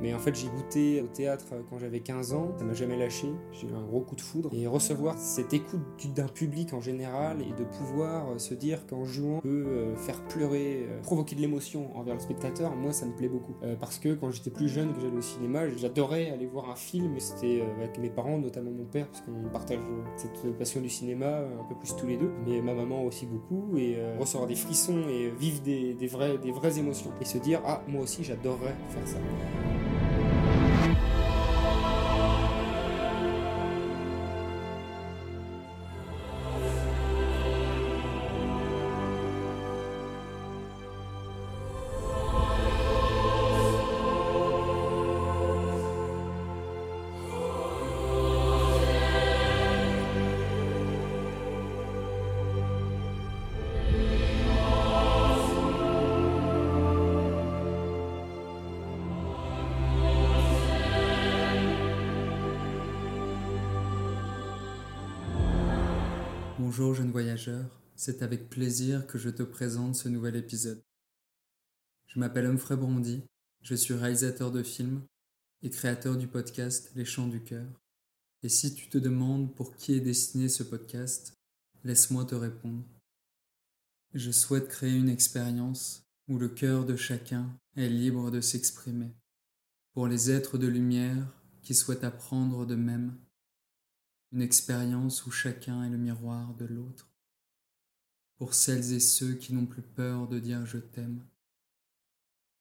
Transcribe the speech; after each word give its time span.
Mais 0.00 0.14
en 0.14 0.18
fait, 0.18 0.34
j'ai 0.34 0.48
goûté 0.48 1.00
au 1.02 1.06
théâtre 1.06 1.46
quand 1.70 1.78
j'avais 1.78 2.00
15 2.00 2.32
ans, 2.32 2.52
ça 2.58 2.64
m'a 2.64 2.74
jamais 2.74 2.96
lâché, 2.96 3.28
j'ai 3.52 3.66
eu 3.66 3.72
un 3.72 3.82
gros 3.82 4.00
coup 4.00 4.16
de 4.16 4.20
foudre. 4.20 4.50
Et 4.52 4.66
recevoir 4.66 5.18
cette 5.18 5.54
écoute 5.54 5.80
d'un 6.14 6.28
public 6.28 6.72
en 6.72 6.80
général 6.80 7.38
et 7.40 7.52
de 7.58 7.64
pouvoir 7.64 8.38
se 8.38 8.54
dire 8.54 8.86
qu'en 8.86 9.04
jouant, 9.04 9.38
on 9.38 9.40
peut 9.40 9.94
faire 9.96 10.22
pleurer, 10.24 10.86
provoquer 11.02 11.36
de 11.36 11.40
l'émotion 11.40 11.96
envers 11.96 12.14
le 12.14 12.20
spectateur, 12.20 12.74
moi 12.76 12.92
ça 12.92 13.06
me 13.06 13.12
plaît 13.12 13.28
beaucoup. 13.28 13.54
parce 13.80 13.98
que 13.98 14.14
quand 14.14 14.30
j'étais 14.30 14.50
plus 14.50 14.68
jeune, 14.68 14.92
que 14.94 15.00
j'allais 15.00 15.16
au 15.16 15.22
cinéma, 15.22 15.68
j'adorais 15.76 16.30
aller 16.30 16.46
voir 16.46 16.70
un 16.70 16.76
film, 16.76 17.18
c'était 17.18 17.62
avec 17.76 17.98
mes 17.98 18.10
parents, 18.10 18.38
notamment 18.38 18.70
mon 18.70 18.84
père, 18.84 19.08
parce 19.08 19.22
qu'on 19.22 19.48
partage 19.50 19.78
cette 20.16 20.56
passion 20.58 20.80
du 20.80 20.88
cinéma 20.88 21.38
un 21.38 21.64
peu 21.68 21.74
plus 21.74 21.94
tous 21.96 22.06
les 22.06 22.16
deux, 22.16 22.30
mais 22.46 22.60
ma 22.60 22.74
maman 22.74 23.04
aussi 23.04 23.26
beaucoup, 23.26 23.76
et 23.76 23.96
recevoir 24.18 24.46
des 24.46 24.54
frissons 24.54 25.08
et 25.08 25.30
vivre 25.30 25.60
des, 25.62 25.94
des 25.94 26.06
vraies 26.06 26.78
émotions. 26.78 27.10
Et 27.20 27.24
se 27.24 27.38
dire, 27.38 27.60
ah, 27.64 27.82
moi 27.88 28.02
aussi 28.02 28.24
j'adorerais 28.24 28.74
faire 28.90 29.06
ça. 29.06 29.18
C'est 67.94 68.22
avec 68.22 68.48
plaisir 68.48 69.06
que 69.06 69.18
je 69.18 69.30
te 69.30 69.42
présente 69.42 69.94
ce 69.94 70.08
nouvel 70.08 70.36
épisode. 70.36 70.82
Je 72.06 72.18
m'appelle 72.18 72.46
Humphrey 72.46 72.76
Brondy, 72.76 73.22
je 73.62 73.74
suis 73.74 73.94
réalisateur 73.94 74.50
de 74.50 74.62
films 74.62 75.02
et 75.62 75.70
créateur 75.70 76.16
du 76.16 76.28
podcast 76.28 76.90
Les 76.94 77.04
Chants 77.04 77.28
du 77.28 77.42
Cœur. 77.42 77.66
Et 78.42 78.48
si 78.48 78.74
tu 78.74 78.88
te 78.88 78.98
demandes 78.98 79.54
pour 79.54 79.76
qui 79.76 79.94
est 79.94 80.00
destiné 80.00 80.48
ce 80.48 80.62
podcast, 80.62 81.34
laisse-moi 81.84 82.24
te 82.24 82.34
répondre. 82.34 82.84
Je 84.14 84.30
souhaite 84.30 84.68
créer 84.68 84.94
une 84.94 85.08
expérience 85.08 86.04
où 86.28 86.38
le 86.38 86.48
cœur 86.48 86.84
de 86.84 86.96
chacun 86.96 87.56
est 87.76 87.88
libre 87.88 88.30
de 88.30 88.40
s'exprimer, 88.40 89.14
pour 89.92 90.06
les 90.06 90.30
êtres 90.30 90.58
de 90.58 90.66
lumière 90.66 91.32
qui 91.62 91.74
souhaitent 91.74 92.04
apprendre 92.04 92.66
de 92.66 92.74
même 92.74 93.16
une 94.32 94.42
expérience 94.42 95.24
où 95.26 95.30
chacun 95.30 95.84
est 95.84 95.90
le 95.90 95.98
miroir 95.98 96.54
de 96.54 96.66
l'autre. 96.66 97.15
Pour 98.36 98.54
celles 98.54 98.92
et 98.92 99.00
ceux 99.00 99.34
qui 99.34 99.54
n'ont 99.54 99.66
plus 99.66 99.82
peur 99.82 100.28
de 100.28 100.38
dire 100.38 100.66
je 100.66 100.78
t'aime. 100.78 101.24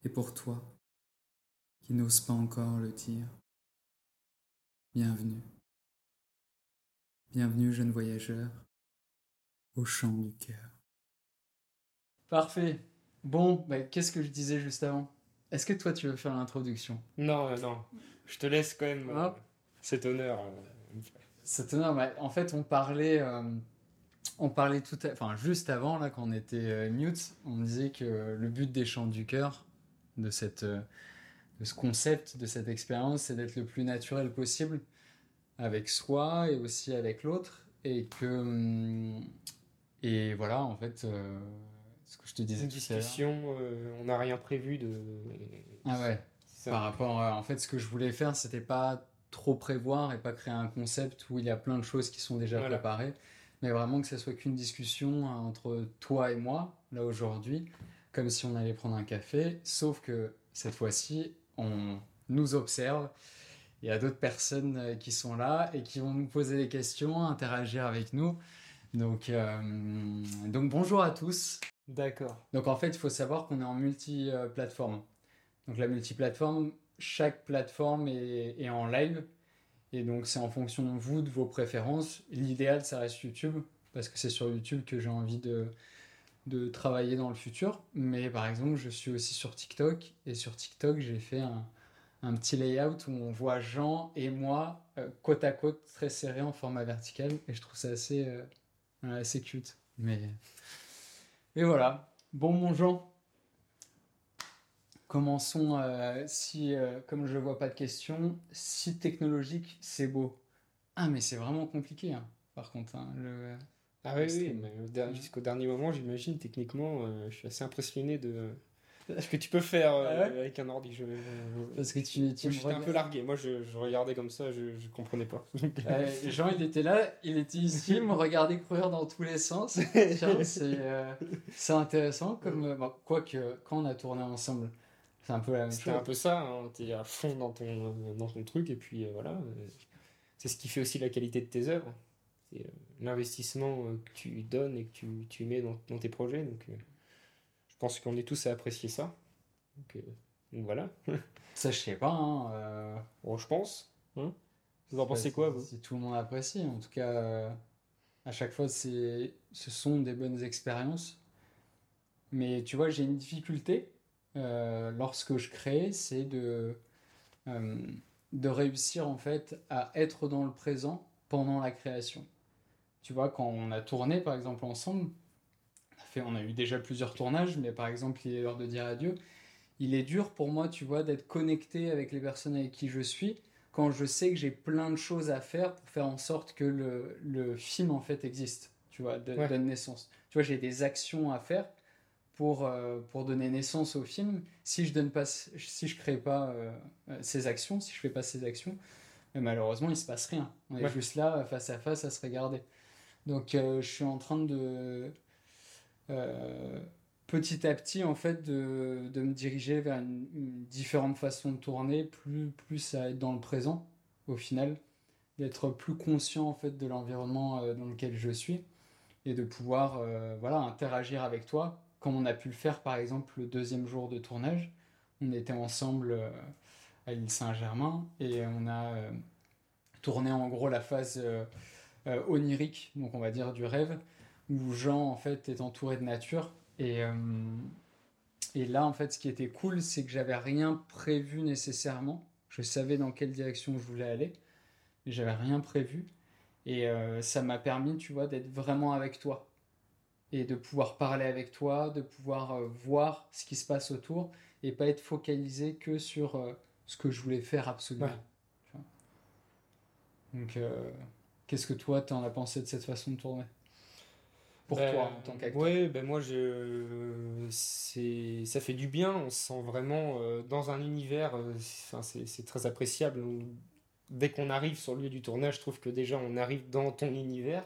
Et 0.03 0.09
pour 0.09 0.33
toi, 0.33 0.63
qui 1.83 1.93
n'ose 1.93 2.19
pas 2.21 2.33
encore 2.33 2.77
le 2.77 2.89
dire. 2.89 3.27
Bienvenue. 4.93 5.41
Bienvenue, 7.31 7.73
jeune 7.73 7.91
voyageur, 7.91 8.49
au 9.75 9.83
chant 9.83 10.13
du 10.13 10.33
cœur. 10.35 10.71
Parfait. 12.29 12.79
Bon, 13.23 13.65
bah, 13.67 13.81
qu'est-ce 13.81 14.11
que 14.11 14.23
je 14.23 14.29
disais 14.29 14.59
juste 14.59 14.83
avant? 14.83 15.13
Est-ce 15.51 15.65
que 15.65 15.73
toi, 15.73 15.91
tu 15.91 16.07
veux 16.07 16.15
faire 16.15 16.35
l'introduction? 16.35 17.01
Non, 17.17 17.55
non. 17.59 17.83
Je 18.25 18.39
te 18.39 18.47
laisse 18.47 18.73
quand 18.73 18.85
même 18.85 19.09
euh, 19.09 19.29
cet 19.81 20.05
honneur. 20.05 20.39
Euh, 20.39 21.01
c'est 21.43 21.73
énorme. 21.73 22.07
En 22.17 22.29
fait, 22.29 22.53
on 22.53 22.63
parlait, 22.63 23.19
euh, 23.19 23.43
on 24.37 24.49
parlait 24.49 24.81
tout, 24.81 24.97
enfin 25.11 25.35
juste 25.35 25.69
avant 25.69 25.97
là, 25.97 26.09
quand 26.09 26.23
on 26.23 26.31
était 26.31 26.57
euh, 26.57 26.89
mute, 26.89 27.33
on 27.45 27.57
disait 27.57 27.89
que 27.89 28.35
le 28.37 28.49
but 28.49 28.71
des 28.71 28.85
chants 28.85 29.07
du 29.07 29.25
cœur, 29.25 29.65
de 30.17 30.29
cette, 30.29 30.63
euh, 30.63 30.81
de 31.59 31.65
ce 31.65 31.73
concept, 31.73 32.37
de 32.37 32.45
cette 32.45 32.67
expérience, 32.67 33.23
c'est 33.23 33.35
d'être 33.35 33.55
le 33.55 33.65
plus 33.65 33.83
naturel 33.83 34.31
possible 34.31 34.79
avec 35.57 35.87
soi 35.87 36.51
et 36.51 36.55
aussi 36.57 36.93
avec 36.93 37.23
l'autre, 37.23 37.65
et 37.83 38.05
que 38.05 38.25
hum, 38.25 39.23
et 40.03 40.33
voilà, 40.35 40.61
en 40.61 40.75
fait, 40.75 40.99
ce 40.99 42.17
que 42.17 42.27
je 42.27 42.35
te 42.35 42.41
disais. 42.41 42.63
Une 42.63 42.69
discussion, 42.69 43.55
on 43.99 44.03
n'a 44.03 44.17
rien 44.17 44.37
prévu 44.37 44.77
de. 44.77 45.01
Ah 45.85 45.99
ouais. 45.99 46.23
Par 46.65 46.83
rapport, 46.83 47.17
en 47.17 47.41
fait, 47.41 47.59
ce 47.59 47.67
que 47.67 47.77
je 47.79 47.87
voulais 47.87 48.11
faire, 48.11 48.35
c'était 48.35 48.61
pas 48.61 49.07
trop 49.35 49.55
prévoir 49.55 50.13
et 50.13 50.17
pas 50.17 50.31
créer 50.31 50.53
un 50.53 50.67
concept 50.67 51.29
où 51.29 51.39
il 51.39 51.45
y 51.45 51.49
a 51.49 51.57
plein 51.57 51.77
de 51.77 51.83
choses 51.83 52.09
qui 52.09 52.21
sont 52.21 52.37
déjà 52.37 52.61
préparées, 52.61 53.13
mais 53.61 53.69
vraiment 53.69 54.01
que 54.01 54.07
ce 54.07 54.17
soit 54.17 54.33
qu'une 54.33 54.55
discussion 54.55 55.25
entre 55.25 55.87
toi 55.99 56.31
et 56.31 56.35
moi, 56.35 56.75
là 56.91 57.03
aujourd'hui, 57.03 57.65
comme 58.11 58.29
si 58.29 58.45
on 58.45 58.55
allait 58.55 58.73
prendre 58.73 58.95
un 58.95 59.03
café, 59.03 59.59
sauf 59.63 60.01
que 60.01 60.33
cette 60.53 60.75
fois-ci, 60.75 61.35
on 61.57 61.99
nous 62.29 62.55
observe. 62.55 63.09
Il 63.81 63.89
y 63.89 63.91
a 63.91 63.99
d'autres 63.99 64.17
personnes 64.17 64.77
euh, 64.77 64.95
qui 64.95 65.11
sont 65.11 65.35
là 65.35 65.69
et 65.73 65.83
qui 65.83 65.99
vont 65.99 66.13
nous 66.13 66.27
poser 66.27 66.57
des 66.57 66.69
questions, 66.69 67.21
interagir 67.21 67.85
avec 67.85 68.13
nous. 68.13 68.37
Donc, 68.93 69.29
euh, 69.29 69.61
donc 70.47 70.69
bonjour 70.69 71.03
à 71.03 71.11
tous. 71.11 71.59
D'accord. 71.87 72.37
Donc 72.53 72.67
en 72.67 72.75
fait, 72.75 72.87
il 72.87 72.97
faut 72.97 73.09
savoir 73.09 73.47
qu'on 73.47 73.61
est 73.61 73.65
en 73.65 73.75
multi-plateforme. 73.75 75.03
Donc 75.67 75.77
la 75.77 75.87
multi-plateforme, 75.87 76.71
chaque 76.97 77.45
plateforme 77.45 78.07
est, 78.07 78.69
en 78.69 78.87
live. 78.87 79.23
Et 79.95 80.03
donc, 80.03 80.27
c'est 80.27 80.39
en 80.39 80.49
fonction 80.49 80.83
de 80.83 80.99
vous, 80.99 81.21
de 81.21 81.29
vos 81.29 81.45
préférences. 81.45 82.21
L'idéal, 82.29 82.83
ça 82.83 82.99
reste 82.99 83.23
YouTube, 83.23 83.61
parce 83.93 84.09
que 84.09 84.17
c'est 84.17 84.29
sur 84.29 84.49
YouTube 84.49 84.83
que 84.85 84.99
j'ai 84.99 85.07
envie 85.07 85.39
de, 85.39 85.67
travailler 86.73 87.15
dans 87.15 87.29
le 87.29 87.35
futur. 87.35 87.81
Mais 87.93 88.29
par 88.29 88.45
exemple, 88.45 88.75
je 88.75 88.89
suis 88.89 89.09
aussi 89.11 89.33
sur 89.33 89.55
TikTok. 89.55 90.13
Et 90.25 90.35
sur 90.35 90.53
TikTok, 90.53 90.99
j'ai 90.99 91.17
fait 91.17 91.39
un, 91.39 92.33
petit 92.35 92.57
layout 92.57 92.97
où 93.07 93.11
on 93.11 93.31
voit 93.31 93.61
Jean 93.61 94.11
et 94.15 94.29
moi 94.29 94.83
euh, 94.97 95.07
côte 95.21 95.43
à 95.43 95.51
côte, 95.51 95.79
très 95.93 96.09
serré 96.09 96.41
en 96.41 96.51
format 96.51 96.83
vertical. 96.83 97.31
Et 97.47 97.53
je 97.53 97.61
trouve 97.61 97.77
ça 97.77 97.89
assez, 97.89 98.25
euh, 98.27 98.41
assez 99.19 99.41
cute. 99.41 99.77
Mais... 99.97 100.19
Et 101.55 101.63
voilà. 101.63 102.11
Bon, 102.33 102.51
mon 102.51 102.73
Jean, 102.73 103.09
Commençons, 105.15 105.79
euh, 105.79 106.25
si, 106.27 106.75
euh, 106.75 106.99
comme 107.07 107.25
je 107.25 107.35
ne 107.35 107.39
vois 107.39 107.57
pas 107.57 107.69
de 107.69 107.73
questions, 107.73 108.37
si 108.51 108.99
technologique, 108.99 109.77
c'est 109.79 110.07
beau. 110.07 110.37
Ah, 110.97 111.07
mais 111.07 111.21
c'est 111.21 111.37
vraiment 111.37 111.65
compliqué, 111.65 112.11
hein, 112.11 112.27
par 112.53 112.69
contre. 112.73 112.97
Hein, 112.97 113.13
le, 113.15 113.55
ah 114.03 114.15
oui, 114.17 114.25
oui, 114.29 114.59
mais 114.61 115.13
jusqu'au 115.13 115.39
dernier 115.39 115.67
moment, 115.67 115.93
j'imagine, 115.93 116.37
techniquement, 116.37 117.05
euh, 117.05 117.29
je 117.29 117.37
suis 117.37 117.47
assez 117.47 117.63
impressionné 117.63 118.17
de 118.17 118.49
ce 119.17 119.29
que 119.29 119.37
tu 119.37 119.47
peux 119.47 119.61
faire 119.61 119.93
ah 119.93 120.25
avec 120.25 120.59
un 120.59 120.67
ordi. 120.67 120.93
Je, 120.93 121.05
Parce 121.77 121.93
que 121.93 121.99
tu, 121.99 122.35
tu 122.35 122.51
j'étais 122.51 122.73
un 122.73 122.81
peu 122.81 122.91
largué. 122.91 123.21
Moi, 123.21 123.37
je, 123.37 123.63
je 123.63 123.77
regardais 123.77 124.15
comme 124.15 124.29
ça, 124.29 124.51
je 124.51 124.63
ne 124.63 124.91
comprenais 124.93 125.23
pas. 125.23 125.47
Jean, 126.27 126.49
il 126.49 126.61
était 126.61 126.83
là, 126.83 127.13
il 127.23 127.37
était 127.37 127.59
ici, 127.59 127.93
il 127.95 128.03
me 128.03 128.11
regardait 128.11 128.59
courir 128.59 128.89
dans 128.89 129.05
tous 129.05 129.23
les 129.23 129.37
sens. 129.37 129.79
c'est 130.43 131.73
intéressant, 131.73 132.35
comme, 132.35 132.77
quoique, 133.05 133.37
quand 133.63 133.77
on 133.77 133.85
a 133.85 133.95
tourné 133.95 134.21
ensemble, 134.21 134.69
c'est 135.25 135.33
un 135.33 135.39
peu 135.39 135.53
la 135.53 135.67
même 135.67 135.71
chose. 135.71 135.93
un 135.93 136.03
peu 136.03 136.13
ça, 136.13 136.41
hein. 136.41 136.71
tu 136.75 136.83
es 136.83 136.93
à 136.93 137.03
fond 137.03 137.35
dans 137.35 137.51
ton, 137.51 138.13
dans 138.13 138.27
ton 138.27 138.43
truc, 138.43 138.69
et 138.69 138.75
puis 138.75 139.05
euh, 139.05 139.11
voilà. 139.11 139.41
C'est 140.37 140.47
ce 140.47 140.57
qui 140.57 140.67
fait 140.67 140.81
aussi 140.81 140.99
la 140.99 141.09
qualité 141.09 141.41
de 141.41 141.47
tes 141.47 141.67
œuvres. 141.67 141.91
C'est 142.51 142.59
euh, 142.59 142.69
l'investissement 143.01 143.87
euh, 143.87 143.97
que 144.05 144.11
tu 144.13 144.43
donnes 144.43 144.77
et 144.77 144.85
que 144.85 144.91
tu, 144.91 145.25
tu 145.27 145.45
mets 145.45 145.61
dans, 145.61 145.79
dans, 145.87 145.97
tes 145.97 146.09
projets. 146.09 146.43
Donc, 146.43 146.67
je 147.67 147.75
pense 147.79 147.99
qu'on 147.99 148.15
est 148.17 148.27
tous 148.27 148.45
à 148.45 148.51
apprécier 148.51 148.87
ça. 148.87 149.17
Donc, 149.77 150.03
voilà. 150.53 150.91
ça, 151.55 151.71
je 151.71 151.79
sais 151.79 151.95
pas. 151.95 152.11
Hein, 152.11 153.03
bon, 153.23 153.35
je 153.35 153.47
pense. 153.47 153.95
Hein 154.17 154.31
vous 154.91 154.99
en 154.99 155.07
pensez 155.07 155.31
quoi, 155.31 155.49
vous? 155.49 155.61
Si 155.61 155.79
tout 155.79 155.95
le 155.95 156.01
monde 156.01 156.15
apprécie. 156.15 156.61
En 156.61 156.79
tout 156.79 156.89
cas, 156.89 157.51
à 158.25 158.31
chaque 158.31 158.51
fois, 158.51 158.67
ce 158.69 159.31
sont 159.51 160.01
des 160.01 160.13
bonnes 160.13 160.43
expériences. 160.43 161.19
Mais 162.31 162.63
tu 162.63 162.75
vois, 162.75 162.91
j'ai 162.91 163.03
une 163.03 163.17
difficulté 163.17 163.94
euh, 164.35 164.91
lorsque 164.91 165.37
je 165.37 165.49
crée, 165.49 165.91
c'est 165.91 166.23
de, 166.23 166.77
euh, 167.47 167.75
de 168.33 168.49
réussir 168.49 169.07
en 169.07 169.17
fait 169.17 169.59
à 169.69 169.91
être 169.95 170.27
dans 170.27 170.43
le 170.43 170.51
présent 170.51 171.07
pendant 171.29 171.59
la 171.59 171.71
création. 171.71 172.25
Tu 173.01 173.13
vois, 173.13 173.29
quand 173.29 173.47
on 173.47 173.71
a 173.71 173.81
tourné 173.81 174.21
par 174.21 174.35
exemple 174.35 174.65
ensemble, 174.65 175.09
on 175.97 176.01
a, 176.01 176.05
fait, 176.05 176.21
on 176.21 176.35
a 176.35 176.41
eu 176.41 176.53
déjà 176.53 176.79
plusieurs 176.79 177.13
tournages, 177.13 177.57
mais 177.57 177.71
par 177.71 177.87
exemple, 177.87 178.21
il 178.25 178.35
est 178.35 178.41
l'heure 178.41 178.57
de 178.57 178.65
dire 178.65 178.85
adieu. 178.85 179.15
Il 179.79 179.93
est 179.93 180.03
dur 180.03 180.31
pour 180.31 180.49
moi, 180.49 180.69
tu 180.69 180.85
vois, 180.85 181.03
d'être 181.03 181.27
connecté 181.27 181.91
avec 181.91 182.11
les 182.11 182.19
personnes 182.19 182.55
avec 182.55 182.71
qui 182.71 182.87
je 182.87 183.01
suis 183.01 183.37
quand 183.75 183.91
je 183.91 184.05
sais 184.05 184.29
que 184.29 184.37
j'ai 184.37 184.51
plein 184.51 184.89
de 184.89 184.95
choses 184.95 185.29
à 185.29 185.41
faire 185.41 185.75
pour 185.75 185.89
faire 185.89 186.07
en 186.07 186.17
sorte 186.17 186.53
que 186.53 186.63
le, 186.63 187.19
le 187.21 187.57
film 187.57 187.91
en 187.91 187.99
fait 187.99 188.23
existe, 188.23 188.71
tu 188.89 189.01
vois, 189.01 189.19
de, 189.19 189.35
donne 189.35 189.65
naissance. 189.65 190.09
Tu 190.29 190.37
vois, 190.37 190.43
j'ai 190.43 190.57
des 190.57 190.81
actions 190.81 191.33
à 191.33 191.39
faire 191.39 191.67
pour, 192.35 192.65
euh, 192.65 192.99
pour 193.11 193.25
donner 193.25 193.49
naissance 193.49 193.95
au 193.95 194.03
film, 194.03 194.43
si 194.63 194.85
je 194.85 194.93
donne 194.93 195.09
pas, 195.09 195.25
si 195.25 195.87
je 195.87 195.97
crée 195.97 196.17
pas 196.17 196.49
euh, 196.49 196.71
euh, 197.09 197.17
ces 197.21 197.47
actions, 197.47 197.79
si 197.79 197.93
je 197.93 197.99
fais 197.99 198.09
pas 198.09 198.23
ces 198.23 198.43
actions, 198.43 198.77
malheureusement 199.33 199.89
il 199.89 199.97
se 199.97 200.05
passe 200.05 200.27
rien. 200.27 200.51
On 200.69 200.77
est 200.77 200.89
juste 200.89 201.15
là 201.15 201.45
face 201.45 201.69
à 201.69 201.77
face 201.77 202.05
à 202.05 202.09
se 202.09 202.21
regarder. 202.21 202.61
Donc 203.25 203.49
je 203.51 203.81
suis 203.81 204.03
en 204.03 204.17
train 204.17 204.37
de 204.37 205.11
petit 207.27 207.67
à 207.67 207.73
petit 207.73 208.03
en 208.03 208.15
fait 208.15 208.43
de, 208.43 209.09
de 209.13 209.21
me 209.21 209.33
diriger 209.33 209.81
vers 209.81 209.97
une, 209.97 210.27
une, 210.35 210.65
différente 210.65 211.17
façon 211.17 211.51
de 211.51 211.57
tourner, 211.57 212.05
plus 212.05 212.51
plus 212.51 212.95
à 212.95 213.09
être 213.09 213.19
dans 213.19 213.33
le 213.33 213.41
présent 213.41 213.85
au 214.27 214.37
final, 214.37 214.77
d'être 215.37 215.69
plus 215.69 215.95
conscient 215.95 216.47
en 216.47 216.53
fait 216.53 216.77
de 216.77 216.87
l'environnement 216.87 217.61
dans 217.73 217.85
lequel 217.85 218.15
je 218.15 218.29
suis 218.29 218.63
et 219.25 219.33
de 219.33 219.43
pouvoir 219.43 220.01
voilà 220.39 220.59
interagir 220.59 221.23
avec 221.23 221.45
toi 221.45 221.84
comme 222.05 222.17
on 222.17 222.27
a 222.27 222.35
pu 222.35 222.49
le 222.49 222.53
faire 222.53 222.83
par 222.83 222.97
exemple 222.97 223.33
le 223.35 223.47
deuxième 223.47 223.87
jour 223.87 224.09
de 224.09 224.19
tournage. 224.19 224.71
On 225.21 225.31
était 225.31 225.53
ensemble 225.53 226.11
euh, 226.11 226.29
à 227.07 227.13
l'île 227.13 227.31
Saint-Germain 227.31 228.07
et 228.19 228.45
on 228.45 228.67
a 228.67 228.93
euh, 228.93 229.11
tourné 230.03 230.31
en 230.31 230.47
gros 230.47 230.69
la 230.69 230.81
phase 230.81 231.19
euh, 231.19 231.45
onirique, 232.27 232.91
donc 232.95 233.15
on 233.15 233.17
va 233.17 233.31
dire 233.31 233.53
du 233.53 233.65
rêve, 233.65 233.97
où 234.51 234.71
Jean 234.71 235.01
en 235.01 235.15
fait 235.15 235.49
est 235.49 235.61
entouré 235.61 235.97
de 235.97 236.03
nature. 236.03 236.53
Et, 236.77 237.01
et 238.53 238.65
là 238.67 238.85
en 238.85 238.93
fait 238.93 239.11
ce 239.11 239.17
qui 239.17 239.27
était 239.27 239.49
cool 239.49 239.81
c'est 239.81 240.05
que 240.05 240.11
j'avais 240.11 240.35
rien 240.35 240.83
prévu 240.89 241.41
nécessairement. 241.41 242.23
Je 242.49 242.61
savais 242.61 242.99
dans 242.99 243.11
quelle 243.11 243.31
direction 243.31 243.79
je 243.79 243.83
voulais 243.83 244.11
aller, 244.11 244.33
mais 245.07 245.11
j'avais 245.11 245.33
rien 245.33 245.59
prévu. 245.59 246.05
Et 246.67 246.87
ça 247.21 247.41
m'a 247.41 247.57
permis, 247.57 247.97
tu 247.97 248.13
vois, 248.13 248.27
d'être 248.27 248.47
vraiment 248.53 248.93
avec 248.93 249.17
toi 249.19 249.49
et 250.35 250.43
de 250.43 250.55
pouvoir 250.55 250.97
parler 250.97 251.25
avec 251.25 251.51
toi, 251.51 251.89
de 251.89 252.01
pouvoir 252.01 252.55
euh, 252.55 252.67
voir 252.83 253.27
ce 253.31 253.45
qui 253.45 253.55
se 253.55 253.65
passe 253.65 253.91
autour 253.91 254.31
et 254.63 254.73
pas 254.73 254.87
être 254.87 254.99
focalisé 254.99 255.75
que 255.75 255.97
sur 255.97 256.35
euh, 256.35 256.53
ce 256.87 256.97
que 256.97 257.09
je 257.09 257.21
voulais 257.21 257.41
faire 257.41 257.69
absolument. 257.69 258.09
Donc, 260.33 260.57
euh, 260.57 260.91
qu'est-ce 261.47 261.65
que 261.65 261.73
toi, 261.73 262.01
tu 262.01 262.11
en 262.11 262.21
as 262.23 262.29
pensé 262.29 262.59
de 262.59 262.65
cette 262.65 262.83
façon 262.83 263.11
de 263.11 263.15
tourner? 263.15 263.45
Pour 264.67 264.77
ben, 264.77 264.93
toi, 264.93 265.03
en 265.03 265.21
tant 265.21 265.37
qu'acteur 265.37 265.61
Oui, 265.61 265.87
ben 265.87 266.05
moi, 266.05 266.19
je... 266.19 267.47
ça 267.49 268.59
fait 268.59 268.73
du 268.73 268.89
bien. 268.89 269.15
On 269.15 269.29
se 269.29 269.37
sent 269.37 269.61
vraiment 269.61 270.19
dans 270.49 270.71
un 270.71 270.81
univers. 270.81 271.35
Enfin, 271.35 272.01
c'est 272.01 272.45
très 272.45 272.65
appréciable. 272.65 273.23
Dès 274.09 274.31
qu'on 274.31 274.49
arrive 274.49 274.77
sur 274.77 274.95
le 274.95 275.03
lieu 275.03 275.09
du 275.09 275.21
tournage, 275.21 275.55
je 275.55 275.61
trouve 275.61 275.79
que 275.79 275.89
déjà, 275.89 276.17
on 276.17 276.35
arrive 276.35 276.69
dans 276.69 276.91
ton 276.91 277.07
univers. 277.13 277.63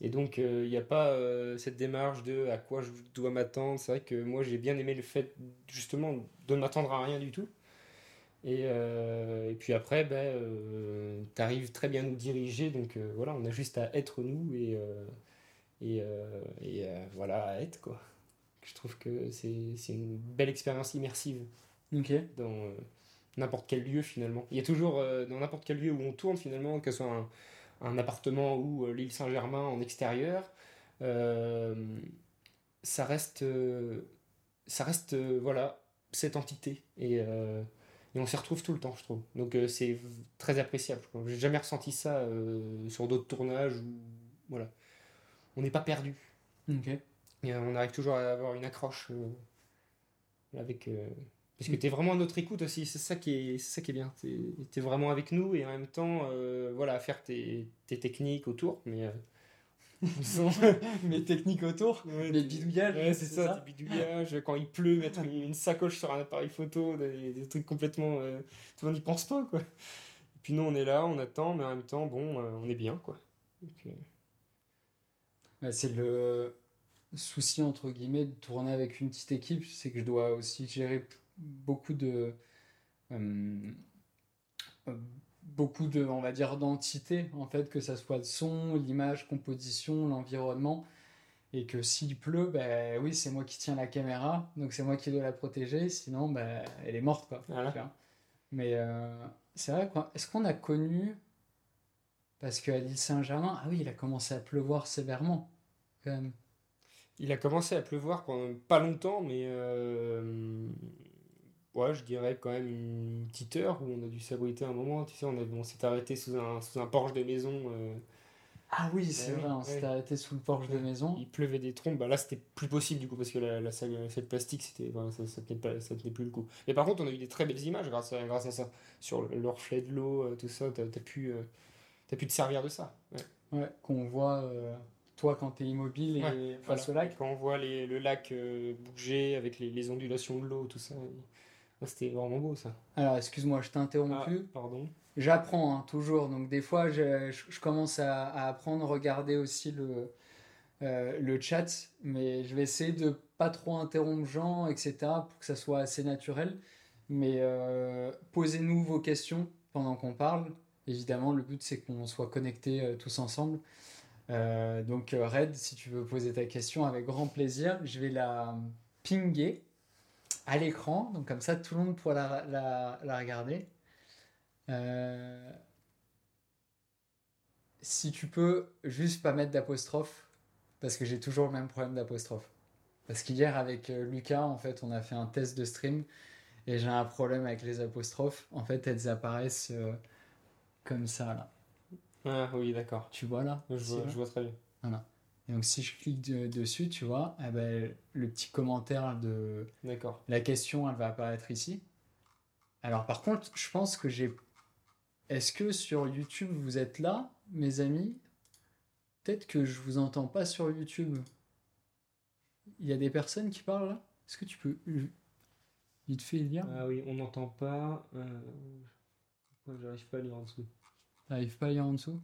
Et 0.00 0.08
donc, 0.08 0.38
il 0.38 0.44
euh, 0.44 0.68
n'y 0.68 0.76
a 0.76 0.82
pas 0.82 1.08
euh, 1.10 1.58
cette 1.58 1.76
démarche 1.76 2.22
de 2.22 2.48
à 2.48 2.56
quoi 2.56 2.82
je 2.82 2.90
dois 3.14 3.30
m'attendre. 3.30 3.78
C'est 3.78 3.92
vrai 3.92 4.00
que 4.00 4.22
moi, 4.22 4.42
j'ai 4.42 4.58
bien 4.58 4.78
aimé 4.78 4.94
le 4.94 5.02
fait, 5.02 5.34
justement, 5.68 6.14
de 6.48 6.54
ne 6.54 6.60
m'attendre 6.60 6.92
à 6.92 7.04
rien 7.04 7.18
du 7.18 7.30
tout. 7.30 7.48
Et, 8.44 8.62
euh, 8.64 9.50
et 9.50 9.54
puis 9.54 9.72
après, 9.72 10.04
ben, 10.04 10.34
tu 11.34 11.42
arrives 11.42 11.70
très 11.72 11.88
bien 11.88 12.02
à 12.02 12.06
nous 12.06 12.16
diriger. 12.16 12.70
Donc 12.70 12.96
voilà, 13.16 13.34
on 13.34 13.44
a 13.44 13.50
juste 13.50 13.78
à 13.78 13.94
être 13.94 14.22
nous 14.22 14.54
et, 14.54 14.78
et, 15.80 16.02
et 16.62 16.86
voilà, 17.14 17.44
à 17.44 17.60
être 17.60 17.80
quoi. 17.80 18.00
Je 18.62 18.74
trouve 18.74 18.96
que 18.98 19.30
c'est 19.30 19.48
une 19.92 20.16
belle 20.16 20.48
expérience 20.48 20.94
immersive. 20.94 21.44
Dans 21.92 22.72
n'importe 23.36 23.66
quel 23.68 23.84
lieu 23.84 24.02
finalement. 24.02 24.46
Il 24.50 24.56
y 24.56 24.60
a 24.60 24.64
toujours, 24.64 24.94
dans 25.28 25.38
n'importe 25.38 25.64
quel 25.64 25.78
lieu 25.78 25.92
où 25.92 26.00
on 26.00 26.12
tourne 26.12 26.36
finalement, 26.36 26.80
que 26.80 26.90
ce 26.90 26.98
soit 26.98 27.12
un 27.12 27.28
un 27.82 27.98
appartement 27.98 28.56
ou 28.56 28.86
euh, 28.86 28.92
l'île 28.92 29.12
Saint-Germain 29.12 29.62
en 29.62 29.80
extérieur, 29.80 30.50
euh, 31.02 31.74
ça 32.82 33.04
reste, 33.04 33.42
euh, 33.42 34.02
ça 34.66 34.84
reste 34.84 35.14
voilà, 35.14 35.82
cette 36.12 36.36
entité. 36.36 36.82
Et, 36.96 37.16
et 37.16 38.20
on 38.20 38.26
s'y 38.26 38.36
retrouve 38.36 38.62
tout 38.62 38.72
le 38.72 38.80
temps, 38.80 38.94
je 38.96 39.02
trouve. 39.02 39.22
Donc 39.34 39.56
c'est 39.68 40.00
très 40.38 40.58
appréciable. 40.58 41.02
J'ai 41.26 41.38
jamais 41.38 41.58
ressenti 41.58 41.92
ça 41.92 42.26
sur 42.88 43.08
d'autres 43.08 43.26
tournages. 43.26 43.76
Où, 43.76 44.00
voilà. 44.48 44.70
On 45.56 45.62
n'est 45.62 45.70
pas 45.70 45.80
perdu. 45.80 46.14
Et 47.42 47.54
on 47.54 47.74
arrive 47.74 47.92
toujours 47.92 48.14
à 48.14 48.32
avoir 48.32 48.54
une 48.54 48.64
accroche 48.64 49.10
avec 50.56 50.88
parce 51.62 51.76
que 51.76 51.80
tu 51.80 51.86
es 51.86 51.90
vraiment 51.90 52.12
à 52.12 52.16
notre 52.16 52.36
écoute 52.38 52.62
aussi, 52.62 52.86
c'est 52.86 52.98
ça 52.98 53.14
qui 53.14 53.30
est, 53.30 53.58
ça 53.58 53.80
qui 53.80 53.92
est 53.92 53.94
bien. 53.94 54.12
Tu 54.20 54.56
es, 54.76 54.80
vraiment 54.80 55.10
avec 55.10 55.30
nous 55.30 55.54
et 55.54 55.64
en 55.64 55.68
même 55.68 55.86
temps, 55.86 56.28
euh, 56.32 56.72
voilà, 56.74 56.98
faire 56.98 57.22
tes, 57.22 57.68
tes, 57.86 58.00
techniques 58.00 58.48
autour. 58.48 58.82
Mais, 58.84 59.06
euh, 60.02 60.50
mes 61.04 61.24
techniques 61.24 61.62
autour, 61.62 62.02
les 62.32 62.42
bidouillages. 62.42 62.96
Ouais, 62.96 63.14
c'est 63.14 63.26
ça, 63.26 63.58
des 63.64 63.72
bidouillages. 63.72 64.42
Quand 64.44 64.56
il 64.56 64.66
pleut, 64.66 64.96
mettre 64.96 65.20
une, 65.20 65.54
sacoche 65.54 66.00
sur 66.00 66.12
un 66.12 66.22
appareil 66.22 66.48
photo, 66.48 66.96
des, 66.96 67.46
trucs 67.48 67.64
complètement. 67.64 68.18
Euh, 68.18 68.40
tout 68.76 68.86
le 68.86 68.88
monde 68.90 68.96
n'y 68.96 69.04
pense 69.04 69.24
pas, 69.24 69.44
quoi. 69.44 69.60
Et 69.60 70.40
puis 70.42 70.54
nous, 70.54 70.62
on 70.62 70.74
est 70.74 70.84
là, 70.84 71.06
on 71.06 71.16
attend, 71.20 71.54
mais 71.54 71.62
en 71.62 71.76
même 71.76 71.84
temps, 71.84 72.06
bon, 72.06 72.38
on 72.38 72.68
est 72.68 72.74
bien, 72.74 73.00
quoi. 73.04 73.20
c'est 75.70 75.94
le 75.94 76.56
souci, 77.14 77.62
entre 77.62 77.88
guillemets, 77.90 78.24
de 78.24 78.34
tourner 78.34 78.72
avec 78.72 79.00
une 79.00 79.10
petite 79.10 79.30
équipe, 79.30 79.64
c'est 79.64 79.92
que 79.92 80.00
je 80.00 80.04
dois 80.04 80.32
aussi 80.32 80.66
gérer 80.66 81.06
beaucoup 81.42 81.94
de 81.94 82.34
euh, 83.12 83.72
euh, 84.88 84.96
beaucoup 85.42 85.86
de 85.86 86.04
on 86.04 86.20
va 86.20 86.32
dire 86.32 86.56
d'entités 86.56 87.26
en 87.34 87.46
fait 87.46 87.68
que 87.68 87.80
ça 87.80 87.96
soit 87.96 88.18
le 88.18 88.24
son 88.24 88.76
l'image 88.76 89.28
composition 89.28 90.08
l'environnement. 90.08 90.86
Et 91.54 91.66
que 91.66 91.82
s'il 91.82 92.16
pleut 92.18 92.46
ben 92.46 92.98
oui 93.02 93.14
c'est 93.14 93.30
moi 93.30 93.44
qui 93.44 93.58
tiens 93.58 93.74
la 93.74 93.86
caméra 93.86 94.50
donc 94.56 94.72
c'est 94.72 94.82
moi 94.82 94.96
qui 94.96 95.10
dois 95.10 95.22
la 95.22 95.32
protéger 95.32 95.90
sinon 95.90 96.30
ben 96.30 96.64
elle 96.86 96.96
est 96.96 97.02
morte 97.02 97.28
quoi. 97.28 97.44
Mais 98.52 98.74
euh, 98.74 99.14
c'est 99.54 99.72
vrai 99.72 99.90
quoi. 99.90 100.10
Est-ce 100.14 100.26
qu'on 100.30 100.46
a 100.46 100.54
connu 100.54 101.14
parce 102.40 102.60
qu'à 102.60 102.78
l'île 102.78 102.96
Saint-Germain 102.96 103.60
ah 103.62 103.66
oui 103.68 103.78
il 103.82 103.88
a 103.88 103.92
commencé 103.92 104.34
à 104.34 104.40
pleuvoir 104.40 104.86
sévèrement 104.86 105.50
quand 106.02 106.12
même. 106.12 106.32
Il 107.18 107.30
a 107.32 107.36
commencé 107.36 107.76
à 107.76 107.82
pleuvoir 107.82 108.24
pendant 108.24 108.54
pas 108.66 108.78
longtemps 108.78 109.20
mais 109.20 109.46
ouais, 111.74 111.94
je 111.94 112.04
dirais 112.04 112.38
quand 112.40 112.50
même 112.50 112.68
une 112.68 113.26
petite 113.28 113.56
heure 113.56 113.80
où 113.82 113.92
on 113.92 114.04
a 114.04 114.08
dû 114.08 114.20
s'abriter 114.20 114.64
un 114.64 114.72
moment. 114.72 115.04
Tu 115.04 115.16
sais, 115.16 115.26
on, 115.26 115.36
on 115.54 115.64
s'est 115.64 115.84
arrêté 115.84 116.16
sous 116.16 116.36
un, 116.36 116.60
sous 116.60 116.80
un 116.80 116.86
porche 116.86 117.12
de 117.12 117.22
maison. 117.22 117.62
Euh. 117.70 117.94
Ah 118.70 118.90
oui, 118.94 119.04
c'est 119.04 119.32
vrai, 119.32 119.50
on 119.50 119.62
s'est 119.62 119.84
arrêté 119.84 120.16
sous 120.16 120.34
le 120.34 120.40
porche 120.40 120.68
de 120.68 120.78
maison. 120.78 121.14
Il 121.18 121.28
pleuvait 121.28 121.58
des 121.58 121.74
trompes. 121.74 121.98
Bah, 121.98 122.08
là, 122.08 122.16
c'était 122.16 122.40
plus 122.54 122.68
possible 122.68 123.00
du 123.00 123.08
coup 123.08 123.16
parce 123.16 123.30
que 123.30 123.38
la, 123.38 123.60
la 123.60 123.70
salle, 123.70 123.90
de 123.90 124.20
plastique, 124.22 124.62
c'était, 124.62 124.90
ça, 125.10 125.26
ça, 125.26 125.42
tenait 125.42 125.60
pas, 125.60 125.80
ça 125.80 125.94
tenait 125.94 126.12
plus 126.12 126.24
le 126.24 126.30
coup. 126.30 126.46
Mais 126.66 126.72
par 126.72 126.86
contre, 126.86 127.02
on 127.02 127.06
a 127.06 127.10
eu 127.10 127.18
des 127.18 127.28
très 127.28 127.44
belles 127.44 127.62
images 127.62 127.90
grâce 127.90 128.14
à, 128.14 128.24
grâce 128.24 128.46
à 128.46 128.50
ça. 128.50 128.70
Sur 128.98 129.28
le, 129.28 129.48
reflet 129.48 129.82
de 129.82 129.92
l'eau, 129.92 130.22
euh, 130.22 130.36
tout 130.36 130.48
ça, 130.48 130.70
t'as 130.70 130.84
as 130.84 131.00
pu, 131.00 131.32
euh, 131.32 131.42
as 132.10 132.16
pu 132.16 132.26
te 132.26 132.32
servir 132.32 132.62
de 132.62 132.68
ça. 132.68 132.96
Ouais, 133.52 133.68
qu'on 133.82 134.04
voit 134.04 134.50
toi 135.16 135.36
quand 135.36 135.50
tu 135.50 135.64
es 135.64 135.66
immobile 135.66 136.24
et 136.24 136.56
face 136.62 136.88
au 136.88 136.94
lac. 136.94 137.14
Quand 137.18 137.26
on 137.26 137.34
voit 137.34 137.58
les, 137.58 137.86
le 137.86 137.98
lac 137.98 138.32
bouger 138.78 139.36
avec 139.36 139.58
les, 139.58 139.68
les 139.68 139.90
ondulations 139.90 140.38
de 140.38 140.46
l'eau, 140.46 140.64
tout 140.64 140.78
ça. 140.78 140.94
C'était 141.86 142.10
vraiment 142.10 142.38
beau 142.38 142.54
ça. 142.54 142.74
Alors 142.96 143.16
excuse-moi, 143.16 143.60
je 143.62 143.70
t'ai 143.70 143.78
interrompu. 143.78 144.40
Ah, 144.40 144.50
pardon. 144.52 144.88
J'apprends 145.16 145.76
hein, 145.76 145.84
toujours, 145.88 146.28
donc 146.28 146.48
des 146.48 146.62
fois 146.62 146.88
je, 146.88 147.30
je, 147.30 147.60
commence 147.60 147.98
à, 147.98 148.24
à, 148.28 148.48
apprendre, 148.48 148.86
regarder 148.86 149.36
aussi 149.36 149.70
le, 149.70 150.10
euh, 150.82 151.18
le 151.20 151.38
chat, 151.40 151.90
mais 152.02 152.44
je 152.44 152.54
vais 152.54 152.62
essayer 152.62 152.92
de 152.92 153.20
pas 153.36 153.50
trop 153.50 153.76
interrompre 153.76 154.26
Jean, 154.26 154.68
etc., 154.68 154.96
pour 155.28 155.38
que 155.38 155.44
ça 155.44 155.54
soit 155.54 155.80
assez 155.80 156.02
naturel. 156.02 156.58
Mais 157.10 157.36
euh, 157.40 158.10
posez-nous 158.32 158.84
vos 158.84 159.00
questions 159.00 159.48
pendant 159.72 159.96
qu'on 159.96 160.14
parle. 160.14 160.50
Évidemment, 160.86 161.32
le 161.32 161.42
but 161.42 161.62
c'est 161.62 161.78
qu'on 161.78 162.06
soit 162.06 162.28
connectés 162.28 162.80
euh, 162.80 162.96
tous 162.96 163.18
ensemble. 163.18 163.58
donc 164.28 165.10
Red, 165.12 165.54
si 165.54 165.74
tu 165.76 165.90
veux 165.90 166.06
poser 166.06 166.32
ta 166.32 166.46
question, 166.46 166.86
avec 166.86 167.04
grand 167.04 167.26
plaisir, 167.28 167.78
je 167.84 168.00
vais 168.00 168.08
la 168.08 168.56
pinguer 169.06 169.62
à 170.46 170.58
l'écran, 170.58 171.10
donc 171.14 171.26
comme 171.28 171.40
ça 171.40 171.56
tout 171.56 171.74
le 171.74 171.84
monde 171.84 171.96
pourra 171.96 172.14
la, 172.14 172.44
la, 172.46 173.00
la 173.04 173.18
regarder. 173.18 173.68
Euh, 174.68 175.52
si 177.80 178.12
tu 178.12 178.26
peux 178.28 178.72
juste 178.84 179.22
pas 179.22 179.32
mettre 179.32 179.50
d'apostrophe, 179.50 180.28
parce 180.80 180.96
que 180.96 181.04
j'ai 181.04 181.20
toujours 181.20 181.46
le 181.46 181.52
même 181.52 181.68
problème 181.68 181.94
d'apostrophe. 181.94 182.48
Parce 183.06 183.22
qu'hier 183.22 183.56
avec 183.56 183.90
euh, 183.90 184.04
Lucas, 184.04 184.42
en 184.42 184.58
fait, 184.58 184.82
on 184.82 184.92
a 184.92 185.00
fait 185.00 185.14
un 185.16 185.26
test 185.26 185.58
de 185.58 185.64
stream 185.64 186.04
et 186.66 186.78
j'ai 186.78 186.88
un 186.88 187.04
problème 187.04 187.46
avec 187.46 187.62
les 187.62 187.80
apostrophes. 187.80 188.46
En 188.52 188.64
fait, 188.64 188.86
elles 188.86 189.08
apparaissent 189.08 189.72
euh, 189.72 189.92
comme 190.84 191.06
ça 191.06 191.34
là. 191.34 191.52
Ah 192.24 192.50
oui, 192.54 192.72
d'accord. 192.72 193.10
Tu 193.10 193.26
vois 193.26 193.44
là? 193.44 193.64
Je 193.70 193.76
vois, 193.76 194.08
je 194.08 194.14
vois 194.14 194.26
très 194.26 194.42
bien. 194.42 194.52
Voilà. 194.82 195.04
Et 195.48 195.52
donc 195.52 195.64
si 195.64 195.82
je 195.82 195.96
clique 195.98 196.20
dessus, 196.20 196.88
tu 196.88 197.04
vois, 197.04 197.36
eh 197.46 197.50
ben, 197.50 197.94
le 198.12 198.28
petit 198.28 198.50
commentaire 198.50 199.18
de 199.18 199.66
la 200.28 200.40
question, 200.40 200.88
elle 200.88 200.96
va 200.96 201.08
apparaître 201.08 201.50
ici. 201.50 201.82
Alors 202.82 203.06
par 203.06 203.22
contre, 203.22 203.50
je 203.54 203.70
pense 203.70 203.96
que 203.96 204.08
j'ai... 204.08 204.34
Est-ce 205.28 205.52
que 205.52 205.72
sur 205.72 206.06
YouTube, 206.08 206.50
vous 206.52 206.78
êtes 206.78 206.98
là, 206.98 207.32
mes 207.50 207.80
amis? 207.80 208.16
Peut-être 209.24 209.46
que 209.46 209.64
je 209.64 209.80
vous 209.80 209.98
entends 209.98 210.26
pas 210.26 210.44
sur 210.44 210.70
YouTube. 210.70 211.18
Il 212.80 212.88
y 212.88 212.92
a 212.92 212.96
des 212.96 213.10
personnes 213.10 213.50
qui 213.50 213.62
parlent 213.62 213.88
là? 213.88 214.04
Est-ce 214.28 214.36
que 214.36 214.44
tu 214.44 214.58
peux 214.58 214.78
vite 216.08 216.22
fait 216.22 216.38
lire? 216.38 216.66
Ah 216.76 216.86
oui, 216.86 217.02
on 217.06 217.14
n'entend 217.14 217.46
pas. 217.46 218.08
Euh... 218.14 218.40
J'arrive 219.80 220.06
pas 220.06 220.18
à 220.18 220.20
lire 220.20 220.36
en 220.36 220.42
dessous. 220.42 220.66
T'arrives 221.28 221.56
pas 221.56 221.66
à 221.66 221.70
lire 221.70 221.86
en 221.86 221.92
dessous? 221.92 222.20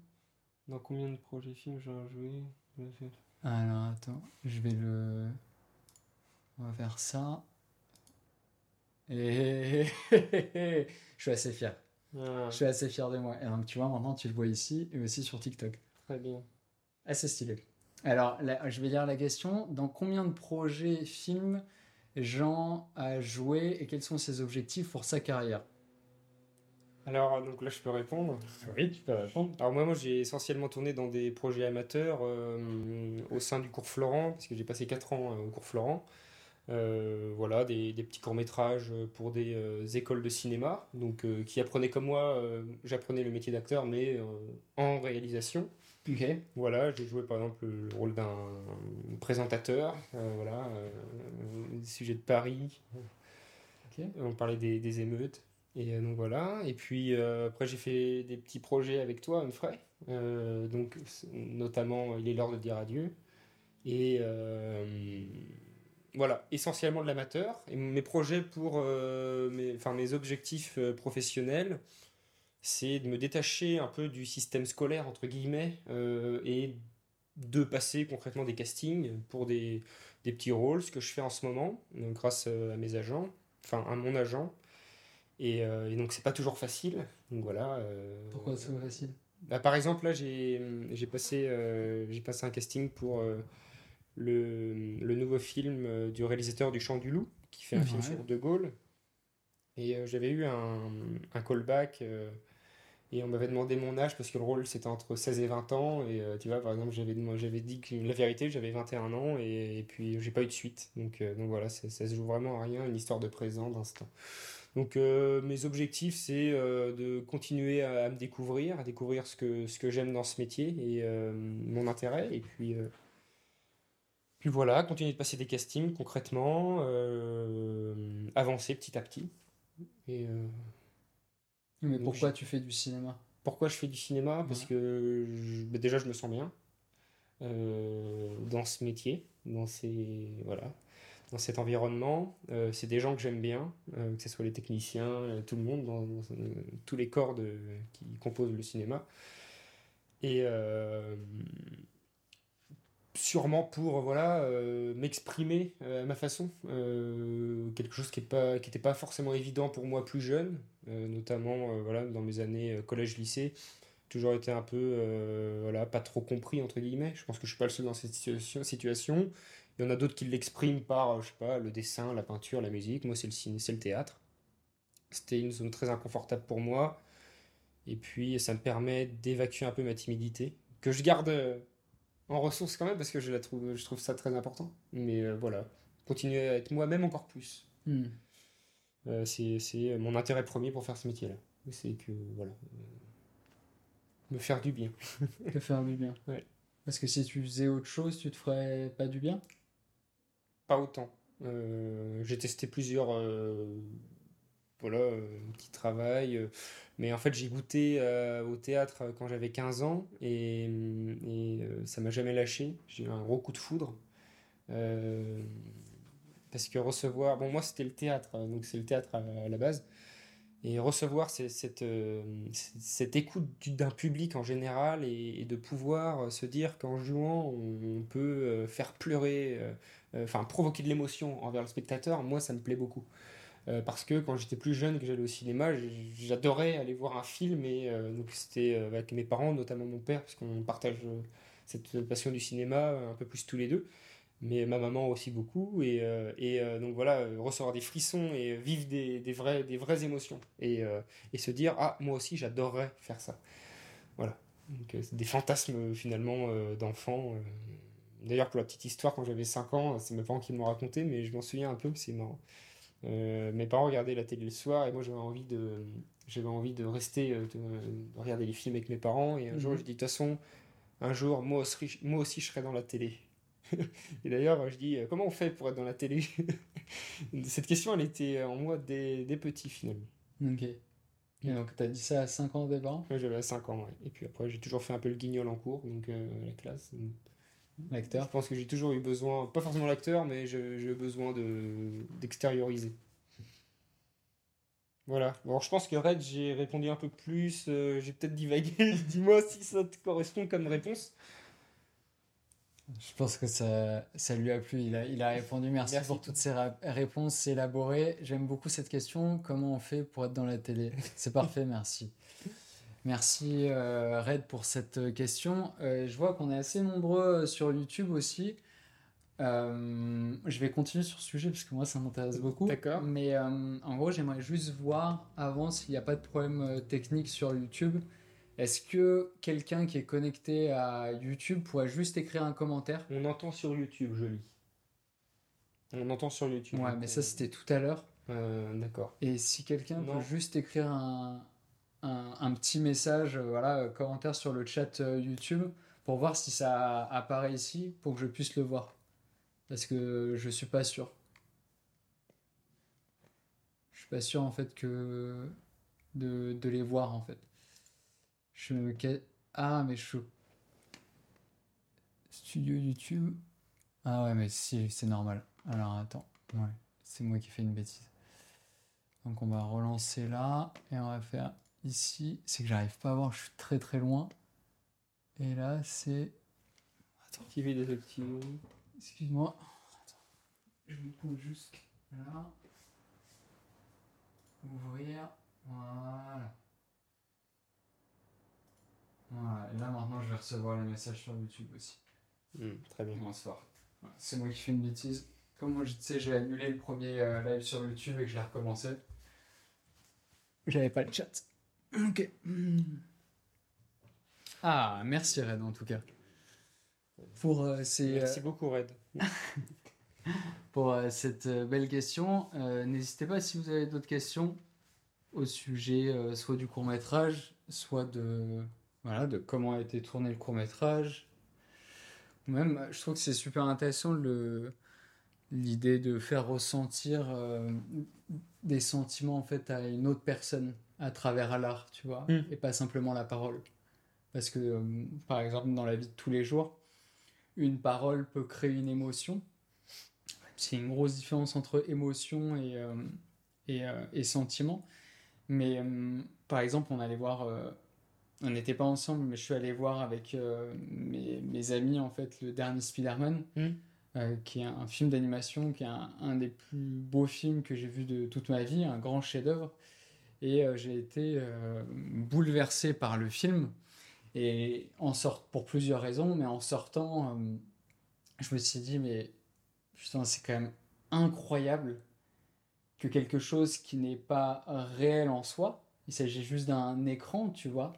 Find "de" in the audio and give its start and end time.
1.09-1.17, 13.11-13.19, 20.25-20.33, 40.23-40.29, 52.15-52.21, 62.51-62.57, 67.03-67.07, 72.99-73.09, 77.37-77.63, 98.25-98.37, 110.47-110.53, 113.21-113.29, 116.95-117.21, 125.13-125.17, 213.53-213.59, 225.45-225.57, 230.83-230.89, 265.45-265.85, 266.73-266.85, 267.31-267.47, 269.95-269.99, 291.33-292.07, 326.17-326.27, 356.15-356.53, 356.55-356.69, 418.07-418.65, 419.27-419.39, 425.99-426.19, 436.07-436.13, 458.05-458.27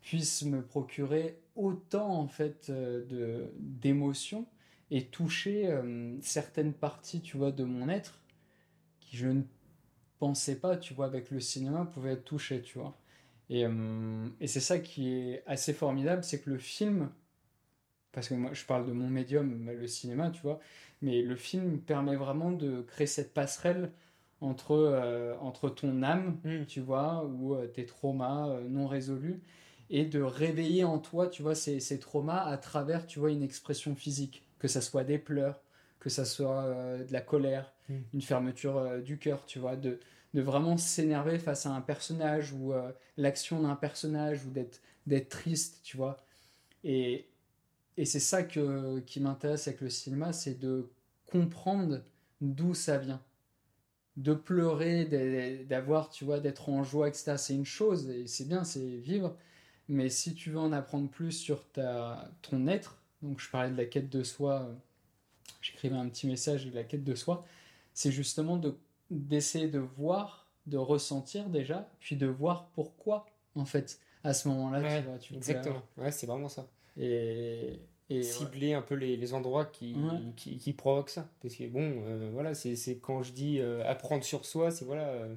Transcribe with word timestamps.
puisse 0.00 0.42
me 0.42 0.62
procurer 0.62 1.40
autant 1.56 2.14
en 2.14 2.26
fait 2.26 2.70
de 2.70 3.52
d'émotions 3.58 4.46
et 4.90 5.06
toucher 5.06 5.72
certaines 6.20 6.72
parties, 6.72 7.20
tu 7.20 7.36
vois, 7.36 7.52
de 7.52 7.64
mon 7.64 7.88
être 7.88 8.20
qui 9.00 9.16
je 9.16 9.28
ne 9.28 9.42
pensais 10.20 10.56
pas, 10.60 10.76
tu 10.78 10.94
vois, 10.94 11.06
avec 11.06 11.30
le 11.32 11.40
cinéma 11.40 11.86
pouvaient 11.92 12.12
être 12.14 12.24
touchées, 12.24 12.62
tu 12.62 12.78
vois. 12.78 12.96
Et, 13.50 13.66
euh, 13.66 14.28
et 14.40 14.46
c'est 14.48 14.60
ça 14.60 14.78
qui 14.80 15.10
est 15.10 15.42
assez 15.46 15.72
formidable, 15.74 16.24
c'est 16.24 16.40
que 16.42 16.50
le 16.50 16.58
film, 16.58 17.10
parce 18.12 18.28
que 18.28 18.34
moi 18.34 18.52
je 18.52 18.64
parle 18.64 18.86
de 18.86 18.92
mon 18.92 19.08
médium, 19.08 19.70
le 19.70 19.86
cinéma, 19.86 20.30
tu 20.30 20.42
vois, 20.42 20.60
mais 21.02 21.22
le 21.22 21.36
film 21.36 21.80
permet 21.80 22.16
vraiment 22.16 22.50
de 22.52 22.82
créer 22.82 23.06
cette 23.06 23.32
passerelle 23.34 23.92
entre, 24.40 24.72
euh, 24.72 25.36
entre 25.40 25.68
ton 25.70 26.02
âme, 26.02 26.40
Mm. 26.44 26.64
tu 26.66 26.80
vois, 26.80 27.24
ou 27.26 27.54
euh, 27.54 27.66
tes 27.68 27.86
traumas 27.86 28.60
non 28.68 28.86
résolus, 28.88 29.42
et 29.90 30.04
de 30.06 30.20
réveiller 30.22 30.84
en 30.84 30.98
toi, 30.98 31.28
tu 31.28 31.42
vois, 31.42 31.54
ces, 31.54 31.80
ces 31.80 31.98
traumas 32.00 32.42
à 32.44 32.56
travers, 32.58 33.06
tu 33.06 33.18
vois, 33.20 33.30
une 33.32 33.42
expression 33.42 33.94
physique, 33.96 34.44
que 34.58 34.68
ça 34.68 34.80
soit 34.80 35.04
des 35.04 35.18
pleurs, 35.18 35.60
que 36.00 36.10
ça 36.10 36.24
soit 36.24 36.64
de 36.98 37.12
la 37.12 37.20
colère, 37.20 37.72
Une 38.12 38.22
fermeture 38.22 38.78
euh, 38.78 39.00
du 39.00 39.18
cœur, 39.18 39.46
tu 39.46 39.58
vois, 39.58 39.76
de, 39.76 39.98
de 40.34 40.42
vraiment 40.42 40.76
s'énerver 40.76 41.38
face 41.38 41.66
à 41.66 41.70
un 41.70 41.80
personnage 41.80 42.52
ou 42.52 42.72
euh, 42.72 42.92
l'action 43.16 43.62
d'un 43.62 43.76
personnage 43.76 44.44
ou 44.46 44.50
d'être 45.06 45.28
triste, 45.28 45.80
tu 45.82 45.96
vois. 45.96 46.18
Et, 46.84 47.28
et 47.96 48.04
c'est 48.06 48.20
ça 48.20 48.42
que, 48.44 49.00
qui 49.00 49.20
m'intéresse 49.20 49.68
avec 49.68 49.80
le 49.82 49.90
cinéma, 49.90 50.32
c'est 50.32 50.58
de 50.60 50.90
comprendre 51.26 52.02
d'où 52.40 52.74
ça 52.74 52.98
vient. 52.98 53.22
De 54.16 54.34
pleurer, 54.34 55.04
d'a- 55.06 55.64
d'avoir, 55.64 56.10
tu 56.10 56.24
vois, 56.24 56.40
d'être 56.40 56.68
en 56.68 56.82
joie, 56.84 57.08
etc. 57.08 57.38
C'est 57.38 57.54
une 57.54 57.64
chose 57.64 58.08
et 58.10 58.26
c'est 58.26 58.46
bien, 58.48 58.64
c'est 58.64 58.80
vivre. 58.98 59.36
Mais 59.88 60.10
si 60.10 60.34
tu 60.34 60.50
veux 60.50 60.58
en 60.58 60.72
apprendre 60.72 61.10
plus 61.10 61.32
sur 61.32 61.68
ta, 61.72 62.30
ton 62.42 62.66
être, 62.68 62.98
donc 63.22 63.40
je 63.40 63.50
parlais 63.50 63.70
de 63.70 63.76
la 63.76 63.86
quête 63.86 64.10
de 64.10 64.22
soi, 64.24 64.62
euh, 64.62 64.74
j'écrivais 65.62 65.96
un 65.96 66.08
petit 66.08 66.26
message 66.26 66.66
de 66.66 66.74
la 66.74 66.84
quête 66.84 67.04
de 67.04 67.14
soi, 67.14 67.44
c'est 67.94 68.12
justement 68.12 68.56
de 68.56 68.76
d'essayer 69.10 69.68
de 69.68 69.78
voir, 69.80 70.46
de 70.66 70.76
ressentir 70.78 71.48
déjà, 71.48 71.88
puis 72.00 72.16
de 72.16 72.26
voir 72.26 72.68
pourquoi, 72.74 73.26
en 73.56 73.64
fait, 73.64 73.98
à 74.22 74.32
ce 74.34 74.46
moment-là, 74.48 74.80
Ouais, 74.80 75.04
tu 75.18 75.28
tu 75.28 75.34
Exactement. 75.34 75.82
Ouais, 75.96 76.12
c'est 76.12 76.26
vraiment 76.26 76.48
ça. 76.48 76.68
Et, 76.96 77.80
et 78.08 78.22
Cibler 78.22 78.74
un 78.74 78.82
peu 78.82 78.94
les, 78.94 79.16
les 79.16 79.34
endroits 79.34 79.64
qui, 79.64 79.94
Ouais. 79.94 80.18
qui, 80.36 80.58
qui 80.58 80.72
provoquent 80.72 81.10
ça. 81.10 81.28
Parce 81.42 81.54
que 81.56 81.66
bon, 81.68 82.02
euh, 82.06 82.30
voilà, 82.32 82.54
c'est 82.54 82.76
c'est 82.76 82.98
quand 82.98 83.22
je 83.22 83.32
dis 83.32 83.58
euh, 83.60 83.82
apprendre 83.88 84.22
sur 84.24 84.44
soi, 84.44 84.70
c'est 84.70 84.84
voilà. 84.84 85.08
euh, 85.08 85.34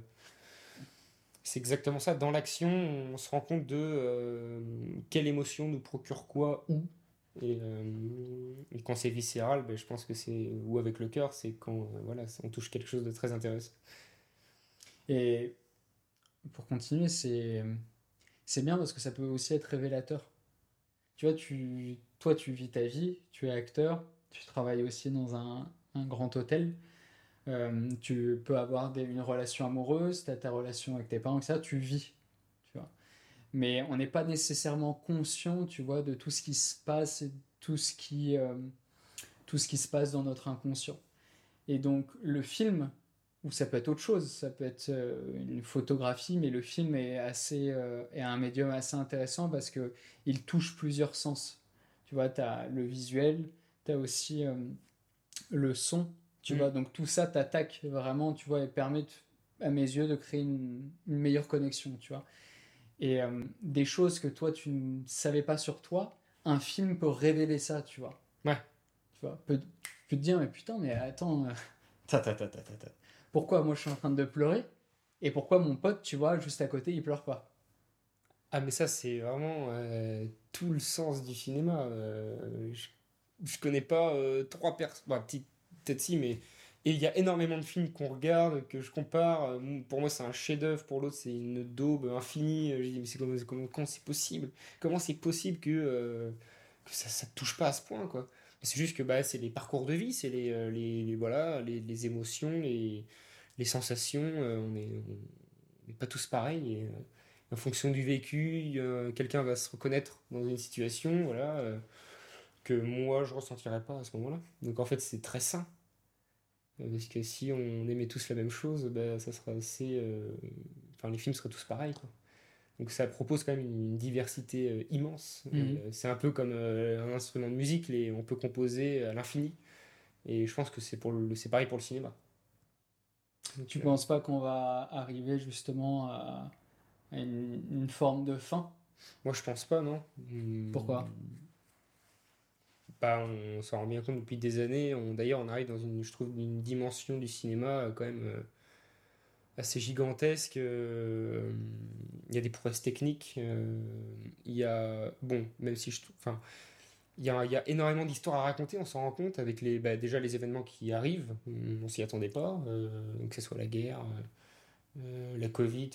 c'est 1.44 1.60
exactement 1.60 2.00
ça. 2.00 2.16
Dans 2.16 2.32
l'action, 2.32 2.70
on 2.70 3.18
se 3.18 3.30
rend 3.30 3.42
compte 3.42 3.66
de 3.66 4.62
quelle 5.10 5.28
émotion 5.28 5.68
nous 5.68 5.80
procure 5.80 6.26
quoi, 6.28 6.64
où. 6.70 6.84
Et, 7.42 7.58
euh, 7.62 8.54
quand 8.86 8.96
c'est 8.96 9.10
viscéral, 9.10 9.66
ben, 9.66 9.76
je 9.78 9.86
pense 9.86 10.06
que 10.06 10.14
c'est. 10.14 10.52
Ou 10.66 10.80
avec 10.80 11.00
le 11.00 11.08
cœur, 11.10 11.34
c'est 11.34 11.54
quand 11.54 11.84
euh, 11.96 12.02
voilà, 12.06 12.26
on 12.44 12.50
touche 12.50 12.70
quelque 12.70 12.88
chose 12.88 13.04
de 13.04 13.12
très 13.12 13.32
intéressant. 13.32 13.74
Et 15.10 15.56
pour 16.54 16.68
continuer, 16.68 17.08
c'est 17.10 17.64
c'est 18.46 18.64
bien 18.64 18.78
parce 18.78 18.94
que 18.94 19.00
ça 19.00 19.12
peut 19.12 19.26
aussi 19.28 19.54
être 19.54 19.66
révélateur. 19.66 20.30
tu 21.18 21.26
vois, 21.28 21.36
tu, 21.36 21.98
toi, 22.20 22.36
tu 22.36 22.52
vis 22.54 22.70
ta 22.70 22.84
vie, 22.88 23.20
tu 23.32 23.48
es 23.48 23.52
acteur, 23.52 24.04
tu 24.32 24.46
travailles 24.46 24.84
aussi 24.84 25.12
dans 25.12 25.36
un, 25.36 25.72
un 25.96 26.06
grand 26.06 26.36
hôtel. 26.38 26.76
Euh, 27.48 27.90
tu 28.02 28.42
peux 28.46 28.58
avoir 28.58 28.98
une 28.98 29.22
relation 29.22 29.66
amoureuse, 29.66 30.26
tu 30.26 30.32
as 30.32 30.38
ta 30.38 30.52
relation 30.52 30.96
avec 30.96 31.10
tes 31.10 31.20
parents, 31.20 31.40
etc. 31.40 31.60
Tu 31.62 31.78
vis. 31.78 32.14
Mais 33.54 33.84
on 33.90 33.98
n'est 33.98 34.08
pas 34.08 34.24
nécessairement 34.24 34.94
conscient, 34.94 35.66
tu 35.66 35.84
vois, 35.84 36.02
de 36.02 36.14
tout 36.16 36.32
ce 36.32 36.42
qui 36.42 36.54
se 36.56 36.76
passe 36.84 37.22
et 37.22 37.32
tout 37.60 37.78
ce 37.78 37.94
qui, 37.94 38.36
euh, 38.38 38.56
tout 39.46 39.58
ce 39.58 39.68
qui 39.68 39.78
se 39.78 39.88
passe 39.88 40.12
dans 40.12 40.24
notre 40.24 40.48
inconscient. 40.48 41.00
Et 41.68 41.80
donc, 41.80 42.08
le 42.24 42.42
film, 42.42 42.90
ou 43.44 43.52
ça 43.52 43.66
peut 43.66 43.78
être 43.78 43.88
autre 43.90 44.02
chose, 44.02 44.30
ça 44.32 44.50
peut 44.50 44.66
être 44.66 44.90
euh, 44.90 45.38
une 45.50 45.64
photographie, 45.64 46.38
mais 46.38 46.50
le 46.50 46.62
film 46.62 46.96
est, 46.96 47.20
assez, 47.20 47.70
euh, 47.72 48.04
est 48.14 48.22
un 48.22 48.38
médium 48.38 48.70
assez 48.72 48.96
intéressant 48.98 49.50
parce 49.50 49.70
que 49.70 49.94
il 50.26 50.44
touche 50.44 50.76
plusieurs 50.76 51.16
sens. 51.16 51.62
Tu 52.06 52.16
vois, 52.16 52.30
tu 52.30 52.42
as 52.42 52.68
le 52.70 52.84
visuel, 52.86 53.50
tu 53.86 53.92
as 53.92 53.98
aussi 53.98 54.46
le 55.50 55.74
son, 55.74 56.08
tu 56.42 56.56
Mm. 56.56 56.58
vois, 56.58 56.70
donc 56.72 56.94
tout 56.94 57.06
ça 57.06 57.28
t'attaque 57.28 57.82
vraiment, 57.84 58.34
tu 58.34 58.48
vois, 58.48 58.64
et 58.64 58.68
permet, 58.68 59.06
à 59.62 59.70
mes 59.70 59.82
yeux, 59.82 60.08
de 60.08 60.16
créer 60.16 60.42
une, 60.42 60.90
une 61.08 61.18
meilleure 61.20 61.48
connexion, 61.48 61.98
tu 62.00 62.14
vois. 62.14 62.26
Et 63.04 63.22
euh, 63.22 63.44
des 63.62 63.84
choses 63.84 64.18
que 64.18 64.30
toi, 64.30 64.54
tu 64.54 64.70
ne 64.70 65.04
savais 65.06 65.42
pas 65.44 65.58
sur 65.58 65.82
toi, 65.82 66.18
un 66.46 66.58
film 66.58 66.98
peut 66.98 67.10
révéler 67.10 67.60
ça, 67.60 67.82
tu 67.82 68.00
vois. 68.00 68.18
Ouais. 68.46 68.56
Tu 69.16 69.20
vois, 69.20 69.38
peut, 69.46 69.60
peut 70.08 70.16
te 70.16 70.22
dire, 70.22 70.40
mais 70.40 70.48
putain, 70.48 70.78
mais 70.78 70.94
attends, 70.94 71.46
euh, 71.46 71.52
ta, 72.08 72.22
ta, 72.22 72.34
ta, 72.34 72.48
ta, 72.48 72.62
ta, 72.62 72.74
ta. 72.76 72.88
pourquoi 73.34 73.62
moi 73.62 73.76
je 73.76 73.82
suis 73.82 73.90
en 73.90 73.98
train 73.98 74.10
de 74.10 74.24
pleurer 74.24 74.64
et 75.22 75.32
pourquoi 75.32 75.60
mon 75.60 75.76
pote, 75.76 76.02
tu 76.02 76.16
vois, 76.16 76.40
juste 76.40 76.62
à 76.62 76.68
côté, 76.68 76.94
il 76.94 77.04
pleure 77.04 77.26
pas? 77.26 77.54
Ah, 78.52 78.62
mais 78.62 78.72
ça, 78.72 78.88
c'est 78.88 79.20
vraiment 79.20 79.68
euh, 79.72 80.26
tout 80.54 80.72
le 80.72 80.80
sens 80.80 81.26
du 81.26 81.36
cinéma. 81.36 81.82
Euh, 81.82 82.72
je, 82.72 82.88
je 83.44 83.58
connais 83.60 83.82
pas 83.82 84.14
trois 84.50 84.78
personnes, 84.78 85.04
bah, 85.08 85.26
peut-être 85.28 86.00
si, 86.00 86.16
mais 86.16 86.40
et 86.86 86.92
il 86.92 86.98
y 86.98 87.08
a 87.08 87.16
énormément 87.18 87.58
de 87.58 87.64
films 87.64 87.92
qu'on 87.92 88.08
regarde, 88.10 88.68
que 88.68 88.82
je 88.82 88.92
compare. 88.92 89.44
Euh, 89.52 89.60
Pour 89.90 90.00
moi, 90.02 90.10
c'est 90.10 90.24
un 90.24 90.32
chef-d'œuvre, 90.34 90.86
pour 90.86 91.02
l'autre, 91.02 91.16
c'est 91.16 91.32
une 91.32 91.64
daube 91.64 92.08
infinie. 92.16 92.72
Je 92.78 93.00
dis, 93.00 93.18
mais 93.22 93.40
comment, 93.46 93.86
c'est 93.86 94.04
possible? 94.04 94.50
Comment 94.80 95.00
c'est 95.00 95.14
possible 95.16 95.60
que, 95.60 95.70
euh, 95.72 96.32
que 96.86 96.92
ça, 96.94 97.10
ça 97.10 97.26
te 97.28 97.32
touche 97.36 97.58
pas 97.58 97.68
à 97.70 97.74
ce 97.74 97.82
point, 97.82 98.08
quoi? 98.08 98.30
C'est 98.62 98.78
juste 98.78 98.96
que 98.96 99.04
bah, 99.04 99.24
c'est 99.24 99.38
les 99.40 99.50
parcours 99.50 99.86
de 99.86 99.94
vie, 99.94 100.14
c'est 100.14 100.30
les, 100.30 100.52
euh, 100.52 100.70
les, 100.72 101.16
voilà, 101.16 101.62
les, 101.62 102.06
émotions, 102.06 102.50
les, 102.62 103.06
sensations. 103.66 104.22
euh, 104.24 104.60
on 104.60 104.76
est, 104.76 105.04
n'est 105.88 105.94
pas 105.94 106.08
tous 106.08 106.28
pareils. 106.28 106.78
Euh, 106.84 106.90
en 107.52 107.56
fonction 107.56 107.92
du 107.92 108.02
vécu, 108.04 108.74
euh, 108.78 109.12
quelqu'un 109.12 109.44
va 109.44 109.56
se 109.56 109.70
reconnaître 109.70 110.20
dans 110.32 110.44
une 110.46 110.58
situation, 110.58 111.26
voilà, 111.26 111.58
euh, 111.58 111.78
que 112.64 112.74
moi 112.74 113.24
je 113.26 113.34
ressentirais 113.34 113.84
pas 113.84 114.00
à 114.00 114.04
ce 114.04 114.16
moment-là. 114.18 114.40
Donc 114.62 114.80
en 114.80 114.86
fait, 114.86 115.02
c'est 115.02 115.22
très 115.22 115.40
sain. 115.40 115.68
Parce 116.80 117.06
que 117.08 117.22
si 117.24 117.52
on 117.52 117.88
aimait 117.88 118.08
tous 118.08 118.30
la 118.30 118.36
même 118.36 118.50
chose, 118.50 118.86
ben, 118.88 119.20
ça 119.20 119.32
serait 119.32 119.56
assez. 119.56 119.98
euh, 120.00 120.32
Enfin, 120.98 121.12
les 121.12 121.18
films 121.18 121.34
seraient 121.34 121.50
tous 121.50 121.64
pareils, 121.66 121.94
quoi. 121.94 122.10
Donc 122.80 122.92
ça 122.92 123.08
propose 123.08 123.44
quand 123.44 123.54
même 123.56 123.66
une, 123.66 123.98
diversité 123.98 124.70
euh, 124.70 124.84
immense. 124.92 125.44
Mhm. 125.52 125.78
Euh, 125.78 125.92
c'est 125.92 126.10
un 126.10 126.16
peu 126.16 126.32
comme 126.32 126.52
euh, 126.54 127.04
un 127.06 127.14
instrument 127.16 127.50
de 127.50 127.54
musique, 127.56 127.88
les, 127.88 128.12
on 128.12 128.24
peut 128.24 128.36
composer 128.36 129.06
à 129.06 129.14
l'infini. 129.14 129.54
Et 130.26 130.48
je 130.48 130.54
pense 130.56 130.70
que 130.70 130.82
c'est 130.82 130.98
pour 130.98 131.12
le, 131.12 131.36
c'est 131.36 131.50
pareil 131.50 131.68
pour 131.68 131.78
le 131.78 131.84
cinéma. 131.84 132.16
Donc, 133.58 133.68
Tu 133.68 133.80
euh, 133.80 133.82
penses 133.82 134.06
pas 134.08 134.20
qu'on 134.20 134.40
va 134.40 134.88
arriver 134.92 135.40
justement 135.40 136.10
à, 136.10 136.52
à 137.12 137.20
une, 137.20 137.64
une 137.72 137.90
forme 137.90 138.26
de 138.26 138.38
fin? 138.38 138.72
Moi, 139.26 139.34
je 139.34 139.42
pense 139.44 139.66
pas, 139.66 139.82
non. 139.82 140.02
Hmm. 140.18 140.72
Pourquoi 140.72 141.08
On 143.04 143.62
s'en 143.62 143.80
rend 143.80 143.88
bien 143.88 144.02
compte 144.02 144.20
depuis 144.20 144.38
des 144.38 144.60
années. 144.60 144.96
D'ailleurs, 145.14 145.40
on 145.40 145.50
arrive 145.50 145.68
dans 145.68 145.78
une, 145.78 146.04
je 146.04 146.12
trouve, 146.12 146.30
une 146.38 146.62
dimension 146.62 147.18
du 147.18 147.28
cinéma 147.28 147.68
euh, 147.68 147.92
quand 147.92 148.06
même 148.06 148.26
euh, 148.26 148.42
assez 149.58 149.80
gigantesque. 149.80 150.58
euh, 150.58 151.52
Il 152.30 152.36
y 152.36 152.38
a 152.38 152.42
des 152.42 152.50
prouesses 152.50 152.82
techniques. 152.82 153.40
Il 154.46 154.54
y 154.54 154.64
a, 154.64 155.12
bon, 155.22 155.46
même 155.60 155.76
si 155.76 155.92
je 155.92 156.02
il 157.20 157.26
y 157.26 157.30
a, 157.30 157.70
énormément 157.70 158.06
d'histoires 158.06 158.38
à 158.38 158.44
raconter. 158.44 158.80
On 158.80 158.86
s'en 158.86 159.02
rend 159.02 159.12
compte 159.12 159.38
avec 159.38 159.62
les, 159.62 159.78
bah, 159.78 159.98
déjà 159.98 160.20
les 160.20 160.36
événements 160.36 160.64
qui 160.64 160.92
arrivent. 160.92 161.36
On 161.84 161.88
s'y 161.88 162.02
attendait 162.02 162.30
pas, 162.30 162.60
que 163.30 163.36
ce 163.36 163.42
soit 163.42 163.58
la 163.58 163.68
guerre. 163.68 164.00
la 165.38 165.48
Covid, 165.50 165.92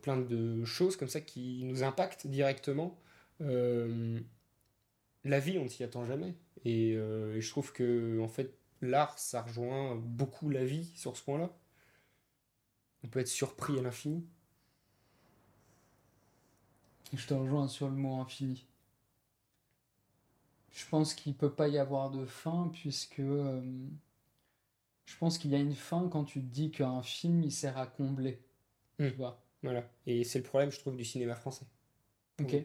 plein 0.00 0.16
de 0.16 0.64
choses 0.64 0.96
comme 0.96 1.08
ça 1.08 1.20
qui 1.20 1.64
nous 1.64 1.82
impactent 1.82 2.26
directement. 2.26 2.96
La 5.24 5.40
vie, 5.40 5.58
on 5.58 5.64
ne 5.64 5.68
s'y 5.68 5.84
attend 5.84 6.04
jamais. 6.04 6.34
Et, 6.64 6.94
euh, 6.96 7.36
et 7.36 7.40
je 7.40 7.50
trouve 7.50 7.72
que 7.72 8.20
en 8.20 8.28
fait, 8.28 8.54
l'art, 8.80 9.18
ça 9.18 9.42
rejoint 9.42 9.96
beaucoup 9.96 10.50
la 10.50 10.64
vie 10.64 10.92
sur 10.94 11.16
ce 11.16 11.22
point-là. 11.24 11.50
On 13.02 13.08
peut 13.08 13.20
être 13.20 13.28
surpris 13.28 13.78
à 13.78 13.82
l'infini. 13.82 14.24
Je 17.12 17.26
te 17.26 17.34
rejoins 17.34 17.68
sur 17.68 17.88
le 17.88 17.94
mot 17.94 18.20
infini. 18.20 18.66
Je 20.72 20.86
pense 20.88 21.14
qu'il 21.14 21.34
peut 21.34 21.52
pas 21.52 21.68
y 21.68 21.78
avoir 21.78 22.10
de 22.10 22.24
fin 22.26 22.70
puisque 22.72 23.20
euh, 23.20 23.62
je 25.04 25.16
pense 25.18 25.38
qu'il 25.38 25.52
y 25.52 25.54
a 25.54 25.58
une 25.58 25.74
fin 25.74 26.08
quand 26.08 26.24
tu 26.24 26.40
te 26.40 26.46
dis 26.46 26.70
qu'un 26.70 27.02
film 27.02 27.42
il 27.42 27.52
sert 27.52 27.78
à 27.78 27.86
combler. 27.86 28.40
Hmm. 28.98 29.08
Tu 29.08 29.14
vois? 29.14 29.40
Voilà. 29.62 29.88
Et 30.06 30.24
c'est 30.24 30.38
le 30.38 30.44
problème, 30.44 30.70
je 30.70 30.78
trouve, 30.78 30.96
du 30.96 31.04
cinéma 31.04 31.34
français. 31.36 31.66
Ok. 32.40 32.56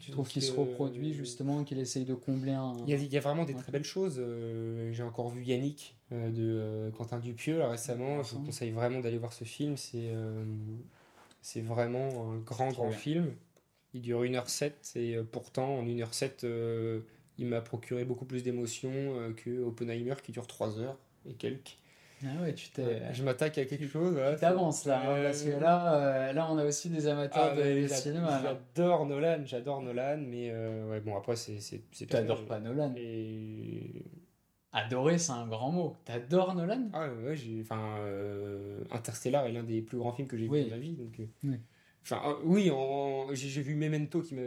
Tu 0.00 0.10
trouves 0.10 0.28
qu'il 0.28 0.42
se 0.42 0.52
que- 0.52 0.60
reproduit 0.60 1.14
justement, 1.14 1.64
qu'il 1.64 1.78
essaye 1.78 2.04
de 2.04 2.14
combler 2.14 2.52
un. 2.52 2.76
Il 2.86 2.90
y 2.90 2.94
a, 2.94 2.98
il 2.98 3.10
y 3.12 3.16
a 3.16 3.20
vraiment 3.20 3.44
des 3.44 3.54
Ouais. 3.54 3.60
très 3.60 3.72
belles 3.72 3.84
choses. 3.84 4.16
Euh, 4.18 4.92
j'ai 4.92 5.02
encore 5.02 5.30
vu 5.30 5.42
Yannick 5.44 5.96
euh, 6.12 6.30
de 6.30 6.42
euh, 6.42 6.90
Quentin 6.90 7.18
Dupieux 7.18 7.58
là, 7.58 7.68
récemment. 7.70 8.22
Je 8.22 8.34
vous 8.34 8.42
conseille 8.44 8.70
vraiment 8.70 9.00
d'aller 9.00 9.16
voir 9.18 9.32
ce 9.32 9.44
film. 9.44 9.76
C'est 9.78 10.10
euh, 10.12 10.44
c'est 11.40 11.62
vraiment 11.62 12.32
un 12.32 12.36
grand, 12.38 12.70
grand 12.70 12.88
bien. 12.88 12.96
film. 12.98 13.32
Il 13.94 14.02
dure 14.02 14.22
1h07 14.24 14.72
et 14.96 15.16
euh, 15.16 15.22
pourtant, 15.24 15.78
en 15.78 15.84
1h07, 15.86 16.44
euh, 16.44 17.00
il 17.38 17.46
m'a 17.46 17.60
procuré 17.62 18.04
beaucoup 18.04 18.24
plus 18.26 18.42
d'émotions 18.42 18.90
euh, 18.94 19.32
que 19.32 19.62
Oppenheimer 19.62 20.14
qui 20.22 20.32
dure 20.32 20.46
3 20.46 20.78
heures 20.80 20.98
et 21.26 21.32
quelques. 21.34 21.78
Ah 22.24 22.42
ouais, 22.42 22.54
tu 22.54 22.70
t'es. 22.70 23.12
Je 23.12 23.22
m'attaque 23.24 23.58
à 23.58 23.64
quelque 23.64 23.86
chose. 23.86 24.16
Tu 24.34 24.40
t'avances 24.40 24.84
là, 24.84 25.00
hein, 25.00 25.16
Euh, 25.16 25.24
parce 25.24 25.42
que 25.42 25.50
là, 25.50 25.94
euh, 25.94 26.32
là, 26.32 26.48
on 26.50 26.58
a 26.58 26.64
aussi 26.64 26.88
des 26.88 27.06
amateurs 27.06 27.52
ah, 27.52 27.56
de, 27.56 27.86
cinéma. 27.88 28.40
J'adore 28.42 29.06
Nolan, 29.06 29.42
j'adore 29.44 29.82
Nolan, 29.82 30.18
mais 30.18 30.50
euh, 30.52 30.88
ouais, 30.90 31.00
bon, 31.00 31.16
après, 31.16 31.36
c'est 31.36 31.58
T'adores 32.08 32.44
pas 32.46 32.60
Nolan. 32.60 32.94
Et 32.96 34.04
Adorer, 34.72 35.18
c'est 35.18 35.32
un 35.32 35.46
grand 35.46 35.70
mot. 35.70 35.96
T'adores 36.04 36.54
Nolan? 36.54 36.88
Ah 36.92 37.08
ouais, 37.12 37.36
j'ai, 37.36 37.60
enfin, 37.62 37.96
euh, 38.00 38.82
Interstellar 38.90 39.46
est 39.46 39.52
l'un 39.52 39.64
des 39.64 39.82
plus 39.82 39.98
grands 39.98 40.12
films 40.12 40.28
que 40.28 40.36
j'ai 40.36 40.48
Oui. 40.48 40.60
vu 40.60 40.64
de 40.66 40.70
ma 40.70 40.78
vie, 40.78 40.92
donc. 40.92 41.20
Oui. 41.44 41.56
Enfin, 42.02 42.36
oui, 42.44 42.70
en- 42.70 43.28
j'ai 43.32 43.62
vu 43.62 43.74
Memento 43.74 44.22
qui 44.22 44.34
m'a 44.34 44.42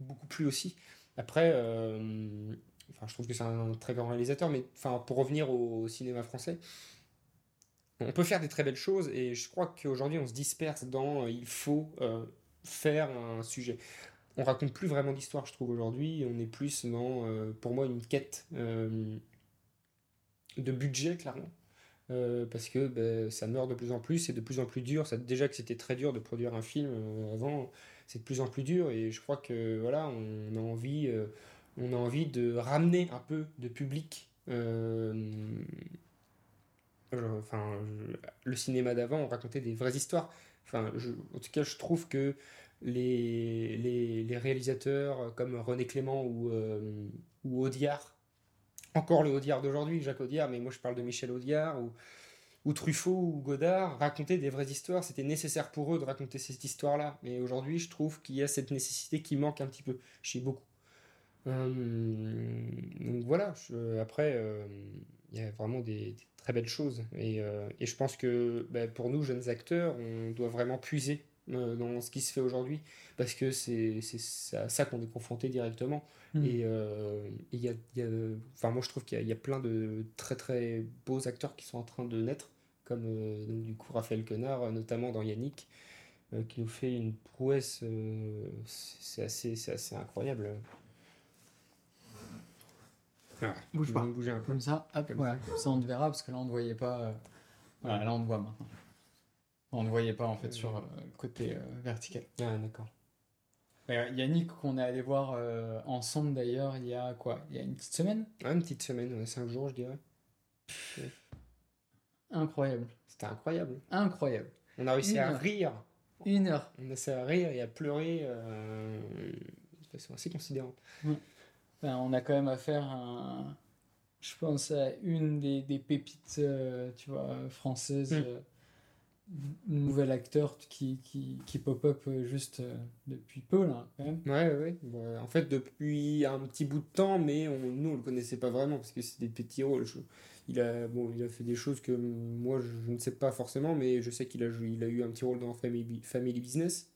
beaucoup 0.00 0.26
plu 0.26 0.46
aussi. 0.46 0.76
Après, 1.16 1.50
enfin, 1.52 3.06
je 3.06 3.14
trouve 3.14 3.26
que 3.26 3.34
c'est 3.34 3.44
un 3.44 3.72
très 3.80 3.94
grand 3.94 4.08
réalisateur, 4.08 4.48
mais 4.48 4.64
enfin, 4.74 5.02
pour 5.06 5.16
revenir 5.18 5.50
au 5.50 5.88
cinéma 5.88 6.22
français, 6.22 6.58
on 8.00 8.12
peut 8.12 8.24
faire 8.24 8.40
des 8.40 8.48
très 8.48 8.64
belles 8.64 8.76
choses 8.76 9.08
et 9.08 9.34
je 9.34 9.48
crois 9.50 9.74
qu'aujourd'hui 9.80 10.18
on 10.18 10.26
se 10.26 10.32
disperse 10.32 10.84
dans 10.84 11.24
euh, 11.24 11.30
il 11.30 11.46
faut 11.46 11.90
euh, 12.00 12.24
faire 12.64 13.10
un 13.10 13.42
sujet. 13.42 13.78
On 14.36 14.44
raconte 14.44 14.72
plus 14.72 14.86
vraiment 14.86 15.12
d'histoire, 15.12 15.46
je 15.46 15.52
trouve, 15.52 15.70
aujourd'hui. 15.70 16.24
On 16.32 16.38
est 16.38 16.46
plus 16.46 16.86
dans, 16.86 17.26
euh, 17.26 17.50
pour 17.60 17.74
moi, 17.74 17.86
une 17.86 18.00
quête 18.00 18.46
de 18.52 19.20
budget, 20.56 21.16
clairement. 21.16 21.50
Parce 22.06 22.68
que 22.68 22.86
ben, 22.86 23.32
ça 23.32 23.48
meurt 23.48 23.68
de 23.68 23.74
plus 23.74 23.90
en 23.90 23.98
plus, 23.98 24.20
c'est 24.20 24.32
de 24.32 24.40
plus 24.40 24.60
en 24.60 24.64
plus 24.66 24.82
dur. 24.82 25.08
Ça, 25.08 25.16
déjà 25.16 25.48
que 25.48 25.56
c'était 25.56 25.74
très 25.74 25.96
dur 25.96 26.12
de 26.12 26.20
produire 26.20 26.54
un 26.54 26.62
film 26.62 26.88
avant, 27.32 27.72
c'est 28.06 28.20
de 28.20 28.24
plus 28.24 28.40
en 28.40 28.46
plus 28.46 28.62
dur. 28.62 28.90
Et 28.90 29.10
je 29.10 29.20
crois 29.20 29.38
que 29.38 29.80
voilà, 29.80 30.06
on 30.06 30.54
a 30.56 30.60
envie, 30.60 31.12
on 31.76 31.92
a 31.92 31.96
envie 31.96 32.26
de 32.26 32.54
ramener 32.54 33.08
un 33.10 33.18
peu 33.18 33.44
de 33.58 33.66
public. 33.66 34.30
Euh, 37.14 37.38
enfin, 37.40 37.80
le 38.44 38.56
cinéma 38.56 38.94
d'avant, 38.94 39.18
on 39.18 39.28
racontait 39.28 39.60
des 39.60 39.74
vraies 39.74 39.96
histoires. 39.96 40.30
Enfin, 40.66 40.92
je- 40.96 41.10
en 41.34 41.38
tout 41.38 41.50
cas, 41.50 41.62
je 41.62 41.76
trouve 41.76 42.08
que 42.08 42.36
les, 42.82 44.26
réalisateurs 44.42 45.34
comme 45.34 45.56
René 45.56 45.86
Clément 45.86 46.24
ou, 46.24 46.50
euh, 46.50 47.08
Audiard, 47.44 48.16
encore 48.94 49.22
le 49.22 49.30
Audiard 49.30 49.62
d'aujourd'hui, 49.62 50.02
Jacques 50.02 50.20
Audiard, 50.20 50.48
mais 50.50 50.60
moi 50.60 50.70
je 50.72 50.78
parle 50.78 50.94
de 50.94 51.02
Michel 51.02 51.30
Audiard 51.30 51.80
ou, 52.64 52.72
Truffaut 52.74 53.16
ou 53.16 53.40
Godard, 53.40 53.98
racontaient 53.98 54.36
des 54.38 54.50
vraies 54.50 54.66
histoires. 54.66 55.02
C'était 55.02 55.22
nécessaire 55.22 55.70
pour 55.72 55.94
eux 55.94 55.98
de 55.98 56.04
raconter 56.04 56.38
cette 56.38 56.62
histoire-là. 56.64 57.18
Mais 57.22 57.40
aujourd'hui, 57.40 57.78
je 57.78 57.88
trouve 57.88 58.20
qu'il 58.20 58.34
y 58.34 58.42
a 58.42 58.48
cette 58.48 58.70
nécessité 58.70 59.22
qui 59.22 59.36
manque 59.36 59.62
un 59.62 59.66
petit 59.66 59.82
peu 59.82 59.98
chez 60.22 60.40
beaucoup. 60.40 60.64
Euh, 61.46 61.72
donc 63.00 63.24
voilà, 63.24 63.54
après, 64.00 64.34
euh, 64.36 64.66
il 65.32 65.38
y 65.38 65.42
a 65.42 65.50
vraiment 65.52 65.80
des, 65.80 66.12
des 66.12 66.26
très 66.36 66.52
belles 66.52 66.68
choses. 66.68 67.02
Et, 67.16 67.40
euh, 67.40 67.68
et 67.80 67.86
je 67.86 67.96
pense 67.96 68.16
que 68.16 68.66
bah, 68.70 68.86
pour 68.88 69.10
nous, 69.10 69.22
jeunes 69.22 69.48
acteurs, 69.48 69.96
on 69.98 70.30
doit 70.32 70.48
vraiment 70.48 70.78
puiser 70.78 71.24
euh, 71.52 71.76
dans 71.76 72.00
ce 72.02 72.10
qui 72.10 72.20
se 72.20 72.32
fait 72.32 72.40
aujourd'hui, 72.40 72.80
parce 73.16 73.32
que 73.32 73.52
c'est 73.52 74.00
à 74.52 74.68
ça 74.68 74.84
qu'on 74.84 75.00
est 75.00 75.10
confronté 75.10 75.48
directement. 75.48 76.04
Mm. 76.34 76.44
Et 76.44 76.60
euh, 76.64 77.26
y 77.52 77.68
a, 77.68 77.72
y 77.96 78.02
a, 78.02 78.06
enfin, 78.54 78.70
moi 78.70 78.82
je 78.82 78.88
trouve 78.90 79.04
qu'il 79.04 79.20
y, 79.22 79.24
y, 79.24 79.32
a 79.32 79.36
plein 79.36 79.58
de 79.58 80.04
très 80.18 80.36
très 80.36 80.84
beaux 81.06 81.26
acteurs 81.26 81.56
qui 81.56 81.64
sont 81.64 81.78
en 81.78 81.82
train 81.82 82.04
de 82.04 82.20
naître, 82.20 82.50
comme 82.84 83.04
euh, 83.06 83.46
donc, 83.46 83.64
du 83.64 83.74
coup 83.74 83.92
Raphaël 83.94 84.24
Quenard, 84.24 84.70
notamment 84.72 85.10
dans 85.10 85.22
Yannick, 85.22 85.68
qui 86.50 86.60
nous 86.60 86.68
fait 86.68 86.94
une 86.94 87.14
prouesse, 87.14 87.82
c'est 88.66 89.22
assez, 89.22 89.52
assez 89.70 89.96
incroyable. 89.96 90.50
Ah, 93.42 93.54
bouge 93.74 93.92
pas. 93.92 94.02
Bouger 94.04 94.32
un 94.32 94.40
peu. 94.40 94.46
Comme 94.46 94.60
ça, 94.60 94.88
hop, 94.94 95.06
Comme 95.06 95.16
voilà. 95.16 95.38
Ça. 95.56 95.70
on 95.70 95.80
te 95.80 95.86
verra 95.86 96.06
parce 96.06 96.22
que 96.22 96.30
là 96.32 96.38
on 96.38 96.44
ne 96.44 96.50
voyait 96.50 96.74
pas. 96.74 97.00
euh, 97.02 97.12
Voilà, 97.82 98.04
là 98.04 98.12
on 98.14 98.20
te 98.20 98.26
voit 98.26 98.38
maintenant. 98.38 98.66
On 99.72 99.82
ne 99.82 99.88
voyait 99.90 100.14
pas 100.14 100.26
en 100.26 100.36
fait 100.36 100.52
sur 100.52 100.76
euh, 100.76 100.80
le 101.04 101.16
côté 101.16 101.54
euh, 101.54 101.60
vertical. 101.82 102.24
Ah, 102.40 102.56
d'accord. 102.56 102.86
Yannick, 103.88 104.48
qu'on 104.48 104.76
est 104.76 104.82
allé 104.82 105.00
voir 105.00 105.32
euh, 105.36 105.80
ensemble 105.86 106.34
d'ailleurs 106.34 106.76
il 106.76 106.84
y 106.86 106.94
a 106.94 107.14
quoi? 107.14 107.40
Il 107.50 107.56
y 107.56 107.58
a 107.58 107.62
une 107.62 107.74
petite 107.74 107.94
semaine? 107.94 108.26
Ah, 108.44 108.52
une 108.52 108.60
petite 108.60 108.82
semaine, 108.82 109.12
ouais, 109.18 109.24
cinq 109.26 109.48
jours, 109.48 109.68
je 109.70 109.74
dirais. 109.74 109.98
Incroyable. 112.30 112.86
C'était 113.06 113.26
incroyable. 113.26 113.80
Incroyable. 113.90 114.50
On 114.78 114.86
a 114.86 114.92
réussi 114.94 115.12
Une 115.12 115.18
à 115.18 115.30
heure. 115.32 115.40
rire. 115.40 115.72
Une 116.26 116.48
heure. 116.48 116.70
On 116.78 116.82
a 116.84 116.88
réussi 116.88 117.10
à 117.10 117.24
rire 117.24 117.48
et 117.50 117.60
à 117.62 117.66
pleurer 117.66 118.20
euh, 118.24 119.00
de 119.80 119.86
façon 119.86 120.14
assez 120.14 120.28
considérable. 120.30 120.74
Ben, 121.82 121.96
on 121.96 122.12
a 122.12 122.20
quand 122.20 122.34
même 122.34 122.48
affaire 122.48 122.84
à, 122.84 122.94
un- 122.96 123.56
je 124.20 124.34
pense, 124.40 124.70
à 124.72 124.94
une 125.02 125.40
des, 125.40 125.62
des 125.62 125.78
pépites, 125.78 126.36
euh, 126.38 126.92
tu 126.96 127.10
vois, 127.10 127.48
françaises. 127.50 128.12
Mm. 128.14 128.24
euh, 128.26 128.40
nouvel 129.66 130.10
acteur 130.10 130.56
qui, 130.58 130.98
qui, 131.02 131.38
qui 131.46 131.58
pop-up 131.58 132.02
euh, 132.08 132.24
juste 132.24 132.62
depuis 133.06 133.40
peu, 133.42 133.66
là, 133.66 133.86
quand 133.96 134.04
même. 134.04 134.20
Ouais, 134.26 134.54
ouais, 134.54 135.16
en 135.18 135.26
fait, 135.26 135.48
depuis 135.48 136.24
un 136.24 136.38
petit 136.40 136.64
bout 136.64 136.78
de 136.78 136.86
temps, 136.94 137.18
mais 137.18 137.46
on, 137.48 137.58
nous, 137.58 137.90
on 137.90 137.96
le 137.96 138.02
connaissait 138.02 138.38
pas 138.38 138.50
vraiment 138.50 138.76
parce 138.76 138.92
que 138.92 139.02
c'est 139.02 139.20
des 139.20 139.28
petits 139.28 139.62
rôles. 139.62 139.84
Je- 139.84 139.98
il 140.48 140.60
a, 140.60 140.88
bon, 140.88 141.10
il 141.14 141.22
a 141.22 141.28
fait 141.28 141.44
des 141.44 141.54
choses 141.54 141.80
que 141.82 141.92
moi, 141.92 142.58
je, 142.60 142.68
je 142.86 142.90
ne 142.92 142.98
sais 142.98 143.10
pas 143.10 143.30
forcément, 143.32 143.74
mais 143.74 144.00
je 144.00 144.10
sais 144.10 144.26
qu'il 144.26 144.42
a, 144.42 144.46
il 144.62 144.82
a 144.82 144.86
eu 144.86 145.02
un 145.02 145.08
petit 145.10 145.26
rôle 145.26 145.40
dans 145.40 145.52
Family, 145.52 146.00
Family 146.02 146.40
Business, 146.40 146.88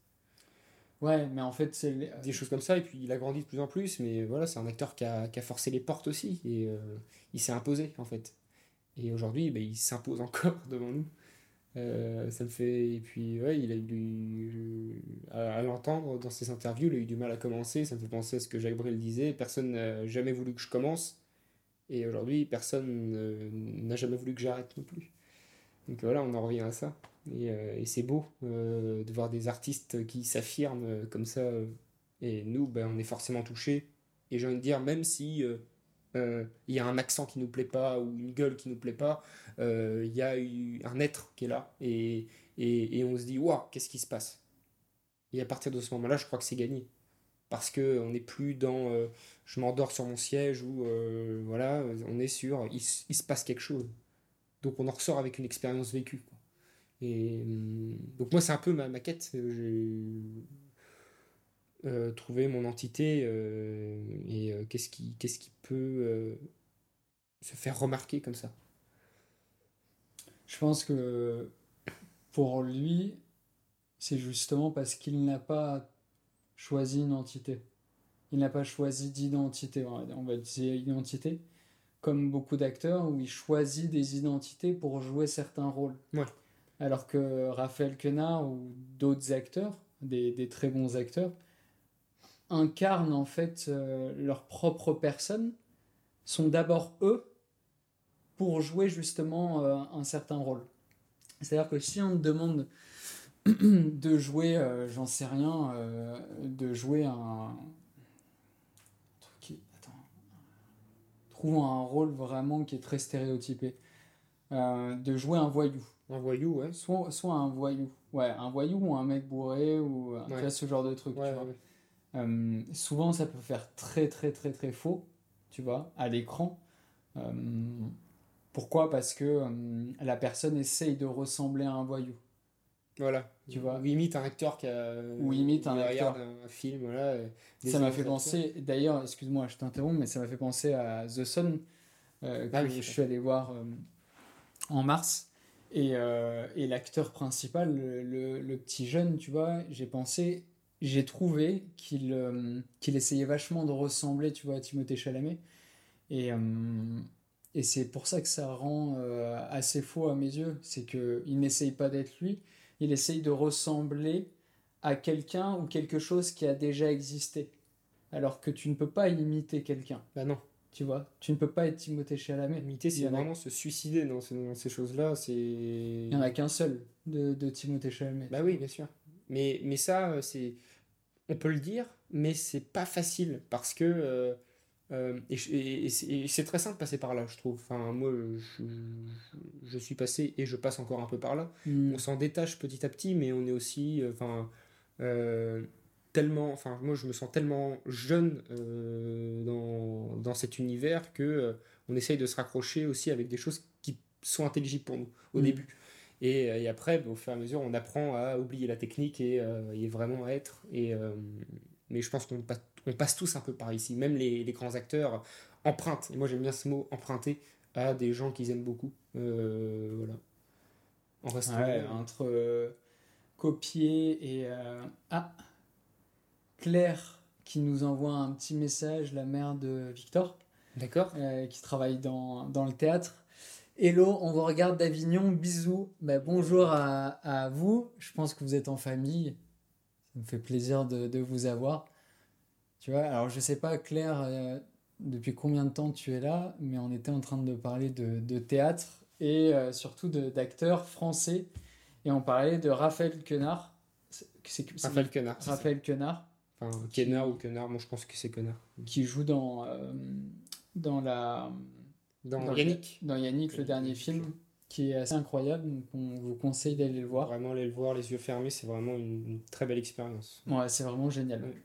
Ouais, 1.02 1.26
mais 1.28 1.42
en 1.42 1.52
fait, 1.52 1.74
c'est. 1.74 1.90
le- 1.90 2.08
des 2.22 2.32
choses 2.32 2.48
comme 2.48 2.60
ça, 2.60 2.76
et 2.78 2.80
puis 2.80 2.98
il 3.02 3.10
a 3.12 3.18
grandi 3.18 3.40
de 3.40 3.44
plus 3.46 3.60
en 3.60 3.66
plus, 3.66 3.98
mais 4.00 4.24
voilà, 4.24 4.46
c'est 4.46 4.60
un 4.60 4.66
acteur 4.66 4.94
qui 4.94 5.04
a, 5.04 5.28
forcé 5.42 5.70
les 5.70 5.80
portes 5.80 6.06
aussi, 6.08 6.40
et 6.44 6.66
euh, 6.68 6.78
il 7.34 7.40
s'est 7.40 7.52
imposé, 7.52 7.92
en 7.98 8.04
fait. 8.04 8.34
Et 8.98 9.12
aujourd'hui, 9.12 9.50
ben, 9.50 9.62
il 9.62 9.76
s'impose 9.76 10.20
encore 10.22 10.56
devant 10.70 10.88
nous. 10.90 11.06
Euh, 11.76 12.30
ça 12.30 12.44
me 12.44 12.50
fait. 12.50 12.94
Et 12.94 13.00
puis, 13.00 13.40
ouais, 13.42 13.58
il 13.60 13.72
a 13.72 13.76
eu. 13.76 15.02
À, 15.32 15.62
l'entendre 15.62 16.18
dans 16.18 16.30
ses 16.30 16.50
interviews, 16.50 16.88
il 16.88 16.94
a 16.96 16.98
eu 16.98 17.06
du 17.06 17.16
mal 17.16 17.32
à 17.32 17.36
commencer. 17.36 17.84
Ça 17.84 17.96
me 17.96 18.00
fait 18.00 18.08
penser 18.08 18.36
à 18.36 18.40
ce 18.40 18.48
que 18.48 18.58
Jacques 18.58 18.76
Brel 18.76 18.98
disait. 18.98 19.32
Personne 19.34 19.72
n'a 19.72 20.06
jamais 20.06 20.32
voulu 20.32 20.54
que 20.54 20.60
je 20.60 20.68
commence. 20.70 21.18
Et 21.90 22.06
aujourd'hui, 22.06 22.46
personne 22.46 23.14
euh, 23.16 23.50
n'a 23.52 23.96
jamais 23.96 24.16
voulu 24.16 24.34
que 24.34 24.40
j'arrête 24.42 24.76
non 24.76 24.84
plus. 24.84 25.12
Donc 25.88 26.02
voilà, 26.02 26.22
on 26.22 26.34
en 26.34 26.42
revient 26.42 26.60
à 26.60 26.72
ça. 26.72 26.94
Et, 27.30 27.50
euh, 27.50 27.78
et 27.78 27.86
c'est 27.86 28.02
beau 28.02 28.32
euh, 28.42 29.04
de 29.04 29.12
voir 29.12 29.30
des 29.30 29.48
artistes 29.48 30.06
qui 30.06 30.24
s'affirment 30.24 30.84
euh, 30.84 31.06
comme 31.06 31.26
ça. 31.26 31.42
et 32.20 32.42
nous, 32.44 32.66
ben, 32.66 32.88
on 32.92 32.98
est 32.98 33.04
forcément 33.04 33.42
touchés. 33.42 33.88
Et 34.30 34.38
j'ai 34.38 34.46
envie 34.46 34.56
de 34.56 34.60
dire, 34.62 34.80
même 34.80 35.04
si 35.04 35.44
il 36.14 36.50
y 36.68 36.78
a 36.78 36.86
un 36.86 36.98
accent 36.98 37.26
qui 37.26 37.38
nous 37.38 37.48
plaît 37.48 37.64
pas 37.64 37.98
ou 38.00 38.18
une 38.18 38.32
gueule 38.32 38.56
qui 38.56 38.68
nous 38.68 38.76
plaît 38.76 38.92
pas, 38.92 39.22
il 39.58 40.12
y 40.14 40.22
a 40.22 40.32
un 40.88 41.00
être 41.00 41.32
qui 41.36 41.44
est 41.44 41.48
là. 41.48 41.74
Et, 41.80 42.28
et, 42.58 43.04
on 43.04 43.16
se 43.18 43.24
dit, 43.24 43.38
waouh, 43.38 43.60
qu'est-ce 43.70 43.90
qui 43.90 43.98
se 43.98 44.06
passe? 44.06 44.42
Et 45.34 45.40
à 45.40 45.44
partir 45.44 45.72
de 45.72 45.80
ce 45.80 45.92
moment-là, 45.94 46.16
je 46.16 46.26
crois 46.26 46.38
que 46.38 46.44
c'est 46.44 46.56
gagné. 46.56 46.86
Parce 47.50 47.70
que 47.70 47.98
on 48.00 48.10
n'est 48.10 48.20
plus 48.20 48.54
dans 48.54 48.90
je 49.44 49.60
m'endors 49.60 49.92
sur 49.92 50.06
mon 50.06 50.16
siège 50.16 50.62
ou 50.62 50.86
voilà, 51.44 51.84
on 52.08 52.18
est 52.18 52.28
sur 52.28 52.66
il, 52.70 52.80
se 52.80 53.22
passe 53.22 53.44
quelque 53.44 53.60
chose. 53.60 53.86
Donc 54.62 54.80
on 54.80 54.88
en 54.88 54.92
ressort 54.92 55.18
avec 55.18 55.38
une 55.38 55.44
expérience 55.44 55.92
vécue. 55.92 56.24
Et 57.02 57.42
hum, 57.42 57.96
donc 58.18 58.32
moi, 58.32 58.40
c'est 58.40 58.52
un 58.52 58.58
peu 58.58 58.72
ma, 58.72 58.88
ma 58.88 59.00
quête. 59.00 59.30
J'ai 59.34 60.22
euh, 61.84 62.12
trouvé 62.12 62.46
mon 62.48 62.64
entité 62.64 63.22
euh, 63.24 64.00
et 64.28 64.52
euh, 64.52 64.64
qu'est-ce 64.68 64.88
qui, 64.88 65.14
qu'est-ce 65.18 65.38
qui 65.38 65.50
peut 65.62 65.74
euh, 65.74 66.34
se 67.40 67.54
faire 67.56 67.78
remarquer 67.78 68.20
comme 68.20 68.34
ça. 68.36 68.54
Je 70.46 70.58
pense 70.58 70.84
que 70.84 71.50
pour 72.30 72.62
lui, 72.62 73.14
c'est 73.98 74.18
justement 74.18 74.70
parce 74.70 74.94
qu'il 74.94 75.24
n'a 75.24 75.38
pas 75.38 75.90
choisi 76.56 77.00
une 77.02 77.12
entité. 77.12 77.60
Il 78.30 78.38
n'a 78.38 78.48
pas 78.48 78.64
choisi 78.64 79.10
d'identité, 79.10 79.84
on 79.84 79.98
va- 80.04 80.16
on 80.16 80.22
va 80.22 80.36
dire 80.36 80.74
identité, 80.74 81.40
comme 82.00 82.30
beaucoup 82.30 82.56
d'acteurs 82.56 83.08
où 83.10 83.18
il 83.18 83.28
choisit 83.28 83.90
des 83.90 84.16
identités 84.16 84.72
pour 84.72 85.00
jouer 85.00 85.26
certains 85.26 85.68
rôles. 85.68 85.96
Ouais. 86.14 86.24
Alors 86.82 87.06
que 87.06 87.48
Raphaël 87.50 87.96
Quenard 87.96 88.44
ou 88.44 88.74
d'autres 88.98 89.32
acteurs, 89.32 89.78
des, 90.00 90.48
très 90.48 90.68
bons 90.68 90.96
acteurs, 90.96 91.30
incarnent 92.50 93.12
en 93.12 93.24
fait 93.24 93.66
euh, 93.68 94.12
leur 94.18 94.48
propre 94.48 94.92
personne, 94.92 95.52
sont 96.24 96.48
d'abord 96.48 96.96
eux 97.00 97.32
pour 98.34 98.60
jouer 98.62 98.88
justement 98.88 99.64
euh, 99.64 99.76
un 99.92 100.02
certain 100.02 100.38
rôle. 100.38 100.66
C'est-à-dire 101.40 101.70
que 101.70 101.78
si 101.78 102.02
on 102.02 102.16
te 102.16 102.22
demande 102.22 102.66
de 103.46 104.18
jouer, 104.18 104.56
euh, 104.56 104.88
j'en 104.88 105.06
sais 105.06 105.26
rien, 105.26 105.72
de 106.42 106.74
jouer 106.74 107.04
un... 107.04 107.56
un 111.44 111.82
rôle 111.82 112.10
vraiment 112.10 112.64
qui 112.64 112.76
est 112.76 112.80
très 112.80 112.98
stéréotypé. 112.98 113.76
De 114.50 115.16
jouer 115.16 115.38
un 115.38 115.48
voyou. 115.48 115.82
Un 116.12 116.18
voyou, 116.18 116.56
ouais. 116.60 116.72
Soit, 116.72 117.10
soit 117.10 117.34
un 117.34 117.48
voyou. 117.48 117.90
Ouais, 118.12 118.30
un 118.30 118.50
voyou 118.50 118.78
ou 118.78 118.94
un 118.96 119.04
mec 119.04 119.26
bourré 119.26 119.80
ou 119.80 120.14
euh, 120.14 120.20
tu 120.26 120.34
Ouais. 120.34 120.40
vois, 120.42 120.50
ce 120.50 120.66
genre 120.66 120.82
de 120.82 120.94
truc. 120.94 121.16
Ouais, 121.16 121.28
tu 121.30 121.34
vois. 121.34 121.44
ouais. 121.44 121.56
Euh, 122.14 122.60
souvent, 122.74 123.12
ça 123.12 123.24
peut 123.26 123.40
faire 123.40 123.74
très, 123.74 124.08
très, 124.08 124.30
très, 124.32 124.52
très 124.52 124.70
faux, 124.72 125.04
tu 125.50 125.62
vois, 125.62 125.90
à 125.96 126.08
l'écran. 126.08 126.58
Euh, 127.16 127.22
pourquoi? 128.52 128.90
Parce 128.90 129.14
que 129.14 129.24
euh, 129.24 129.48
la 130.00 130.16
personne 130.16 130.56
essaye 130.58 130.96
de 130.96 131.06
ressembler 131.06 131.64
à 131.64 131.72
un 131.72 131.84
voyou. 131.84 132.12
Voilà. 132.98 133.30
Tu 133.48 133.58
vois. 133.58 133.78
Ou 133.80 133.86
imite 133.86 134.14
un 134.16 134.22
acteur 134.22 134.58
qui 134.58 134.66
a. 134.66 134.94
Ou 135.18 135.32
imite 135.32 135.66
un 135.66 135.78
acteur. 135.78 136.14
un 136.44 136.48
film, 136.48 136.82
voilà. 136.84 137.16
Ça 137.64 137.78
m'a 137.78 137.90
fait 137.90 138.04
penser, 138.04 138.52
d'ailleurs, 138.58 139.02
excuse-moi, 139.02 139.46
je 139.48 139.56
t'interromps, 139.56 139.98
mais 139.98 140.06
ça 140.06 140.20
m'a 140.20 140.26
fait 140.26 140.36
penser 140.36 140.74
à 140.74 141.06
The 141.06 141.24
Sun, 141.24 141.58
euh, 142.22 142.48
que 142.48 142.56
Ah 142.56 142.62
oui. 142.64 142.70
je 142.70 142.82
suis 142.82 143.00
allé 143.00 143.18
voir 143.18 143.52
euh, 143.52 143.64
en 144.68 144.82
mars. 144.82 145.30
Et, 145.72 145.96
euh, 145.96 146.46
et 146.56 146.66
l'acteur 146.66 147.12
principal, 147.12 147.74
le, 147.74 148.40
le- 148.40 148.58
petit 148.58 148.86
jeune, 148.86 149.16
tu 149.18 149.30
vois, 149.30 149.60
j'ai 149.70 149.86
pensé, 149.86 150.44
j'ai 150.82 151.04
trouvé 151.04 151.64
qu'il 151.76 152.12
euh, 152.12 152.60
essayait 152.86 153.24
vachement 153.24 153.64
de 153.64 153.72
ressembler, 153.72 154.32
tu 154.32 154.46
vois, 154.46 154.56
à 154.56 154.60
Timothée 154.60 154.96
Chalamet. 154.96 155.38
Et, 156.10 156.32
euh, 156.32 156.38
et 157.54 157.62
c'est 157.62 157.90
pour 157.90 158.06
ça 158.06 158.20
que 158.22 158.28
ça 158.28 158.52
rend 158.54 158.96
assez 159.50 159.82
faux 159.82 160.08
à 160.08 160.14
mes 160.16 160.36
yeux. 160.36 160.58
C'est 160.62 160.84
qu'il 160.86 161.40
n'essaye 161.40 161.72
pas 161.72 161.88
d'être 161.90 162.18
lui, 162.20 162.40
il 162.80 162.92
essaye 162.92 163.22
de 163.22 163.30
ressembler 163.30 164.28
à 164.82 164.96
quelqu'un 164.96 165.56
ou 165.56 165.66
quelque 165.66 165.98
chose 165.98 166.32
qui 166.32 166.46
a 166.46 166.54
déjà 166.54 166.90
existé. 166.92 167.50
Alors 168.12 168.40
que 168.40 168.50
tu 168.50 168.68
ne 168.70 168.74
peux 168.74 168.90
pas 168.90 169.08
imiter 169.10 169.62
quelqu'un, 169.64 170.02
Bah 170.16 170.24
non. 170.24 170.38
Tu 170.72 170.84
vois. 170.84 171.08
Tu 171.20 171.32
ne 171.32 171.36
peux 171.36 171.50
pas 171.50 171.66
être 171.66 171.76
Timothée 171.76 172.16
Chalamet. 172.16 172.60
Y 172.66 172.90
c'est 172.90 173.04
en 173.06 173.14
a- 173.14 173.16
vraiment 173.18 173.34
se 173.34 173.50
suicider 173.50 174.04
dans 174.06 174.20
ces, 174.20 174.68
choses-là. 174.68 175.14
C'est. 175.14 175.32
Il 175.34 176.08
n'y 176.08 176.16
en 176.16 176.20
a 176.22 176.30
qu'un 176.30 176.48
seul 176.48 176.80
de, 177.06 177.34
de 177.34 177.50
Timothée 177.50 177.90
Chalamet. 177.90 178.28
Bah 178.30 178.42
oui, 178.42 178.56
bien 178.56 178.68
sûr. 178.68 178.88
Mais, 179.28 179.60
mais 179.64 179.76
ça, 179.76 180.12
euh, 180.12 180.22
c'est. 180.22 180.54
On 181.28 181.36
peut 181.36 181.50
le 181.52 181.60
dire, 181.60 181.86
mais 182.10 182.34
c'est 182.34 182.60
pas 182.72 182.86
facile 182.86 183.40
parce 183.50 183.74
que. 183.74 183.84
euh, 183.84 184.34
euh, 184.90 185.20
et 185.30 185.36
je- 185.36 185.52
et- 185.52 185.84
et 185.86 186.28
c'est 186.28 186.44
très 186.44 186.58
simple 186.58 186.76
de 186.76 186.80
passer 186.80 186.98
par 186.98 187.14
là, 187.14 187.26
je 187.26 187.36
trouve. 187.38 187.54
Enfin, 187.54 187.92
moi, 187.92 188.10
je, 188.58 188.64
je 189.64 189.78
suis 189.78 189.94
passé 189.94 190.34
et 190.36 190.44
je 190.46 190.56
passe 190.56 190.78
encore 190.80 191.00
un 191.00 191.06
peu 191.06 191.18
par 191.18 191.34
là. 191.34 191.50
Hmm. 191.66 191.92
On 191.94 191.98
s'en 191.98 192.16
détache 192.16 192.58
petit 192.58 192.84
à 192.84 192.88
petit, 192.88 193.14
mais 193.14 193.32
on 193.32 193.46
est 193.46 193.52
aussi. 193.52 194.02
Enfin. 194.12 194.50
euh, 195.00 195.64
tellement. 196.12 196.52
Enfin, 196.52 196.78
moi, 196.82 196.94
je 196.94 197.06
me 197.06 197.12
sens 197.12 197.30
tellement 197.32 197.76
jeune 197.86 198.42
euh, 198.50 199.42
dans, 199.44 200.16
dans 200.16 200.34
cet 200.34 200.58
univers 200.58 201.12
que 201.12 201.22
euh, 201.22 201.52
on 201.88 201.96
essaye 201.96 202.16
de 202.18 202.26
se 202.26 202.36
raccrocher 202.36 202.86
aussi 202.86 203.10
avec 203.10 203.28
des 203.28 203.36
choses 203.36 203.64
qui 203.82 203.98
sont 204.22 204.44
intelligibles 204.46 204.84
pour 204.84 204.98
nous 204.98 205.08
au 205.34 205.40
Mm. 205.40 205.44
début. 205.44 205.66
Et, 206.20 206.50
euh, 206.50 206.58
et 206.60 206.68
après, 206.68 206.98
bah, 206.98 207.10
au 207.10 207.16
fur 207.16 207.32
et 207.32 207.36
à 207.36 207.38
mesure, 207.38 207.60
on 207.60 207.74
apprend 207.74 208.14
à 208.16 208.38
oublier 208.38 208.66
la 208.66 208.76
technique 208.76 209.20
et, 209.20 209.40
euh, 209.40 209.72
et 209.72 209.88
vraiment 209.88 210.24
à 210.24 210.30
être. 210.30 210.62
Et, 210.72 210.94
mais 211.90 212.00
je 212.02 212.10
pense 212.10 212.26
qu'on 212.26 212.40
passe, 212.42 212.60
on 212.86 212.92
passe 212.92 213.16
tous 213.16 213.34
un 213.36 213.40
peu 213.40 213.52
par 213.52 213.72
ici. 213.72 213.94
Même 213.96 214.16
les, 214.16 214.44
les 214.44 214.52
grands 214.52 214.74
acteurs 214.74 215.22
empruntent, 215.64 216.10
et 216.12 216.16
moi 216.16 216.26
j'aime 216.28 216.42
bien 216.42 216.52
ce 216.52 216.68
mot, 216.68 216.88
emprunter 216.90 217.40
à 217.74 217.94
des 217.94 218.12
gens 218.12 218.32
qu'ils 218.32 218.50
aiment 218.50 218.64
beaucoup. 218.64 218.92
Voilà. 219.14 220.14
En 221.22 221.28
restant. 221.30 221.60
Ouais, 221.62 221.82
entre 221.90 222.74
copier 223.36 224.40
et... 224.40 224.48
Ah 225.10 225.32
Claire 226.72 227.18
qui 227.44 227.58
nous 227.58 227.82
envoie 227.82 228.12
un 228.12 228.30
petit 228.32 228.54
message, 228.54 229.12
la 229.12 229.24
mère 229.24 229.56
de 229.56 229.90
Victor, 229.92 230.38
D'accord. 230.76 231.12
euh, 231.16 231.46
qui 231.48 231.60
travaille 231.60 231.98
dans, 231.98 232.48
dans 232.48 232.64
le 232.64 232.72
théâtre. 232.72 233.16
Hello, 233.76 234.16
on 234.20 234.30
vous 234.30 234.42
regarde 234.44 234.78
d'Avignon, 234.78 235.32
bisous. 235.32 235.90
Bah, 236.00 236.20
bonjour 236.20 236.68
à, 236.70 237.08
à 237.24 237.48
vous, 237.48 237.90
je 237.98 238.12
pense 238.12 238.32
que 238.32 238.44
vous 238.44 238.54
êtes 238.54 238.68
en 238.68 238.76
famille. 238.76 239.34
Ça 240.14 240.20
me 240.20 240.24
fait 240.24 240.38
plaisir 240.38 240.84
de, 240.84 241.08
de 241.08 241.18
vous 241.18 241.46
avoir. 241.46 241.86
Tu 242.78 242.92
vois, 242.92 243.02
alors 243.02 243.28
je 243.28 243.40
sais 243.40 243.56
pas, 243.56 243.76
Claire, 243.76 244.22
euh, 244.22 244.60
depuis 245.00 245.34
combien 245.34 245.64
de 245.64 245.70
temps 245.70 245.90
tu 245.90 246.12
es 246.12 246.20
là, 246.20 246.54
mais 246.60 246.78
on 246.78 246.92
était 246.92 247.10
en 247.10 247.20
train 247.20 247.38
de 247.38 247.54
parler 247.56 247.90
de, 247.90 248.20
de 248.20 248.38
théâtre 248.38 248.86
et 249.18 249.52
euh, 249.52 249.72
surtout 249.72 250.08
d'acteurs 250.08 250.86
français. 250.86 251.48
Et 252.04 252.12
on 252.12 252.20
parlait 252.20 252.58
de 252.58 252.70
Raphaël 252.70 253.20
Quenard. 253.24 253.74
C'est- 254.44 254.70
Raphaël 254.80 255.10
Quenard. 255.10 255.36
Raphaël 255.40 255.80
Quenard, 255.82 256.28
Enfin, 256.68 256.80
Quenard 256.94 257.28
ou 257.28 257.34
Quenard, 257.34 257.68
moi 257.68 257.78
je 257.78 257.86
pense 257.86 258.04
que 258.04 258.16
c'est 258.16 258.30
Quenard. 258.30 258.60
qui 258.86 259.04
joue 259.04 259.24
dans, 259.24 259.64
euh, 259.66 259.92
dans, 260.74 261.00
la, 261.00 261.50
Dans, 262.24 262.44
Dans- 262.44 262.54
Yannick. 262.56 262.98
dans 263.02 263.16
Yannick, 263.16 263.56
le 263.56 263.64
dernier 263.64 263.94
film, 263.94 264.32
qui 264.68 264.90
est 264.90 264.94
assez 264.94 265.14
incroyable. 265.14 265.68
Donc 265.68 265.84
on 265.94 266.18
vous 266.20 266.34
conseille 266.34 266.76
d'aller 266.76 267.00
le 267.00 267.06
voir. 267.06 267.26
Vraiment 267.28 267.52
aller 267.52 267.66
le 267.66 267.72
voir 267.72 267.94
les 267.94 268.10
yeux 268.12 268.18
fermés, 268.18 268.50
c'est 268.50 268.66
vraiment 268.66 268.94
une, 268.96 269.26
une 269.26 269.40
très 269.50 269.66
belle 269.66 269.78
expérience. 269.78 270.42
Ouais, 270.46 270.68
c'est 270.68 270.84
vraiment 270.84 271.10
génial. 271.10 271.42
Ouais. 271.42 271.62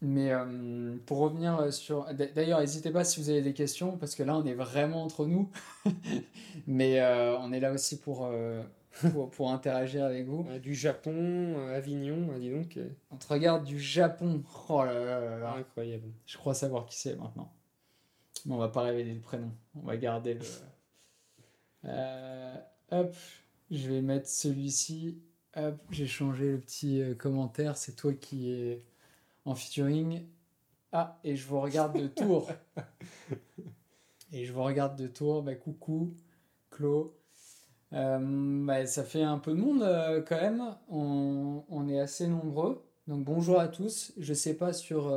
Mais 0.00 0.30
euh, 0.32 0.96
pour 1.06 1.18
revenir 1.18 1.58
euh, 1.58 1.70
sur... 1.72 2.04
d'a- 2.14 2.26
D'ailleurs, 2.28 2.60
n'hésitez 2.60 2.90
pas 2.90 3.02
si 3.02 3.18
vous 3.20 3.30
avez 3.30 3.42
des 3.42 3.52
questions, 3.52 3.96
parce 3.96 4.14
que 4.14 4.22
là, 4.22 4.36
on 4.38 4.44
est 4.46 4.54
vraiment 4.54 5.02
entre 5.02 5.26
nous. 5.26 5.50
Mais 6.66 7.00
euh, 7.00 7.36
on 7.38 7.52
est 7.52 7.60
là 7.60 7.72
aussi 7.72 7.98
pour, 7.98 8.26
euh, 8.26 8.62
pour, 9.12 9.30
pour 9.30 9.50
interagir 9.50 10.04
avec 10.04 10.26
vous. 10.26 10.46
Euh, 10.48 10.58
du 10.58 10.74
Japon, 10.74 11.12
euh, 11.12 11.76
Avignon, 11.76 12.30
ah, 12.34 12.38
dis 12.38 12.50
donc, 12.50 12.76
euh, 12.76 12.88
On 13.10 13.16
te 13.16 13.28
regarde 13.28 13.64
du 13.64 13.78
Japon. 13.78 14.42
Oh 14.68 14.84
là 14.84 14.92
là 14.92 15.20
là 15.20 15.38
là. 15.38 15.54
incroyable. 15.54 16.08
Je 16.26 16.36
crois 16.36 16.54
savoir 16.54 16.86
qui 16.86 16.96
c'est 16.98 17.16
maintenant. 17.16 17.52
Mais 18.46 18.54
on 18.54 18.58
va 18.58 18.68
pas 18.68 18.82
révéler 18.82 19.14
le 19.14 19.20
prénom. 19.20 19.50
On 19.74 19.86
va 19.86 19.96
garder 19.96 20.34
le... 20.34 20.40
Euh, 21.84 22.54
hop, 22.90 23.14
je 23.70 23.88
vais 23.88 24.00
mettre 24.00 24.28
celui-ci. 24.28 25.18
Hop, 25.56 25.76
j'ai 25.90 26.06
changé 26.06 26.52
le 26.52 26.60
petit 26.60 27.00
euh, 27.00 27.14
commentaire. 27.14 27.76
C'est 27.76 27.96
toi 27.96 28.12
qui 28.14 28.50
es 28.50 28.84
en 29.44 29.54
featuring. 29.54 30.26
Ah, 30.92 31.18
et 31.24 31.36
je 31.36 31.46
vous 31.46 31.60
regarde 31.60 32.00
de 32.00 32.06
tour. 32.08 32.48
et 34.32 34.44
je 34.44 34.52
vous 34.52 34.62
regarde 34.62 34.96
de 34.96 35.06
tour. 35.06 35.42
Bah, 35.42 35.54
coucou, 35.54 36.14
Clo. 36.70 37.17
Euh, 37.92 38.66
bah, 38.66 38.86
ça 38.86 39.04
fait 39.04 39.22
un 39.22 39.38
peu 39.38 39.52
de 39.52 39.56
monde 39.56 39.82
euh, 39.82 40.22
quand 40.22 40.40
même. 40.40 40.76
On, 40.88 41.88
est 41.88 42.00
assez 42.00 42.26
nombreux. 42.26 42.84
Donc 43.06 43.24
bonjour 43.24 43.60
à 43.60 43.68
tous. 43.68 44.12
Je 44.18 44.34
sais 44.34 44.54
pas 44.54 44.72
sur, 44.72 45.08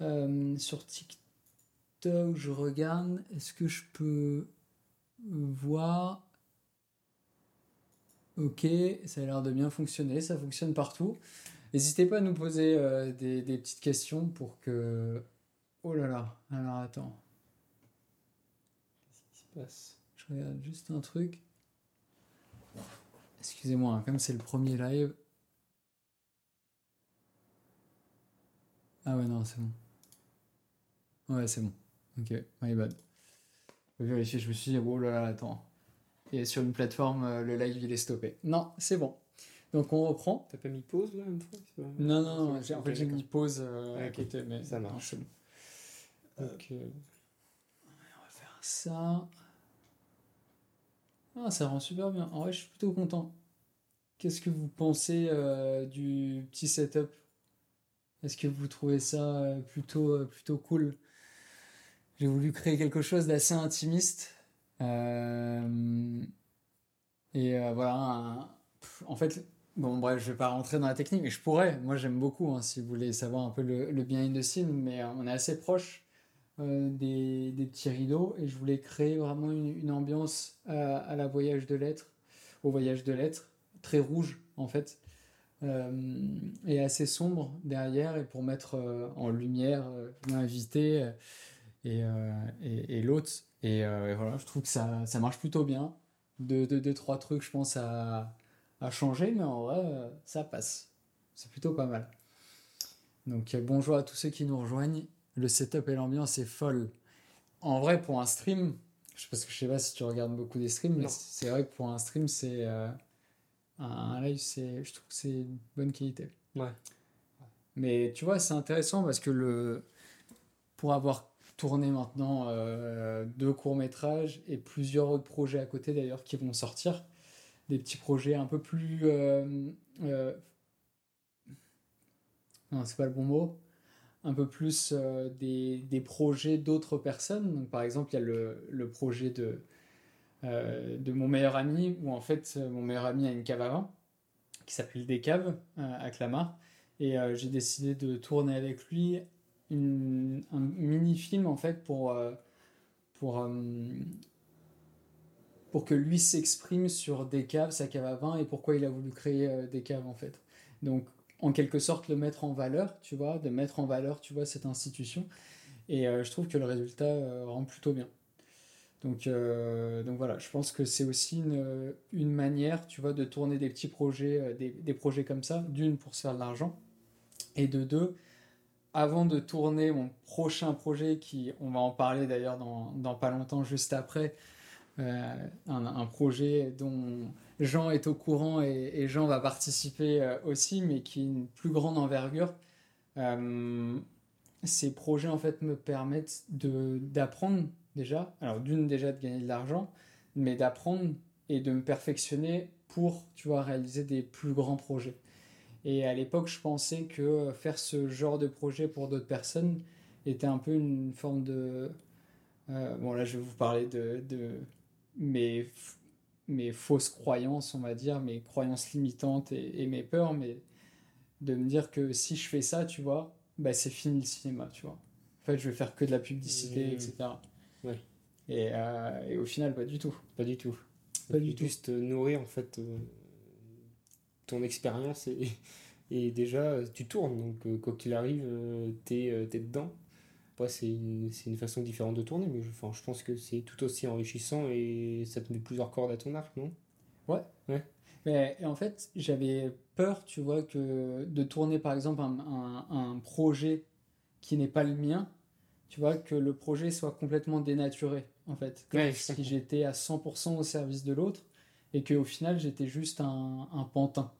euh, 0.00 0.56
sur 0.56 0.86
TikTok, 0.86 2.36
je 2.36 2.50
regarde. 2.50 3.22
Est-ce 3.34 3.52
que 3.52 3.66
je 3.66 3.82
peux 3.92 4.48
voir? 5.26 6.24
Ok, 8.36 8.66
ça 9.06 9.22
a 9.22 9.24
l'air 9.24 9.42
de 9.42 9.50
bien 9.50 9.70
fonctionner. 9.70 10.20
Ça 10.20 10.38
fonctionne 10.38 10.74
partout. 10.74 11.18
N'hésitez 11.74 12.06
pas 12.06 12.18
à 12.18 12.20
nous 12.20 12.34
poser 12.34 12.76
des, 13.18 13.42
des 13.42 13.58
petites 13.58 13.80
questions 13.80 14.26
pour 14.28 14.60
que. 14.60 15.22
Oh 15.82 15.94
là 15.94 16.06
là. 16.06 16.36
Alors 16.52 16.76
attends. 16.76 17.20
Qu'est-ce 19.02 19.22
qui 19.22 19.38
se 19.38 19.44
passe? 19.54 19.96
Je 20.16 20.34
regarde 20.34 20.62
juste 20.62 20.90
un 20.92 21.00
truc. 21.00 21.40
Excusez-moi, 23.50 23.94
hein, 23.94 24.02
comme 24.04 24.18
c'est 24.18 24.32
le 24.34 24.38
premier 24.38 24.76
live. 24.76 25.14
Ah 29.04 29.16
ouais, 29.16 29.24
non, 29.24 29.44
c'est 29.44 29.58
bon. 29.58 29.70
Ouais, 31.34 31.46
c'est 31.46 31.62
bon. 31.62 31.72
Ok, 32.20 32.32
my 32.60 32.74
bad. 32.74 32.94
Je 33.98 34.04
vais 34.04 34.10
vérifier, 34.10 34.38
je 34.38 34.48
me 34.48 34.52
suis 34.52 34.72
dit, 34.72 34.78
oh 34.78 34.98
là 34.98 35.10
là, 35.10 35.26
attends. 35.28 35.64
Et 36.32 36.44
sur 36.44 36.62
une 36.62 36.72
plateforme, 36.72 37.24
euh, 37.24 37.42
le 37.42 37.56
live 37.56 37.78
il 37.82 37.90
est 37.90 37.96
stoppé. 37.96 38.36
Non, 38.44 38.72
c'est 38.76 38.98
bon. 38.98 39.16
Donc 39.72 39.92
on 39.92 40.06
reprend. 40.06 40.46
T'as 40.50 40.58
pas 40.58 40.68
mis 40.68 40.82
pause 40.82 41.14
là 41.14 41.24
une 41.26 41.40
fois 41.40 41.58
Non, 41.98 42.22
non, 42.22 42.52
non, 42.52 42.58
en 42.58 42.82
fait 42.82 42.94
j'ai 42.94 43.06
mis 43.06 43.22
pause 43.24 43.62
euh, 43.62 44.10
côté, 44.10 44.42
mais 44.44 44.62
ça 44.62 44.78
non, 44.78 44.90
marche. 44.90 45.14
bon. 45.14 45.26
Donc, 46.46 46.68
euh, 46.70 46.88
On 47.84 48.22
va 48.22 48.30
faire 48.30 48.58
ça. 48.60 49.26
Ah, 51.36 51.50
ça 51.50 51.68
rend 51.68 51.80
super 51.80 52.10
bien. 52.10 52.28
En 52.32 52.40
vrai, 52.40 52.52
je 52.52 52.58
suis 52.60 52.68
plutôt 52.68 52.92
content. 52.92 53.32
Qu'est-ce 54.18 54.40
que 54.40 54.50
vous 54.50 54.66
pensez 54.66 55.28
euh, 55.30 55.86
du 55.86 56.44
petit 56.50 56.66
setup? 56.66 57.08
Est-ce 58.24 58.36
que 58.36 58.48
vous 58.48 58.66
trouvez 58.66 58.98
ça 58.98 59.22
euh, 59.22 59.60
plutôt, 59.60 60.10
euh, 60.10 60.24
plutôt 60.24 60.58
cool? 60.58 60.96
J'ai 62.18 62.26
voulu 62.26 62.50
créer 62.50 62.76
quelque 62.76 63.00
chose 63.00 63.28
d'assez 63.28 63.54
intimiste. 63.54 64.34
Et 67.34 67.58
voilà. 67.74 68.58
en 69.06 69.14
fait, 69.14 69.46
bon, 69.76 69.98
bref, 69.98 70.20
je 70.20 70.32
vais 70.32 70.36
pas 70.36 70.48
rentrer 70.48 70.80
dans 70.80 70.88
la 70.88 70.94
technique, 70.94 71.22
mais 71.22 71.30
je 71.30 71.40
pourrais. 71.40 71.78
Moi, 71.78 71.96
j'aime 71.96 72.18
beaucoup, 72.18 72.50
hein, 72.50 72.62
si 72.62 72.80
vous 72.80 72.88
voulez 72.88 73.12
savoir 73.12 73.44
un 73.44 73.50
peu 73.50 73.62
le, 73.62 73.92
le 73.92 74.02
behind 74.02 74.36
the 74.36 74.42
scene, 74.42 74.72
mais 74.72 75.04
on 75.04 75.28
est 75.28 75.32
assez 75.32 75.60
proche 75.60 76.04
des, 76.58 77.54
petits 77.70 77.90
rideaux 77.90 78.34
et 78.38 78.48
je 78.48 78.58
voulais 78.58 78.80
créer 78.80 79.16
vraiment 79.16 79.52
une, 79.52 79.92
ambiance 79.92 80.60
à 80.66 81.14
la 81.14 81.28
voyage 81.28 81.66
de 81.66 81.76
lettres, 81.76 82.08
au 82.64 82.72
voyage 82.72 83.04
de 83.04 83.12
lettres, 83.12 83.48
très 83.82 83.98
rouge 84.00 84.40
en 84.56 84.66
fait, 84.66 84.98
euh, 85.62 86.38
et 86.66 86.80
assez 86.80 87.06
sombre 87.06 87.58
derrière 87.64 88.16
et 88.16 88.24
pour 88.24 88.42
mettre 88.42 88.76
euh, 88.76 89.08
en 89.16 89.30
lumière 89.30 89.86
euh, 89.88 90.10
l'invité 90.28 91.10
et, 91.84 92.02
et, 92.62 92.98
et 92.98 93.02
l'autre. 93.02 93.30
Et, 93.62 93.78
et 93.78 94.14
voilà, 94.14 94.36
je 94.38 94.44
trouve 94.46 94.62
que 94.62 94.68
ça, 94.68 95.04
ça 95.06 95.20
marche 95.20 95.38
plutôt 95.38 95.64
bien. 95.64 95.94
Deux, 96.38 96.66
deux, 96.66 96.80
deux, 96.80 96.94
trois 96.94 97.18
trucs, 97.18 97.42
je 97.42 97.50
pense, 97.50 97.76
à, 97.76 98.32
à 98.80 98.90
changer, 98.90 99.32
mais 99.32 99.42
en 99.42 99.62
vrai, 99.62 100.10
ça 100.24 100.44
passe. 100.44 100.92
C'est 101.34 101.50
plutôt 101.50 101.72
pas 101.72 101.86
mal. 101.86 102.08
Donc 103.26 103.56
bonjour 103.56 103.96
à 103.96 104.02
tous 104.02 104.14
ceux 104.14 104.30
qui 104.30 104.44
nous 104.44 104.58
rejoignent. 104.58 105.06
Le 105.34 105.48
setup 105.48 105.88
et 105.88 105.94
l'ambiance 105.94 106.38
est 106.38 106.44
folle. 106.44 106.90
En 107.60 107.80
vrai, 107.80 108.00
pour 108.00 108.20
un 108.20 108.26
stream, 108.26 108.76
je 109.16 109.28
parce 109.28 109.44
que 109.44 109.50
je 109.50 109.58
sais 109.58 109.66
pas 109.66 109.78
si 109.80 109.94
tu 109.94 110.04
regardes 110.04 110.36
beaucoup 110.36 110.58
des 110.60 110.68
streams, 110.68 110.96
mais 110.96 111.08
c'est 111.08 111.50
vrai 111.50 111.66
que 111.66 111.74
pour 111.74 111.88
un 111.88 111.98
stream, 111.98 112.28
c'est 112.28 112.64
euh, 112.64 112.88
un, 113.78 114.20
live, 114.20 114.38
c'est, 114.38 114.84
je 114.84 114.92
trouve 114.92 115.06
que 115.08 115.14
c'est 115.14 115.30
une 115.30 115.58
bonne 115.76 115.92
qualité. 115.92 116.30
Ouais. 116.54 116.70
Mais 117.76 118.12
tu 118.14 118.24
vois, 118.24 118.38
c'est 118.38 118.54
intéressant 118.54 119.04
parce 119.04 119.20
que 119.20 119.30
le, 119.30 119.84
pour 120.76 120.92
avoir 120.92 121.30
tourné 121.56 121.90
maintenant 121.90 122.48
euh, 122.48 123.24
deux 123.24 123.52
courts-métrages 123.52 124.42
et 124.48 124.56
plusieurs 124.56 125.08
autres 125.08 125.24
projets 125.24 125.58
à 125.58 125.66
côté 125.66 125.92
d'ailleurs 125.92 126.22
qui 126.24 126.36
vont 126.36 126.52
sortir, 126.52 127.04
des 127.68 127.78
petits 127.78 127.96
projets 127.96 128.34
un 128.34 128.46
peu 128.46 128.60
plus. 128.60 129.00
euh, 129.04 129.70
euh, 130.02 130.34
non, 132.72 132.84
c'est 132.84 132.96
pas 132.96 133.06
le 133.06 133.12
bon 133.12 133.24
mot. 133.24 133.58
Un 134.24 134.34
peu 134.34 134.48
plus 134.48 134.92
euh, 134.92 135.28
des, 135.30 135.78
des 135.78 136.00
projets 136.00 136.58
d'autres 136.58 136.98
personnes. 136.98 137.54
Donc, 137.54 137.70
par 137.70 137.82
exemple, 137.82 138.10
il 138.12 138.14
y 138.14 138.18
a 138.18 138.24
le, 138.24 138.66
le 138.68 138.90
projet 138.90 139.30
de, 139.30 139.62
de 140.42 141.12
mon 141.12 141.28
meilleur 141.28 141.56
ami, 141.56 141.96
où 142.02 142.12
en 142.12 142.20
fait, 142.20 142.54
euh, 142.56 142.68
mon 142.68 142.82
meilleur 142.82 143.06
ami 143.06 143.26
a 143.26 143.32
une 143.32 143.44
cave 143.44 143.60
à 143.60 143.68
vin 143.68 143.90
qui 144.66 144.74
s'appelle 144.74 145.06
Des 145.06 145.20
Caves 145.20 145.56
euh, 145.78 145.96
à 145.98 146.10
Clamart. 146.10 146.56
Et 147.00 147.18
euh, 147.18 147.34
j'ai 147.34 147.48
décidé 147.48 147.94
de 147.94 148.16
tourner 148.16 148.54
avec 148.54 148.84
lui 148.86 149.20
un 149.70 150.60
mini-film 150.60 151.46
en 151.46 151.56
fait 151.56 151.84
pour, 151.84 152.10
euh, 152.12 152.32
pour, 153.14 153.40
euh, 153.40 153.50
pour 155.70 155.84
que 155.84 155.94
lui 155.94 156.18
s'exprime 156.18 156.88
sur 156.88 157.26
des 157.26 157.46
caves, 157.46 157.70
sa 157.70 157.86
cave 157.86 158.04
à 158.04 158.16
vin 158.16 158.36
et 158.38 158.44
pourquoi 158.44 158.76
il 158.76 158.84
a 158.84 158.90
voulu 158.90 159.10
créer 159.10 159.48
euh, 159.48 159.66
des 159.66 159.82
caves 159.82 160.06
en 160.06 160.14
fait. 160.14 160.40
Donc 160.82 161.06
en 161.40 161.52
quelque 161.52 161.78
sorte 161.78 162.08
le 162.08 162.16
mettre 162.16 162.44
en 162.44 162.52
valeur, 162.52 162.98
tu 163.00 163.14
vois, 163.16 163.38
de 163.38 163.48
mettre 163.48 163.78
en 163.78 163.86
valeur, 163.86 164.20
tu 164.20 164.34
vois, 164.34 164.46
cette 164.46 164.66
institution. 164.66 165.26
Et 165.88 166.08
euh, 166.08 166.24
je 166.24 166.30
trouve 166.30 166.48
que 166.48 166.58
le 166.58 166.64
résultat 166.64 167.04
euh, 167.04 167.44
rend 167.46 167.64
plutôt 167.64 167.92
bien. 167.92 168.08
Donc, 169.04 169.26
euh, 169.26 170.02
donc 170.02 170.18
voilà, 170.18 170.38
je 170.38 170.50
pense 170.50 170.72
que 170.72 170.84
c'est 170.84 171.04
aussi 171.04 171.38
une, 171.38 171.94
une 172.12 172.32
manière, 172.32 172.86
tu 172.88 173.00
vois, 173.00 173.12
de 173.12 173.24
tourner 173.24 173.58
des 173.58 173.70
petits 173.70 173.88
projets, 173.88 174.40
euh, 174.40 174.54
des, 174.54 174.70
des 174.70 174.94
projets 174.94 175.24
comme 175.24 175.44
ça, 175.44 175.64
d'une 175.68 175.96
pour 175.96 176.14
se 176.14 176.22
faire 176.22 176.34
de 176.34 176.40
l'argent, 176.40 176.76
et 177.54 177.68
de 177.68 177.84
deux, 177.84 178.16
avant 178.94 179.24
de 179.24 179.38
tourner 179.38 179.92
mon 179.92 180.10
prochain 180.26 180.72
projet, 180.72 181.18
qui, 181.18 181.52
on 181.60 181.70
va 181.70 181.80
en 181.80 181.90
parler 181.90 182.26
d'ailleurs 182.26 182.58
dans, 182.58 182.92
dans 182.96 183.14
pas 183.14 183.30
longtemps, 183.30 183.62
juste 183.62 183.92
après, 183.92 184.34
euh, 184.98 185.34
un, 185.68 186.06
projet 186.06 186.74
dont 186.76 187.32
Jean 187.60 187.90
est 187.90 188.08
au 188.08 188.14
courant 188.14 188.62
et, 188.62 189.06
Jean 189.06 189.28
va 189.28 189.38
participer 189.38 190.38
aussi, 190.44 190.82
mais 190.82 191.02
qui 191.02 191.20
est 191.20 191.24
une 191.24 191.46
plus 191.46 191.70
grande 191.70 191.98
envergure. 191.98 192.52
Ces 194.64 194.92
projets 194.92 195.28
en 195.28 195.38
fait 195.38 195.62
me 195.62 195.76
permettent 195.76 196.44
d'apprendre 196.48 197.62
déjà, 197.98 198.34
alors 198.40 198.60
d'une 198.60 198.86
déjà 198.88 199.12
de 199.12 199.20
gagner 199.20 199.40
de 199.40 199.48
l'argent, 199.48 199.90
mais 200.36 200.56
d'apprendre 200.56 201.14
et 201.48 201.60
de 201.60 201.72
me 201.72 201.82
perfectionner 201.82 202.70
pour, 202.86 203.24
tu 203.34 203.48
vois, 203.48 203.62
réaliser 203.62 204.04
des 204.04 204.22
plus 204.22 204.52
grands 204.52 204.76
projets. 204.76 205.16
Et 205.84 206.06
à 206.06 206.14
l'époque, 206.14 206.48
je 206.48 206.60
pensais 206.60 207.02
que 207.02 207.50
faire 207.52 207.78
ce 207.78 208.08
genre 208.08 208.38
de 208.38 208.46
projet 208.46 208.88
pour 208.88 209.08
d'autres 209.08 209.26
personnes 209.26 209.80
était 210.26 210.46
un 210.46 210.58
peu 210.58 210.74
une 210.74 211.12
forme 211.12 211.42
de... 211.44 211.90
Euh, 212.70 212.96
bon, 212.98 213.12
là, 213.12 213.24
je 213.24 213.38
vais 213.38 213.42
vous 213.42 213.56
parler 213.56 213.86
de, 213.86 214.22
de 214.28 214.60
mes, 215.16 215.70
mes 216.48 216.72
fausses 216.72 217.08
croyances, 217.08 217.74
on 217.74 217.80
va 217.80 217.94
dire, 217.94 218.20
mes 218.20 218.40
croyances 218.40 218.92
limitantes 218.92 219.52
et, 219.52 219.86
mes 219.86 220.02
peurs, 220.02 220.34
mais 220.34 220.58
de 221.40 221.54
me 221.54 221.66
dire 221.66 221.90
que 221.90 222.12
si 222.12 222.36
je 222.36 222.48
fais 222.48 222.62
ça, 222.62 222.84
tu 222.84 223.00
vois, 223.00 223.34
bah, 223.58 223.72
c'est 223.72 223.90
fini 223.90 224.20
le 224.20 224.26
cinéma, 224.26 224.68
tu 224.72 224.82
vois. 224.82 224.98
En 225.42 225.44
fait, 225.44 225.58
je 225.58 225.70
vais 225.70 225.74
faire 225.74 225.94
que 225.94 226.04
de 226.04 226.10
la 226.10 226.18
publicité, 226.18 226.86
mmh. 226.86 226.90
etc. 226.90 227.14
Ouais. 227.84 227.98
Et, 228.48 228.70
euh, 228.72 229.28
et, 229.28 229.38
au 229.38 229.46
final, 229.46 229.74
pas 229.74 229.84
du 229.84 229.98
tout. 229.98 230.14
Pas 230.36 230.44
du 230.44 230.56
tout. 230.56 230.76
Pas 231.30 231.38
du 231.38 231.54
tout. 231.54 231.64
Juste 231.64 231.88
nourrir, 231.88 232.40
en 232.40 232.46
fait, 232.46 232.78
euh, 232.78 232.98
ton 234.46 234.62
expérience 234.62 235.28
et, 235.28 235.48
et, 236.10 236.30
déjà, 236.30 236.82
tu 236.94 237.06
tournes. 237.06 237.38
Donc, 237.38 237.66
euh, 237.66 237.78
quoi 237.78 237.94
qu'il 237.96 238.14
arrive, 238.14 238.44
t'es 239.04 239.26
es 239.26 239.46
dedans. 239.46 239.92
Après, 240.54 240.68
c'est 240.68 240.88
une, 240.88 241.30
une, 241.46 241.56
façon 241.56 241.82
différente 241.82 242.16
de 242.16 242.22
tourner, 242.22 242.48
mais 242.48 242.62
je, 242.62 242.70
enfin, 242.70 242.90
je 242.92 243.02
pense 243.04 243.22
que 243.22 243.36
c'est 243.36 243.60
tout 243.60 243.84
aussi 243.84 244.08
enrichissant 244.08 244.68
et 244.68 245.22
ça 245.24 245.40
te 245.40 245.52
met 245.52 245.60
plusieurs 245.60 245.92
cordes 245.92 246.10
à 246.10 246.16
ton 246.16 246.34
arc, 246.34 246.56
non? 246.56 246.72
Ouais. 247.28 247.42
Ouais. 247.68 247.84
Mais 248.26 248.56
en 248.64 248.74
fait, 248.74 249.10
j'avais 249.14 249.72
peur, 249.94 250.24
tu 250.24 250.40
vois, 250.40 250.62
que 250.64 251.24
de 251.24 251.42
tourner 251.44 251.78
par 251.78 251.92
exemple 251.92 252.22
un, 252.22 252.40
un, 252.40 252.86
un 252.90 253.18
projet 253.20 253.84
qui 254.40 254.56
n'est 254.56 254.68
pas 254.68 254.82
le 254.82 254.96
mien, 254.96 255.30
tu 255.88 256.00
vois, 256.00 256.16
que 256.16 256.34
le 256.34 256.54
projet 256.54 256.90
soit 256.90 257.12
complètement 257.12 257.60
dénaturé, 257.60 258.26
en 258.46 258.56
fait. 258.56 258.86
Comme 258.90 259.12
si 259.12 259.44
j'étais 259.44 259.84
à 259.84 259.92
100% 259.92 260.56
au 260.56 260.62
service 260.62 261.04
de 261.04 261.12
l'autre 261.12 261.40
et 261.94 262.02
qu'au 262.04 262.24
final, 262.24 262.58
j'étais 262.58 262.86
juste 262.86 263.20
un, 263.20 263.68
un, 263.72 263.84
pantin. 263.84 264.30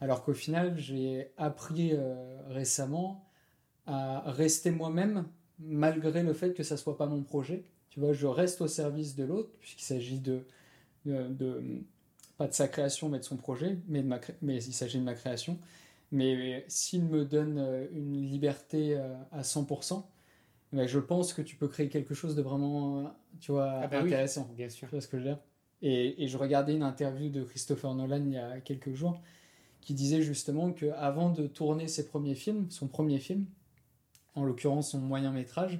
Alors 0.00 0.24
qu'au 0.24 0.34
final, 0.34 0.78
j'ai 0.78 1.30
appris 1.36 1.90
euh, 1.92 2.14
récemment 2.48 3.24
à 3.86 4.30
rester 4.30 4.70
moi-même 4.70 5.26
malgré 5.58 6.22
le 6.22 6.32
fait 6.32 6.54
que 6.54 6.62
ça 6.62 6.76
soit 6.76 6.96
pas 6.96 7.06
mon 7.06 7.22
projet. 7.22 7.64
Tu 7.90 8.00
vois, 8.00 8.12
je 8.12 8.26
reste 8.26 8.60
au 8.60 8.68
service 8.68 9.16
de 9.16 9.24
l'autre 9.24 9.50
puisqu'il 9.60 9.84
s'agit 9.84 10.20
de, 10.20 10.44
de, 11.04 11.28
de, 11.28 11.62
pas 12.36 12.46
de 12.46 12.54
sa 12.54 12.68
création 12.68 13.08
mais 13.08 13.18
de 13.18 13.24
son 13.24 13.36
projet, 13.36 13.78
mais, 13.88 14.02
de 14.02 14.08
ma, 14.08 14.20
mais 14.40 14.62
il 14.62 14.72
s'agit 14.72 14.98
de 14.98 15.04
ma 15.04 15.14
création. 15.14 15.58
Mais 16.12 16.64
s'il 16.68 17.04
me 17.04 17.24
donne 17.24 17.58
euh, 17.58 17.86
une 17.92 18.22
liberté 18.22 18.96
euh, 18.96 19.14
à 19.32 19.42
100%, 19.42 20.04
mais 20.72 20.88
je 20.88 20.98
pense 20.98 21.32
que 21.32 21.42
tu 21.42 21.56
peux 21.56 21.68
créer 21.68 21.88
quelque 21.88 22.14
chose 22.14 22.34
de 22.34 22.42
vraiment, 22.42 23.00
euh, 23.00 23.08
tu 23.40 23.52
vois, 23.52 23.80
ah 23.82 23.86
bah 23.86 24.00
intéressant. 24.00 24.48
bien 24.56 24.68
sûr. 24.68 24.88
Tu 24.88 24.94
vois 24.94 25.00
ce 25.00 25.08
que 25.08 25.18
je 25.18 25.24
veux 25.24 25.28
dire? 25.30 25.38
Et, 25.80 26.24
et, 26.24 26.28
je 26.28 26.36
regardais 26.36 26.74
une 26.74 26.82
interview 26.82 27.30
de 27.30 27.44
Christopher 27.44 27.94
Nolan 27.94 28.24
il 28.26 28.32
y 28.32 28.38
a 28.38 28.60
quelques 28.60 28.92
jours 28.94 29.20
qui 29.80 29.94
disait 29.94 30.22
justement 30.22 30.72
qu'avant 30.72 31.30
de 31.30 31.46
tourner 31.46 31.86
ses 31.86 32.06
premiers 32.06 32.34
films, 32.34 32.66
son 32.70 32.88
premier 32.88 33.18
film, 33.18 33.46
en 34.34 34.44
l'occurrence 34.44 34.90
son 34.90 34.98
moyen 34.98 35.30
métrage, 35.30 35.78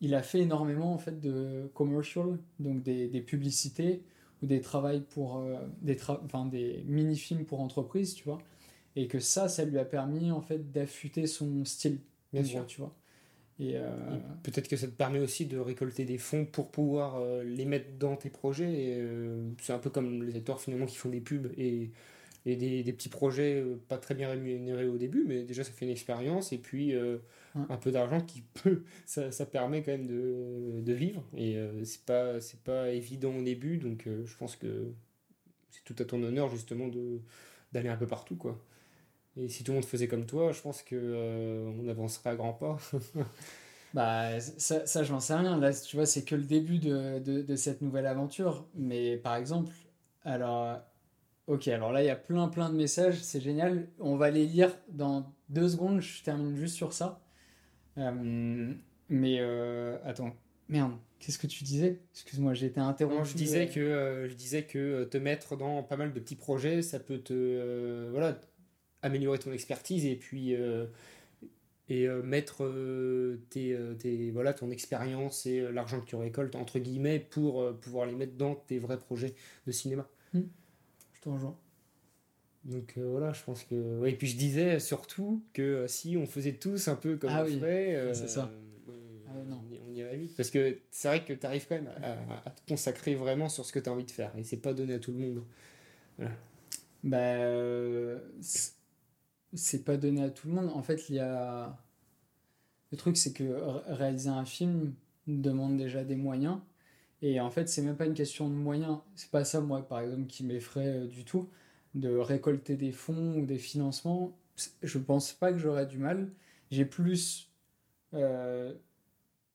il 0.00 0.14
a 0.14 0.22
fait 0.22 0.40
énormément 0.40 0.92
en 0.92 0.98
fait 0.98 1.20
de 1.20 1.70
commercial, 1.74 2.38
donc 2.58 2.82
des, 2.82 3.08
des 3.08 3.20
publicités 3.20 4.02
ou 4.42 4.46
des 4.46 4.60
travails 4.60 5.02
pour 5.02 5.38
euh, 5.38 5.56
des, 5.82 5.96
enfin, 6.24 6.46
des 6.46 6.84
mini-films 6.86 7.44
pour 7.44 7.60
entreprises, 7.60 8.14
tu 8.14 8.24
vois, 8.24 8.38
et 8.96 9.08
que 9.08 9.18
ça, 9.18 9.48
ça 9.48 9.64
lui 9.64 9.78
a 9.78 9.84
permis 9.84 10.30
en 10.30 10.40
fait 10.40 10.70
d'affûter 10.70 11.26
son 11.26 11.64
style, 11.64 11.98
bien 12.32 12.44
sûr, 12.44 12.66
tu 12.66 12.80
vois. 12.80 12.94
Et, 13.60 13.76
euh... 13.76 13.88
peut-être 14.42 14.68
que 14.68 14.76
ça 14.76 14.86
te 14.86 14.92
permet 14.92 15.18
aussi 15.18 15.46
de 15.46 15.58
récolter 15.58 16.04
des 16.04 16.18
fonds 16.18 16.44
pour 16.44 16.70
pouvoir 16.70 17.16
euh, 17.16 17.42
les 17.42 17.64
mettre 17.64 17.98
dans 17.98 18.16
tes 18.16 18.30
projets. 18.30 18.70
Et 18.70 18.94
euh, 18.98 19.48
c'est 19.60 19.72
un 19.72 19.78
peu 19.78 19.90
comme 19.90 20.22
les 20.22 20.36
acteurs 20.36 20.60
finalement 20.60 20.86
qui 20.86 20.96
font 20.96 21.08
des 21.08 21.20
pubs 21.20 21.52
et, 21.56 21.90
et 22.46 22.56
des, 22.56 22.82
des, 22.82 22.92
petits 22.92 23.08
projets 23.08 23.64
pas 23.88 23.98
très 23.98 24.14
bien 24.14 24.28
rémunérés 24.28 24.86
au 24.86 24.96
début, 24.96 25.24
mais 25.26 25.42
déjà 25.42 25.64
ça 25.64 25.72
fait 25.72 25.84
une 25.84 25.90
expérience 25.90 26.52
et 26.52 26.58
puis 26.58 26.94
un 27.54 27.76
peu 27.76 27.90
d'argent 27.90 28.20
qui 28.20 28.42
peut, 28.62 28.84
ça, 29.06 29.32
ça, 29.32 29.44
permet 29.44 29.82
quand 29.82 29.92
même 29.92 30.06
de, 30.06 30.80
de 30.80 30.92
vivre. 30.92 31.24
Et 31.36 31.58
c'est 31.84 32.04
pas, 32.04 32.40
c'est 32.40 32.60
pas 32.60 32.90
évident 32.90 33.34
au 33.36 33.42
début, 33.42 33.78
donc 33.78 34.06
je 34.06 34.36
pense 34.36 34.54
que 34.56 34.92
c'est 35.70 35.84
tout 35.84 35.96
à 35.98 36.04
ton 36.04 36.22
honneur 36.22 36.48
justement 36.48 36.88
de 36.88 37.20
d'aller 37.72 37.88
un 37.88 37.96
peu 37.96 38.06
partout 38.06 38.36
quoi. 38.36 38.58
Et 39.40 39.48
si 39.48 39.62
tout 39.62 39.72
le 39.72 39.76
monde 39.76 39.84
faisait 39.84 40.08
comme 40.08 40.26
toi, 40.26 40.52
je 40.52 40.60
pense 40.60 40.82
que 40.82 40.96
euh, 40.96 41.70
on 41.80 41.88
avancerait 41.88 42.30
à 42.30 42.36
grands 42.36 42.52
pas. 42.52 42.78
bah, 43.94 44.40
ça, 44.40 44.84
ça 44.86 45.02
je 45.04 45.12
n'en 45.12 45.20
sais 45.20 45.34
rien. 45.34 45.56
Là, 45.58 45.72
tu 45.72 45.96
vois, 45.96 46.06
c'est 46.06 46.24
que 46.24 46.34
le 46.34 46.42
début 46.42 46.78
de, 46.78 47.20
de, 47.20 47.42
de, 47.42 47.56
cette 47.56 47.80
nouvelle 47.80 48.06
aventure. 48.06 48.66
Mais 48.74 49.16
par 49.16 49.36
exemple, 49.36 49.72
alors, 50.24 50.80
ok, 51.46 51.68
alors 51.68 51.92
là, 51.92 52.02
il 52.02 52.06
y 52.06 52.10
a 52.10 52.16
plein, 52.16 52.48
plein 52.48 52.68
de 52.68 52.74
messages. 52.74 53.22
C'est 53.22 53.40
génial. 53.40 53.88
On 54.00 54.16
va 54.16 54.30
les 54.30 54.46
lire 54.46 54.76
dans 54.88 55.32
deux 55.50 55.68
secondes. 55.68 56.00
Je 56.00 56.22
termine 56.22 56.56
juste 56.56 56.74
sur 56.74 56.92
ça. 56.92 57.20
Euh, 57.96 58.74
mais 59.08 59.36
euh, 59.40 59.98
attends, 60.04 60.34
merde. 60.68 60.92
Qu'est-ce 61.20 61.38
que 61.38 61.48
tu 61.48 61.64
disais? 61.64 62.00
Excuse-moi, 62.12 62.54
j'ai 62.54 62.66
été 62.66 62.80
interrompu. 62.80 63.18
Non, 63.18 63.24
je 63.24 63.34
disais 63.34 63.66
que 63.66 64.26
je 64.28 64.34
disais 64.34 64.64
que 64.64 65.04
te 65.04 65.18
mettre 65.18 65.56
dans 65.56 65.82
pas 65.82 65.96
mal 65.96 66.12
de 66.12 66.20
petits 66.20 66.36
projets, 66.36 66.80
ça 66.82 67.00
peut 67.00 67.18
te 67.18 68.08
voilà 68.12 68.38
améliorer 69.02 69.38
ton 69.38 69.52
expertise 69.52 70.04
et 70.06 70.16
puis 70.16 70.54
euh, 70.54 70.86
et 71.88 72.06
euh, 72.06 72.22
mettre 72.22 72.64
euh, 72.64 73.40
tes, 73.50 73.76
tes, 73.98 74.30
voilà, 74.30 74.52
ton 74.52 74.70
expérience 74.70 75.46
et 75.46 75.60
l'argent 75.72 76.00
que 76.00 76.06
tu 76.06 76.16
récoltes, 76.16 76.54
entre 76.54 76.78
guillemets, 76.78 77.18
pour 77.18 77.74
pouvoir 77.78 78.06
les 78.06 78.14
mettre 78.14 78.34
dans 78.34 78.54
tes 78.54 78.78
vrais 78.78 79.00
projets 79.00 79.34
de 79.66 79.72
cinéma. 79.72 80.06
Mmh. 80.34 80.40
Je 81.14 81.20
te 81.20 81.28
rejoins. 81.28 81.56
Donc 82.64 82.98
voilà, 82.98 83.32
je 83.32 83.42
pense 83.42 83.64
que. 83.64 84.04
et 84.06 84.12
puis 84.12 84.26
je 84.26 84.36
disais 84.36 84.80
surtout 84.80 85.42
que 85.54 85.86
si 85.86 86.18
on 86.18 86.26
faisait 86.26 86.54
tous 86.54 86.88
un 86.88 86.96
peu 86.96 87.16
comme 87.16 87.30
ah 87.32 87.44
on 87.44 87.46
oui, 87.46 87.58
fait, 87.58 88.10
c'est 88.12 88.28
ça. 88.28 88.50
Ah 89.28 89.32
non. 89.48 89.62
On, 89.88 89.94
irait 89.94 90.16
vite. 90.16 90.36
Parce 90.36 90.50
que 90.50 90.78
c'est 90.90 91.08
vrai 91.08 91.24
que 91.24 91.32
tu 91.32 91.46
arrives 91.46 91.66
quand 91.66 91.76
même 91.76 91.90
à, 92.02 92.12
à, 92.46 92.50
te 92.50 92.60
consacrer 92.68 93.14
vraiment 93.14 93.48
sur 93.48 93.64
ce 93.64 93.72
que 93.72 93.78
tu 93.78 93.88
as 93.88 93.92
envie 93.92 94.04
de 94.04 94.10
faire. 94.10 94.32
Et 94.36 94.44
c'est 94.44 94.58
pas 94.58 94.74
donné 94.74 94.94
à 94.94 94.98
tout 94.98 95.12
le 95.12 95.18
monde. 95.18 95.44
Voilà. 96.18 96.32
Bah, 97.04 98.20
c'est 99.54 99.84
pas 99.84 99.96
donné 99.96 100.22
à 100.22 100.30
tout 100.30 100.48
le 100.48 100.54
monde. 100.54 100.70
En 100.74 100.82
fait, 100.82 101.08
il 101.08 101.16
y 101.16 101.20
a. 101.20 101.76
Le 102.90 102.96
truc, 102.96 103.16
c'est 103.16 103.32
que 103.32 103.44
réaliser 103.88 104.30
un 104.30 104.44
film 104.44 104.94
demande 105.26 105.76
déjà 105.76 106.04
des 106.04 106.16
moyens. 106.16 106.58
Et 107.20 107.40
en 107.40 107.50
fait, 107.50 107.68
c'est 107.68 107.82
même 107.82 107.96
pas 107.96 108.06
une 108.06 108.14
question 108.14 108.48
de 108.48 108.54
moyens. 108.54 108.98
C'est 109.14 109.30
pas 109.30 109.44
ça, 109.44 109.60
moi, 109.60 109.86
par 109.86 110.00
exemple, 110.00 110.26
qui 110.26 110.44
m'effraie 110.44 110.86
euh, 110.86 111.06
du 111.06 111.24
tout. 111.24 111.48
De 111.94 112.16
récolter 112.16 112.76
des 112.76 112.92
fonds 112.92 113.36
ou 113.38 113.46
des 113.46 113.58
financements. 113.58 114.36
Je 114.82 114.98
pense 114.98 115.32
pas 115.32 115.52
que 115.52 115.58
j'aurais 115.58 115.86
du 115.86 115.98
mal. 115.98 116.30
J'ai 116.70 116.84
plus 116.84 117.50
euh, 118.14 118.72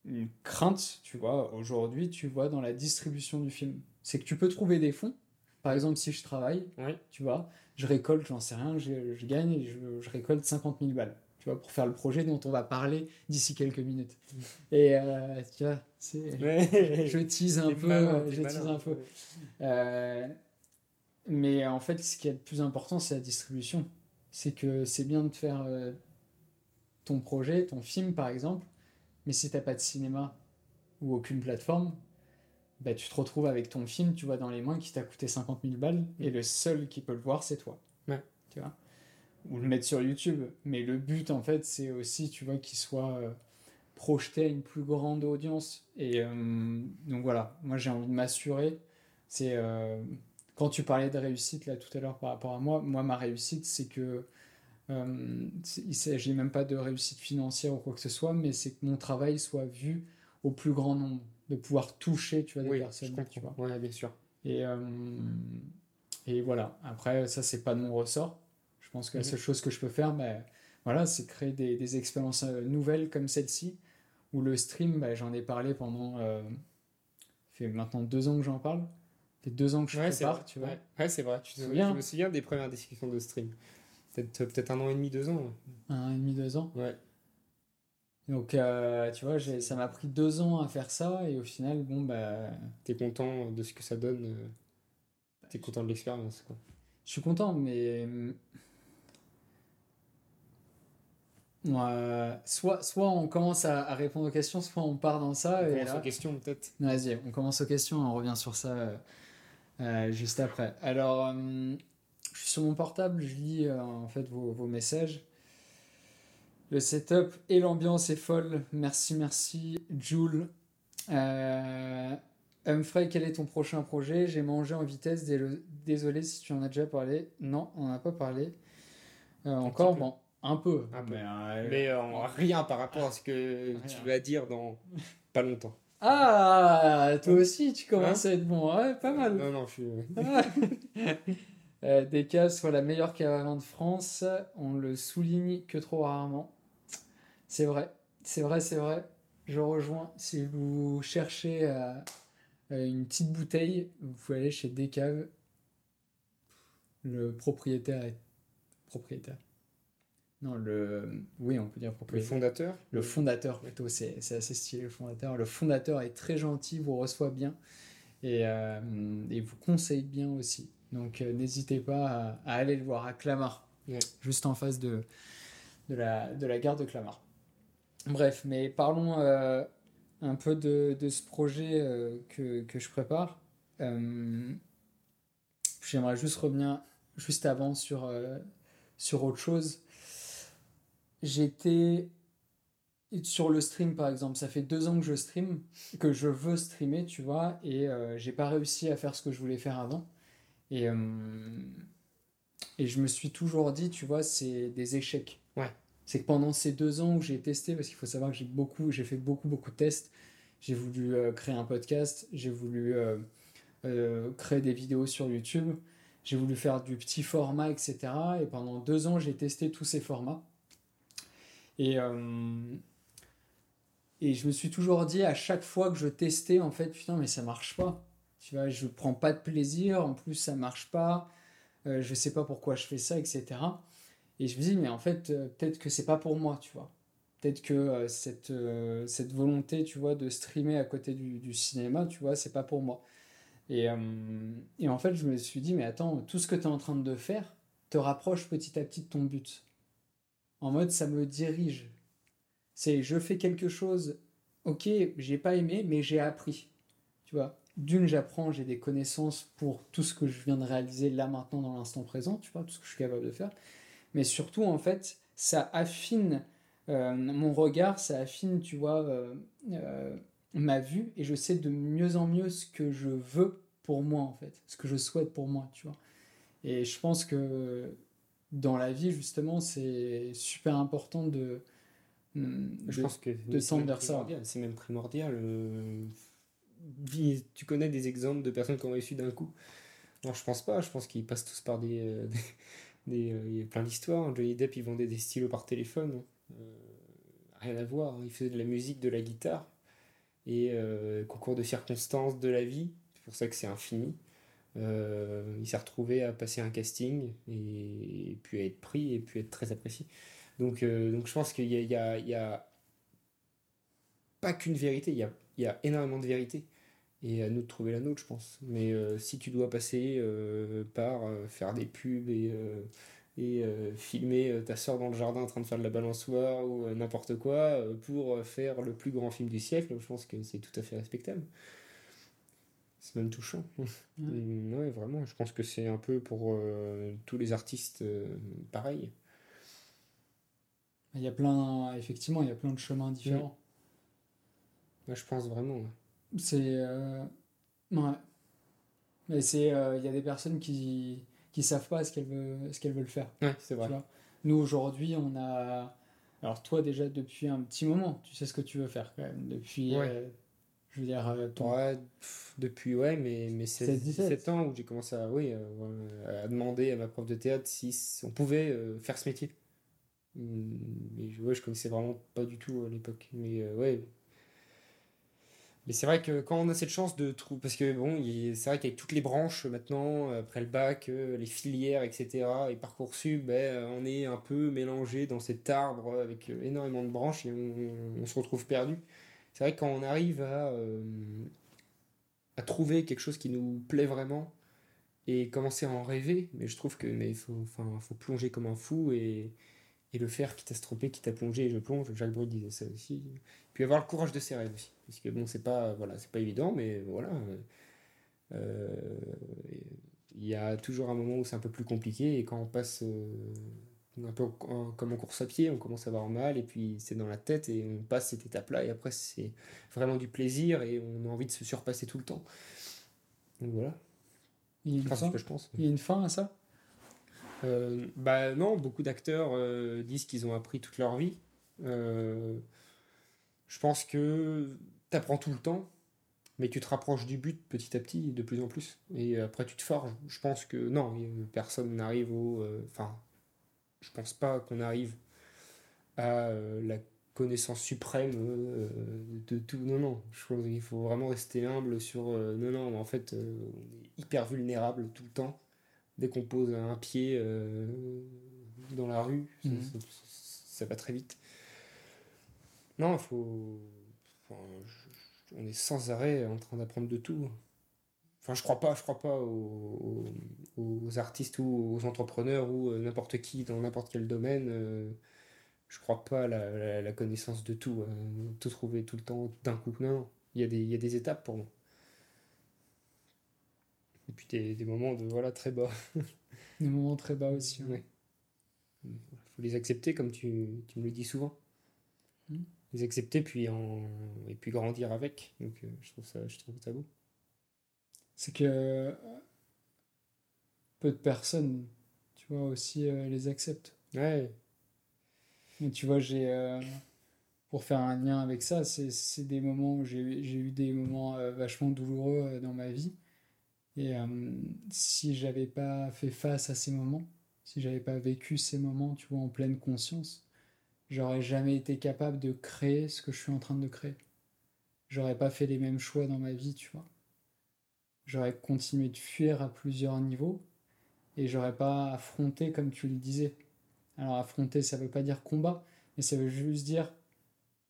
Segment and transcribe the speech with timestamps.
[0.06, 3.80] une crainte, tu vois, aujourd'hui, tu vois, dans la distribution du film.
[4.02, 5.16] C'est que tu peux trouver des fonds.
[5.62, 6.96] Par exemple, si je travaille, oui.
[7.12, 10.78] tu vois, je récolte, j'en sais rien, je, je gagne et je, je, récolte 50
[10.80, 14.18] 000 balles, tu vois, pour faire le projet dont on va parler d'ici quelques minutes.
[14.72, 15.80] Et euh, tu vois,
[16.42, 17.08] ouais.
[17.08, 18.98] je tease un peu, malin, je tease un peu.
[19.62, 20.28] Euh,
[21.28, 23.88] mais en fait, ce qui est le plus important, c'est la distribution.
[24.32, 25.94] C'est que c'est bien de faire euh,
[27.06, 28.66] ton projet, ton film par exemple,
[29.26, 30.36] mais si t'as pas de cinéma
[31.02, 31.94] ou aucune plateforme,
[32.84, 35.28] bah, tu te retrouves avec ton film, tu vois, dans les mains qui t'a coûté
[35.28, 37.80] 50 000 balles, et le seul qui peut le voir, c'est toi.
[38.08, 38.22] Ouais.
[38.50, 38.76] Tu vois?
[39.50, 40.44] Ou le mettre sur YouTube.
[40.66, 43.32] Mais le but, en fait, c'est aussi, tu vois, qu'il soit euh,
[43.96, 45.86] projeté à une plus grande audience.
[45.98, 48.80] Et euh, donc voilà, moi j'ai envie de m'assurer.
[49.28, 49.56] C'est.
[49.56, 50.02] Euh,
[50.56, 53.18] quand tu parlais de réussite là tout à l'heure par rapport à moi, moi ma
[53.18, 54.24] réussite c'est que
[54.88, 58.86] il s'agit même pas de réussite financière ou quoi que ce soit, mais c'est que
[58.86, 60.06] mon travail soit vu
[60.44, 63.16] au plus grand nombre de pouvoir toucher tu vois, des oui, personnes.
[63.18, 63.54] Je tu vois.
[63.58, 64.12] Ouais, bien sûr.
[64.46, 64.78] Et, euh,
[66.28, 66.78] et voilà.
[66.84, 68.40] Après, ça, c'est pas de mon ressort.
[68.82, 70.38] Je pense que la seule chose que je peux faire, bah,
[70.86, 73.78] voilà, c'est créer des, des, expériences nouvelles comme celle-ci,
[74.34, 76.20] où le stream, bah, j'en ai parlé pendant.
[76.20, 76.42] Euh,
[77.54, 78.84] fait maintenant deux ans que j'en parle.
[79.44, 80.46] fait deux ans que je Ouais, c'est prépare, vrai.
[80.46, 80.68] tu vois.
[80.70, 81.42] Ouais, Ouais, c'est vrai.
[81.44, 83.52] Tu te souviens Je me souviens des premières discussions de stream.
[84.14, 85.54] Peut-être peut un an et demi, deux ans.
[85.90, 86.72] Un an et demi, deux ans.
[86.76, 86.96] Ouais.
[88.30, 91.84] Donc, euh, tu vois, ça m'a pris deux ans à faire ça, et au final,
[91.84, 92.50] bon, bah,
[92.86, 94.24] T'es content de ce que ça donne.
[94.26, 94.48] euh,
[95.50, 96.42] T'es content de l'expérience.
[96.48, 96.56] quoi.
[97.06, 98.08] je suis content, mais.
[101.66, 105.62] ouais, soit, soit on commence à, à répondre aux questions, soit on part dans ça,
[105.64, 106.72] On et commence là- aux questions peut-être.
[106.80, 108.96] Vas-y, on commence aux questions, on revient sur ça euh,
[109.82, 110.76] euh, juste après.
[110.82, 111.76] Alors, euh,
[112.34, 115.24] je suis sur mon portable, je lis euh, en fait vos, vos messages.
[116.74, 118.64] Le setup et l'ambiance est folle.
[118.72, 120.48] Merci, merci, Jules.
[121.12, 122.16] Euh,
[122.66, 124.26] Humphrey, quel est ton prochain projet?
[124.26, 125.24] J'ai mangé en vitesse,
[125.86, 127.30] désolé si tu en as déjà parlé.
[127.40, 128.56] Non, on n'a pas parlé.
[129.46, 130.88] Euh, encore, bon, un peu.
[130.96, 131.12] Un peu.
[131.12, 132.02] Mais, euh, Mais euh,
[132.36, 133.80] rien par rapport à ce que Rien.
[133.88, 134.76] tu vas dire dans
[135.32, 135.76] pas longtemps.
[136.02, 138.76] Ah, toi aussi, tu commences Hein à être bon.
[138.76, 139.36] Ouais, pas mal.
[139.38, 139.84] Non, non, je suis.
[141.84, 144.24] Euh, Decaf soit la meilleure caravan de France,
[144.56, 146.52] on le souligne que trop rarement.
[147.54, 147.94] C'est vrai,
[148.24, 149.08] c'est vrai, c'est vrai.
[149.46, 150.12] Je rejoins.
[150.18, 151.94] Si vous cherchez euh,
[152.72, 155.28] euh, une petite bouteille, vous pouvez aller chez Decave.
[157.04, 158.18] Le propriétaire est
[158.88, 159.38] propriétaire.
[160.42, 162.28] Non, le oui, on peut dire Le propriétaire.
[162.28, 162.78] fondateur?
[162.90, 165.38] Le fondateur, plutôt, c'est c'est assez stylé le fondateur.
[165.38, 167.56] Le fondateur est très gentil, vous reçoit bien
[168.24, 168.82] et, euh,
[169.30, 170.72] et vous conseille bien aussi.
[170.92, 174.00] Donc euh, n'hésitez pas à, à aller le voir à Clamart, Ouais.
[174.22, 175.04] juste en face de,
[175.90, 177.23] de, la, de la gare de Clamart.
[178.06, 179.64] Bref, mais parlons euh,
[180.22, 183.40] un peu de, ce projet euh, que, que je prépare.
[183.80, 184.54] Euh,
[185.82, 186.82] J'aimerais juste revenir
[187.18, 188.10] juste avant sur,
[188.98, 189.84] sur autre chose.
[191.22, 192.10] J'étais
[193.22, 195.62] sur le stream par exemple, ça fait deux ans que je stream,
[196.00, 199.32] que je veux streamer, tu vois, et euh, j'ai pas réussi à faire ce que
[199.32, 200.08] je voulais faire avant.
[200.72, 200.88] Et,
[202.80, 205.42] et je me suis toujours dit, tu vois, c'est des échecs.
[205.56, 205.70] Ouais.
[206.06, 208.46] C'est que pendant ces deux ans où j'ai testé, parce qu'il faut savoir que j'ai
[208.46, 210.12] beaucoup, j'ai fait beaucoup, beaucoup de tests,
[210.62, 213.18] j'ai voulu euh, créer un podcast, j'ai voulu euh,
[213.86, 215.76] euh, créer des vidéos sur YouTube,
[216.24, 217.98] j'ai voulu faire du petit format, etc.
[218.42, 220.44] Et pendant deux ans, j'ai testé tous ces formats.
[221.80, 221.98] Et,
[224.22, 227.18] et je me suis toujours dit à chaque fois que je testais, en fait, putain,
[227.18, 228.06] mais ça marche pas.
[228.44, 231.30] Tu vois, je prends pas de plaisir, en plus ça marche pas,
[231.86, 233.46] euh, je sais pas pourquoi je fais ça, etc.
[234.40, 236.72] Et je me dis, mais en fait, euh, peut-être que c'est pas pour moi, tu
[236.74, 236.92] vois.
[237.42, 241.54] Peut-être que euh, cette, euh, cette volonté, tu vois, de streamer à côté du, du
[241.54, 243.04] cinéma, tu vois, c'est pas pour moi.
[243.70, 243.88] Et,
[244.80, 246.78] et en fait, je me suis dit, mais attends, tout ce que tu es en
[246.78, 247.56] train de faire
[247.90, 249.66] te rapproche petit à petit de ton but.
[250.62, 251.90] En mode, ça me dirige.
[252.76, 254.20] C'est, je fais quelque chose,
[254.66, 256.70] ok, j'ai pas aimé, mais j'ai appris.
[257.26, 261.10] Tu vois, d'une, j'apprends, j'ai des connaissances pour tout ce que je viens de réaliser
[261.10, 263.52] là maintenant dans l'instant présent, tu vois, tout ce que je suis capable de faire.
[264.14, 266.44] Mais surtout, en fait, ça affine
[266.90, 269.34] euh, mon regard, ça affine, tu vois, euh,
[269.72, 270.16] euh,
[270.54, 274.22] ma vue, et je sais de mieux en mieux ce que je veux pour moi,
[274.22, 275.98] en fait, ce que je souhaite pour moi, tu vois.
[276.64, 277.92] Et je pense que
[278.52, 281.62] dans la vie, justement, c'est super important de.
[282.88, 284.28] Je de- pense que de c'est tendre ça.
[284.44, 285.36] C'est même primordial.
[287.54, 289.52] Tu connais des exemples de personnes qui ont réussi d'un coup?
[290.24, 290.82] Non, je pense pas.
[290.82, 292.00] Je pense qu'ils passent tous par des.
[292.02, 292.28] euh,
[293.10, 294.36] euh, il y a plein d'histoires.
[294.36, 296.24] Johnny Depp, il vendait des stylos par téléphone.
[296.52, 296.76] Euh,
[297.60, 298.18] rien à voir.
[298.24, 299.68] Il faisait de la musique, de la guitare.
[300.46, 302.90] Et euh, concours de circonstances de la vie.
[303.16, 304.16] C'est pour ça que c'est infini.
[304.76, 309.42] Euh, il s'est retrouvé à passer un casting et, puis à être pris et puis
[309.42, 310.06] être très apprécié.
[310.60, 312.68] Donc, euh, donc je pense qu'il y y y a
[314.42, 316.66] pas qu'une vérité, il y a, il y a énormément de vérités.
[317.24, 318.60] Et à nous de trouver la nôtre, je pense.
[318.64, 322.52] Mais euh, si tu dois passer euh, par euh, faire des pubs et,
[323.38, 323.64] et
[323.98, 327.36] filmer ta soeur dans le jardin en train de faire de la balançoire ou n'importe
[327.38, 330.84] quoi pour faire le plus grand film du siècle, je pense que c'est tout à
[330.84, 331.42] fait respectable.
[333.04, 333.66] C'est même touchant.
[334.34, 338.38] Et, ouais, vraiment, je pense que c'est un peu pour euh, tous les artistes euh,
[338.72, 339.12] pareil.
[341.14, 343.58] Il y a plein, effectivement, il y a plein de chemins différents.
[345.06, 345.82] Moi, je pense vraiment.
[346.38, 346.60] C'est.
[346.62, 347.24] euh,
[347.92, 348.12] Ouais.
[349.30, 349.74] Mais c'est.
[349.74, 351.20] euh, Il y a des personnes qui
[351.52, 353.30] qui savent pas ce qu'elles veulent, ce qu'elles veulent faire.
[353.42, 353.90] Ouais, c'est vrai.
[354.44, 355.96] Nous, aujourd'hui, on a.
[356.42, 359.22] Alors, toi, déjà, depuis un petit moment, tu sais ce que tu veux faire, quand
[359.24, 359.48] même.
[359.48, 359.96] Depuis.
[359.96, 360.10] Ouais.
[360.10, 360.28] euh,
[360.92, 361.24] Je veux dire,
[361.56, 364.26] ton- Ouais, pff, depuis, ouais, mais, mais 16, 16, 17.
[364.30, 365.54] 17 ans où j'ai commencé à, oui,
[366.28, 369.50] à demander à ma prof de théâtre si on pouvait faire ce métier.
[370.38, 370.78] Hum,
[371.18, 373.30] Mais je, ouais, je connaissais vraiment pas du tout à l'époque.
[373.34, 374.04] Mais euh, ouais.
[375.86, 377.60] Mais c'est vrai que quand on a cette chance de trouver.
[377.62, 378.24] Parce que bon,
[378.56, 382.76] c'est vrai qu'avec toutes les branches maintenant, après le bac, euh, les filières, etc., et
[382.76, 387.52] Parcoursup, ben, on est un peu mélangé dans cet arbre avec énormément de branches et
[387.52, 388.98] on, se retrouve perdu.
[389.54, 391.02] C'est vrai que quand on arrive à, euh,
[392.66, 394.54] trouver quelque chose qui nous plaît vraiment
[395.28, 397.66] et commencer à en rêver, mais je trouve que mais faut,
[398.00, 399.52] faut plonger comme un fou et,
[400.14, 402.14] et le faire quitte à se tromper, quitte à plonger et je plonge.
[402.16, 403.22] Jacques Brel disait ça aussi.
[403.74, 404.92] Puis avoir le courage de ses rêves aussi.
[405.08, 407.32] Parce que bon, c'est pas, voilà, c'est pas évident, mais voilà.
[408.54, 408.88] Euh,
[410.36, 412.66] il y a toujours un moment où c'est un peu plus compliqué et quand on
[412.66, 413.26] passe euh,
[414.24, 414.48] un peu
[414.96, 417.38] comme en course à pied, on commence à avoir mal et puis c'est dans la
[417.38, 419.52] tête et on passe cette étape-là et après c'est
[419.94, 422.44] vraiment du plaisir et on a envie de se surpasser tout le temps.
[423.62, 423.98] Donc voilà.
[424.86, 425.72] Il y a une, fin, que je pense.
[425.78, 426.56] Il y a une fin à ça?
[427.64, 429.58] Euh, Bah non, beaucoup d'acteurs
[430.04, 431.38] disent qu'ils ont appris toute leur vie.
[431.84, 432.60] Euh,
[433.68, 434.78] je pense que
[435.10, 435.90] tu apprends tout le temps,
[436.60, 439.00] mais tu te rapproches du but petit à petit, de plus en plus.
[439.16, 440.14] Et après, tu te forges.
[440.28, 441.20] Je pense que non,
[441.54, 442.62] personne n'arrive au.
[442.62, 443.18] Euh, enfin,
[444.02, 445.16] je pense pas qu'on arrive
[446.18, 446.98] à euh, la
[447.34, 448.90] connaissance suprême euh,
[449.48, 449.80] de tout.
[449.80, 450.22] Non, non.
[450.32, 452.26] Je pense qu'il faut vraiment rester humble sur.
[452.26, 455.60] non, non, en fait, on est hyper vulnérable tout le temps.
[456.18, 457.40] Dès qu'on pose un pied
[458.92, 459.82] dans la rue, mhm.
[460.24, 461.38] ça va très vite.
[463.00, 463.80] Non, il faut.
[464.50, 467.50] on est sans arrêt en train d'apprendre de tout.
[468.44, 473.40] Enfin, je crois pas, je crois pas aux, artistes ou aux entrepreneurs ou euh, n'importe
[473.40, 474.68] qui dans n'importe quel domaine.
[474.70, 475.12] Euh,
[475.88, 476.48] je crois pas à
[477.02, 479.94] la, connaissance de tout, euh, tout trouver tout le temps d'un coup.
[480.02, 481.68] Non, Il, y a des, il y a des étapes pour moi.
[484.34, 485.90] Et puis des, des moments de voilà très bas.
[486.80, 487.84] des moments très bas aussi.
[489.04, 489.12] Il
[489.56, 491.58] faut les accepter comme tu, tu me le dis souvent.
[492.50, 492.64] Hmm
[492.94, 494.10] les accepter puis en,
[494.48, 495.56] et puis grandir avec.
[495.60, 497.06] Donc euh, je trouve ça, je trouve ça beau.
[498.36, 499.12] C'est que euh,
[501.00, 501.88] peu de personnes,
[502.36, 503.96] tu vois, aussi euh, les acceptent.
[504.14, 504.52] Ouais.
[505.80, 506.80] Mais tu vois, j'ai.
[507.70, 511.90] pour faire un lien avec ça, c'est des moments où j'ai eu des moments vachement
[511.90, 513.16] douloureux dans ma vie.
[513.96, 514.14] Et
[514.90, 517.28] si j'avais pas fait face à ces moments,
[517.64, 520.48] si j'avais pas vécu ces moments, tu vois, en pleine conscience,
[521.10, 524.16] j'aurais jamais été capable de créer ce que je suis en train de créer.
[525.10, 527.08] J'aurais pas fait les mêmes choix dans ma vie, tu vois.
[528.26, 530.66] J'aurais continué de fuir à plusieurs niveaux
[531.38, 533.56] et j'aurais pas affronté comme tu le disais.
[534.18, 535.86] Alors affronter, ça veut pas dire combat,
[536.18, 537.14] mais ça veut juste dire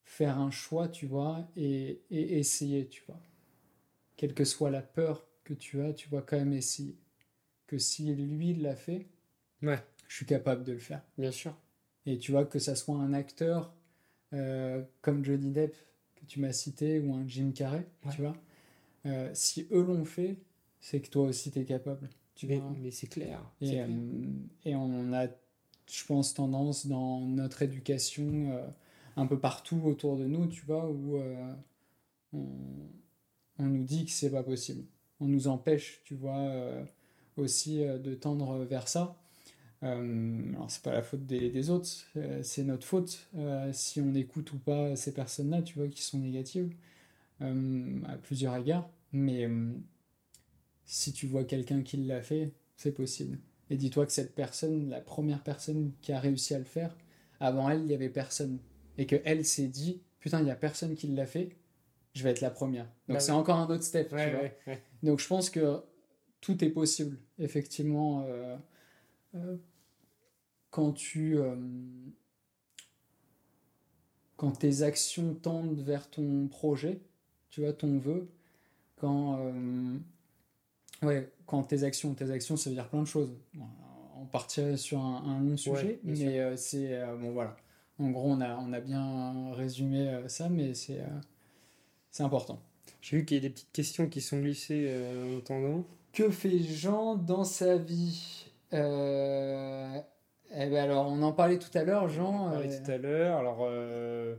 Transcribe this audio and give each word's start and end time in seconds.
faire 0.04 0.38
un 0.38 0.50
choix, 0.50 0.88
tu 0.88 1.06
vois, 1.06 1.48
et, 1.56 2.02
et 2.10 2.38
essayer, 2.38 2.88
tu 2.88 3.02
vois. 3.06 3.20
Quelle 4.16 4.34
que 4.34 4.44
soit 4.44 4.70
la 4.70 4.82
peur 4.82 5.26
que 5.44 5.54
tu 5.54 5.80
as, 5.82 5.92
tu 5.92 6.08
vas 6.08 6.22
quand 6.22 6.36
même 6.36 6.52
essayer. 6.52 6.96
Que 7.66 7.78
si 7.78 8.12
lui 8.14 8.54
l'a 8.54 8.76
fait, 8.76 9.06
ouais. 9.62 9.78
je 10.08 10.16
suis 10.16 10.26
capable 10.26 10.64
de 10.64 10.72
le 10.72 10.78
faire. 10.78 11.02
Bien 11.16 11.30
sûr. 11.30 11.56
Et 12.06 12.18
tu 12.18 12.32
vois 12.32 12.44
que 12.44 12.58
ça 12.58 12.74
soit 12.74 12.96
un 12.96 13.12
acteur 13.12 13.72
euh, 14.32 14.82
comme 15.00 15.24
Johnny 15.24 15.50
Depp 15.50 15.74
que 16.16 16.24
tu 16.26 16.40
m'as 16.40 16.52
cité 16.52 16.98
ou 17.00 17.14
un 17.14 17.26
Jim 17.26 17.52
Carrey, 17.54 17.86
tu 18.10 18.22
vois, 18.22 18.36
euh, 19.06 19.30
si 19.32 19.66
eux 19.70 19.82
l'ont 19.82 20.04
fait, 20.04 20.38
c'est 20.80 21.00
que 21.00 21.08
toi 21.08 21.24
aussi 21.24 21.50
tu 21.50 21.60
es 21.60 21.64
capable. 21.64 22.08
Tu 22.34 22.46
mais, 22.46 22.60
mais 22.80 22.90
c'est 22.90 23.06
clair. 23.06 23.40
Et, 23.60 23.80
euh, 23.80 23.86
et, 24.64 24.74
on 24.74 25.12
a, 25.12 25.28
je 25.28 26.04
pense, 26.04 26.34
tendance 26.34 26.86
dans 26.86 27.20
notre 27.20 27.62
éducation 27.62 28.60
un 29.16 29.26
peu 29.26 29.38
partout 29.38 29.80
autour 29.84 30.16
de 30.16 30.26
nous, 30.26 30.46
tu 30.48 30.64
vois, 30.66 30.90
où 30.90 31.16
on, 32.32 32.48
on, 33.58 33.64
nous 33.64 33.84
dit 33.84 34.04
que 34.04 34.10
c'est 34.10 34.32
pas 34.32 34.42
possible. 34.42 34.84
On 35.24 35.28
nous 35.28 35.48
empêche, 35.48 36.02
tu 36.04 36.14
vois, 36.14 36.50
aussi 37.36 37.78
de 37.78 38.14
tendre 38.14 38.58
vers 38.64 38.88
ça. 38.88 39.16
Euh, 39.84 40.52
alors 40.54 40.70
c'est 40.70 40.82
pas 40.82 40.92
la 40.92 41.02
faute 41.02 41.26
des, 41.26 41.68
autres, 41.70 41.90
euh, 42.16 42.42
c'est 42.42 42.64
notre 42.64 42.86
faute 42.86 43.28
euh, 43.36 43.70
si 43.72 44.00
on 44.00 44.14
écoute 44.14 44.52
ou 44.52 44.58
pas 44.58 44.96
ces 44.96 45.12
personnes-là, 45.12 45.60
tu 45.62 45.78
vois, 45.78 45.88
qui 45.88 46.02
sont 46.02 46.18
négatives 46.18 46.74
à 47.40 48.16
plusieurs 48.22 48.56
égards. 48.56 48.88
Mais 49.12 49.46
si 50.86 51.12
tu 51.12 51.26
vois 51.26 51.44
quelqu'un 51.44 51.82
qui 51.82 51.98
l'a 51.98 52.22
fait, 52.22 52.54
c'est 52.76 52.92
possible. 52.92 53.38
Et 53.68 53.76
dis-toi 53.76 54.06
que 54.06 54.12
cette 54.12 54.34
personne, 54.34 54.88
la 54.88 55.02
première 55.02 55.42
personne 55.42 55.92
qui 56.00 56.12
a 56.12 56.20
réussi 56.20 56.54
à 56.54 56.58
le 56.58 56.64
faire, 56.64 56.96
avant 57.40 57.68
elle, 57.68 57.82
il 57.82 57.90
y 57.90 57.94
avait 57.94 58.08
personne. 58.08 58.60
Et 58.96 59.06
que 59.06 59.16
elle 59.26 59.44
s'est 59.44 59.68
dit, 59.68 60.00
putain, 60.20 60.40
il 60.40 60.46
y 60.46 60.50
a 60.50 60.56
personne 60.56 60.94
qui 60.94 61.08
l'a 61.08 61.26
fait, 61.26 61.50
je 62.14 62.22
vais 62.22 62.30
être 62.30 62.40
la 62.40 62.50
première. 62.50 62.84
Donc 63.08 63.16
bah 63.16 63.20
c'est 63.20 63.32
encore 63.32 63.58
un 63.58 63.68
autre 63.68 63.82
step. 63.82 64.08
tu 64.08 64.14
vois 64.14 64.76
Donc 65.02 65.20
je 65.20 65.26
pense 65.26 65.50
que 65.50 65.82
tout 66.40 66.64
est 66.64 66.70
possible, 66.70 67.18
effectivement. 67.38 68.26
Euh, 69.34 69.56
quand 70.70 70.92
tu 70.92 71.38
euh, 71.38 71.56
quand 74.36 74.52
tes 74.52 74.82
actions 74.82 75.34
tendent 75.34 75.80
vers 75.80 76.08
ton 76.08 76.48
projet, 76.48 77.00
tu 77.50 77.62
vois, 77.62 77.72
ton 77.72 77.98
vœu, 77.98 78.28
quand 78.96 79.38
euh, 79.40 79.96
ouais, 81.02 81.32
quand 81.46 81.62
tes 81.64 81.82
actions, 81.82 82.14
tes 82.14 82.30
actions, 82.30 82.56
ça 82.56 82.70
veut 82.70 82.76
dire 82.76 82.88
plein 82.88 83.02
de 83.02 83.06
choses. 83.06 83.36
On 84.16 84.26
partirait 84.26 84.76
sur 84.76 85.00
un, 85.00 85.40
long 85.40 85.56
sujet, 85.56 86.00
mais 86.04 86.56
c'est 86.56 87.00
bon 87.20 87.32
voilà. 87.32 87.56
En 87.98 88.10
gros, 88.10 88.30
on 88.30 88.40
a 88.40 88.56
on 88.56 88.72
a 88.72 88.80
bien 88.80 89.52
résumé 89.52 90.22
ça, 90.28 90.48
mais 90.48 90.74
c'est 90.74 91.00
c'est 92.14 92.22
important. 92.22 92.62
J'ai 93.02 93.16
vu 93.16 93.24
qu'il 93.24 93.36
y 93.36 93.40
a 93.40 93.42
des 93.42 93.50
petites 93.50 93.72
questions 93.72 94.08
qui 94.08 94.20
sont 94.20 94.38
glissées 94.38 94.88
en 95.34 95.38
attendant. 95.38 95.84
Que 96.12 96.30
fait 96.30 96.60
Jean 96.60 97.16
dans 97.16 97.42
sa 97.42 97.76
vie? 97.76 98.46
Euh, 98.72 99.98
eh 100.54 100.66
ben 100.70 100.76
alors, 100.76 101.08
on 101.08 101.20
en 101.22 101.32
parlait 101.32 101.58
tout 101.58 101.76
à 101.76 101.82
l'heure, 101.82 102.08
Jean. 102.08 102.32
On 102.32 102.46
en 102.46 102.50
parlait 102.52 102.80
tout 102.80 102.88
à 102.88 102.98
l'heure. 102.98 103.38
Alors, 103.38 103.66
euh, 103.68 104.36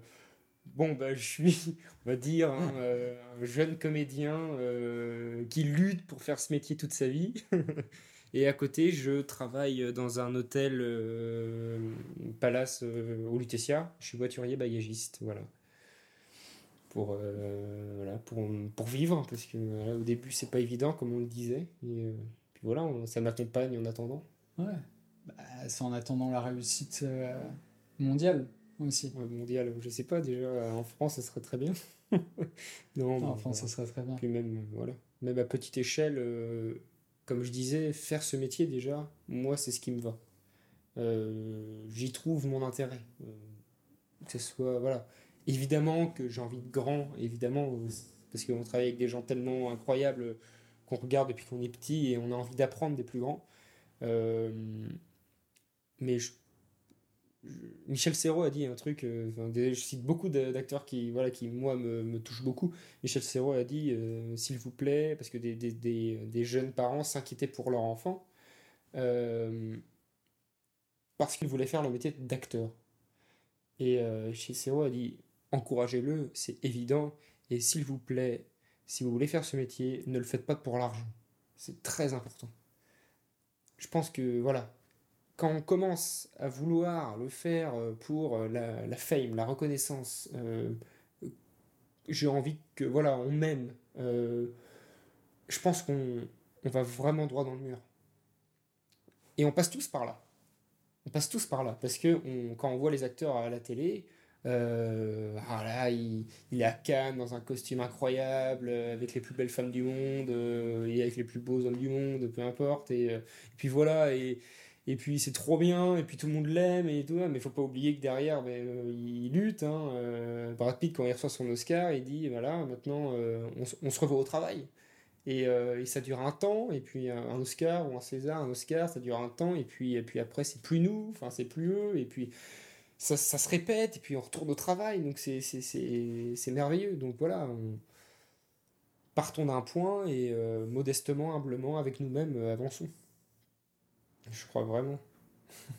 bon, 0.68 0.94
bah, 0.94 1.14
je 1.16 1.22
suis, 1.22 1.76
on 2.06 2.12
va 2.12 2.16
dire, 2.16 2.54
euh, 2.78 3.14
un 3.42 3.46
jeune 3.46 3.78
comédien 3.78 4.40
qui 5.50 5.64
lutte 5.64 6.08
pour 6.08 6.24
faire 6.24 6.40
ce 6.40 6.54
métier 6.54 6.78
toute 6.78 6.94
sa 6.94 7.10
vie. 7.10 7.34
Et 8.34 8.48
à 8.48 8.54
côté, 8.54 8.92
je 8.92 9.20
travaille 9.20 9.92
dans 9.92 10.22
un 10.22 10.34
hôtel 10.34 10.82
Palace 12.40 12.84
au 12.84 13.38
Lutetia. 13.38 13.94
Je 14.00 14.08
suis 14.08 14.18
voiturier 14.18 14.56
bagagiste, 14.56 15.20
voilà. 15.22 15.42
Pour, 16.96 17.18
voilà, 17.98 18.18
pour, 18.20 18.40
pour 18.74 18.86
vivre, 18.86 19.26
parce 19.30 19.44
que 19.44 19.58
au 19.98 20.04
début, 20.04 20.32
c'est 20.32 20.50
pas 20.50 20.62
évident, 20.62 20.94
comme 20.94 21.12
on 21.12 21.20
le 21.20 21.26
disait. 21.26 21.68
Et, 21.86 22.14
voilà, 22.64 22.90
ça 23.06 23.20
m'accompagne 23.20 23.78
en 23.78 23.84
attendant. 23.84 24.24
Ouais, 24.58 24.66
bah, 25.26 25.34
c'est 25.68 25.84
en 25.84 25.92
attendant 25.92 26.32
la 26.32 26.40
réussite 26.40 27.02
euh, 27.04 27.38
mondiale. 28.00 28.48
aussi. 28.80 29.14
mondial, 29.14 29.74
je 29.82 29.90
sais 29.90 30.06
pas, 30.06 30.22
déjà 30.22 30.74
en 30.74 30.84
France, 30.84 31.16
ça 31.16 31.22
serait 31.22 31.42
très 31.42 31.58
bien. 31.58 31.74
non, 32.96 33.24
en 33.24 33.36
France, 33.36 33.60
ça 33.60 33.68
serait 33.68 33.86
très 33.86 34.04
bien. 34.04 34.16
Puis 34.16 34.30
même, 34.30 34.66
voilà, 34.72 34.94
même 35.22 35.38
à 35.38 35.44
petite 35.44 35.78
échelle, 35.78 36.16
euh, 36.18 36.76
comme 37.26 37.44
je 37.44 37.52
disais, 37.52 37.94
faire 37.94 38.24
ce 38.24 38.38
métier 38.38 38.68
déjà, 38.68 39.12
moi, 39.28 39.58
c'est 39.58 39.72
ce 39.72 39.80
qui 39.80 39.92
me 39.92 40.00
va. 40.00 40.18
Euh, 40.98 41.84
j'y 41.90 42.12
trouve 42.12 42.48
mon 42.48 42.66
intérêt. 42.66 43.02
Euh, 43.22 43.32
que 44.26 44.32
ce 44.32 44.40
soit, 44.40 44.80
voilà. 44.80 45.08
Évidemment 45.48 46.08
que 46.08 46.28
j'ai 46.28 46.42
envie 46.42 46.62
de 46.62 46.70
grand, 46.70 47.10
évidemment, 47.20 47.80
parce 48.32 48.46
qu'on 48.46 48.64
travaille 48.64 48.88
avec 48.88 48.98
des 48.98 49.08
gens 49.08 49.22
tellement 49.22 49.72
incroyables 49.72 50.38
qu'on 50.86 50.96
regarde 50.96 51.30
depuis 51.30 51.46
qu'on 51.46 51.62
est 51.62 51.70
petit 51.70 52.12
et 52.12 52.18
on 52.18 52.32
a 52.32 52.36
envie 52.36 52.56
d'apprendre 52.56 52.96
des 52.96 53.04
plus 53.04 53.20
grands. 53.20 53.46
mais 56.00 56.20
je, 56.20 56.32
Michel 57.88 58.16
Serrault 58.16 58.44
a 58.44 58.50
dit 58.50 58.66
un 58.66 58.76
truc, 58.76 59.04
euh, 59.04 59.32
je 59.54 59.74
cite 59.74 60.04
beaucoup 60.04 60.30
d'acteurs 60.30 60.86
qui, 60.86 61.12
voilà, 61.12 61.30
qui, 61.30 61.50
moi, 61.50 61.76
me, 61.76 62.04
me 62.04 62.20
touchent 62.20 62.44
beaucoup. 62.44 62.74
Michel 63.04 63.22
Serrault 63.22 63.54
a 63.54 63.64
dit, 63.64 63.92
euh, 63.92 64.36
s'il 64.36 64.58
vous 64.58 64.72
plaît, 64.72 65.16
parce 65.16 65.30
que 65.30 65.38
des, 65.38 65.56
des, 65.56 65.72
des, 65.72 66.18
des 66.26 66.44
jeunes 66.44 66.72
parents 66.72 67.04
s'inquiétaient 67.04 67.48
pour 67.48 67.70
leur 67.70 67.82
enfant, 67.82 68.28
euh, 68.96 69.78
parce 71.18 71.38
qu'ils 71.38 71.48
voulaient 71.48 71.68
faire 71.68 71.84
le 71.84 71.90
métier 71.90 72.12
d'acteur. 72.12 72.72
Et 73.80 74.02
Michel 74.28 74.56
Serrault 74.56 74.84
a 74.84 74.90
dit, 74.90 75.18
encouragez-le, 75.56 76.32
c'est 76.34 76.64
évident, 76.64 77.16
et 77.50 77.60
s'il 77.60 77.84
vous 77.86 77.98
plaît, 77.98 78.46
si 78.86 79.04
vous 79.04 79.12
voulez 79.12 79.28
faire 79.28 79.46
ce 79.46 79.58
métier, 79.58 80.04
ne 80.08 80.20
le 80.20 80.26
faites 80.26 80.46
pas 80.46 80.56
pour 80.56 80.78
l'argent. 80.78 81.08
C'est 81.56 81.82
très 81.82 82.14
important. 82.14 82.50
Je 83.78 83.88
pense 83.88 84.10
que, 84.10 84.40
voilà, 84.42 84.74
quand 85.38 85.54
on 85.54 85.62
commence 85.62 86.30
à 86.38 86.48
vouloir 86.48 87.18
le 87.18 87.30
faire 87.30 87.74
euh, 87.76 87.94
pour 87.94 88.38
euh, 88.38 88.48
la, 88.48 88.98
fame, 88.98 89.36
la 89.36 89.46
reconnaissance, 89.46 90.30
euh, 90.36 90.74
j'ai 92.08 92.28
envie 92.28 92.58
que 92.76 92.86
voilà, 92.86 93.18
on 93.18 93.32
m'aime. 93.32 93.74
je 93.98 95.60
pense 95.62 95.82
qu'on 95.82 96.28
va 96.64 96.84
vraiment 96.84 97.26
droit 97.26 97.44
dans 97.44 97.56
le 97.56 97.62
mur. 97.62 97.82
Et 99.38 99.46
on 99.46 99.52
passe 99.52 99.70
tous 99.70 99.88
par 99.88 100.06
là. 100.06 100.22
On 101.06 101.10
passe 101.10 101.30
tous 101.30 101.46
par 101.46 101.64
là 101.64 101.78
parce 101.82 101.98
que 101.98 102.54
quand 102.56 102.72
on 102.72 102.78
voit 102.78 102.92
les 102.92 103.04
acteurs 103.04 103.36
à 103.36 103.50
la 103.50 103.60
télé, 103.60 104.06
ah 104.46 105.64
là, 105.64 105.90
il, 105.90 106.26
il, 106.52 106.62
est 106.62 106.66
à 106.66 106.72
Cannes 106.72 107.18
dans 107.18 107.34
un 107.34 107.40
costume 107.42 107.80
incroyable, 107.80 108.70
avec 108.70 109.14
les 109.14 109.22
plus 109.22 109.36
belles 109.36 109.50
femmes 109.50 109.72
du 109.72 109.84
monde, 109.84 110.30
et 110.88 111.02
avec 111.02 111.16
les 111.16 111.24
plus 111.24 111.40
beaux 111.40 111.66
hommes 111.66 111.78
du 111.78 111.90
monde, 111.90 112.28
peu 112.28 112.42
importe. 112.42 112.92
Et, 112.92 113.06
et 113.06 113.22
puis 113.58 113.68
voilà, 113.68 114.14
et, 114.14 114.40
et 114.88 114.96
puis 114.98 115.18
c'est 115.20 115.32
trop 115.32 115.58
bien, 115.58 115.98
et 115.98 116.04
puis 116.04 116.16
tout 116.16 116.28
le 116.28 116.34
monde 116.34 116.46
l'aime, 116.48 116.88
et 116.90 117.04
tout, 117.04 117.16
mais 117.16 117.40
faut 117.40 117.50
pas 117.50 117.64
oublier 117.64 117.96
que 117.96 118.02
derrière, 118.02 118.44
ben, 118.44 118.68
euh, 118.68 118.92
il 118.94 119.32
lutte. 119.32 119.64
Hein, 119.64 119.90
euh, 119.94 120.54
Brad 120.54 120.78
Pitt, 120.80 120.96
quand 120.96 121.06
il 121.06 121.12
reçoit 121.14 121.30
son 121.30 121.50
Oscar, 121.50 121.92
il 121.92 122.04
dit 122.04 122.30
voilà, 122.30 122.58
maintenant 122.66 123.14
euh, 123.14 123.48
on, 123.82 123.90
se 123.90 124.00
revoit 124.00 124.20
au 124.20 124.24
travail. 124.24 124.68
Et, 125.26 125.48
ça 125.86 126.02
dure 126.02 126.20
un 126.22 126.32
temps, 126.32 126.72
et 126.72 126.82
puis 126.82 127.10
un 127.10 127.36
Oscar 127.40 127.92
ou 127.92 127.98
un 127.98 128.02
César, 128.02 128.44
un 128.44 128.50
Oscar, 128.50 128.88
ça 128.88 129.00
dure 129.00 129.18
un 129.20 129.30
temps, 129.30 129.56
et 129.56 129.64
puis, 129.64 129.96
et 129.96 130.04
puis 130.04 130.20
après 130.20 130.44
c'est 130.44 130.62
plus 130.62 130.80
nous, 130.80 131.08
enfin 131.12 131.32
c'est 131.32 131.46
plus 131.46 131.72
eux, 131.72 131.98
et 131.98 132.06
puis 132.06 132.30
ça, 132.98 133.18
ça, 133.18 133.38
se 133.38 133.50
répète, 133.50 133.98
et 133.98 134.00
puis 134.00 134.16
on 134.16 134.22
retourne 134.22 134.50
au 134.50 134.56
travail, 134.56 135.02
donc 135.02 135.20
c'est 135.20 136.52
merveilleux. 136.52 136.96
Donc 136.96 137.16
voilà, 137.20 137.48
partons 139.16 139.46
d'un 139.46 139.62
point 139.62 140.06
et 140.08 140.34
modestement, 140.68 141.36
humblement, 141.36 141.78
avec 141.78 142.00
nous-mêmes, 142.00 142.38
avançons. 142.46 142.90
Je 144.32 144.46
crois 144.48 144.64
vraiment. 144.64 145.00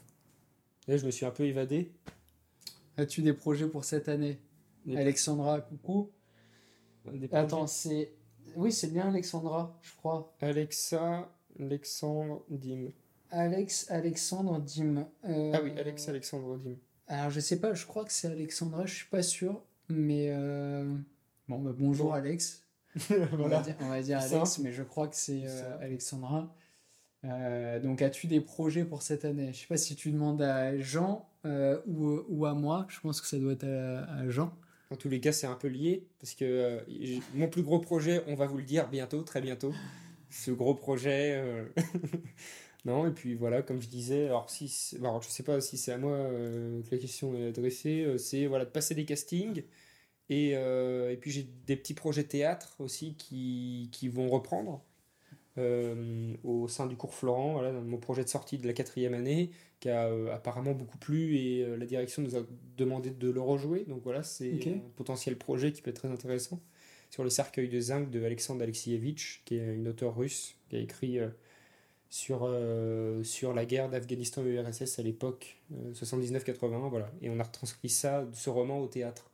Là, 0.89 0.97
je 0.97 1.05
me 1.05 1.11
suis 1.11 1.27
un 1.27 1.31
peu 1.31 1.45
évadé. 1.45 1.91
As-tu 2.97 3.23
des 3.23 3.33
projets 3.33 3.69
pour 3.69 3.85
cette 3.85 4.09
année? 4.09 4.39
Alexandra, 4.95 5.61
coucou. 5.61 6.11
Attends, 7.33 7.67
c'est. 7.67 8.13
Oui, 8.55 8.73
c'est 8.73 8.93
bien 8.93 9.09
Alexandra, 9.09 9.77
je 9.83 9.95
crois. 9.97 10.35
Alexa, 10.41 11.31
Alexandre, 11.59 12.45
Dim. 12.49 12.91
Alex, 13.31 13.91
Alexandre, 13.91 14.61
Dim. 14.61 15.07
Euh, 15.25 15.53
ah 15.55 15.61
oui, 15.63 15.73
Alex, 15.77 16.09
Alexandre, 16.09 16.57
Dim. 16.57 16.77
Alors, 17.09 17.31
je 17.31 17.41
sais 17.41 17.61
pas, 17.61 17.75
je 17.75 17.87
crois 17.87 18.05
que 18.05 18.13
c'est 18.13 18.29
Alexandra, 18.29 18.87
je 18.87 18.95
suis 18.95 19.07
pas 19.07 19.23
sûr. 19.23 19.63
Mais. 19.89 20.29
Euh, 20.31 20.85
bon, 21.49 21.59
bah, 21.59 21.73
bonjour 21.77 22.15
Alex. 22.15 22.65
on, 23.11 23.49
va 23.49 23.61
dire, 23.61 24.19
Alex, 24.19 24.59
mais 24.59 24.73
je 24.73 24.83
crois 24.83 25.07
que 25.07 25.17
c'est 25.17 25.43
euh, 25.45 25.79
Alexandra. 25.81 26.53
Euh, 27.25 27.79
donc, 27.79 28.01
as-tu 28.01 28.27
des 28.27 28.41
projets 28.41 28.85
pour 28.85 29.03
cette 29.03 29.25
année? 29.25 29.53
Je 29.53 29.61
sais 29.61 29.67
pas 29.67 29.77
si 29.77 29.97
tu 29.97 30.11
demandes 30.11 30.41
à 30.41 30.79
Jean 30.79 31.29
ou, 31.45 32.23
ou, 32.29 32.47
à 32.47 32.55
moi. 32.55 32.87
Je 32.89 32.99
pense 33.01 33.21
que 33.21 33.27
ça 33.27 33.39
doit 33.39 33.53
être 33.53 33.65
à, 33.65 34.29
Jean. 34.29 34.53
En 34.91 34.97
tous 34.97 35.09
les 35.09 35.21
cas, 35.21 35.33
c'est 35.33 35.47
un 35.47 35.55
peu 35.55 35.69
lié 35.69 36.07
parce 36.21 36.35
que 36.35 36.81
mon 37.35 37.49
plus 37.49 37.63
gros 37.63 37.81
projet, 37.81 38.23
on 38.29 38.35
va 38.35 38.47
vous 38.47 38.57
le 38.57 38.65
dire 38.65 38.89
bientôt, 38.89 39.23
très 39.23 39.41
bientôt. 39.41 39.73
Ce 40.31 40.51
gros 40.51 40.75
projet. 40.75 41.67
non, 42.87 43.07
et 43.07 43.11
puis 43.11 43.35
voilà, 43.35 43.63
comme 43.63 43.83
je 43.83 43.89
disais, 43.89 44.27
alors, 44.27 44.49
si, 44.49 44.97
alors 44.99 45.23
je 45.23 45.29
sais 45.29 45.43
pas 45.43 45.61
si 45.61 45.77
c'est 45.77 45.93
à 45.93 45.99
moi 45.99 46.17
que 46.17 46.91
la 46.91 46.99
question 46.99 47.35
est 47.37 47.49
adressée, 47.49 48.17
c'est 48.19 48.47
voilà, 48.47 48.65
de 48.65 48.71
passer 48.71 48.95
des 48.95 49.05
castings. 49.05 49.65
Et, 50.31 50.51
et 50.51 51.19
puis 51.21 51.31
j'ai 51.31 51.49
des 51.67 51.77
petits 51.77 51.95
projets 51.95 52.25
théâtre 52.25 52.77
aussi 52.81 53.15
qui, 53.17 53.91
qui 53.93 54.09
vont 54.09 54.29
reprendre. 54.29 54.83
Euh, 55.59 56.35
au 56.45 56.69
sein 56.69 56.87
du 56.87 56.97
cours 56.97 57.15
Florent, 57.15 57.55
voilà, 57.55 57.73
mon 57.73 57.97
projet 57.97 58.23
de 58.23 58.29
sortie 58.29 58.59
de 58.59 58.67
la 58.67 58.75
quatrième 58.75 59.15
année, 59.15 59.51
qui 59.81 59.89
a 59.89 60.09
euh, 60.09 60.35
apparemment 60.35 60.73
beaucoup 60.73 60.99
plu 60.99 61.37
et 61.39 61.63
euh, 61.63 61.77
la 61.77 61.87
direction 61.87 62.21
nous 62.21 62.37
a 62.37 62.41
demandé 62.77 63.09
de 63.11 63.31
le 63.31 63.41
rejouer. 63.41 63.85
Donc 63.89 64.03
voilà, 64.03 64.23
c'est 64.23 64.53
un 64.69 64.81
potentiel 64.97 65.37
projet 65.37 65.73
qui 65.73 65.81
peut 65.81 65.91
être 65.91 66.01
très 66.01 66.11
intéressant. 66.11 66.61
Sur 67.09 67.25
le 67.25 67.31
cercueil 67.31 67.69
de 67.69 67.81
zinc 67.81 68.11
de 68.11 68.23
Alexandre 68.23 68.63
Alexievitch, 68.63 69.43
qui 69.47 69.57
est 69.57 69.75
une 69.75 69.89
auteure 69.89 70.17
russe, 70.17 70.57
qui 70.69 70.77
a 70.77 70.81
écrit 70.81 71.21
sur, 72.09 72.49
sur 73.23 73.53
la 73.53 73.65
guerre 73.65 73.89
d'Afghanistan 73.89 74.45
et 74.45 74.51
URSS 74.51 74.99
à 74.99 75.03
l'époque, 75.03 75.57
79-80, 75.93 76.89
voilà. 76.89 77.11
Et 77.21 77.29
on 77.31 77.39
a 77.41 77.43
retranscrit 77.43 77.89
ça, 77.89 78.27
ce 78.33 78.51
roman 78.51 78.79
au 78.81 78.87
théâtre. 78.87 79.31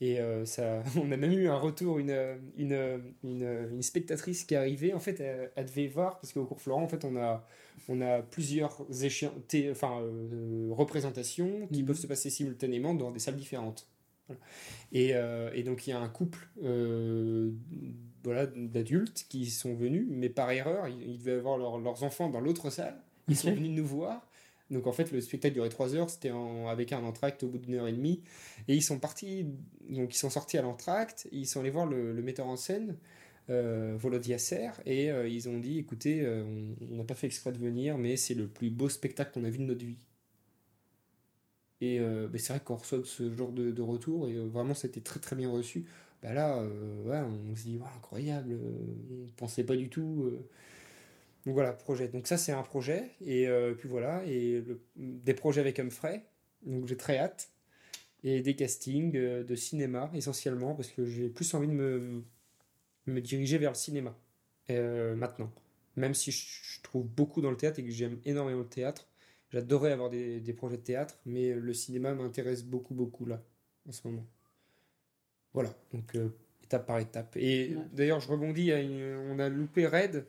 Et 0.00 0.20
euh, 0.20 0.44
ça, 0.44 0.82
on 0.96 1.10
a 1.12 1.16
même 1.16 1.32
eu 1.32 1.48
un 1.48 1.56
retour, 1.56 1.98
une, 1.98 2.16
une, 2.56 3.00
une, 3.22 3.68
une 3.72 3.82
spectatrice 3.82 4.44
qui 4.44 4.54
est 4.54 4.56
arrivée. 4.56 4.92
En 4.92 5.00
fait, 5.00 5.20
elle, 5.20 5.66
devait 5.66 5.86
voir, 5.86 6.20
parce 6.20 6.32
qu'au 6.32 6.44
cours 6.44 6.60
Florent, 6.60 6.82
en 6.82 6.88
fait, 6.88 7.04
on 7.04 7.16
a, 7.16 7.46
on 7.88 8.00
a 8.00 8.22
plusieurs 8.22 8.80
enfin, 9.70 10.00
euh, 10.02 10.68
représentations 10.72 11.68
qui 11.72 11.80
mhm. 11.80 11.86
peuvent 11.86 11.98
se 11.98 12.06
passer 12.06 12.30
simultanément 12.30 12.94
dans 12.94 13.10
des 13.10 13.20
salles 13.20 13.36
différentes. 13.36 13.88
Et, 14.92 15.14
euh, 15.14 15.50
et, 15.54 15.62
donc, 15.62 15.86
il 15.86 15.90
y 15.90 15.92
a 15.92 16.00
un 16.00 16.08
couple 16.08 16.48
voilà, 18.24 18.46
d'adultes 18.46 19.26
qui 19.28 19.46
sont 19.46 19.74
venus, 19.74 20.06
mais 20.08 20.28
par 20.28 20.50
erreur, 20.50 20.88
ils, 20.88 21.18
devaient 21.18 21.38
avoir 21.38 21.58
leurs 21.58 22.02
enfants 22.02 22.30
dans 22.30 22.40
l'autre 22.40 22.70
salle. 22.70 22.96
Ils 23.28 23.36
sont 23.36 23.52
venus 23.52 23.70
nous 23.70 23.86
voir 23.86 24.26
donc 24.70 24.86
en 24.86 24.92
fait, 24.92 25.12
le 25.12 25.20
spectacle 25.20 25.54
durait 25.54 25.68
3 25.68 25.94
heures, 25.94 26.10
c'était 26.10 26.32
avec 26.68 26.92
un 26.92 27.04
entracte 27.04 27.42
au 27.42 27.48
bout 27.48 27.58
d'une 27.58 27.74
heure 27.74 27.86
et 27.86 27.92
demie. 27.92 28.22
Et 28.68 28.74
ils 28.74 28.82
sont 28.82 28.98
partis, 28.98 29.46
donc 29.88 30.14
ils 30.14 30.18
sont 30.18 30.30
sortis 30.30 30.58
à 30.58 30.62
l'entracte, 30.62 31.28
ils 31.32 31.46
sont 31.46 31.60
allés 31.60 31.70
voir 31.70 31.86
le, 31.86 32.14
metteur 32.22 32.46
en 32.46 32.56
scène, 32.56 32.96
euh, 33.50 33.94
Volodya 33.98 34.38
et 34.86 35.10
euh, 35.10 35.28
ils 35.28 35.48
ont 35.48 35.58
dit 35.58 35.78
écoutez, 35.78 36.22
euh, 36.22 36.44
on 36.90 36.96
n'a 36.96 37.04
pas 37.04 37.14
fait 37.14 37.26
exprès 37.26 37.52
de 37.52 37.58
venir, 37.58 37.98
mais 37.98 38.16
c'est 38.16 38.34
le 38.34 38.48
plus 38.48 38.70
beau 38.70 38.88
spectacle 38.88 39.32
qu'on 39.32 39.44
a 39.44 39.50
vu 39.50 39.58
de 39.58 39.64
notre 39.64 39.84
vie. 39.84 39.98
Et 41.80 42.00
euh, 42.00 42.28
c'est 42.38 42.54
vrai 42.54 42.60
qu'on 42.64 42.76
reçoit 42.76 43.00
ce 43.04 43.34
genre 43.34 43.52
de, 43.52 43.82
retour, 43.82 44.28
et 44.28 44.34
vraiment 44.38 44.74
c'était 44.74 45.02
très 45.02 45.20
très 45.20 45.36
bien 45.36 45.50
reçu. 45.50 45.84
Bah 46.24 46.32
là, 46.32 46.60
ouais, 47.04 47.20
on 47.20 47.54
se 47.54 47.62
dit 47.62 47.78
incroyable, 47.96 48.58
on 48.58 49.30
pensait 49.36 49.62
pas 49.62 49.76
du 49.76 49.88
tout 49.88 50.32
donc 51.46 51.54
voilà, 51.54 51.72
projet. 51.72 52.08
Donc 52.08 52.26
ça, 52.26 52.36
c'est 52.38 52.52
un 52.52 52.62
projet. 52.62 53.10
Et 53.20 53.48
euh, 53.48 53.74
puis 53.74 53.88
voilà, 53.88 54.24
et 54.26 54.64
des 54.96 55.34
projets 55.34 55.60
avec 55.60 55.78
Humphrey. 55.78 56.24
Donc 56.62 56.86
j'ai 56.86 56.96
très 56.96 57.18
hâte. 57.18 57.50
Et 58.22 58.40
des 58.40 58.56
castings 58.56 59.16
euh, 59.16 59.44
de 59.44 59.54
cinéma, 59.54 60.10
essentiellement, 60.14 60.74
parce 60.74 60.90
que 60.90 61.04
j'ai 61.04 61.28
plus 61.28 61.52
envie 61.54 61.68
de 61.68 61.72
me, 61.72 62.24
me 63.06 63.20
diriger 63.20 63.58
vers 63.58 63.72
le 63.72 63.76
cinéma 63.76 64.16
euh, 64.70 65.14
maintenant. 65.14 65.52
Même 65.96 66.14
si 66.14 66.30
je, 66.32 66.82
trouve 66.82 67.06
beaucoup 67.06 67.40
dans 67.42 67.50
le 67.50 67.56
théâtre 67.56 67.78
et 67.80 67.84
que 67.84 67.90
j'aime 67.90 68.18
énormément 68.24 68.60
le 68.60 68.68
théâtre. 68.68 69.08
J'adorerais 69.50 69.92
avoir 69.92 70.10
des, 70.10 70.40
des, 70.40 70.52
projets 70.52 70.78
de 70.78 70.82
théâtre, 70.82 71.18
mais 71.26 71.52
le 71.54 71.74
cinéma 71.74 72.14
m'intéresse 72.14 72.64
beaucoup, 72.64 72.94
beaucoup 72.94 73.26
là, 73.26 73.42
en 73.88 73.92
ce 73.92 74.06
moment. 74.08 74.26
Voilà, 75.54 75.74
donc 75.92 76.16
étape 76.62 76.86
par 76.86 76.98
étape. 76.98 77.36
Et 77.36 77.76
d'ailleurs, 77.92 78.20
je 78.20 78.28
rebondis, 78.28 78.72
on 78.72 79.38
a 79.38 79.48
loupé 79.48 79.86
Red 79.86 80.26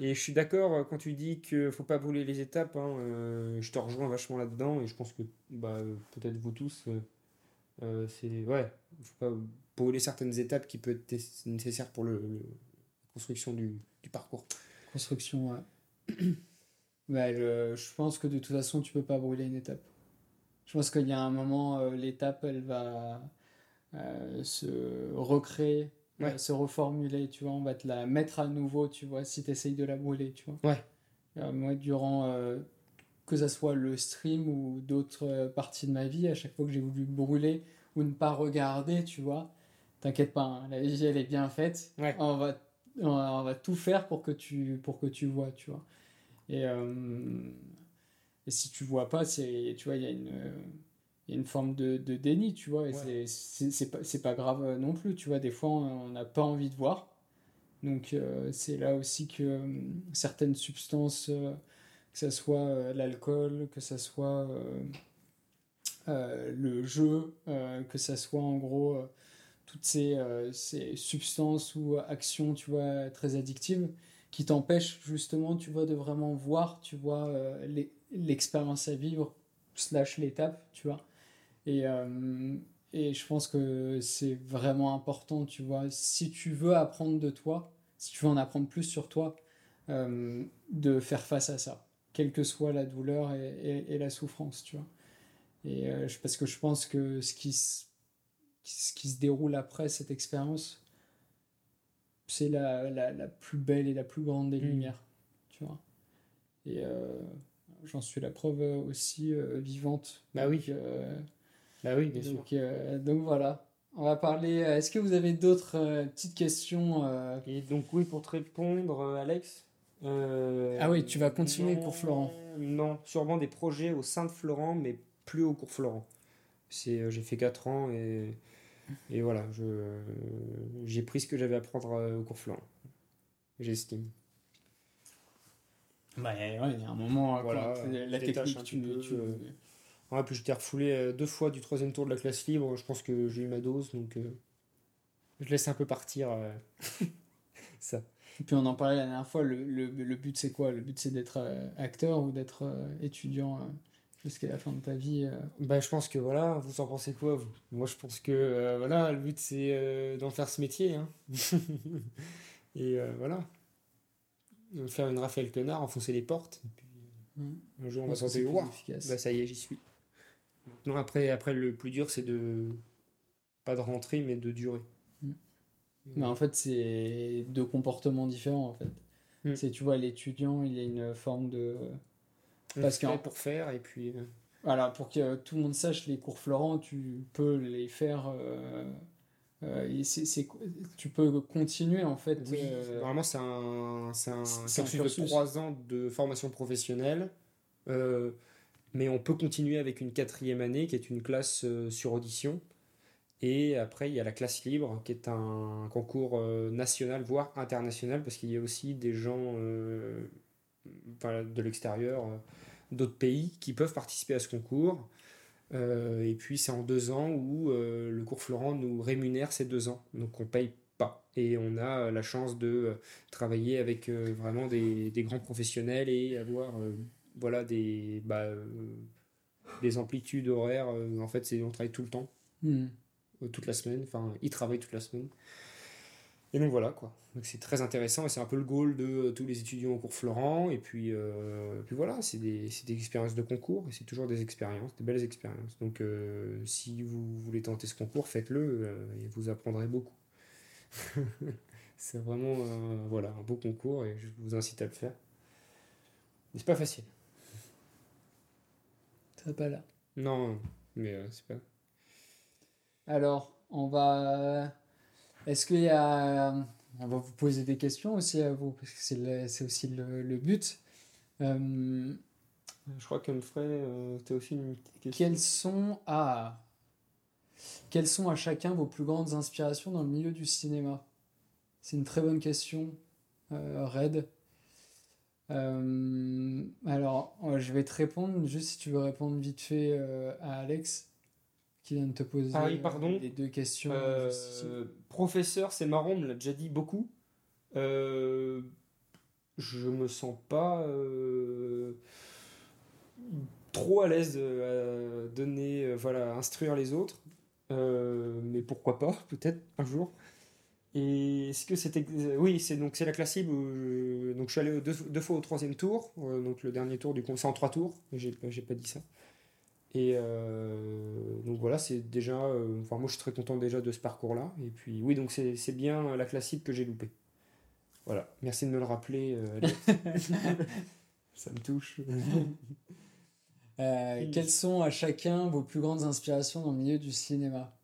et 0.00 0.14
je 0.14 0.20
suis 0.20 0.32
d'accord 0.32 0.74
euh, 0.74 0.84
quand 0.84 0.98
tu 0.98 1.12
dis 1.14 1.40
qu'il 1.40 1.72
faut 1.72 1.82
pas 1.82 1.98
brûler 1.98 2.24
les 2.24 2.40
étapes. 2.40 2.76
Hein, 2.76 2.96
euh, 2.98 3.60
je 3.60 3.72
te 3.72 3.78
rejoins 3.78 4.08
vachement 4.08 4.38
là-dedans 4.38 4.80
et 4.80 4.86
je 4.86 4.94
pense 4.94 5.12
que 5.12 5.22
bah, 5.50 5.78
peut-être 6.12 6.36
vous 6.36 6.52
tous, 6.52 6.84
euh, 7.82 8.06
c'est 8.06 8.44
ouais, 8.44 8.72
faut 9.02 9.30
pas 9.30 9.36
brûler 9.76 9.98
certaines 9.98 10.38
étapes 10.38 10.66
qui 10.66 10.78
peuvent 10.78 11.00
être 11.08 11.46
nécessaires 11.46 11.90
pour 11.90 12.04
le, 12.04 12.20
la 12.20 13.08
construction 13.14 13.52
du, 13.52 13.76
du, 14.02 14.08
parcours. 14.08 14.44
Construction, 14.92 15.50
ouais. 15.50 15.58
je 17.08 17.94
pense 17.94 18.18
que 18.18 18.28
de 18.28 18.38
toute 18.38 18.54
façon, 18.54 18.82
tu 18.82 18.92
peux 18.92 19.02
pas 19.02 19.18
brûler 19.18 19.44
une 19.44 19.56
étape. 19.56 19.82
Je 20.64 20.74
pense 20.74 20.90
qu'il 20.90 21.08
y 21.08 21.12
a 21.12 21.20
un 21.20 21.30
moment, 21.30 21.80
euh, 21.80 21.90
l'étape, 21.90 22.44
elle 22.44 22.60
va 22.60 23.20
euh, 23.94 24.42
se 24.42 25.12
recréer, 25.14 25.90
Ouais. 26.20 26.34
euh, 26.34 26.38
se 26.38 26.52
reformuler, 26.52 27.28
tu 27.28 27.44
vois. 27.44 27.52
On 27.52 27.62
va 27.62 27.74
te 27.74 27.86
la 27.86 28.06
mettre 28.06 28.40
à 28.40 28.46
nouveau, 28.48 28.88
tu 28.88 29.06
vois, 29.06 29.24
si 29.24 29.44
tu 29.44 29.50
essayes 29.50 29.74
de 29.74 29.84
la 29.84 29.96
brûler, 29.96 30.32
tu 30.32 30.44
vois. 30.46 30.58
Ouais. 30.72 30.84
Euh, 31.36 31.52
moi, 31.52 31.74
durant, 31.74 32.34
que 33.26 33.36
ça 33.36 33.48
soit 33.48 33.74
le 33.74 33.96
stream 33.96 34.48
ou 34.48 34.80
d'autres 34.80 35.52
parties 35.54 35.86
de 35.86 35.92
ma 35.92 36.06
vie, 36.08 36.28
à 36.28 36.34
chaque 36.34 36.54
fois 36.54 36.64
que 36.64 36.72
j'ai 36.72 36.80
voulu 36.80 37.04
brûler 37.04 37.62
ou 37.94 38.02
ne 38.02 38.10
pas 38.12 38.32
regarder, 38.32 39.04
tu 39.04 39.20
vois, 39.20 39.50
t'inquiète 40.00 40.32
pas, 40.32 40.42
hein, 40.44 40.68
la 40.70 40.80
vie, 40.80 41.04
elle 41.04 41.16
est 41.16 41.24
bien 41.24 41.48
faite. 41.48 41.92
Ouais. 41.98 42.16
On 42.18 42.36
va, 42.36 42.58
on 43.00 43.14
va, 43.14 43.32
on 43.34 43.42
va 43.44 43.54
tout 43.54 43.74
faire 43.74 44.08
pour 44.08 44.22
que 44.22 44.30
tu, 44.30 44.80
pour 44.82 44.98
que 44.98 45.06
tu 45.06 45.26
vois, 45.26 45.50
tu 45.52 45.70
vois. 45.70 45.84
Et, 46.48 46.62
et 46.62 48.50
si 48.50 48.70
tu 48.70 48.82
vois 48.84 49.08
pas, 49.08 49.24
c'est, 49.24 49.74
tu 49.76 49.84
vois, 49.84 49.96
il 49.96 50.02
y 50.02 50.06
a 50.06 50.10
une, 50.10 50.32
il 51.28 51.34
y 51.34 51.36
a 51.36 51.40
une 51.40 51.46
forme 51.46 51.74
de, 51.74 51.96
de 51.98 52.16
déni, 52.16 52.54
tu 52.54 52.70
vois, 52.70 52.88
et 52.88 52.92
Ouais. 52.92 53.26
c'est- 53.26 53.90
pas, 53.90 54.02
c'est 54.04 54.22
pas 54.22 54.34
grave 54.34 54.62
euh, 54.64 54.78
non 54.78 54.92
plus, 54.94 55.14
tu 55.14 55.28
vois, 55.28 55.38
des 55.38 55.50
fois, 55.50 55.70
on 55.70 56.08
n'a 56.10 56.24
pas 56.24 56.42
envie 56.42 56.70
de 56.70 56.74
voir. 56.76 57.08
Donc, 57.84 58.14
euh, 58.14 58.50
c'est 58.52 58.78
là 58.78 58.94
aussi 58.96 59.28
que 59.28 59.42
euh, 59.44 59.60
certaines 60.14 60.54
substances, 60.56 61.28
euh, 61.30 61.52
que 62.12 62.18
ce 62.20 62.30
soit 62.30 62.92
l'alcool, 62.94 63.68
que 63.74 63.80
ce 63.80 63.98
soit 63.98 64.48
le 66.06 66.84
jeu, 66.84 67.34
que 67.88 67.98
ce 67.98 68.16
soit 68.16 68.40
en 68.40 68.56
gros 68.56 68.96
toutes 69.66 69.84
ces, 69.86 70.18
ces 70.52 70.96
substances 70.96 71.76
ou 71.76 71.98
actions, 72.08 72.54
tu 72.54 72.70
vois, 72.72 73.10
très 73.10 73.36
addictives, 73.36 73.88
qui 74.32 74.46
t'empêchent 74.46 75.00
justement, 75.06 75.56
tu 75.56 75.70
vois, 75.70 75.86
de 75.86 75.94
vraiment 75.94 76.34
voir, 76.34 76.80
tu 76.82 76.96
vois, 76.96 77.32
l'e- 77.68 77.90
l'expérience 78.12 78.88
à 78.88 78.96
vivre, 78.96 79.34
slash 79.76 80.18
l'étape, 80.18 80.64
tu 80.74 80.88
vois. 80.88 81.07
Et, 81.68 81.86
euh, 81.86 82.58
et 82.94 83.14
je 83.14 83.26
pense 83.28 83.48
que 83.48 84.00
c'est 84.00 84.34
vraiment 84.36 84.94
important, 84.96 85.46
tu 85.46 85.62
vois, 85.62 85.90
si 85.90 86.30
tu 86.32 86.52
veux 86.52 86.76
apprendre 86.76 87.20
de 87.20 87.30
toi, 87.30 87.72
si 87.98 88.12
tu 88.12 88.24
veux 88.24 88.30
en 88.30 88.38
apprendre 88.38 88.68
plus 88.68 88.84
sur 88.84 89.08
toi, 89.10 89.36
euh, 89.90 90.44
de 90.72 91.00
faire 91.00 91.22
face 91.22 91.50
à 91.50 91.58
ça, 91.58 91.86
quelle 92.14 92.32
que 92.32 92.44
soit 92.44 92.72
la 92.74 92.86
douleur 92.86 93.34
et, 93.34 93.48
et- 93.88 93.94
et 93.94 93.98
la 93.98 94.10
souffrance, 94.10 94.64
tu 94.64 94.76
vois. 94.76 94.86
Et 95.64 95.88
euh, 95.90 96.08
parce 96.22 96.36
que 96.38 96.46
je 96.46 96.58
pense 96.58 96.86
que 96.86 97.20
ce 97.22 97.34
qui, 97.34 97.52
se- 97.54 97.86
ce 98.64 98.92
qui 98.94 99.10
se 99.10 99.20
déroule 99.20 99.56
après 99.56 99.88
cette 99.90 100.10
expérience, 100.12 100.82
c'est 102.28 102.48
la, 102.50 102.90
la, 102.90 103.12
la 103.12 103.28
plus 103.28 103.58
belle 103.58 103.88
et 103.88 103.94
la 103.94 104.04
plus 104.04 104.22
grande 104.22 104.50
des 104.50 104.60
Mm. 104.60 104.70
lumières, 104.70 105.02
tu 105.50 105.64
vois. 105.64 105.78
Et 106.66 106.82
j'en 107.84 108.00
suis 108.02 108.20
la 108.20 108.30
preuve 108.30 108.60
aussi 108.88 109.32
vivante. 109.56 110.22
Bah 110.34 110.48
oui. 110.48 110.66
Donc, 110.66 110.76
Bah 111.84 111.94
oui, 111.96 112.06
bien 112.10 112.22
sûr. 112.22 112.34
donc, 112.34 112.52
euh, 112.52 112.98
donc 112.98 113.22
voilà. 113.22 113.64
On 113.96 114.04
va 114.04 114.16
parler. 114.16 114.62
euh, 114.62 114.76
Est-ce 114.76 114.90
que 114.90 114.98
vous 114.98 115.12
avez 115.12 115.32
d'autres 115.32 115.76
euh, 115.76 116.04
petites 116.06 116.34
questions 116.34 117.04
euh, 117.04 117.38
Et 117.46 117.62
donc 117.62 117.92
oui, 117.92 118.04
pour 118.04 118.22
te 118.22 118.30
répondre, 118.30 119.00
euh, 119.00 119.16
Alex. 119.16 119.66
euh, 120.04 120.78
Ah 120.80 120.90
oui, 120.90 121.04
tu 121.04 121.18
vas 121.18 121.30
continuer 121.30 121.74
non, 121.74 121.82
cours 121.82 121.96
Florent. 121.96 122.32
Non, 122.58 122.98
sûrement 123.04 123.36
des 123.38 123.46
projets 123.48 123.92
au 123.92 124.02
sein 124.02 124.24
de 124.24 124.30
Florent, 124.30 124.74
mais 124.74 124.98
plus 125.24 125.42
au 125.42 125.54
cours 125.54 125.70
Florent. 125.70 126.06
C'est, 126.70 126.98
euh, 127.00 127.10
j'ai 127.10 127.22
fait 127.22 127.36
4 127.36 127.66
ans 127.66 127.90
et, 127.90 128.34
et 129.10 129.22
voilà, 129.22 129.46
je, 129.52 129.64
euh, 129.64 130.02
j'ai 130.84 131.02
pris 131.02 131.20
ce 131.20 131.26
que 131.26 131.36
j'avais 131.38 131.56
à 131.56 131.60
prendre 131.60 131.92
euh, 131.94 132.18
au 132.18 132.22
cours 132.22 132.38
Florent. 132.38 132.62
J'estime. 133.58 134.10
Bah 136.16 136.34
ouais, 136.34 136.56
il 136.74 136.80
y 136.80 136.84
a 136.84 136.90
un 136.90 136.94
moment. 136.94 137.40
Voilà, 137.42 137.74
la 138.08 138.18
technique, 138.18 138.64
tu, 138.64 138.80
tu- 139.00 139.14
euh, 139.14 139.36
Ouais, 140.10 140.22
puis 140.24 140.34
j'étais 140.34 140.52
refoulé 140.54 140.90
euh, 140.92 141.12
deux 141.12 141.26
fois 141.26 141.50
du 141.50 141.60
troisième 141.60 141.92
tour 141.92 142.04
de 142.06 142.10
la 142.10 142.16
classe 142.16 142.46
libre. 142.46 142.76
Je 142.76 142.84
pense 142.84 143.02
que 143.02 143.28
j'ai 143.28 143.42
eu 143.42 143.48
ma 143.48 143.58
dose, 143.58 143.92
donc 143.92 144.16
euh, 144.16 144.38
je 145.40 145.50
laisse 145.50 145.68
un 145.68 145.74
peu 145.74 145.84
partir 145.84 146.30
euh, 146.30 146.50
ça. 147.80 148.02
Et 148.40 148.44
puis 148.44 148.54
on 148.54 148.64
en 148.64 148.74
parlait 148.74 148.96
la 148.96 149.04
dernière 149.04 149.26
fois. 149.26 149.42
Le, 149.42 149.62
le, 149.64 149.86
le 149.86 150.16
but 150.16 150.36
c'est 150.36 150.50
quoi? 150.50 150.70
Le 150.70 150.80
but 150.80 150.98
c'est 150.98 151.10
d'être 151.10 151.36
euh, 151.38 151.68
acteur 151.76 152.22
ou 152.22 152.30
d'être 152.30 152.72
étudiant 153.02 153.70
jusqu'à 154.24 154.48
la 154.48 154.58
fin 154.58 154.72
de 154.72 154.80
ta 154.80 154.94
vie. 154.94 155.28
Bah, 155.60 155.80
je 155.80 155.88
pense 155.88 156.08
que 156.08 156.18
voilà, 156.18 156.54
vous 156.54 156.80
en 156.80 156.86
pensez 156.86 157.12
quoi, 157.12 157.34
vous? 157.34 157.52
Moi, 157.72 157.86
je 157.86 157.96
pense 157.96 158.20
que 158.20 158.76
voilà, 158.78 159.12
le 159.12 159.18
but 159.18 159.38
c'est 159.38 160.16
d'en 160.18 160.30
faire 160.30 160.48
ce 160.48 160.60
métier. 160.60 160.94
Hein. 160.94 161.08
et 162.76 162.98
voilà. 163.18 163.44
Faire 164.88 165.08
une 165.08 165.18
Raphaël 165.18 165.50
Quenard, 165.50 165.82
enfoncer 165.82 166.12
les 166.12 166.22
portes. 166.22 166.60
Et 166.64 166.68
puis, 166.76 166.88
Mm. 167.38 167.54
un 167.84 167.90
jour, 167.90 168.04
on 168.04 168.08
va 168.08 168.16
s'en 168.16 168.26
bah, 168.26 169.18
ça 169.18 169.32
y 169.32 169.40
est, 169.40 169.46
j'y 169.46 169.54
suis. 169.54 169.78
Non, 170.86 170.96
après, 170.96 171.30
après, 171.30 171.52
le 171.54 171.74
plus 171.74 171.90
dur, 171.90 172.10
c'est 172.10 172.22
de. 172.22 172.68
Pas 173.64 173.74
de 173.76 173.80
rentrer, 173.80 174.20
mais 174.22 174.36
de 174.36 174.50
durer. 174.50 174.80
Mm. 175.22 175.32
Mais 176.16 176.26
en 176.26 176.34
fait, 176.34 176.54
c'est 176.54 177.44
deux 177.48 177.64
comportements 177.66 178.26
différents 178.26 178.68
en 178.70 178.74
fait. 178.74 178.88
Mm. 179.44 179.54
C'est 179.56 179.70
tu 179.70 179.84
vois 179.84 179.96
l'étudiant, 179.96 180.62
il 180.62 180.72
y 180.74 180.80
a 180.80 180.82
une 180.84 181.14
forme 181.14 181.48
de 181.50 181.76
Parce 182.80 182.98
qu'en- 182.98 183.18
pour 183.18 183.36
faire, 183.36 183.70
et 183.70 183.78
puis. 183.78 184.10
euh, 184.10 184.24
Voilà, 184.64 184.88
pour 184.90 185.08
que 185.08 185.36
tout 185.36 185.56
le 185.56 185.62
monde 185.62 185.74
sache, 185.74 186.06
les 186.06 186.18
cours 186.18 186.38
Florent, 186.38 186.78
tu 186.78 187.24
peux 187.32 187.56
les 187.56 187.88
faire. 187.88 188.28
euh, 188.28 188.90
euh, 189.64 190.02
c'est- 190.02 190.24
c'est- 190.24 190.48
tu 190.96 191.08
peux 191.10 191.40
continuer 191.40 192.04
en 192.04 192.16
fait. 192.16 192.38
Oui, 192.50 192.58
euh, 192.62 192.94
normalement 193.00 193.22
c'est 193.22 193.38
un, 193.38 194.10
c'est 194.14 194.30
un 194.30 194.44
c'est 194.44 194.80
un 194.82 194.84
cursus 194.84 194.98
de 194.98 195.02
cursus. 195.02 195.26
3 195.26 195.58
ans 195.58 195.76
de 195.88 196.08
formation 196.08 196.48
professionnelle, 196.50 197.30
euh, 197.88 198.32
mais 198.94 199.08
on 199.08 199.18
peut 199.18 199.34
continuer 199.34 199.78
avec 199.78 200.00
une 200.00 200.12
quatrième 200.12 200.60
année 200.60 200.86
qui 200.86 200.94
est 200.94 201.10
une 201.10 201.22
classe 201.22 201.64
euh, 201.64 201.90
sur 201.90 202.12
audition. 202.12 202.60
Et 203.40 203.76
après, 203.76 204.10
il 204.10 204.14
y 204.14 204.20
a 204.20 204.24
la 204.24 204.32
classe 204.32 204.64
libre 204.64 205.00
qui 205.04 205.12
est 205.12 205.28
un 205.28 205.88
concours 205.92 206.38
euh, 206.40 206.70
national, 206.70 207.22
voire 207.22 207.52
international, 207.56 208.24
parce 208.24 208.36
qu'il 208.36 208.50
y 208.50 208.56
a 208.56 208.60
aussi 208.60 208.94
des 208.94 209.14
gens 209.14 209.54
euh, 209.58 210.26
de 211.22 211.62
l'extérieur, 211.62 212.24
d'autres 212.90 213.16
pays, 213.16 213.52
qui 213.60 213.72
peuvent 213.74 213.92
participer 213.92 214.34
à 214.34 214.38
ce 214.38 214.48
concours. 214.48 215.08
Et 215.72 216.34
puis 216.38 216.56
c'est 216.56 216.72
en 216.72 216.82
deux 216.82 217.10
ans 217.10 217.28
où 217.30 217.70
le 217.70 218.22
cours 218.24 218.40
Florent 218.40 218.74
nous 218.74 219.02
rémunère 219.02 219.52
ces 219.52 219.66
deux 219.66 219.88
ans. 219.90 220.02
Donc 220.14 220.40
on 220.40 220.46
paye 220.46 220.72
pas. 220.96 221.28
Et 221.36 221.58
on 221.58 221.76
a 221.76 222.10
la 222.10 222.22
chance 222.22 222.58
de 222.58 222.96
travailler 223.30 223.78
avec 223.78 224.08
vraiment 224.08 224.66
des, 224.66 225.12
grands 225.18 225.40
professionnels 225.40 226.08
et 226.08 226.38
avoir 226.38 226.72
voilà, 227.38 227.64
des, 227.64 228.22
bah, 228.24 228.42
euh, 228.42 228.64
des 229.82 229.98
amplitudes 229.98 230.48
horaires. 230.48 230.88
euh, 230.88 231.18
en 231.20 231.28
fait, 231.28 231.44
c'est, 231.46 231.62
on 231.62 231.70
travaille 231.70 231.92
tout 231.92 232.02
le 232.02 232.08
temps, 232.08 232.30
hmm. 232.62 232.86
euh, 233.42 233.48
toute 233.48 233.66
la 233.66 233.72
semaine. 233.72 234.02
Enfin, 234.02 234.34
ils 234.42 234.50
travaillent 234.50 234.80
toute 234.80 234.92
la 234.92 235.00
semaine. 235.00 235.28
Et 236.52 236.58
donc 236.58 236.70
voilà 236.70 236.90
quoi. 236.90 237.14
Donc 237.34 237.44
c'est 237.44 237.58
très 237.58 237.82
intéressant 237.82 238.24
et 238.24 238.28
c'est 238.28 238.40
un 238.40 238.46
peu 238.46 238.56
le 238.56 238.64
goal 238.64 238.96
de 238.96 239.30
tous 239.30 239.46
les 239.46 239.60
étudiants 239.60 239.90
au 239.90 239.98
cours 239.98 240.14
Florent. 240.14 240.70
Et 240.70 240.78
puis, 240.78 241.12
euh, 241.12 241.82
puis 241.82 241.94
voilà, 241.94 242.20
c'est 242.22 242.38
des, 242.38 242.70
c'est 242.70 242.86
des 242.86 242.94
expériences 242.94 243.34
de 243.34 243.42
concours 243.42 243.86
et 243.88 243.92
c'est 243.92 244.04
toujours 244.04 244.26
des 244.26 244.40
expériences, 244.40 244.96
des 244.96 245.04
belles 245.04 245.22
expériences. 245.22 245.78
Donc 245.78 246.00
euh, 246.00 246.58
si 246.64 247.02
vous 247.02 247.40
voulez 247.42 247.62
tenter 247.62 247.86
ce 247.86 247.94
concours, 247.94 248.28
faites-le 248.28 248.60
euh, 248.84 249.06
et 249.22 249.28
vous 249.28 249.50
apprendrez 249.50 249.86
beaucoup. 249.86 250.14
c'est 251.96 252.22
vraiment 252.22 252.54
voilà, 253.08 253.34
un 253.38 253.42
beau 253.42 253.56
concours 253.56 254.06
et 254.06 254.16
je 254.16 254.28
vous 254.38 254.54
incite 254.54 254.80
à 254.80 254.86
le 254.86 254.92
faire. 254.92 255.12
Mais 256.54 256.60
c'est 256.60 256.66
pas 256.66 256.76
facile. 256.76 257.04
Pas 259.56 259.68
là. 259.68 259.82
Non, 260.16 260.58
mais 260.96 261.12
euh, 261.14 261.26
c'est 261.30 261.44
pas. 261.44 261.54
Alors, 263.06 263.52
on 263.70 263.86
va. 263.86 264.72
Est-ce 265.46 265.66
qu'il 265.66 265.80
y 265.80 265.88
a. 265.88 266.54
On 267.00 267.06
va 267.06 267.16
vous 267.18 267.32
poser 267.32 267.62
des 267.64 267.76
questions 267.76 268.14
aussi 268.14 268.42
à 268.42 268.52
vous, 268.52 268.72
parce 268.72 268.90
que 268.92 268.98
c'est 269.00 269.16
le- 269.16 269.46
c'est 269.48 269.64
aussi 269.64 269.86
le, 269.88 270.22
le 270.22 270.36
but. 270.36 270.80
Euh, 271.40 272.12
Je 272.98 273.04
crois 273.04 273.20
qu'Humphrey, 273.20 273.62
euh, 273.64 274.18
t'as 274.24 274.34
aussi 274.34 274.54
une 274.56 274.74
petite 274.76 275.00
question. 275.00 275.26
quelles 275.26 275.38
sont. 275.38 276.00
Ah 276.06 276.60
Quelles 277.90 278.08
sont 278.08 278.28
à 278.28 278.34
chacun 278.36 278.72
vos 278.74 278.86
plus 278.86 279.04
grandes 279.04 279.32
inspirations 279.34 279.90
dans 279.92 280.02
le 280.02 280.08
milieu 280.08 280.32
du 280.32 280.44
cinéma? 280.46 281.04
C'est 281.82 281.96
une 281.96 282.04
très 282.04 282.20
bonne 282.20 282.40
question, 282.40 282.92
euh, 283.52 283.86
Red. 283.86 284.26
Euh, 285.50 286.62
alors, 286.86 287.36
je 287.56 287.72
vais 287.72 287.84
te 287.84 287.94
répondre, 287.94 288.46
juste 288.46 288.68
si 288.68 288.78
tu 288.78 288.90
veux 288.90 289.00
répondre 289.00 289.38
vite 289.38 289.60
fait 289.60 289.92
euh, 289.92 290.32
à 290.40 290.60
Alex, 290.60 291.08
qui 291.82 291.94
vient 291.94 292.06
de 292.06 292.12
te 292.12 292.22
poser 292.22 292.50
Ah 292.54 292.66
oui, 292.66 292.76
euh, 292.76 292.82
pardon. 292.82 293.18
les 293.20 293.30
deux 293.30 293.48
questions. 293.48 293.92
Euh, 293.92 294.30
professeur, 295.08 295.72
c'est 295.72 295.86
marrant, 295.86 296.10
on 296.10 296.18
me 296.18 296.26
l'a 296.26 296.34
déjà 296.34 296.52
dit 296.52 296.68
beaucoup. 296.68 297.08
Je 297.74 298.62
me 299.88 300.06
sens 300.06 300.36
pas 300.48 300.86
trop 303.72 304.02
à 304.02 304.08
l'aise 304.08 304.36
de 304.36 305.24
à 305.24 305.28
donner, 305.28 305.94
voilà, 305.94 306.34
instruire 306.34 306.76
les 306.76 306.92
autres. 306.92 307.20
Mais 307.70 308.62
pourquoi 308.62 308.98
pas, 308.98 309.12
peut-être 309.28 309.60
un 309.78 309.84
jour. 309.84 310.12
Et 310.94 311.50
est-ce 311.50 311.66
que 311.66 311.76
c'était. 311.76 312.04
Oui, 312.38 312.58
c'est 312.60 312.76
donc 312.76 312.96
c'est 312.96 313.04
la 313.04 313.12
classe 313.12 313.32
cible. 313.34 313.50
où 313.52 313.64
je- 313.66 314.32
donc 314.32 314.48
je 314.48 314.52
suis 314.52 314.60
allé 314.60 314.80
deux, 314.80 314.94
deux 315.10 315.20
fois 315.20 315.36
au 315.36 315.40
troisième 315.40 315.74
tour. 315.74 316.12
euh, 316.18 316.42
donc 316.42 316.62
le 316.62 316.72
dernier 316.72 316.98
tour 316.98 317.14
du 317.14 317.22
c'est 317.36 317.46
en 317.46 317.52
trois 317.52 317.70
tours. 317.70 317.94
mais 318.12 318.18
J'ai 318.18 318.36
j'ai 318.48 318.62
pas 318.62 318.74
dit 318.74 318.86
ça. 318.88 319.00
Et 319.94 320.16
donc 321.44 321.58
voilà, 321.60 321.78
c'est 321.78 322.08
déjà. 322.10 322.36
enfin, 322.82 322.98
moi, 322.98 323.06
je 323.08 323.12
suis 323.14 323.18
très 323.20 323.32
content 323.32 323.56
déjà 323.56 323.80
de 323.80 323.92
ce 323.92 323.98
parcours-là. 324.00 324.52
Et 324.64 324.70
puis, 324.70 325.00
oui, 325.02 325.14
donc 325.14 325.30
c'est 325.32 325.72
bien 325.76 326.16
la 326.16 326.24
classique 326.24 326.64
que 326.64 326.72
j'ai 326.72 326.84
loupée. 326.84 327.10
Voilà, 328.06 328.28
merci 328.42 328.66
de 328.66 328.70
me 328.72 328.78
le 328.78 328.84
rappeler. 328.84 329.38
Ça 331.34 331.50
me 331.52 331.58
touche. 331.60 332.00
quelles 334.32 334.50
sont 334.50 334.82
à 334.82 334.90
chacun 334.90 335.48
vos 335.48 335.62
plus 335.62 335.80
grandes 335.80 336.02
inspirations 336.02 336.62
dans 336.62 336.72
le 336.72 336.78
milieu 336.78 336.98
du 336.98 337.12
cinéma? 337.12 337.77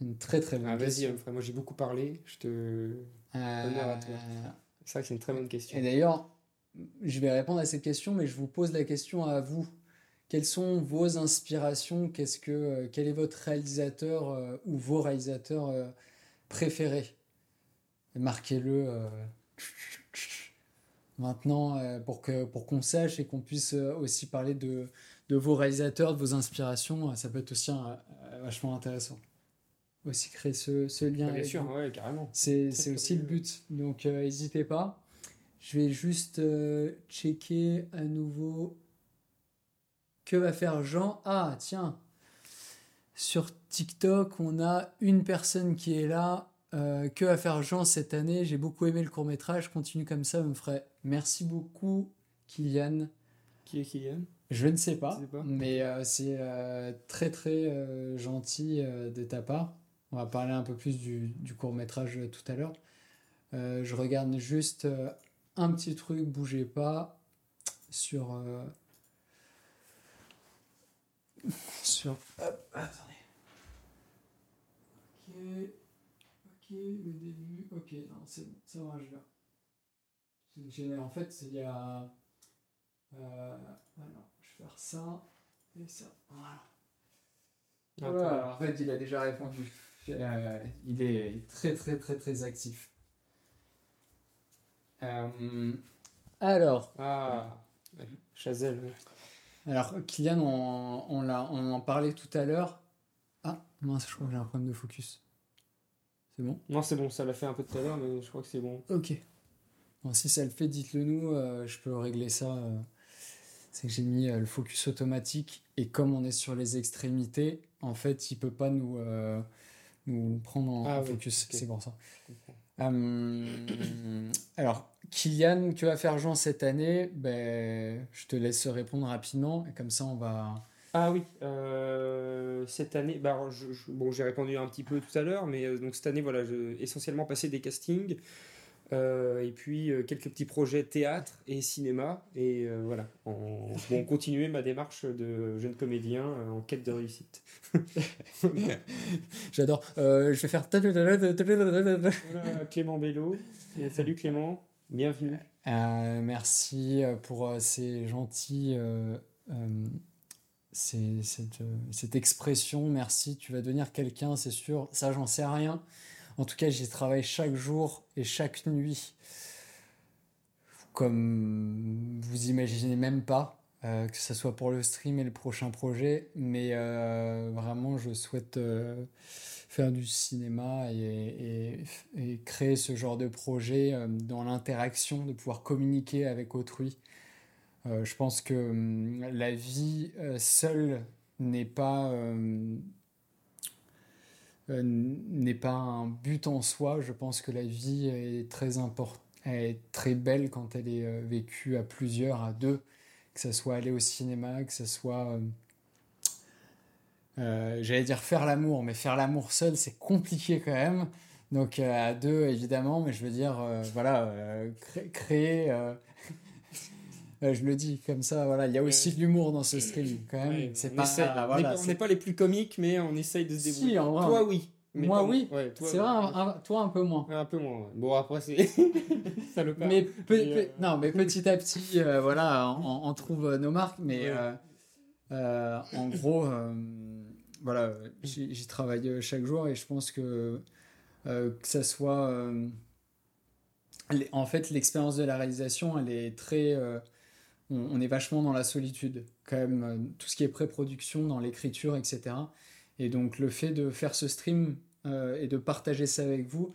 Une 0.00 0.16
très 0.16 0.40
très 0.40 0.58
bonne 0.58 0.68
ah, 0.68 0.76
question. 0.76 1.10
Vas-y, 1.10 1.32
moi 1.32 1.42
j'ai 1.42 1.52
beaucoup 1.52 1.74
parlé. 1.74 2.20
Je 2.24 2.38
te. 2.38 2.96
Toi. 3.32 3.98
C'est 4.84 4.92
vrai 4.92 5.02
que 5.02 5.08
c'est 5.08 5.14
une 5.14 5.20
très 5.20 5.32
bonne 5.32 5.48
question. 5.48 5.78
Et 5.78 5.82
d'ailleurs, 5.82 6.28
je 7.02 7.20
vais 7.20 7.30
répondre 7.30 7.60
à 7.60 7.66
cette 7.66 7.82
question, 7.82 8.14
mais 8.14 8.26
je 8.26 8.34
vous 8.34 8.46
pose 8.46 8.72
la 8.72 8.84
question 8.84 9.24
à 9.24 9.40
vous. 9.40 9.66
Quelles 10.28 10.44
sont 10.44 10.80
vos 10.80 11.18
inspirations? 11.18 12.08
Qu'est-ce 12.08 12.38
que, 12.38 12.50
euh, 12.50 12.88
Quel 12.90 13.08
est 13.08 13.12
votre 13.12 13.36
réalisateur 13.36 14.30
euh, 14.30 14.56
ou 14.64 14.78
vos 14.78 15.02
réalisateurs 15.02 15.68
euh, 15.68 15.88
préférés? 16.48 17.16
Marquez-le 18.16 18.88
maintenant 21.18 22.00
pour 22.00 22.22
que 22.22 22.44
pour 22.44 22.66
qu'on 22.66 22.82
sache 22.82 23.20
et 23.20 23.24
qu'on 23.24 23.40
puisse 23.40 23.74
aussi 23.74 24.26
parler 24.26 24.54
de, 24.54 24.88
de 25.28 25.36
vos 25.36 25.54
réalisateurs, 25.54 26.14
de 26.14 26.18
vos 26.18 26.34
inspirations. 26.34 27.14
Ça 27.14 27.28
peut 27.28 27.38
être 27.38 27.52
aussi 27.52 27.70
vachement 28.42 28.74
intéressant. 28.74 29.16
Aussi 30.06 30.30
créer 30.30 30.54
ce, 30.54 30.88
ce 30.88 31.04
lien. 31.04 31.30
Bien 31.30 31.44
sûr, 31.44 31.70
ouais, 31.70 31.92
carrément. 31.92 32.30
C'est 32.32 32.68
aussi 32.92 33.16
le 33.16 33.22
but. 33.22 33.64
Donc 33.70 34.04
n'hésitez 34.06 34.64
pas. 34.64 35.02
Je 35.60 35.78
vais 35.78 35.90
juste 35.90 36.38
euh, 36.38 36.92
checker 37.08 37.84
à 37.92 38.02
nouveau. 38.04 38.78
Que 40.24 40.36
va 40.36 40.52
faire 40.52 40.82
Jean 40.82 41.20
Ah, 41.24 41.56
tiens. 41.58 41.98
Sur 43.14 43.50
TikTok, 43.68 44.40
on 44.40 44.58
a 44.60 44.90
une 45.00 45.22
personne 45.22 45.76
qui 45.76 45.94
est 45.98 46.08
là. 46.08 46.50
Euh, 46.72 47.08
que 47.08 47.24
va 47.26 47.36
faire 47.36 47.62
Jean 47.62 47.84
cette 47.84 48.14
année? 48.14 48.44
J'ai 48.44 48.56
beaucoup 48.56 48.86
aimé 48.86 49.02
le 49.02 49.10
court 49.10 49.24
métrage. 49.26 49.70
Continue 49.70 50.04
comme 50.06 50.24
ça, 50.24 50.42
me 50.42 50.54
ferait. 50.54 50.86
Merci 51.04 51.44
beaucoup, 51.44 52.10
Kylian. 52.46 53.08
Qui 53.64 53.80
est 53.80 53.84
Kylian? 53.84 54.22
Je 54.50 54.66
ne 54.66 54.76
sais 54.76 54.96
pas, 54.96 55.20
mais 55.44 55.82
euh, 55.82 56.02
c'est 56.04 56.38
très 57.06 57.30
très 57.30 57.72
gentil 58.16 58.82
de 58.82 59.22
ta 59.24 59.42
part. 59.42 59.76
On 60.12 60.16
va 60.16 60.26
parler 60.26 60.52
un 60.52 60.62
peu 60.62 60.74
plus 60.74 60.98
du, 60.98 61.28
du 61.28 61.54
court 61.54 61.72
métrage 61.72 62.18
tout 62.32 62.52
à 62.52 62.56
l'heure. 62.56 62.72
je 63.52 63.94
regarde 63.94 64.36
juste 64.38 64.86
un 65.56 65.72
petit 65.72 65.94
truc, 65.94 66.26
bougez 66.26 66.64
pas, 66.64 67.20
sur... 67.90 68.32
Euh, 68.32 68.64
sur... 71.82 72.16
attendez. 72.72 73.10
Ok, 75.28 75.36
ok, 76.44 76.70
le 76.70 77.12
début, 77.12 77.66
ok, 77.70 77.92
non, 78.08 78.22
c'est 78.24 78.44
bon, 78.46 78.58
ça 78.66 78.82
va, 78.82 78.98
je 78.98 79.10
vais. 79.10 80.98
En 80.98 81.10
fait, 81.10 81.42
il 81.42 81.54
y 81.54 81.62
a... 81.62 82.10
Euh, 83.14 83.58
alors, 83.98 84.30
je 84.40 84.48
vais 84.48 84.68
faire 84.68 84.78
ça 84.78 85.22
et 85.78 85.86
ça. 85.88 86.04
Voilà. 86.28 86.62
Voilà, 87.98 88.54
en 88.54 88.58
fait, 88.58 88.80
il 88.80 88.90
a 88.90 88.96
déjà 88.96 89.22
répondu. 89.22 89.70
Euh, 90.12 90.64
il 90.86 91.02
est 91.02 91.46
très, 91.48 91.74
très, 91.74 91.98
très, 91.98 92.16
très 92.16 92.42
actif. 92.42 92.90
Euh, 95.02 95.72
alors. 96.40 96.92
Ah, 96.98 97.56
Chazelle. 98.34 98.80
Alors, 99.66 99.94
Kylian, 100.06 100.38
on, 100.40 101.04
on, 101.08 101.28
on 101.28 101.72
en 101.72 101.80
parlait 101.80 102.12
tout 102.12 102.28
à 102.38 102.44
l'heure. 102.44 102.82
Ah, 103.44 103.64
mince, 103.80 104.08
je 104.08 104.14
crois 104.14 104.26
que 104.26 104.32
j'ai 104.32 104.38
un 104.38 104.44
problème 104.44 104.68
de 104.68 104.74
focus. 104.74 105.22
C'est 106.36 106.42
bon? 106.42 106.60
Non, 106.68 106.82
c'est 106.82 106.96
bon, 106.96 107.10
ça 107.10 107.24
l'a 107.24 107.34
fait 107.34 107.46
un 107.46 107.54
peu 107.54 107.64
tout 107.64 107.78
à 107.78 107.82
l'heure, 107.82 107.96
mais 107.96 108.22
je 108.22 108.28
crois 108.28 108.42
que 108.42 108.48
c'est 108.48 108.60
bon. 108.60 108.82
Ok. 108.88 109.12
Bon, 110.02 110.14
si 110.14 110.28
ça 110.28 110.44
le 110.44 110.50
fait, 110.50 110.68
dites-le 110.68 111.04
nous, 111.04 111.32
euh, 111.34 111.66
je 111.66 111.78
peux 111.78 111.94
régler 111.96 112.30
ça. 112.30 112.54
Euh. 112.54 112.80
c'est 113.70 113.86
que 113.88 113.92
j'ai 113.92 114.02
mis 114.02 114.28
le 114.28 114.46
focus 114.46 114.88
automatique 114.88 115.62
et 115.76 115.88
comme 115.88 116.14
on 116.14 116.24
est 116.24 116.32
sur 116.32 116.54
les 116.54 116.76
extrémités, 116.76 117.62
en 117.82 117.94
fait, 117.94 118.30
il 118.30 118.36
peut 118.36 118.50
pas 118.50 118.70
nous, 118.70 118.98
nous 120.06 120.38
prendre 120.38 120.72
en, 120.72 120.84
ah 120.86 121.02
focus. 121.02 121.48
C'est 121.50 121.66
pour 121.66 121.82
ça. 121.82 121.94
alors, 124.56 124.90
Kylian, 125.10 125.72
que 125.74 125.86
va 125.86 125.96
faire 125.96 126.18
Jean 126.18 126.34
cette 126.34 126.62
année? 126.62 127.10
Ben, 127.14 128.06
Je 128.12 128.26
te 128.26 128.36
laisse 128.36 128.66
répondre 128.66 129.06
rapidement 129.06 129.66
et 129.68 129.72
comme 129.72 129.90
ça 129.90 130.04
on 130.04 130.16
va. 130.16 130.66
Ah 130.92 131.12
oui, 131.12 131.22
euh, 131.42 132.66
cette 132.66 132.96
année, 132.96 133.20
bah, 133.22 133.38
bon, 133.88 134.10
j'ai 134.10 134.24
répondu 134.24 134.56
un 134.56 134.66
petit 134.66 134.82
peu 134.82 135.00
tout 135.00 135.16
à 135.18 135.22
l'heure, 135.22 135.46
mais 135.46 135.64
euh, 135.64 135.78
donc 135.78 135.94
cette 135.94 136.08
année, 136.08 136.20
voilà, 136.20 136.44
j'ai 136.44 136.82
essentiellement 136.82 137.26
passé 137.26 137.48
des 137.48 137.60
castings 137.60 138.16
euh, 138.92 139.42
et 139.42 139.50
puis 139.50 139.90
quelques 140.06 140.30
petits 140.30 140.44
projets 140.44 140.82
théâtre 140.82 141.38
et 141.46 141.60
cinéma 141.60 142.24
et 142.36 142.66
voilà, 142.84 143.08
en, 143.24 143.68
bon, 143.90 144.04
continuer 144.04 144.48
ma 144.48 144.62
démarche 144.62 145.04
de 145.04 145.58
jeune 145.58 145.74
comédien 145.74 146.24
en 146.50 146.60
quête 146.60 146.84
de 146.84 146.92
réussite. 146.92 147.42
J'adore. 149.52 149.82
je 149.96 150.40
vais 150.40 150.48
faire. 150.48 150.68
Clément 152.70 152.98
Bello. 152.98 153.36
Salut 153.90 154.14
Clément. 154.14 154.62
Bienvenue. 154.90 155.38
Euh, 155.66 156.20
merci 156.20 157.04
euh, 157.04 157.14
pour 157.14 157.46
euh, 157.46 157.60
ces 157.60 158.08
gentils. 158.08 158.76
cette, 160.72 161.58
cette, 161.92 162.16
expression, 162.16 162.88
merci, 162.88 163.36
tu 163.36 163.52
vas 163.52 163.60
devenir 163.60 163.92
quelqu'un, 163.92 164.36
c'est 164.36 164.50
sûr. 164.50 164.88
Ça, 164.92 165.12
j'en 165.12 165.26
sais 165.26 165.44
rien. 165.44 165.82
En 166.38 166.44
tout 166.44 166.56
cas, 166.56 166.70
j'y 166.70 166.88
travaille 166.88 167.22
chaque 167.22 167.54
jour 167.54 168.04
et 168.16 168.24
chaque 168.24 168.66
nuit. 168.66 169.14
Comme 170.92 172.20
vous 172.22 172.48
imaginez 172.50 172.96
même 172.96 173.22
pas, 173.22 173.62
que 173.82 174.16
ce 174.16 174.34
soit 174.34 174.56
pour 174.56 174.70
le 174.70 174.82
stream 174.82 175.18
et 175.18 175.24
le 175.24 175.30
prochain 175.30 175.70
projet. 175.70 176.30
Mais 176.34 176.74
vraiment, 177.52 177.96
je 177.98 178.12
souhaite 178.12 178.58
faire 179.70 179.92
du 179.92 180.04
cinéma 180.04 180.90
et, 180.92 181.84
créer 182.44 182.74
ce 182.74 182.96
genre 182.96 183.16
de 183.16 183.28
projet 183.28 183.94
euh, 183.94 184.08
dans 184.08 184.42
l'interaction, 184.42 185.24
de 185.24 185.32
pouvoir 185.32 185.62
communiquer 185.62 186.26
avec 186.26 186.56
autrui. 186.56 186.98
Euh, 187.86 188.04
je 188.04 188.16
pense 188.16 188.42
que 188.42 188.70
hum, 188.70 189.22
la 189.32 189.52
vie 189.52 190.10
euh, 190.18 190.38
seule 190.38 191.02
n'est 191.38 191.64
pas 191.64 192.12
n'est 194.70 195.54
pas 195.54 195.72
un 195.72 196.06
but 196.06 196.46
en 196.46 196.62
soi. 196.62 197.00
Je 197.00 197.12
pense 197.12 197.42
que 197.42 197.52
la 197.52 197.62
vie 197.62 198.08
est 198.08 198.50
très 198.50 198.78
importante, 198.78 199.20
est 199.44 199.80
très 199.92 200.14
belle 200.14 200.50
quand 200.50 200.74
elle 200.76 200.88
est 200.88 201.20
vécue 201.22 201.76
à 201.76 201.82
plusieurs, 201.82 202.42
à 202.42 202.52
deux, 202.52 202.80
que 203.34 203.40
ce 203.40 203.52
soit 203.52 203.76
aller 203.76 203.90
au 203.90 203.98
cinéma, 203.98 204.64
que 204.64 204.72
ce 204.72 204.86
soit 204.86 205.38
euh, 207.40 207.78
j'allais 207.82 208.04
dire 208.04 208.18
faire 208.18 208.44
l'amour, 208.44 208.82
mais 208.82 208.94
faire 208.94 209.16
l'amour 209.16 209.52
seul, 209.52 209.76
c'est 209.76 209.98
compliqué 209.98 210.60
quand 210.60 210.72
même. 210.72 211.06
Donc 211.52 211.78
euh, 211.78 212.10
à 212.10 212.14
deux, 212.14 212.46
évidemment, 212.46 213.00
mais 213.00 213.12
je 213.12 213.24
veux 213.24 213.30
dire, 213.30 213.58
euh, 213.60 213.82
voilà, 213.94 214.32
créer. 215.12 215.72
Je 217.42 217.64
le 217.64 217.76
dis 217.76 218.00
comme 218.04 218.22
ça, 218.22 218.46
voilà, 218.46 218.66
il 218.66 218.74
y 218.74 218.78
a 218.78 218.82
aussi 218.82 219.12
de 219.12 219.20
l'humour 219.20 219.52
dans 219.52 219.62
ce 219.62 219.78
stream 219.80 220.18
quand 220.30 220.46
même. 220.46 220.70
c'est 220.74 220.94
pas, 220.94 221.04
on 221.78 221.86
n'est 221.86 221.94
pas 221.94 222.06
les 222.06 222.16
plus 222.16 222.34
comiques, 222.34 222.76
mais 222.78 222.98
on 223.00 223.14
essaye 223.16 223.46
de 223.46 223.56
se 223.56 223.64
débrouiller. 223.64 223.96
toi, 223.96 224.44
oui. 224.44 224.68
moi, 224.94 225.24
oui. 225.24 225.48
c'est 225.80 225.98
vrai, 225.98 226.54
toi, 226.64 226.82
un 226.82 226.88
peu 226.88 227.02
moins. 227.02 227.26
Un 227.30 227.44
peu 227.44 227.58
moins. 227.58 227.88
Bon, 227.94 228.14
après, 228.14 228.40
c'est. 228.40 228.56
non, 230.80 230.98
mais 230.98 231.12
petit 231.12 231.48
à 231.48 231.56
petit, 231.56 232.00
voilà, 232.22 232.76
on, 232.82 233.14
trouve 233.14 233.56
nos 233.56 233.70
marques, 233.70 233.98
mais 234.00 234.30
en 235.30 236.08
gros 236.08 236.46
voilà, 237.62 237.94
j'y 238.22 238.66
travaille 238.66 239.08
euh, 239.08 239.20
chaque 239.20 239.44
jour 239.44 239.68
et 239.68 239.74
je 239.74 239.86
pense 239.86 240.12
que 240.12 240.60
euh, 241.26 241.50
que 241.60 241.68
ça 241.68 241.82
soit 241.82 242.30
euh, 242.30 242.68
en 244.32 244.46
fait 244.46 244.70
l'expérience 244.70 245.16
de 245.16 245.24
la 245.24 245.36
réalisation 245.36 245.98
elle 245.98 246.10
est 246.10 246.36
très 246.36 246.76
on, 247.70 248.00
est 248.00 248.06
vachement 248.06 248.42
dans 248.42 248.52
la 248.52 248.64
solitude 248.64 249.24
quand 249.44 249.56
même 249.56 250.12
tout 250.18 250.28
ce 250.28 250.36
qui 250.36 250.44
est 250.44 250.48
pré-production 250.48 251.26
dans 251.26 251.38
l'écriture 251.38 251.96
etc 251.96 252.34
et 252.98 253.08
donc 253.08 253.38
le 253.38 253.48
fait 253.48 253.70
de 253.70 253.90
faire 253.90 254.14
ce 254.14 254.28
stream 254.28 254.76
et 255.06 255.46
de 255.46 255.56
partager 255.56 256.06
ça 256.06 256.22
avec 256.22 256.46
vous 256.46 256.74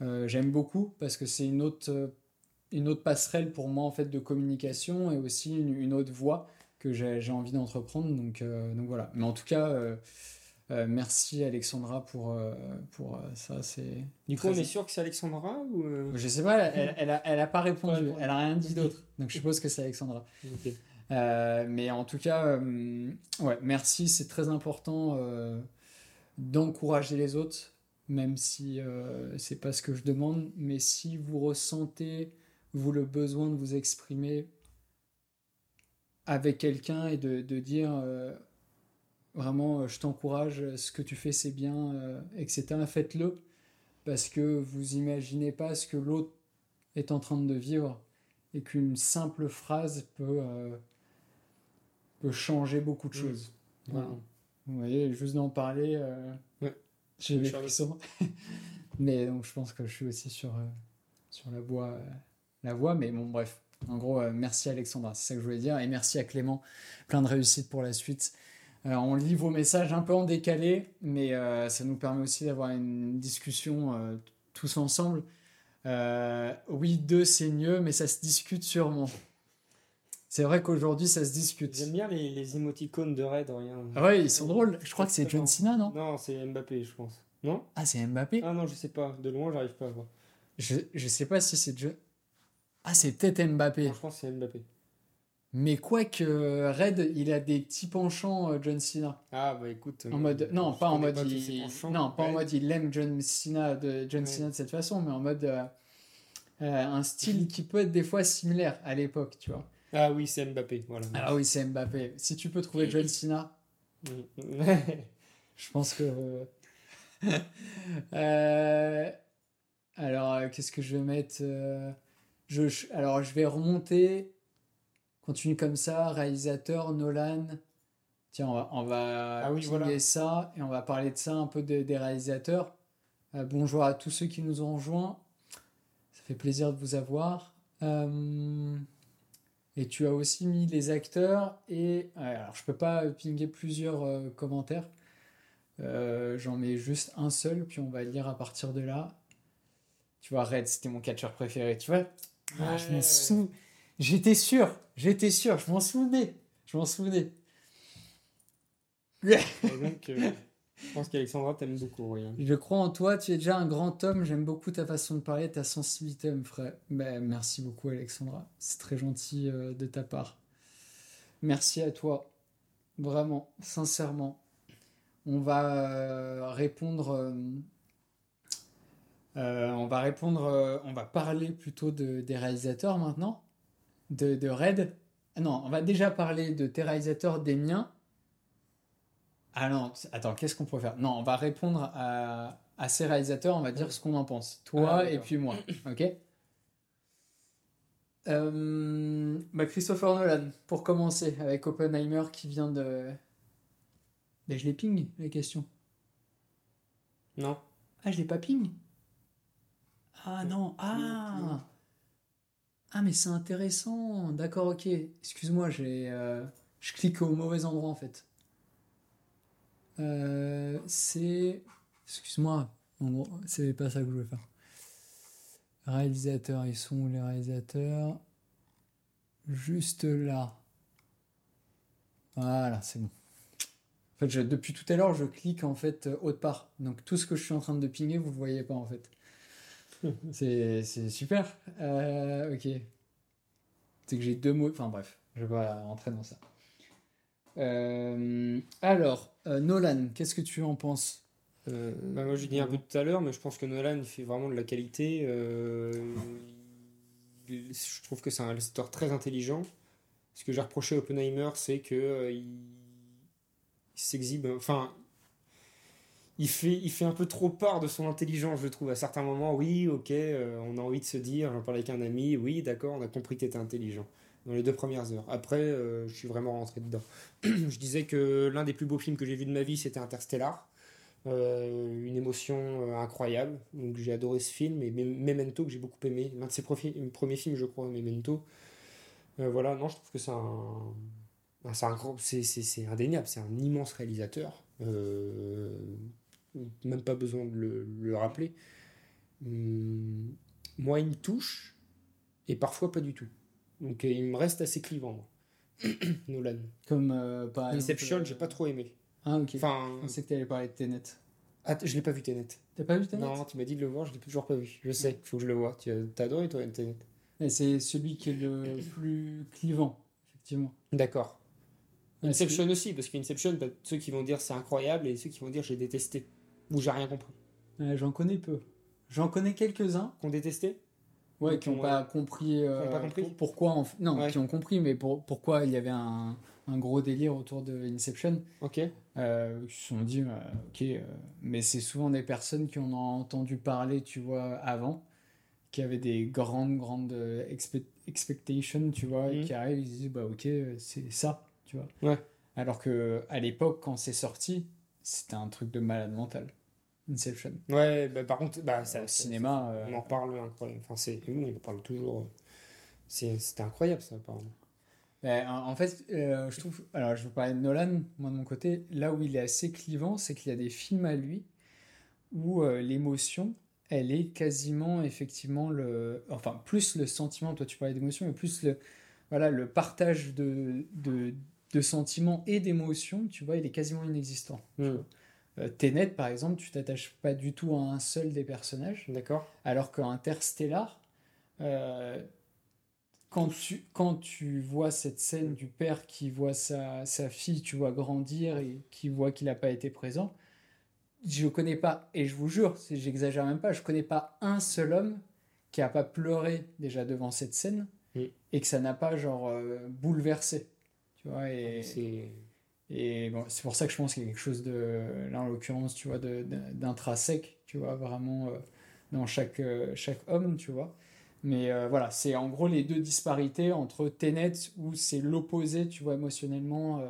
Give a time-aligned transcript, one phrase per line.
[0.00, 2.12] j'aime beaucoup parce que c'est une autre
[2.72, 6.92] une autre passerelle pour moi en fait de communication et aussi une autre voie que
[6.92, 8.14] j'ai envie d'entreprendre.
[8.14, 9.10] Donc, euh, donc voilà.
[9.14, 9.68] Mais en tout cas,
[10.70, 12.36] euh, euh, merci Alexandra pour,
[12.92, 13.62] pour ça.
[13.62, 17.10] C'est du coup, on est sûr que c'est Alexandra ou Je sais pas, elle, elle,
[17.10, 19.02] a, elle a pas répondu, elle a rien dit d'autre.
[19.18, 20.24] Donc je suppose que c'est Alexandra.
[21.10, 25.60] Euh, mais en tout cas, euh, ouais, merci, c'est très important euh,
[26.38, 27.74] d'encourager les autres,
[28.08, 28.80] même si
[29.38, 30.50] c'est pas ce que je demande.
[30.56, 32.32] Mais si vous ressentez,
[32.72, 34.48] vous, le besoin de vous exprimer
[36.26, 38.04] avec quelqu'un et de, de dire
[39.36, 43.38] vraiment, je t'encourage, ce que tu fais, c'est bien, etc., faites-le.
[44.04, 46.32] Parce que vous imaginez pas ce que l'autre
[46.96, 48.00] est en train de vivre
[48.54, 50.40] et qu'une simple phrase peut
[52.20, 53.20] peut changer beaucoup de mm.
[53.20, 53.52] choses.
[53.88, 56.70] Vous voyez, juste d'en parler, euh,
[57.18, 57.98] j'ai des frissons.
[58.98, 60.66] mais donc je pense que je suis aussi sur, euh,
[61.30, 62.10] sur la voie, euh,
[62.64, 62.94] la voie.
[62.94, 63.60] Mais bon, bref.
[63.88, 65.78] En gros, merci Alexandra, c'est ça que je voulais dire.
[65.78, 66.62] Et merci à Clément.
[67.06, 68.32] Plein de réussite pour la suite.
[68.86, 71.32] On lit vos messages un peu en décalé, mais
[71.68, 74.18] ça nous permet aussi d'avoir une discussion
[74.54, 75.22] tous ensemble.
[76.68, 79.08] oui, deux, c'est mieux, mais ça se discute sûrement.
[80.28, 81.74] C'est vrai qu'aujourd'hui, ça se discute.
[81.74, 83.78] J'aime bien les, les émoticônes de Red, rien.
[83.94, 84.78] Ah ouais, ils sont drôles.
[84.82, 85.92] Je crois que c'est John Cena, non?
[85.94, 87.24] Non, c'est Mbappé, je pense.
[87.42, 87.62] Non?
[87.74, 88.42] Ah, c'est Mbappé?
[88.44, 89.16] Ah non, je sais pas.
[89.22, 90.06] De loin, j'arrive pas à voir.
[90.58, 91.94] Je, je sais pas si c'est John.
[92.84, 93.88] Ah, c'est peut-être Mbappé.
[93.88, 94.62] Non, je pense que c'est Mbappé.
[95.52, 99.22] Mais quoi que Red, il a des petits penchants euh, John Cena.
[99.32, 100.06] Ah bah écoute.
[100.12, 101.66] En mode non, pas en mode il...
[101.90, 105.12] non, pas en mode il aime John Cena de John Cena de cette façon, mais
[105.12, 105.64] en mode euh,
[106.62, 109.64] euh, un style qui peut être des fois similaire à l'époque, tu vois.
[109.92, 110.84] Ah oui, c'est Mbappé.
[110.88, 111.06] Voilà.
[111.14, 112.14] Ah oui, c'est Mbappé.
[112.16, 113.56] Si tu peux trouver John Cena,
[115.56, 116.46] je pense que.
[118.12, 119.10] Euh,
[119.96, 121.90] alors, euh, qu'est-ce que je vais mettre euh,
[122.48, 124.32] je, Alors, je vais remonter.
[125.26, 126.08] Continue comme ça.
[126.08, 127.46] Réalisateur, Nolan.
[128.32, 131.62] Tiens, on va, on va ah ça et on va parler de ça un peu
[131.62, 132.74] des réalisateurs.
[133.32, 135.18] bonjour à tous ceux qui nous ont rejoints.
[136.12, 137.54] Ça fait plaisir de vous avoir.
[139.76, 144.30] Et tu as aussi mis les acteurs et alors je peux pas pinguer plusieurs euh,
[144.30, 144.88] commentaires.
[145.80, 149.08] Euh, j'en mets juste un seul, puis on va lire à partir de là.
[150.22, 152.04] Tu vois, Red, c'était mon catcheur préféré, tu vois.
[152.58, 153.48] Ah, je m'en souviens.
[153.98, 156.36] J'étais sûr, j'étais sûr, je m'en souvenais.
[156.66, 157.32] Je m'en souvenais.
[159.22, 160.32] donc, euh,
[160.76, 162.22] je pense qu'Alexandra t'aime beaucoup, oui.
[162.38, 165.20] Je crois en toi, tu es déjà un grand homme, j'aime beaucoup ta façon de
[165.20, 166.74] parler, ta sensibilité, mon frère.
[166.90, 168.46] Ben, merci beaucoup, Alexandra.
[168.58, 170.38] C'est très gentil euh, de ta part.
[171.40, 172.30] Merci à toi.
[172.98, 174.42] Vraiment, sincèrement.
[175.24, 177.34] On va euh, répondre.
[179.36, 180.82] Euh, on va répondre.
[180.84, 183.45] on va parler plutôt de, des réalisateurs maintenant.
[184.10, 184.94] De, de Red.
[185.38, 187.90] Non, on va déjà parler de tes réalisateurs, des miens.
[189.54, 190.96] Ah non, attends, qu'est-ce qu'on pourrait faire?
[190.98, 194.62] Non, on va répondre à, ces réalisateurs, on va dire ce qu'on en pense.
[194.64, 195.54] Toi ah, et puis moi,
[195.90, 196.04] ok?
[198.28, 203.10] Euh, bah Christopher Nolan, pour commencer, avec Oppenheimer qui vient de...
[204.48, 205.64] Mais je les ping, les questions.
[207.36, 207.58] Non.
[208.04, 208.70] Ah, je l'ai pas ping?
[210.24, 211.64] Ah non, ah
[212.98, 214.30] Ah, mais c'est intéressant.
[214.32, 214.86] D'accord, ok.
[214.86, 216.42] Excuse-moi, j'ai, euh,
[216.80, 218.24] je clique au mauvais endroit en fait.
[219.98, 221.62] Euh, c'est.
[222.06, 222.74] Excuse-moi,
[223.46, 224.48] c'est pas ça que je voulais faire.
[225.86, 228.18] Réalisateurs, ils sont les réalisateurs?
[229.46, 230.58] Juste là.
[232.34, 233.10] Voilà, c'est bon.
[234.16, 236.70] En fait, depuis tout à l'heure, je clique en fait autre part.
[236.78, 238.86] Donc tout ce que je suis en train de pinguer, vous ne voyez pas en
[238.86, 239.10] fait.
[240.32, 241.56] C'est super.
[241.80, 242.68] Euh, ok.
[244.06, 244.70] C'est que j'ai deux mots.
[244.70, 246.38] Enfin bref, je vais pas rentrer dans ça.
[247.58, 251.22] Euh, alors, euh, Nolan, qu'est-ce que tu en penses?
[251.66, 254.22] Bah, Moi, j'ai dit un peu tout à l'heure, mais je pense que Nolan fait
[254.22, 255.26] vraiment de la qualité.
[257.48, 259.64] je trouve que c'est un réalisateur très intelligent.
[260.34, 262.44] Ce que j'ai reproché à Oppenheimer, c'est que il,
[263.96, 264.46] s'exhibe.
[264.54, 264.94] Enfin,
[266.38, 268.90] il fait, un peu trop part de son intelligence, je trouve.
[268.90, 270.12] À certains moments, oui, ok,
[270.66, 273.08] on a envie de se dire, j'en parlais avec un ami, oui, d'accord, on a
[273.08, 274.06] compris que tu étais intelligent
[274.46, 275.24] dans les deux premières heures.
[275.28, 277.02] Après, euh, je suis vraiment rentré dedans.
[277.42, 280.00] je disais que l'un des plus beaux films que j'ai vu de ma vie, c'était
[280.00, 280.68] Interstellar.
[281.26, 283.58] Euh, une émotion euh, incroyable.
[283.74, 286.32] Donc j'ai adoré ce film et Memento que j'ai beaucoup aimé.
[286.38, 288.44] L'un de ses premiers films, je crois, Memento.
[289.38, 290.94] voilà, non, je trouve que c'est un,
[291.72, 294.62] c'est un c'est, indéniable, c'est un immense réalisateur.
[296.84, 298.54] Même pas besoin de le, le rappeler.
[299.44, 300.34] Hum,
[300.78, 301.76] moi, il me touche
[302.48, 303.28] et parfois pas du tout.
[303.80, 305.28] Donc euh, il me reste assez clivant,
[306.28, 306.58] Nolan.
[306.86, 308.94] Comme euh, par Inception, j'ai pas trop aimé.
[309.24, 309.52] Ah, ok.
[309.56, 311.02] Enfin, on sait que t'allais parler de Tenet.
[311.64, 312.46] Ah, je l'ai pas vu Tenet.
[312.76, 313.22] T'as pas vu Tenet?
[313.24, 314.78] Non, tu m'as dit de le voir, je l'ai toujours pas vu.
[314.82, 315.76] Je sais, il faut que je le voie.
[315.80, 316.96] Tu as adoré toi Tenet
[317.48, 318.64] C'est celui qui est le
[318.94, 319.98] plus clivant,
[320.34, 320.72] effectivement.
[320.92, 321.40] D'accord.
[322.22, 325.50] Inception aussi, parce qu'Inception, t'as ceux qui vont dire c'est incroyable et ceux qui vont
[325.50, 326.26] dire j'ai détesté.
[326.70, 327.32] Ou j'ai rien compris.
[327.94, 328.60] J'en connais peu.
[329.08, 330.12] J'en connais quelques-uns.
[330.20, 330.80] Qu'on détesté
[331.38, 334.30] Ouais, Ou qui n'ont pas compris, euh, ont pas compris pour- pourquoi non Ouais.
[334.30, 336.34] qui ont compris mais pour, pourquoi il y avait un,
[336.66, 338.80] un gros délire autour de Inception Ok.
[339.18, 340.38] euh, qui se sont dit euh,
[340.68, 341.00] ok euh,
[341.42, 345.04] mais c'est souvent des personnes qui en ont entendu parler tu vois avant
[345.72, 349.44] qui avaient des grandes grandes euh, expe- expectations tu vois et Mhm.
[349.44, 352.16] qui arrivent ils se disent bah ok euh, c'est ça tu vois Ouais.
[352.56, 354.64] alors que à l'époque quand c'est sorti
[355.06, 356.48] c'était un truc de malade mental
[357.10, 360.80] Inception Ouais, bah, par contre, bah, ça, au ça- cinéma euh, on en parle incroyable.
[360.84, 362.20] Enfin, c'est, on en parle toujours.
[362.20, 362.24] euh,
[363.08, 364.52] C'est, c'était incroyable ça, apparemment.
[365.22, 366.82] Ben, en fait, euh, je trouve.
[366.94, 368.84] Alors, je veux parler de Nolan, moi de mon côté.
[368.90, 371.42] Là où il est assez clivant, c'est qu'il y a des films à lui
[372.32, 373.54] où euh, l'émotion,
[373.90, 376.24] elle est quasiment effectivement le.
[376.30, 378.78] Enfin, plus le sentiment, toi tu parlais d'émotion, mais plus le,
[379.30, 381.34] voilà, le partage de, de,
[381.76, 384.62] de sentiments et d'émotions, tu vois, il est quasiment inexistant.
[384.78, 384.96] Hmm.
[385.58, 389.04] Euh, Tenet, par exemple, tu t'attaches pas du tout à un seul des personnages.
[389.08, 390.98] D'accord Alors qu'Interstellar,
[391.60, 392.18] euh,
[393.28, 397.76] quand, tu, quand tu vois cette scène du père qui voit sa, sa fille, tu
[397.76, 400.32] vois, grandir et qui voit qu'il n'a pas été présent,
[401.26, 404.94] je connais pas, et je vous jure, j'exagère même pas, je connais pas un seul
[404.94, 405.18] homme
[405.72, 407.86] qui a pas pleuré déjà devant cette scène
[408.16, 408.24] Mm.
[408.52, 410.68] et que ça n'a pas genre euh, bouleversé.
[411.26, 412.30] Tu vois, et, C'est...
[412.90, 415.40] et bon, c'est pour ça que je pense qu'il y a quelque chose de, là
[415.42, 418.58] en l'occurrence, tu vois, d'intrinsèque, tu vois, vraiment euh,
[419.12, 420.94] dans chaque, euh, chaque homme, tu vois.
[421.42, 426.04] Mais euh, voilà, c'est en gros les deux disparités entre Tenet, où c'est l'opposé, tu
[426.04, 427.02] vois, émotionnellement,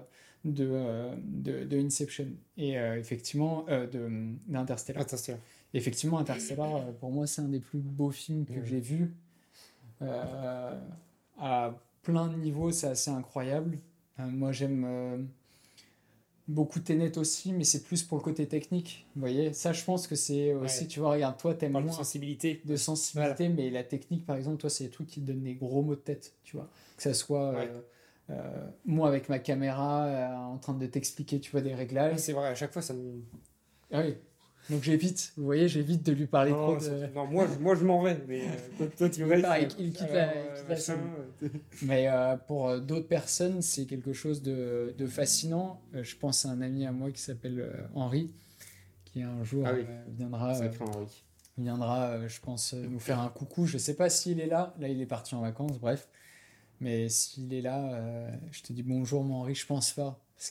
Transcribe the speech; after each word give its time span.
de, 0.44 1.10
de, 1.18 1.64
de 1.64 1.78
Inception. 1.78 2.28
Et 2.56 2.74
effectivement, 2.74 3.64
de, 3.68 4.34
d'Interstellar. 4.47 5.02
Interstellar. 5.02 5.40
Effectivement, 5.74 6.18
Interstellar, 6.18 6.93
pour 7.01 7.10
moi, 7.10 7.26
c'est 7.26 7.43
un 7.43 7.48
des 7.48 7.60
plus 7.60 7.80
beaux 7.80 8.10
films 8.10 8.47
que 8.47 8.64
j'ai 8.64 8.80
vus. 8.80 9.14
Euh, 10.02 10.80
à 11.38 11.74
plein 12.02 12.28
de 12.28 12.36
niveaux, 12.36 12.70
c'est 12.72 12.88
assez 12.88 13.10
incroyable. 13.10 13.78
Euh, 14.18 14.26
moi, 14.26 14.52
j'aime 14.52 14.84
euh, 14.86 15.18
beaucoup 16.48 16.80
Tenet 16.80 17.18
aussi, 17.18 17.52
mais 17.52 17.64
c'est 17.64 17.82
plus 17.82 18.02
pour 18.02 18.18
le 18.18 18.22
côté 18.22 18.47
technique. 18.47 19.06
Vous 19.14 19.20
voyez, 19.20 19.52
ça, 19.52 19.72
je 19.72 19.84
pense 19.84 20.06
que 20.06 20.14
c'est 20.14 20.52
aussi, 20.55 20.82
Ouais. 20.84 20.86
tu 20.88 21.01
vois, 21.01 21.10
regarde, 21.12 21.36
toi, 21.38 21.55
t'aimes 21.55 21.72
parle 21.72 21.84
de 21.84 21.88
moins 21.88 21.97
sensibilité. 21.98 22.60
de 22.64 22.76
sensibilité, 22.76 23.48
mais 23.48 23.70
la 23.70 23.84
technique, 23.84 24.24
par 24.24 24.36
exemple, 24.36 24.59
toi, 24.59 24.70
c'est 24.70 24.84
des 24.84 24.90
trucs 24.90 25.09
qui 25.09 25.20
te 25.20 25.26
donnent 25.26 25.43
des 25.43 25.55
gros 25.55 25.82
mots 25.82 25.97
de 25.97 26.01
tête, 26.01 26.34
tu 26.44 26.56
vois. 26.56 26.68
Que 26.97 27.02
ça 27.02 27.14
soit 27.14 27.51
Ouais. 27.51 27.68
euh, 27.70 27.80
euh, 28.30 28.66
moi 28.84 29.09
avec 29.09 29.28
ma 29.28 29.38
caméra 29.38 30.05
euh, 30.06 30.34
en 30.34 30.59
train 30.59 30.74
de 30.74 30.86
t'expliquer, 30.86 31.40
tu 31.40 31.51
vois, 31.51 31.60
des 31.60 31.70
Ouais, 31.70 31.76
réglages. 31.76 32.18
c'est 32.18 32.32
vrai, 32.32 32.48
à 32.48 32.55
chaque 32.55 32.72
fois 32.72 32.82
ça 32.82 32.94
me. 32.94 33.22
Ah 33.93 34.01
oui. 34.05 34.16
Donc 34.70 34.82
j'évite, 34.82 35.32
vous 35.36 35.44
voyez, 35.44 35.68
j'évite 35.68 36.02
de 36.05 36.12
lui 36.12 36.26
parler 36.26 36.51
trop 36.51 36.72
Non, 36.74 36.78
de... 36.78 37.06
non, 37.14 37.26
moi, 37.26 37.47
je- 37.52 37.59
moi 37.62 37.74
je 37.76 37.84
m'en 37.84 38.02
vais, 38.02 38.18
mais 38.26 38.40
euh, 38.43 38.44
toi, 38.78 38.86
toi, 38.98 39.09
tu 39.10 39.20
Il 39.20 39.24
restes. 39.24 39.76
il- 39.78 39.86
il 39.86 39.93
quitte 39.93 40.12
la- 40.12 40.34
il 40.34 40.76
quitte 40.76 40.88
la 40.88 40.97
Mais 41.82 42.09
euh, 42.09 42.36
pour 42.36 42.68
euh, 42.68 42.80
d'autres 42.80 43.06
personnes, 43.09 43.62
c'est 43.62 43.86
quelque 43.86 44.12
chose 44.12 44.43
de, 44.43 44.93
de 44.98 45.06
fascinant. 45.06 45.80
Euh, 45.94 46.02
je 46.02 46.16
pense 46.16 46.44
à 46.47 46.51
un 46.51 46.60
ami 46.62 46.84
à 46.86 46.93
moi 46.93 47.10
qui 47.12 47.20
s'appelle 47.20 47.88
Henri, 47.94 48.32
qui 49.05 49.22
un 49.22 49.44
jour 49.44 49.64
Ah 49.66 49.72
oui. 49.74 49.84
euh, 49.88 50.02
viendra, 50.09 50.56
euh, 50.56 50.68
Henri. 50.80 51.22
viendra 51.56 52.10
euh, 52.10 52.28
je 52.28 52.40
pense, 52.40 52.74
euh, 52.74 52.82
nous 52.88 52.98
faire 52.98 53.20
un 53.20 53.28
coucou. 53.28 53.66
Je 53.66 53.78
sais 53.78 53.94
pas 53.94 54.10
s'il 54.10 54.40
est 54.40 54.47
là. 54.47 54.74
Là, 54.80 54.88
il 54.88 55.01
est 55.01 55.06
parti 55.06 55.34
en 55.36 55.43
vacances, 55.43 55.78
bref. 55.78 56.09
Mais 56.80 57.09
s'il 57.09 57.55
est 57.55 57.62
là, 57.62 57.94
euh, 57.94 58.30
je 58.51 58.62
te 58.62 58.72
dis 58.72 58.82
bonjour, 58.82 59.22
mon 59.22 59.36
Henri. 59.36 59.55
Je 59.55 59.64
pense 59.66 59.93
pas. 59.93 60.18
Parce 60.36 60.51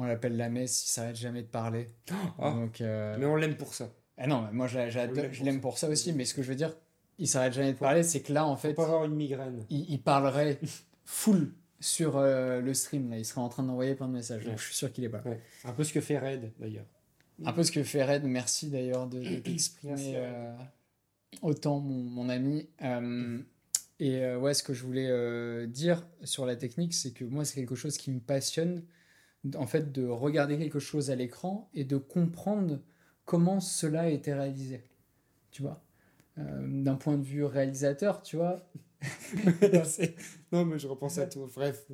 qu'on 0.00 0.06
l'appelle 0.06 0.36
la 0.36 0.48
messe, 0.48 0.84
il 0.86 0.88
s'arrête 0.88 1.16
jamais 1.16 1.42
de 1.42 1.48
parler. 1.48 1.88
Ah, 2.38 2.50
Donc, 2.52 2.80
euh, 2.80 3.16
mais 3.18 3.26
on 3.26 3.36
l'aime 3.36 3.56
pour 3.56 3.74
ça. 3.74 3.92
ah 4.16 4.26
non, 4.26 4.48
moi, 4.52 4.66
On 4.72 4.74
l'aime 4.76 4.90
je 4.90 5.36
pour 5.38 5.44
l'aime 5.46 5.60
pour 5.60 5.78
ça 5.78 5.88
aussi. 5.88 6.12
Mais 6.12 6.24
ce 6.24 6.34
que 6.34 6.42
je 6.42 6.48
veux 6.48 6.54
dire, 6.56 6.74
il 7.18 7.28
s'arrête 7.28 7.52
jamais 7.52 7.72
de 7.74 7.78
parler, 7.78 8.02
c'est 8.02 8.20
que 8.20 8.32
là, 8.32 8.46
en 8.46 8.56
Faut 8.56 8.62
fait, 8.68 8.74
pas 8.74 8.84
avoir 8.84 9.04
une 9.04 9.14
migraine. 9.14 9.64
il, 9.70 9.90
il 9.90 10.02
parlerait 10.02 10.58
full 11.04 11.52
sur 11.80 12.16
euh, 12.16 12.60
le 12.60 12.74
stream. 12.74 13.10
Là. 13.10 13.18
Il 13.18 13.24
serait 13.24 13.40
en 13.40 13.48
train 13.48 13.62
d'envoyer 13.62 13.94
plein 13.94 14.08
de 14.08 14.12
messages. 14.14 14.44
Donc 14.44 14.58
je 14.58 14.64
suis 14.64 14.74
sûr 14.74 14.92
qu'il 14.92 15.04
est 15.04 15.08
pas 15.08 15.22
là. 15.24 15.30
Ouais. 15.32 15.40
Un 15.64 15.72
peu 15.72 15.84
ce 15.84 15.92
que 15.92 16.00
fait 16.00 16.18
Red 16.18 16.52
d'ailleurs. 16.58 16.86
Un 17.44 17.52
peu 17.52 17.62
ce 17.62 17.72
que 17.72 17.82
fait 17.82 18.04
Red. 18.04 18.24
Merci 18.24 18.68
d'ailleurs 18.68 19.06
de, 19.06 19.20
de 19.20 19.36
t'exprimer 19.40 20.14
euh, 20.16 20.52
autant, 21.42 21.80
mon, 21.80 22.02
mon 22.02 22.28
ami. 22.28 22.68
Et 23.98 24.34
ouais, 24.36 24.54
ce 24.54 24.62
que 24.62 24.72
je 24.72 24.82
voulais 24.84 25.66
dire 25.66 26.06
sur 26.24 26.46
la 26.46 26.56
technique, 26.56 26.94
c'est 26.94 27.12
que 27.12 27.24
moi, 27.24 27.44
c'est 27.44 27.54
quelque 27.60 27.74
chose 27.74 27.96
qui 27.98 28.10
me 28.10 28.20
passionne. 28.20 28.82
En 29.56 29.66
fait, 29.66 29.92
de 29.92 30.06
regarder 30.06 30.58
quelque 30.58 30.78
chose 30.78 31.10
à 31.10 31.16
l'écran 31.16 31.70
et 31.74 31.84
de 31.84 31.96
comprendre 31.96 32.80
comment 33.24 33.60
cela 33.60 34.02
a 34.02 34.08
été 34.08 34.34
réalisé. 34.34 34.84
Tu 35.50 35.62
vois 35.62 35.82
Euh, 36.38 36.82
D'un 36.82 36.96
point 36.96 37.16
de 37.18 37.24
vue 37.24 37.44
réalisateur, 37.44 38.22
tu 38.22 38.36
vois, 38.36 38.58
non, 40.52 40.64
mais 40.66 40.78
je 40.78 40.86
repense 40.86 41.18
à 41.18 41.26
tout. 41.26 41.48
Bref, 41.54 41.86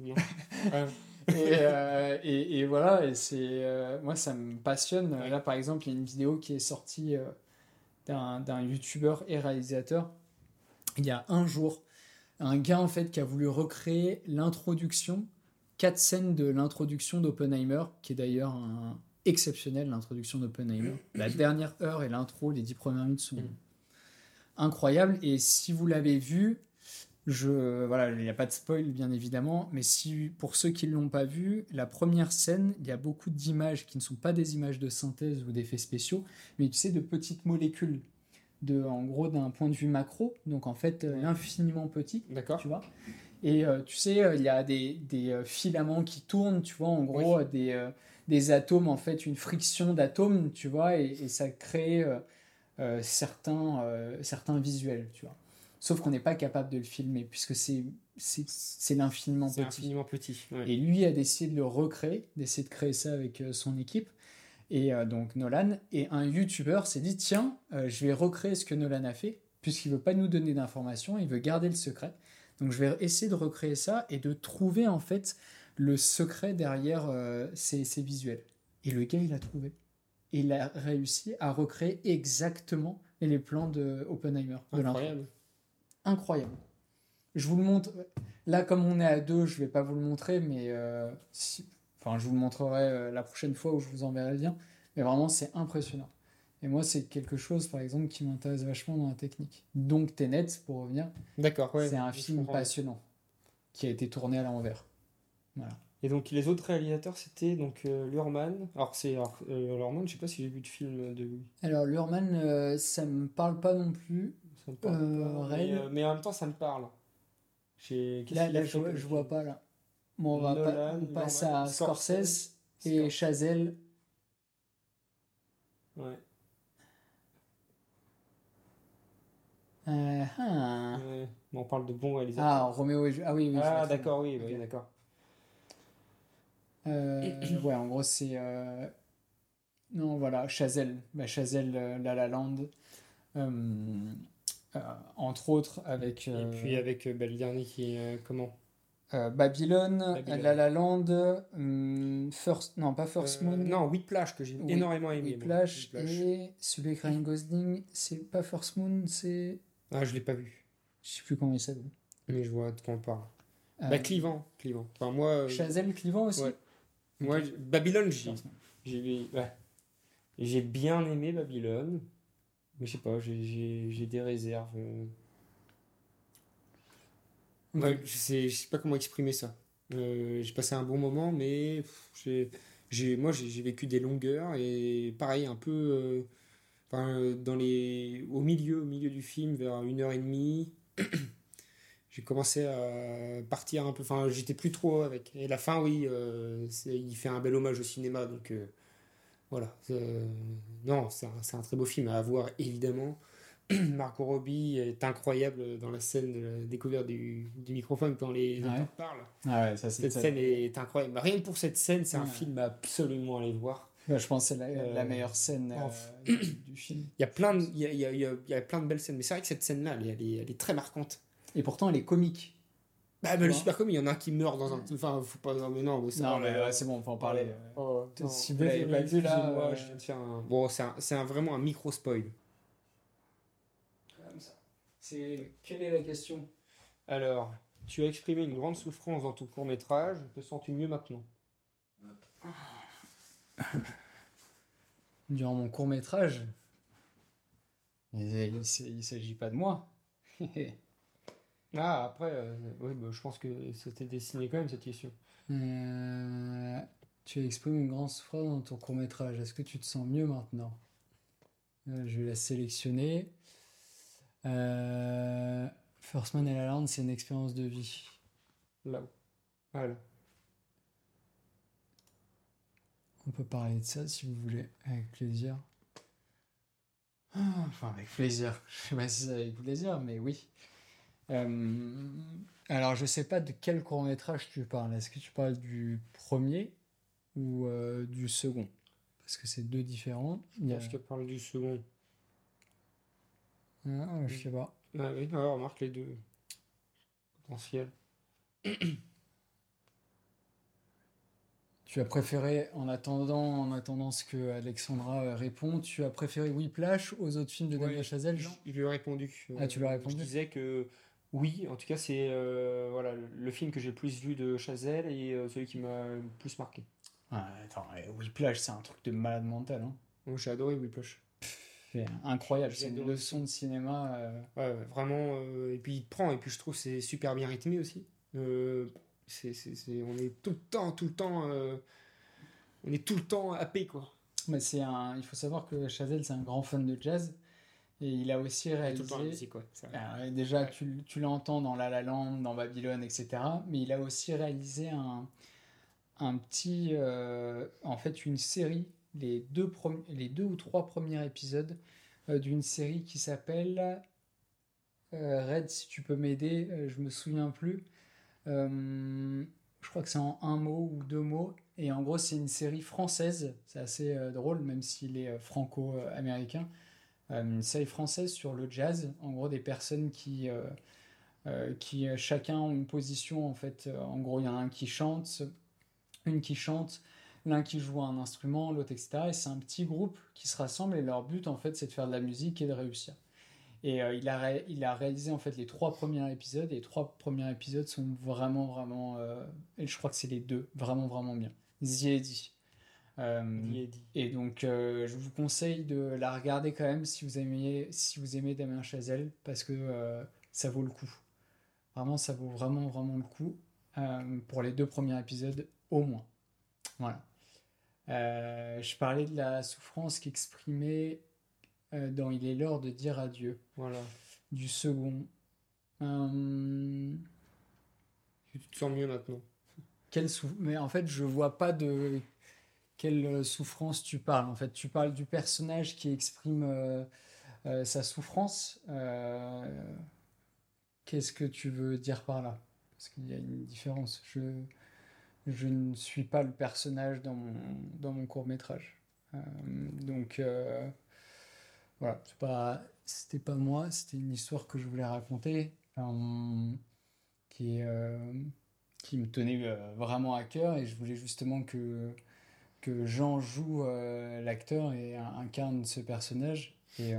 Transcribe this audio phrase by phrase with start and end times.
[1.28, 5.10] et, euh, et, et voilà, et c'est euh, moi ça me passionne.
[5.28, 7.16] Là par exemple, il y a une vidéo qui est sortie
[8.06, 10.12] d'un d'un youtubeur et réalisateur
[10.98, 11.82] il y a un jour.
[12.38, 15.26] Un gars en fait qui a voulu recréer l'introduction,
[15.78, 20.94] quatre scènes de l'introduction d'Oppenheimer, qui est d'ailleurs un exceptionnel l'introduction d'Oppenheimer.
[21.14, 23.48] La dernière heure et l'intro, les dix premières minutes sont Mm.
[24.56, 25.18] incroyables.
[25.22, 26.60] Et si vous l'avez vu,
[27.26, 30.86] je, voilà, il n'y a pas de spoil bien évidemment, mais si pour ceux qui
[30.86, 34.14] ne l'ont pas vu, la première scène, il y a beaucoup d'images qui ne sont
[34.14, 36.24] pas des images de synthèse ou d'effets spéciaux,
[36.58, 38.00] mais tu sais, de petites molécules,
[38.62, 42.60] de, en gros d'un point de vue macro, donc en fait euh, infiniment petit, D'accord.
[42.60, 42.82] tu vois.
[43.48, 46.74] Et euh, tu sais, euh, il y a des, des euh, filaments qui tournent, tu
[46.74, 47.44] vois, en gros, Oui.
[47.52, 47.88] des,
[48.28, 52.04] des atomes, en fait, une friction d'atomes, tu vois, et, et ça crée
[52.80, 55.36] euh, certains, euh, certains visuels, tu vois.
[55.78, 57.84] Sauf qu'on n'est pas capable de le filmer, puisque c'est
[58.94, 59.80] l'infiniment C'est petit.
[59.82, 60.36] infiniment petit.
[60.50, 60.68] ouais.
[60.68, 64.08] Et lui a décidé de le recréer, d'essayer de créer ça avec son équipe.
[64.70, 68.74] Et euh, donc Nolan, et un YouTuber s'est dit tiens, je vais recréer ce que
[68.74, 72.12] Nolan a fait, puisqu'il veut pas nous donner d'informations, il veut garder le secret.
[72.60, 75.36] Donc je vais essayer de recréer ça et de trouver en fait
[75.76, 78.42] le secret derrière euh, ces, ces visuels.
[78.84, 79.74] Et le gars, il a trouvé.
[80.32, 84.58] Et il a réussi à recréer exactement les plans de Oppenheimer.
[84.72, 85.26] de Incroyable.
[86.04, 86.56] incroyable.
[87.34, 87.90] je vous le montre.
[88.46, 90.72] Là, comme on est à deux, je vais pas vous le montrer, mais
[91.32, 91.66] si...
[92.00, 94.56] enfin, je vous le montrerai la prochaine fois où je vous enverrai le lien.
[94.94, 96.08] Mais vraiment, c'est impressionnant.
[96.62, 99.64] Et moi, c'est quelque chose, par exemple, qui m'intéresse vachement dans la technique.
[99.74, 101.08] Donc, Tenet, pour revenir.
[101.38, 101.88] D'accord, ouais.
[101.88, 103.00] C'est un film passionnant
[103.72, 104.86] qui a été tourné à l'envers.
[105.54, 105.72] Voilà.
[106.02, 108.68] Et donc, les autres réalisateurs, c'était donc euh, Lurman.
[108.74, 111.42] Alors, c'est euh, Lurman, je sais pas si j'ai vu de film de lui.
[111.62, 114.34] Alors, Lurman, euh, ça me parle pas non plus.
[114.64, 116.86] Ça me parle pas, mais, mais, en même temps, ça me parle.
[117.90, 119.62] Là, là je, vois, je vois pas là.
[120.18, 123.76] Bon, on va pas, on passe à Scorsese, et Chazelle.
[125.96, 126.18] Ouais.
[129.88, 130.98] Euh, ah.
[131.54, 132.50] on parle de bons réalisateurs.
[132.50, 133.60] Ah, Roméo et Ah oui, oui.
[133.62, 134.90] Ah, d'accord, oui, oui d'accord.
[136.86, 138.32] Euh, ouais, en gros, c'est.
[138.32, 138.86] Euh...
[139.94, 141.00] Non, voilà, Chazelle.
[141.14, 142.56] Bah, Chazelle, La La Land.
[145.16, 146.28] Entre autres, avec.
[146.28, 148.22] Et puis avec bah, le dernier qui est.
[148.24, 148.56] comment?
[149.12, 151.06] Babylone, La La Land,
[152.32, 153.56] First, non pas First Moon.
[153.56, 155.36] non, Whiplash que j'ai énormément aimé.
[155.36, 159.60] Whiplash, et celui avec Ryan Gosling, c'est pas First Moon, c'est
[159.92, 160.66] ah, je l'ai pas vu.
[161.02, 161.90] Je sais plus comment il s'appelle.
[162.28, 163.22] Mais je vois de quoi on parle.
[163.82, 164.46] Euh, bah, Clivant.
[164.58, 164.88] Clivant.
[164.94, 165.30] Enfin, moi.
[165.30, 165.48] Euh...
[165.48, 166.42] Chazelle Clivant aussi
[167.20, 169.30] Moi, Babylone, j'ai.
[170.38, 172.00] J'ai bien aimé Babylone.
[172.78, 174.68] Mais je sais pas, j'ai des réserves.
[174.76, 175.06] Euh.
[177.74, 179.56] Ouais, je sais, je sais pas comment exprimer ça.
[179.94, 181.82] Euh, j'ai passé un bon moment, mais
[182.90, 186.26] j'ai, moi j'ai vécu des longueurs et pareil, un peu
[186.96, 190.72] Enfin, dans les, au milieu, au milieu du film, vers une heure et demie,
[192.10, 194.02] j'ai commencé à partir un peu.
[194.02, 195.30] Enfin, j'étais plus trop avec.
[195.34, 198.66] Et la fin, oui, euh, il fait un bel hommage au cinéma, donc euh,
[199.50, 199.76] voilà.
[199.90, 200.26] Euh,
[200.86, 203.18] non, c'est un, un, très beau film à voir, évidemment.
[203.70, 208.62] Marco Robbie est incroyable dans la scène de la découverte du, du microphone quand les
[208.96, 209.26] parlent.
[209.46, 211.18] Ah ouais, ça, cette scène est incroyable.
[211.18, 213.90] Rien que pour cette scène, c'est un film à absolument aller voir.
[214.08, 217.06] Bah, je pense que c'est la, la, meilleure scène euh, du, film.
[217.18, 218.80] Il y, a plein de, il, y a, il, y a, il y a plein
[218.80, 221.20] de belles scènes, mais c'est vrai que cette scène-là, elle, est, elle est très marquante.
[221.56, 222.56] Et pourtant, elle est comique.
[223.22, 223.94] Bah, elle est super comique.
[223.94, 224.84] Il y en a un qui meurt dans un.
[224.92, 225.54] Enfin, faut pas.
[225.54, 227.46] Mais non, non mais c'est bon, on peut en parler.
[227.76, 229.50] Oh, si vous l'avez pas vu là.
[229.50, 230.42] Moi, je viens de faire un.
[230.42, 232.24] Bon, c'est un, un, vraiment un micro spoil.
[234.16, 234.52] Comme ça.
[235.00, 235.52] C'est...
[235.62, 236.48] Quelle est la question?
[237.08, 237.54] Alors,
[237.86, 240.18] tu as exprimé une grande souffrance dans ton court métrage.
[240.34, 241.22] Te sens-tu mieux maintenant?
[245.28, 246.46] durant mon court métrage.
[248.12, 248.62] Il ne
[249.02, 249.92] s'agit pas de moi.
[251.76, 255.12] ah, après, euh, oui, bah, je pense que c'était dessiné quand même cette question.
[255.50, 256.80] Euh,
[257.24, 259.38] tu exprimes une grande souffrance dans ton court métrage.
[259.38, 260.78] Est-ce que tu te sens mieux maintenant?
[261.88, 263.32] Euh, Je vais la sélectionner.
[264.42, 268.08] First Man et la Land, c'est une expérience de vie.
[268.84, 269.10] Là-haut.
[269.72, 269.96] Voilà.
[273.26, 275.58] On peut parler de ça si vous voulez, avec plaisir.
[277.34, 278.60] Enfin, avec plaisir.
[278.68, 280.48] Je sais pas si c'est avec plaisir, mais oui.
[281.30, 282.08] Euh,
[282.68, 284.94] alors, je sais pas de quel court métrage tu parles.
[284.94, 286.72] Est-ce que tu parles du premier
[287.34, 288.68] ou euh, du second?
[289.24, 290.40] Parce que c'est deux différents.
[290.60, 291.82] Je pense que tu parles du second.
[293.88, 294.72] Ah, je sais pas.
[294.98, 296.16] Ah oui, alors, remarque les deux.
[297.42, 297.90] Potentiel.
[301.86, 306.50] Tu as préféré, en attendant, en attendant ce que Alexandra euh, répond, tu as préféré
[306.50, 309.46] Whiplash aux autres films de Damien Chazelle, Jean Je lui ai répondu.
[309.56, 310.88] Ah, tu lui as répondu Je disais que
[311.32, 314.56] oui, en tout cas, c'est euh, voilà, le film que j'ai le plus vu de
[314.56, 316.82] Chazelle et euh, celui qui m'a le plus marqué.
[317.30, 317.86] Ah, attends,
[318.18, 319.82] Whiplash, c'est un truc de malade mental.
[319.82, 320.34] Hein.
[320.36, 321.20] j'ai adoré Whiplash.
[321.92, 324.20] C'est incroyable, c'est une leçon de cinéma.
[324.56, 325.40] Ouais, vraiment.
[325.72, 328.04] et puis il prend, et puis je trouve c'est super bien rythmé aussi.
[329.28, 331.76] On est tout le temps, tout le temps, euh,
[332.84, 334.14] on est tout le temps happé quoi.
[334.48, 337.34] Mais c'est un, il faut savoir que Chazelle c'est un grand fan de jazz
[338.00, 339.04] et il a aussi réalisé.
[339.04, 339.64] Tout le temps quoi.
[339.94, 343.28] Euh, déjà, tu, tu l'entends dans La La Land, dans Babylone, etc.
[343.68, 345.28] Mais il a aussi réalisé un,
[346.20, 349.72] un petit, euh, en fait, une série, les deux,
[350.08, 351.76] les deux ou trois premiers épisodes
[352.28, 354.02] d'une série qui s'appelle
[355.12, 357.86] Red, si tu peux m'aider, je me souviens plus.
[358.46, 359.44] Euh,
[359.80, 361.54] je crois que c'est en un mot ou deux mots.
[361.78, 363.54] Et en gros, c'est une série française.
[363.66, 366.68] C'est assez euh, drôle, même s'il est euh, franco-américain.
[367.30, 369.12] une série française sur le jazz.
[369.20, 370.48] En gros, des personnes qui,
[371.80, 373.46] qui chacun ont une position.
[373.48, 375.42] En fait, en gros, il y en a un qui chante,
[376.24, 377.02] une qui chante,
[377.44, 379.28] l'un qui joue un instrument, l'autre, etc.
[379.28, 380.96] Et c'est un petit groupe qui se rassemble.
[380.96, 383.14] Et leur but, en fait, c'est de faire de la musique et de réussir.
[383.82, 386.70] Et euh, il, a il a réalisé en fait les trois premiers épisodes.
[386.72, 389.18] Et les trois premiers épisodes sont vraiment, vraiment.
[389.18, 389.44] Euh,
[389.78, 391.52] et je crois que c'est les deux, vraiment, vraiment bien.
[391.82, 392.52] Ziedi.
[393.18, 398.20] Euh, et donc, je vous conseille de la regarder quand même si vous aimez, si
[398.20, 401.10] vous aimez Damien Chazelle, parce que ça vaut le coup.
[401.94, 403.56] Vraiment, ça vaut vraiment, vraiment le coup
[404.48, 406.26] pour les deux premiers épisodes au moins.
[406.98, 407.22] Voilà.
[408.08, 411.20] je parlais de la souffrance qu'exprimait
[411.92, 413.58] dans Il est l'heure de dire adieu.
[413.76, 414.00] Voilà.
[414.52, 415.26] Du second.
[416.02, 417.14] Euh...
[418.46, 419.40] Tu te sens mieux maintenant.
[420.10, 422.20] Quelle Mais en fait, je vois pas de
[422.96, 424.48] quelle souffrance tu parles.
[424.48, 427.04] En fait, tu parles du personnage qui exprime euh,
[427.66, 428.80] euh, sa souffrance.
[431.04, 432.60] Qu'est-ce que tu veux dire par là?
[432.96, 434.22] Parce qu'il y a une différence.
[434.24, 434.40] Je,
[435.46, 437.54] je ne suis pas le personnage dans mon,
[438.00, 438.98] dans mon court métrage.
[439.32, 440.40] donc,
[442.00, 442.22] voilà,
[443.06, 445.72] c'était pas moi, c'était une histoire que je voulais raconter,
[447.48, 448.32] qui, euh,
[448.98, 452.14] qui me tenait euh, vraiment à cœur et je voulais justement que,
[452.80, 456.76] que Jean joue euh, l'acteur et incarne ce personnage.
[456.98, 457.12] Et,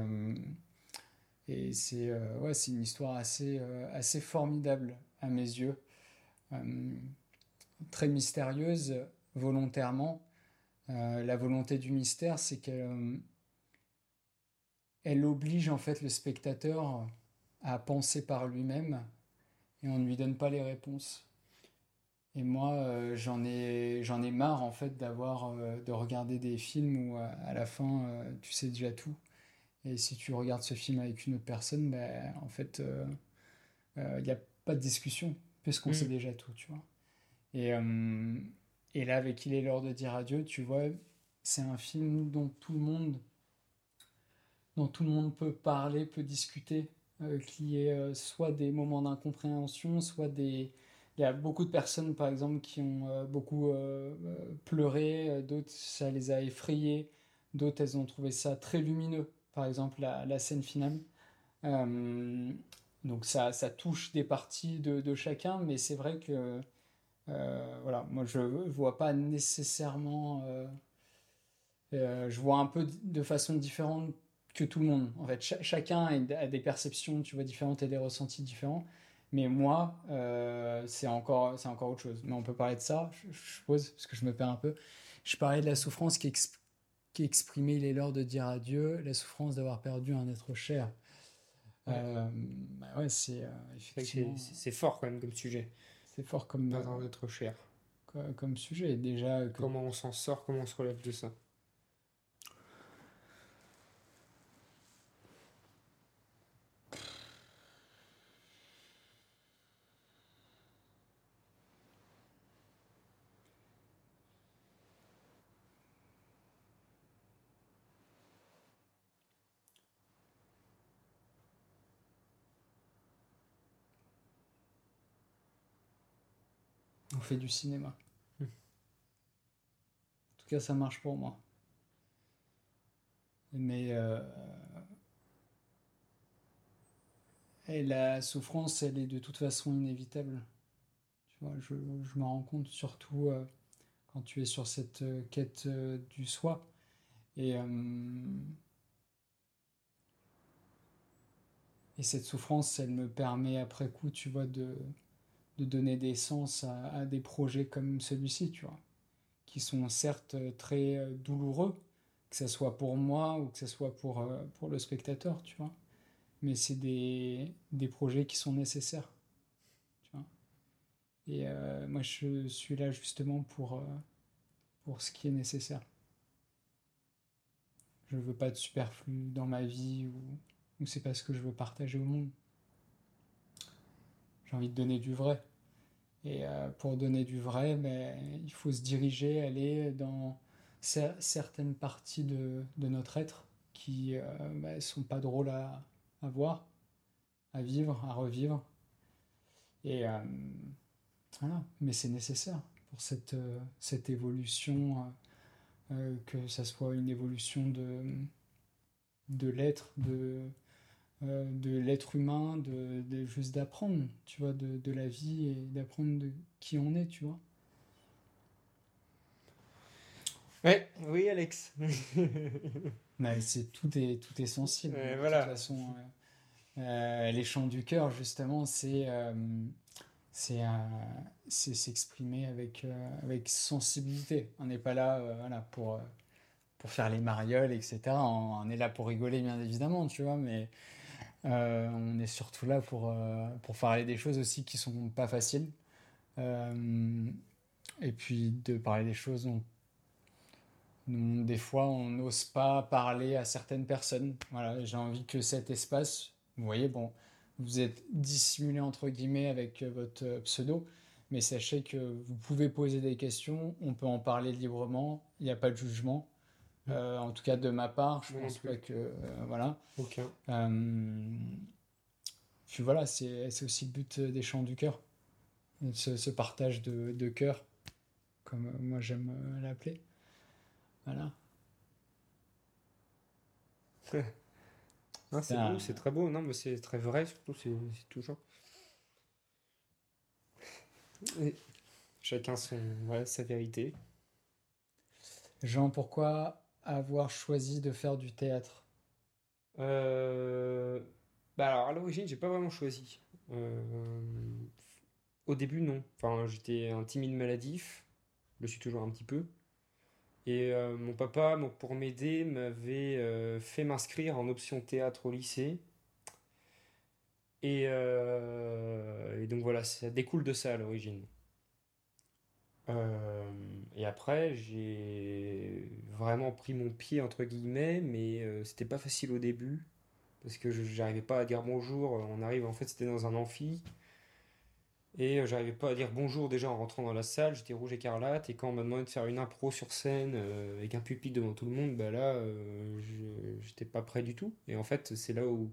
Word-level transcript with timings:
et 1.48 1.72
c'est 1.74 2.12
c'est 2.54 2.72
une 2.72 2.82
histoire 2.82 3.16
assez, 3.16 3.60
assez 3.94 4.20
formidable 4.20 4.98
à 5.22 5.28
mes 5.28 5.42
yeux, 5.44 5.80
très 7.92 8.08
mystérieuse 8.08 8.96
volontairement. 9.36 10.28
la 10.88 11.38
volonté 11.38 11.78
du 11.78 11.92
mystère, 11.92 12.40
c'est 12.40 12.58
que 12.58 13.20
elle 15.08 15.24
oblige 15.24 15.70
en 15.70 15.78
fait 15.78 16.02
le 16.02 16.10
spectateur 16.10 17.08
à 17.62 17.80
penser 17.80 18.26
par 18.26 18.46
lui-même 18.46 19.02
et 19.82 19.88
on 19.88 20.00
ne 20.00 20.06
lui 20.06 20.18
donne 20.18 20.36
pas 20.36 20.50
les 20.50 20.62
réponses. 20.62 21.26
Et 22.36 22.44
moi, 22.44 22.74
euh, 22.74 23.16
j'en 23.16 23.46
ai, 23.46 24.02
j'en 24.04 24.22
ai 24.22 24.32
marre 24.32 24.64
en 24.64 24.74
fait 24.74 24.98
d'avoir, 24.98 25.46
euh, 25.46 25.82
de 25.82 25.94
regarder 25.94 26.40
des 26.40 26.58
films 26.58 27.12
où 27.12 27.18
euh, 27.18 27.30
à 27.46 27.54
la 27.54 27.66
fin, 27.66 28.06
tu 28.42 28.52
sais 28.52 28.68
déjà 28.68 28.92
tout. 28.92 29.16
Et 29.86 29.96
si 29.96 30.18
tu 30.18 30.34
regardes 30.34 30.62
ce 30.62 30.74
film 30.74 31.00
avec 31.00 31.26
une 31.26 31.36
autre 31.36 31.46
personne, 31.46 31.90
ben, 31.90 32.34
en 32.42 32.50
fait, 32.50 32.84
il 33.96 34.24
n'y 34.24 34.32
a 34.32 34.40
pas 34.66 34.76
de 34.76 34.82
discussion 34.82 35.38
puisqu'on 35.62 35.94
sait 35.94 36.06
mm. 36.06 36.10
déjà 36.10 36.34
tout, 36.34 36.52
tu 36.52 36.68
vois. 36.68 36.84
Et, 37.54 37.70
et 38.94 39.06
là, 39.06 39.16
avec 39.16 39.46
Il 39.46 39.54
est 39.54 39.62
l'heure 39.62 39.82
de 39.82 39.94
dire 39.94 40.14
adieu, 40.14 40.44
tu 40.44 40.64
vois, 40.64 40.84
c'est 41.44 41.62
un 41.62 41.78
film 41.78 42.30
dont 42.30 42.50
tout 42.60 42.74
le 42.74 42.80
monde 42.80 43.22
dont 44.78 44.88
tout 44.88 45.04
le 45.04 45.10
monde 45.10 45.36
peut 45.36 45.54
parler, 45.54 46.06
peut 46.06 46.24
discuter, 46.24 46.90
euh, 47.22 47.40
qui 47.40 47.82
est 47.82 47.92
euh, 47.92 48.14
soit 48.14 48.52
des 48.52 48.72
moments 48.72 49.02
d'incompréhension, 49.02 50.00
soit 50.02 50.30
des... 50.30 50.72
Il 51.18 51.22
y 51.22 51.26
a 51.26 51.34
beaucoup 51.34 51.66
de 51.66 51.72
personnes, 51.72 52.14
par 52.16 52.28
exemple, 52.28 52.62
qui 52.62 52.80
ont 52.82 53.10
euh, 53.10 53.26
beaucoup 53.26 53.74
pleuré, 54.66 55.42
d'autres, 55.44 55.72
ça 55.72 56.12
les 56.12 56.32
a 56.32 56.42
effrayés, 56.42 57.10
d'autres, 57.56 57.82
elles 57.82 57.98
ont 57.98 58.06
trouvé 58.06 58.32
ça 58.32 58.56
très 58.56 58.80
lumineux, 58.82 59.32
par 59.54 59.66
exemple, 59.66 60.02
la, 60.02 60.26
la 60.28 60.40
scène 60.40 60.64
finale. 60.64 61.00
donc 63.04 63.26
ça, 63.26 63.52
ça 63.54 63.70
touche 63.70 64.12
des 64.14 64.24
parties 64.24 64.80
de, 64.80 65.02
de 65.02 65.16
chacun, 65.16 65.60
mais 65.60 65.78
c'est 65.78 65.96
vrai 65.96 66.20
que, 66.20 66.62
voilà, 67.26 68.06
moi, 68.12 68.26
je 68.26 68.40
vois 68.40 68.98
pas 68.98 69.14
nécessairement... 69.14 70.44
je 71.92 72.40
vois 72.40 72.60
un 72.60 72.68
peu 72.68 72.86
de 73.04 73.24
façon 73.24 73.56
différente 73.56 74.14
que 74.58 74.64
tout 74.64 74.80
le 74.80 74.86
monde. 74.86 75.12
En 75.20 75.28
fait, 75.28 75.42
chacun 75.42 76.06
a 76.06 76.48
des 76.48 76.60
perceptions, 76.60 77.22
tu 77.22 77.36
vois, 77.36 77.44
différentes 77.44 77.84
et 77.84 77.88
des 77.88 77.98
ressentis 77.98 78.42
différents. 78.42 78.86
Mais 79.32 79.48
moi, 79.48 79.96
euh, 80.10 80.84
c'est 80.88 81.08
encore, 81.08 81.60
c'est 81.60 81.68
encore 81.68 81.92
autre 81.92 82.02
chose. 82.02 82.22
Mais 82.24 82.34
on 82.34 82.44
peut 82.44 82.56
parler 82.56 82.76
de 82.76 82.82
ça, 82.82 83.12
je, 83.32 83.38
suppose, 83.38 83.90
parce 83.92 84.08
que 84.08 84.16
je 84.16 84.26
me 84.26 84.34
perds 84.34 84.50
un 84.50 84.56
peu. 84.56 84.76
Je 85.24 85.38
parlais 85.38 85.62
de 85.62 85.66
la 85.66 85.76
souffrance 85.76 86.18
qui, 86.18 86.32
qui 87.14 87.24
exprimait, 87.24 87.76
il 87.76 87.86
est 87.86 87.94
l'heure 87.94 88.14
de 88.14 88.24
dire 88.24 88.48
adieu, 88.48 88.98
la 89.02 89.14
souffrance 89.14 89.56
d'avoir 89.56 89.82
perdu 89.82 90.14
un 90.14 90.28
être 90.28 90.54
cher. 90.54 90.92
Ouais, 91.86 91.94
euh, 91.96 92.28
bah 92.34 93.10
c'est 93.10 93.44
euh, 93.44 94.36
C'est 94.36 94.72
fort 94.72 95.00
quand 95.00 95.08
même 95.08 95.20
comme 95.20 95.34
sujet. 95.34 95.72
C'est 96.16 96.24
fort 96.24 96.48
comme. 96.48 96.72
Perdre 96.72 96.92
un 96.92 97.06
être 97.06 97.28
cher. 97.28 97.56
Comme, 98.36 98.58
sujet. 98.58 98.96
Déjà. 98.96 99.46
Comment 99.50 99.84
on 99.84 99.92
s'en 99.92 100.12
sort, 100.12 100.44
comment 100.46 100.62
on 100.62 100.66
se 100.66 100.76
relève 100.76 101.02
de 101.02 101.12
ça 101.12 101.32
fait 127.28 127.38
du 127.38 127.50
cinéma. 127.50 127.96
Hmm. 128.40 128.46
En 128.46 130.38
tout 130.38 130.46
cas, 130.48 130.60
ça 130.60 130.74
marche 130.74 131.02
pour 131.02 131.18
moi. 131.18 131.40
Mais 133.54 133.94
euh, 133.94 134.22
et 137.68 137.84
la 137.84 138.22
souffrance, 138.22 138.84
elle 138.84 138.98
est 138.98 139.08
de 139.08 139.20
toute 139.20 139.38
façon 139.38 139.74
inévitable. 139.76 140.42
Tu 141.38 141.46
vois, 141.46 141.54
je, 141.60 141.76
je 142.04 142.20
me 142.20 142.24
rends 142.24 142.44
compte 142.44 142.68
surtout 142.68 143.30
euh, 143.30 143.46
quand 144.14 144.22
tu 144.22 144.42
es 144.42 144.46
sur 144.46 144.68
cette 144.68 145.02
euh, 145.02 145.22
quête 145.32 145.68
du 146.10 146.26
soi. 146.26 146.68
Et, 147.38 147.56
et 151.98 152.04
cette 152.04 152.24
souffrance, 152.24 152.80
elle 152.80 152.90
me 152.90 153.08
permet 153.08 153.60
après 153.60 153.90
coup, 153.90 154.10
tu 154.10 154.30
vois, 154.30 154.48
de, 154.48 154.76
de 155.58 155.66
donner 155.66 155.98
des 155.98 156.16
sens 156.16 156.64
à, 156.64 157.06
des 157.06 157.20
projets 157.20 157.66
comme 157.66 158.00
celui-ci, 158.02 158.52
tu 158.52 158.66
vois, 158.66 158.80
qui 159.46 159.60
sont 159.60 159.90
certes 159.90 160.36
très 160.58 160.98
euh, 160.98 161.10
douloureux, 161.18 161.80
que 162.30 162.36
ce 162.36 162.48
soit 162.48 162.78
pour 162.78 162.98
moi 162.98 163.40
ou 163.40 163.48
que 163.48 163.58
ce 163.58 163.66
soit 163.68 163.96
pour, 163.96 164.20
euh, 164.22 164.44
pour 164.60 164.70
le 164.70 164.80
spectateur, 164.80 165.42
tu 165.44 165.56
vois. 165.58 165.74
Mais 166.44 166.56
c'est 166.56 166.76
des, 166.76 167.54
des 167.72 167.88
projets 167.88 168.26
qui 168.26 168.38
sont 168.38 168.54
nécessaires, 168.54 169.12
tu 170.04 170.12
vois. 170.14 170.26
Et 171.28 171.48
euh, 171.48 171.88
moi, 171.88 172.02
je 172.04 172.48
suis 172.48 172.76
là 172.76 172.92
justement 172.92 173.44
pour, 173.44 173.84
pour 174.84 175.02
ce 175.02 175.12
qui 175.12 175.28
est 175.28 175.32
nécessaire. 175.32 175.82
Je 178.10 178.18
veux 178.18 178.34
pas 178.34 178.52
de 178.52 178.56
superflu 178.56 179.30
dans 179.32 179.46
ma 179.46 179.64
vie 179.64 180.06
ou, 180.06 180.22
ou 180.82 180.86
c'est 180.86 181.02
pas 181.02 181.14
ce 181.14 181.24
que 181.24 181.34
je 181.34 181.42
veux 181.42 181.52
partager 181.52 182.00
au 182.00 182.06
monde. 182.06 182.30
J'ai 184.50 184.56
envie 184.56 184.70
de 184.70 184.74
donner 184.76 185.00
du 185.00 185.14
vrai. 185.14 185.44
Et 186.24 186.46
euh, 186.46 186.70
pour 186.70 186.98
donner 186.98 187.24
du 187.24 187.40
vrai, 187.40 187.78
il 188.44 188.52
faut 188.52 188.72
se 188.72 188.82
diriger, 188.82 189.42
aller 189.42 189.92
dans 189.92 190.40
certaines 190.82 191.76
parties 191.76 192.24
de, 192.24 192.66
de 192.78 192.88
notre 192.88 193.18
être 193.18 193.46
qui 193.74 194.14
ne 194.14 194.20
euh, 194.20 194.50
ben, 194.56 194.82
sont 194.82 195.04
pas 195.04 195.20
drôles 195.20 195.50
à, 195.50 195.84
à, 196.22 196.30
voir, 196.30 196.66
à 197.54 197.62
vivre, 197.62 198.04
à 198.06 198.14
revivre. 198.14 198.64
Et 199.84 200.08
euh, 200.08 200.18
voilà, 201.40 201.64
mais 201.82 201.94
c'est 201.94 202.10
nécessaire 202.10 202.60
pour 202.90 203.02
cette, 203.02 203.36
cette 203.80 204.10
évolution, 204.10 205.14
que 206.26 206.48
ça 206.48 206.66
soit 206.66 206.96
une 206.96 207.10
évolution 207.10 207.68
de, 207.68 208.04
de 209.30 209.48
l'être, 209.48 209.92
de, 209.98 210.50
euh, 211.24 211.46
de 211.50 211.78
l'être 211.78 212.16
humain, 212.16 212.58
de, 212.58 213.26
juste 213.26 213.56
d'apprendre, 213.56 214.06
tu 214.26 214.42
vois, 214.42 214.54
de, 214.54 214.92
la 214.92 215.08
vie 215.08 215.50
et 215.50 215.56
d'apprendre 215.56 216.20
de 216.20 216.32
qui 216.60 216.78
on 216.78 216.94
est, 216.96 217.08
tu 217.08 217.24
vois. 217.24 217.40
Ouais, 220.64 220.90
oui, 221.08 221.30
Alex. 221.30 221.74
Mais 223.20 223.42
c'est 223.42 223.72
tout 223.72 223.90
est 223.98 224.22
tout 224.22 224.40
est 224.42 224.48
sensible. 224.48 224.96
de 224.96 225.14
toute 225.14 225.32
façon, 225.32 225.96
les 226.76 227.44
chants 227.44 227.68
du 227.68 227.84
cœur, 227.84 228.12
justement, 228.12 228.66
c'est 228.66 229.08
c'est 230.32 230.62
c'est 231.48 231.74
s'exprimer 231.74 232.46
avec, 232.46 232.86
avec 233.24 233.50
sensibilité. 233.50 234.52
On 234.60 234.66
n'est 234.66 234.78
pas 234.78 234.94
là 234.94 235.20
voilà, 235.40 235.62
pour, 235.72 236.00
pour 236.78 236.92
faire 236.92 237.10
les 237.10 237.20
marioles, 237.20 237.72
etc. 237.72 238.00
On, 238.08 238.70
est 238.70 238.78
là 238.78 238.90
pour 238.90 239.08
rigoler, 239.08 239.42
bien 239.42 239.60
évidemment, 239.60 240.08
tu 240.08 240.24
vois, 240.24 240.38
mais 240.38 240.70
on 241.48 242.20
est 242.20 242.28
surtout 242.28 242.66
là 242.66 242.82
pour, 242.82 243.14
pour 243.64 243.76
parler 243.78 244.06
des 244.06 244.18
choses 244.18 244.38
aussi 244.38 244.64
qui 244.64 244.78
sont 244.78 245.10
pas 245.10 245.28
faciles. 245.28 245.72
et 246.38 248.12
puis 248.12 248.52
de 248.66 248.78
parler 248.78 249.06
des 249.06 249.14
choses 249.14 249.46
dont 249.46 249.62
des 251.08 251.58
fois, 251.58 251.88
on 251.88 252.10
n'ose 252.10 252.44
pas 252.44 252.84
parler 252.84 253.36
à 253.36 253.46
certaines 253.46 253.86
personnes. 253.86 254.36
Voilà, 254.52 254.84
j'ai 254.84 254.98
envie 254.98 255.24
que 255.24 255.42
cet 255.42 255.70
espace, 255.70 256.34
vous 256.58 256.66
voyez, 256.66 256.90
bon, 256.90 257.12
vous 257.60 257.80
êtes 257.80 258.04
dissimulé 258.12 258.80
entre 258.80 259.10
guillemets 259.10 259.48
avec 259.48 259.82
euh, 259.82 259.90
votre 259.90 260.26
euh, 260.26 260.40
pseudo, 260.42 260.86
mais 261.32 261.42
sachez 261.42 261.82
que 261.82 261.98
vous 262.28 262.36
pouvez 262.36 262.70
poser 262.70 263.00
des 263.00 263.16
questions, 263.16 263.76
on 263.82 263.94
peut 263.94 264.06
en 264.06 264.20
parler 264.20 264.52
librement, 264.52 265.24
il 265.40 265.46
n'y 265.46 265.52
a 265.52 265.56
pas 265.56 265.72
de 265.72 265.76
jugement. 265.76 266.28
Euh, 266.90 267.18
en 267.18 267.32
tout 267.32 267.44
cas, 267.44 267.58
de 267.58 267.70
ma 267.70 267.90
part, 267.90 268.24
je 268.24 268.38
pense 268.38 268.58
pas 268.60 268.78
que. 268.78 269.12
voilà. 269.48 269.78
Aucun. 269.98 270.30
puis 272.68 272.84
voilà, 272.84 273.06
c'est 273.06 273.48
aussi 273.64 273.86
le 273.86 273.92
but 273.92 274.20
des 274.20 274.42
chants 274.42 274.64
du 274.64 274.76
cœur. 274.76 275.02
Ce, 275.94 276.30
partage 276.30 276.82
de, 276.82 277.12
de 277.12 277.30
cœur, 277.30 277.64
comme 278.44 278.72
moi 278.80 279.00
j'aime 279.00 279.32
l'appeler. 279.62 280.02
Voilà. 281.06 281.32
c'est 285.42 285.56
beau, 285.56 285.80
c'est 285.80 285.94
très 285.94 286.12
beau. 286.12 286.30
Non, 286.30 286.42
mais 286.42 286.54
c'est 286.54 286.80
très 286.80 286.98
vrai, 286.98 287.26
surtout, 287.26 287.54
c'est 287.54 287.76
toujours. 288.10 288.38
chacun 292.22 292.56
son, 292.56 292.80
sa 293.26 293.44
vérité. 293.44 293.94
Jean, 295.64 295.90
pourquoi 295.90 296.62
avoir 296.88 297.30
choisi 297.30 297.82
de 297.82 297.92
faire 297.92 298.18
du 298.18 298.32
théâtre 298.32 298.84
euh... 299.80 301.00
bah 301.58 301.68
alors, 301.68 301.88
à 301.88 301.94
l'origine, 301.94 302.28
j'ai 302.28 302.36
pas 302.36 302.50
vraiment 302.50 302.70
choisi. 302.70 303.20
Euh, 303.52 304.22
au 305.46 305.56
début, 305.56 305.82
non. 305.82 306.04
Enfin, 306.16 306.48
j'étais 306.48 306.90
un 306.92 307.04
timide 307.04 307.34
maladif. 307.34 308.04
Je 308.58 308.64
le 308.64 308.68
suis 308.68 308.80
toujours 308.80 309.04
un 309.04 309.10
petit 309.10 309.24
peu. 309.24 309.46
Et 310.48 310.74
euh, 310.74 310.98
mon 310.98 311.14
papa, 311.14 311.58
pour 311.80 311.94
m'aider, 311.96 312.44
m'avait 312.46 313.18
euh, 313.18 313.60
fait 313.60 313.84
m'inscrire 313.84 314.38
en 314.40 314.48
option 314.50 314.82
théâtre 314.82 315.26
au 315.28 315.32
lycée. 315.32 315.80
Et, 317.64 317.84
euh, 317.88 319.42
et, 319.42 319.48
donc 319.48 319.62
voilà, 319.64 319.84
ça 319.84 320.10
découle 320.10 320.44
de 320.44 320.54
ça 320.54 320.74
à 320.74 320.78
l'origine. 320.78 321.26
Et 323.98 324.06
après, 324.06 324.56
j'ai 324.56 325.90
vraiment 326.12 326.52
pris 326.52 326.74
mon 326.74 326.90
pied, 326.90 327.22
entre 327.22 327.44
guillemets, 327.44 328.02
mais 328.02 328.64
c'était 328.64 328.86
pas 328.86 328.98
facile 328.98 329.32
au 329.32 329.40
début, 329.40 329.86
parce 330.42 330.58
que 330.58 330.72
je 330.72 330.82
n'arrivais 330.98 331.22
pas 331.22 331.40
à 331.40 331.46
dire 331.46 331.64
bonjour. 331.64 332.12
On 332.12 332.42
arrive, 332.42 332.66
en 332.66 332.74
fait, 332.74 332.88
c'était 332.88 333.06
dans 333.08 333.26
un 333.28 333.36
amphi. 333.36 333.82
Et 335.18 335.40
euh, 335.40 335.46
j'arrivais 335.48 335.74
pas 335.74 335.90
à 335.90 335.96
dire 335.96 336.12
bonjour 336.12 336.48
déjà 336.48 336.70
en 336.70 336.78
rentrant 336.78 337.04
dans 337.04 337.14
la 337.14 337.24
salle, 337.24 337.56
j'étais 337.56 337.74
rouge 337.74 337.92
écarlate. 337.94 338.50
Et 338.50 338.56
quand 338.56 338.70
on 338.70 338.74
m'a 338.74 338.84
demandé 338.84 339.04
de 339.04 339.10
faire 339.10 339.26
une 339.26 339.40
impro 339.40 339.72
sur 339.72 339.92
scène 339.92 340.34
euh, 340.36 340.78
avec 340.78 340.94
un 340.96 341.00
pupitre 341.00 341.36
devant 341.36 341.54
tout 341.54 341.66
le 341.66 341.72
monde, 341.72 341.96
bah 341.98 342.12
là, 342.12 342.36
euh, 342.36 343.00
j'étais 343.62 343.86
pas 343.86 344.02
prêt 344.02 344.22
du 344.22 344.36
tout. 344.36 344.54
Et 344.68 344.76
en 344.76 344.84
fait, 344.84 345.16
c'est 345.16 345.34
là 345.34 345.46
où 345.48 345.72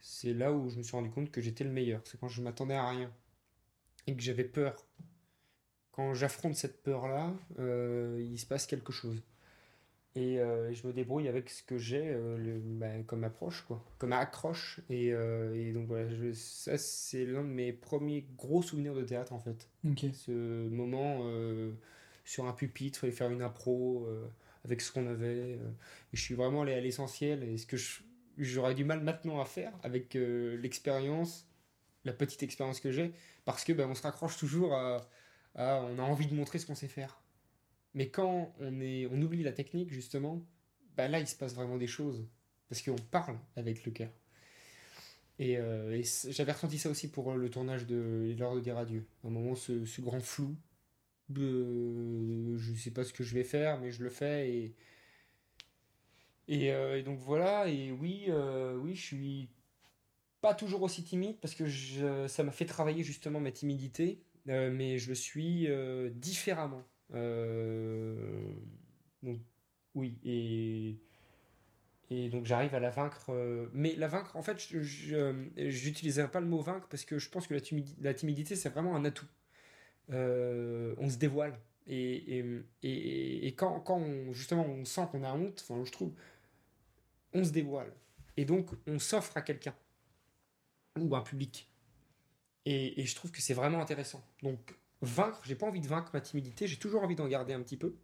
c'est 0.00 0.34
là 0.34 0.52
où 0.52 0.70
je 0.70 0.78
me 0.78 0.82
suis 0.82 0.96
rendu 0.96 1.10
compte 1.10 1.30
que 1.30 1.40
j'étais 1.40 1.64
le 1.64 1.70
meilleur. 1.70 2.02
C'est 2.04 2.20
quand 2.20 2.28
je 2.28 2.42
m'attendais 2.42 2.74
à 2.74 2.88
rien 2.90 3.10
et 4.06 4.16
que 4.16 4.22
j'avais 4.22 4.44
peur. 4.44 4.86
Quand 5.98 6.14
j'affronte 6.14 6.54
cette 6.54 6.80
peur-là, 6.84 7.34
il 7.58 8.38
se 8.38 8.46
passe 8.46 8.68
quelque 8.68 8.92
chose. 8.92 9.20
Euh, 10.18 10.70
et 10.70 10.74
je 10.74 10.86
me 10.86 10.92
débrouille 10.92 11.28
avec 11.28 11.50
ce 11.50 11.62
que 11.62 11.78
j'ai 11.78 12.02
euh, 12.04 12.58
bah, 12.62 12.86
comme 13.06 13.24
approche, 13.24 13.62
quoi, 13.62 13.84
comme 13.98 14.12
accroche. 14.12 14.80
Et, 14.90 15.12
euh, 15.12 15.54
et 15.54 15.72
donc 15.72 15.86
voilà, 15.86 16.08
je, 16.08 16.32
ça 16.32 16.78
c'est 16.78 17.24
l'un 17.24 17.42
de 17.42 17.48
mes 17.48 17.72
premiers 17.72 18.26
gros 18.36 18.62
souvenirs 18.62 18.94
de 18.94 19.02
théâtre 19.02 19.32
en 19.32 19.38
fait. 19.38 19.68
Ce 20.12 20.68
moment 20.68 21.22
sur 22.24 22.46
un 22.46 22.52
pupitre, 22.52 22.98
fallait 22.98 23.12
faire 23.12 23.30
une 23.30 23.42
impro 23.42 24.08
avec 24.64 24.80
ce 24.80 24.92
qu'on 24.92 25.06
avait. 25.06 25.52
et 25.52 25.58
je 26.12 26.20
suis 26.20 26.34
vraiment 26.34 26.62
allé 26.62 26.74
à 26.74 26.80
l'essentiel. 26.80 27.42
Et 27.42 27.56
ce 27.56 27.66
que 27.66 27.76
j'aurais 28.36 28.74
du 28.74 28.84
mal 28.84 29.02
maintenant 29.02 29.40
à 29.40 29.44
faire 29.44 29.72
avec 29.82 30.14
l'expérience, 30.14 31.46
la 32.04 32.12
petite 32.12 32.42
expérience 32.42 32.80
que 32.80 32.90
j'ai, 32.90 33.12
parce 33.44 33.64
que 33.64 33.72
bah, 33.72 33.86
on 33.88 33.94
se 33.94 34.02
raccroche 34.02 34.36
toujours 34.36 34.74
à, 34.74 35.08
à, 35.54 35.82
On 35.82 35.98
a 35.98 36.02
envie 36.02 36.26
de 36.26 36.34
montrer 36.34 36.58
ce 36.58 36.66
qu'on 36.66 36.74
sait 36.74 36.88
faire. 36.88 37.20
Mais 37.94 38.08
quand 38.08 38.54
on, 38.60 38.80
est, 38.80 39.06
on 39.10 39.20
oublie 39.22 39.42
la 39.42 39.52
technique, 39.52 39.90
justement, 39.90 40.42
bah 40.96 41.08
là, 41.08 41.20
il 41.20 41.26
se 41.26 41.36
passe 41.36 41.54
vraiment 41.54 41.76
des 41.76 41.86
choses. 41.86 42.26
Parce 42.68 42.82
qu'on 42.82 42.96
parle 42.96 43.38
avec 43.56 43.84
le 43.84 43.92
cœur. 43.92 44.10
Et, 45.38 45.56
euh, 45.56 46.02
j'avais 46.28 46.52
ressenti 46.52 46.78
ça 46.78 46.90
aussi 46.90 47.10
pour 47.10 47.34
le 47.34 47.48
tournage 47.48 47.86
de 47.86 48.34
L'heure 48.38 48.54
de 48.54 48.60
dire 48.60 48.76
adieu. 48.76 49.06
À 49.24 49.28
un 49.28 49.30
moment, 49.30 49.54
ce, 49.54 50.00
grand 50.00 50.20
flou. 50.20 50.56
Je 51.34 52.74
sais 52.76 52.90
pas 52.90 53.04
ce 53.04 53.12
que 53.12 53.24
je 53.24 53.34
vais 53.34 53.44
faire, 53.44 53.78
mais 53.80 53.90
je 53.90 54.02
le 54.02 54.10
fais. 54.10 54.50
Et, 54.50 54.74
et, 56.48 56.72
euh, 56.72 57.02
donc 57.02 57.18
voilà. 57.18 57.68
Et 57.68 57.92
oui, 57.92 58.24
euh, 58.28 58.76
oui, 58.76 58.94
je 58.94 59.02
suis 59.02 59.48
pas 60.40 60.54
toujours 60.54 60.82
aussi 60.82 61.02
timide 61.04 61.36
parce 61.40 61.54
que 61.54 61.66
ça 62.28 62.42
m'a 62.42 62.52
fait 62.52 62.66
travailler 62.66 63.02
justement 63.02 63.40
ma 63.40 63.52
timidité. 63.52 64.20
Mais 64.48 64.98
je 64.98 65.08
le 65.10 65.14
suis 65.14 65.68
différemment. 66.14 66.84
Euh, 67.14 68.54
oui, 69.94 70.18
et, 72.10 72.28
donc 72.30 72.46
j'arrive 72.46 72.74
à 72.74 72.80
la 72.80 72.90
vaincre. 72.90 73.30
Euh, 73.30 73.68
mais 73.72 73.94
la 73.96 74.08
vaincre, 74.08 74.36
en 74.36 74.42
fait, 74.42 74.58
je 74.58 75.86
n'utiliserai 75.86 76.30
pas 76.30 76.40
le 76.40 76.46
mot 76.46 76.60
vaincre 76.60 76.86
parce 76.88 77.04
que 77.04 77.18
je 77.18 77.28
pense 77.28 77.46
que 77.46 77.54
la, 77.54 77.60
timidité, 77.60 78.02
la 78.02 78.14
timidité 78.14 78.56
c'est 78.56 78.68
vraiment 78.70 78.96
un 78.96 79.04
atout. 79.04 79.26
Euh, 80.10 80.94
on 80.98 81.08
se 81.10 81.16
dévoile. 81.16 81.58
Et, 81.86 82.54
quand, 83.56 83.80
quand 83.80 83.98
on, 83.98 84.32
justement 84.32 84.66
on 84.66 84.84
sent 84.84 85.08
qu'on 85.10 85.22
a 85.24 85.32
honte, 85.32 85.64
enfin, 85.68 85.82
je 85.84 85.92
trouve, 85.92 86.12
on 87.32 87.44
se 87.44 87.50
dévoile. 87.50 87.92
Et 88.36 88.44
donc 88.44 88.70
on 88.86 88.98
s'offre 88.98 89.36
à 89.36 89.42
quelqu'un 89.42 89.74
ou 90.98 91.14
à 91.14 91.18
un 91.18 91.22
public. 91.22 91.70
Et, 92.70 93.06
je 93.06 93.14
trouve 93.14 93.30
que 93.30 93.40
c'est 93.40 93.54
vraiment 93.54 93.80
intéressant. 93.80 94.22
Donc 94.42 94.74
vaincre, 95.00 95.40
j'ai 95.46 95.54
pas 95.54 95.66
envie 95.66 95.80
de 95.80 95.86
vaincre 95.86 96.10
ma 96.12 96.20
timidité, 96.20 96.66
j'ai 96.66 96.76
toujours 96.76 97.02
envie 97.02 97.16
d'en 97.16 97.26
garder 97.26 97.54
un 97.54 97.62
petit 97.62 97.78
peu. 97.78 97.96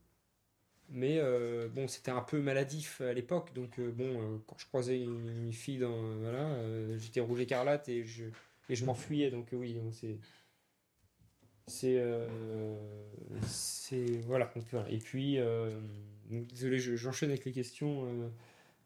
Mais 0.89 1.19
euh, 1.19 1.69
bon, 1.69 1.86
c'était 1.86 2.11
un 2.11 2.23
peu 2.23 2.41
maladif 2.41 3.03
à 3.03 3.12
l'époque, 3.12 3.53
donc 3.55 3.78
euh, 3.78 3.91
bon, 3.91 4.05
euh, 4.05 4.39
quand 4.47 4.57
je 4.59 4.66
croisais 4.66 5.03
une, 5.03 5.53
fille 5.53 5.78
dans. 5.78 6.16
voilà, 6.16 6.57
j'étais 6.97 7.20
rouge 7.20 7.41
écarlate 7.41 7.89
et 7.91 8.05
je, 8.05 8.24
et 8.70 8.82
m'enfuyais, 8.82 9.31
donc 9.31 9.49
oui, 9.53 9.78
c'est. 9.93 10.19
C'est. 11.66 12.03
c'est. 13.47 14.07
Voilà, 14.27 14.51
Et 14.89 14.99
puis, 14.99 15.39
désolé, 16.31 16.78
j'enchaîne 16.78 17.31
avec 17.31 17.45
les 17.45 17.53
questions. 17.53 18.32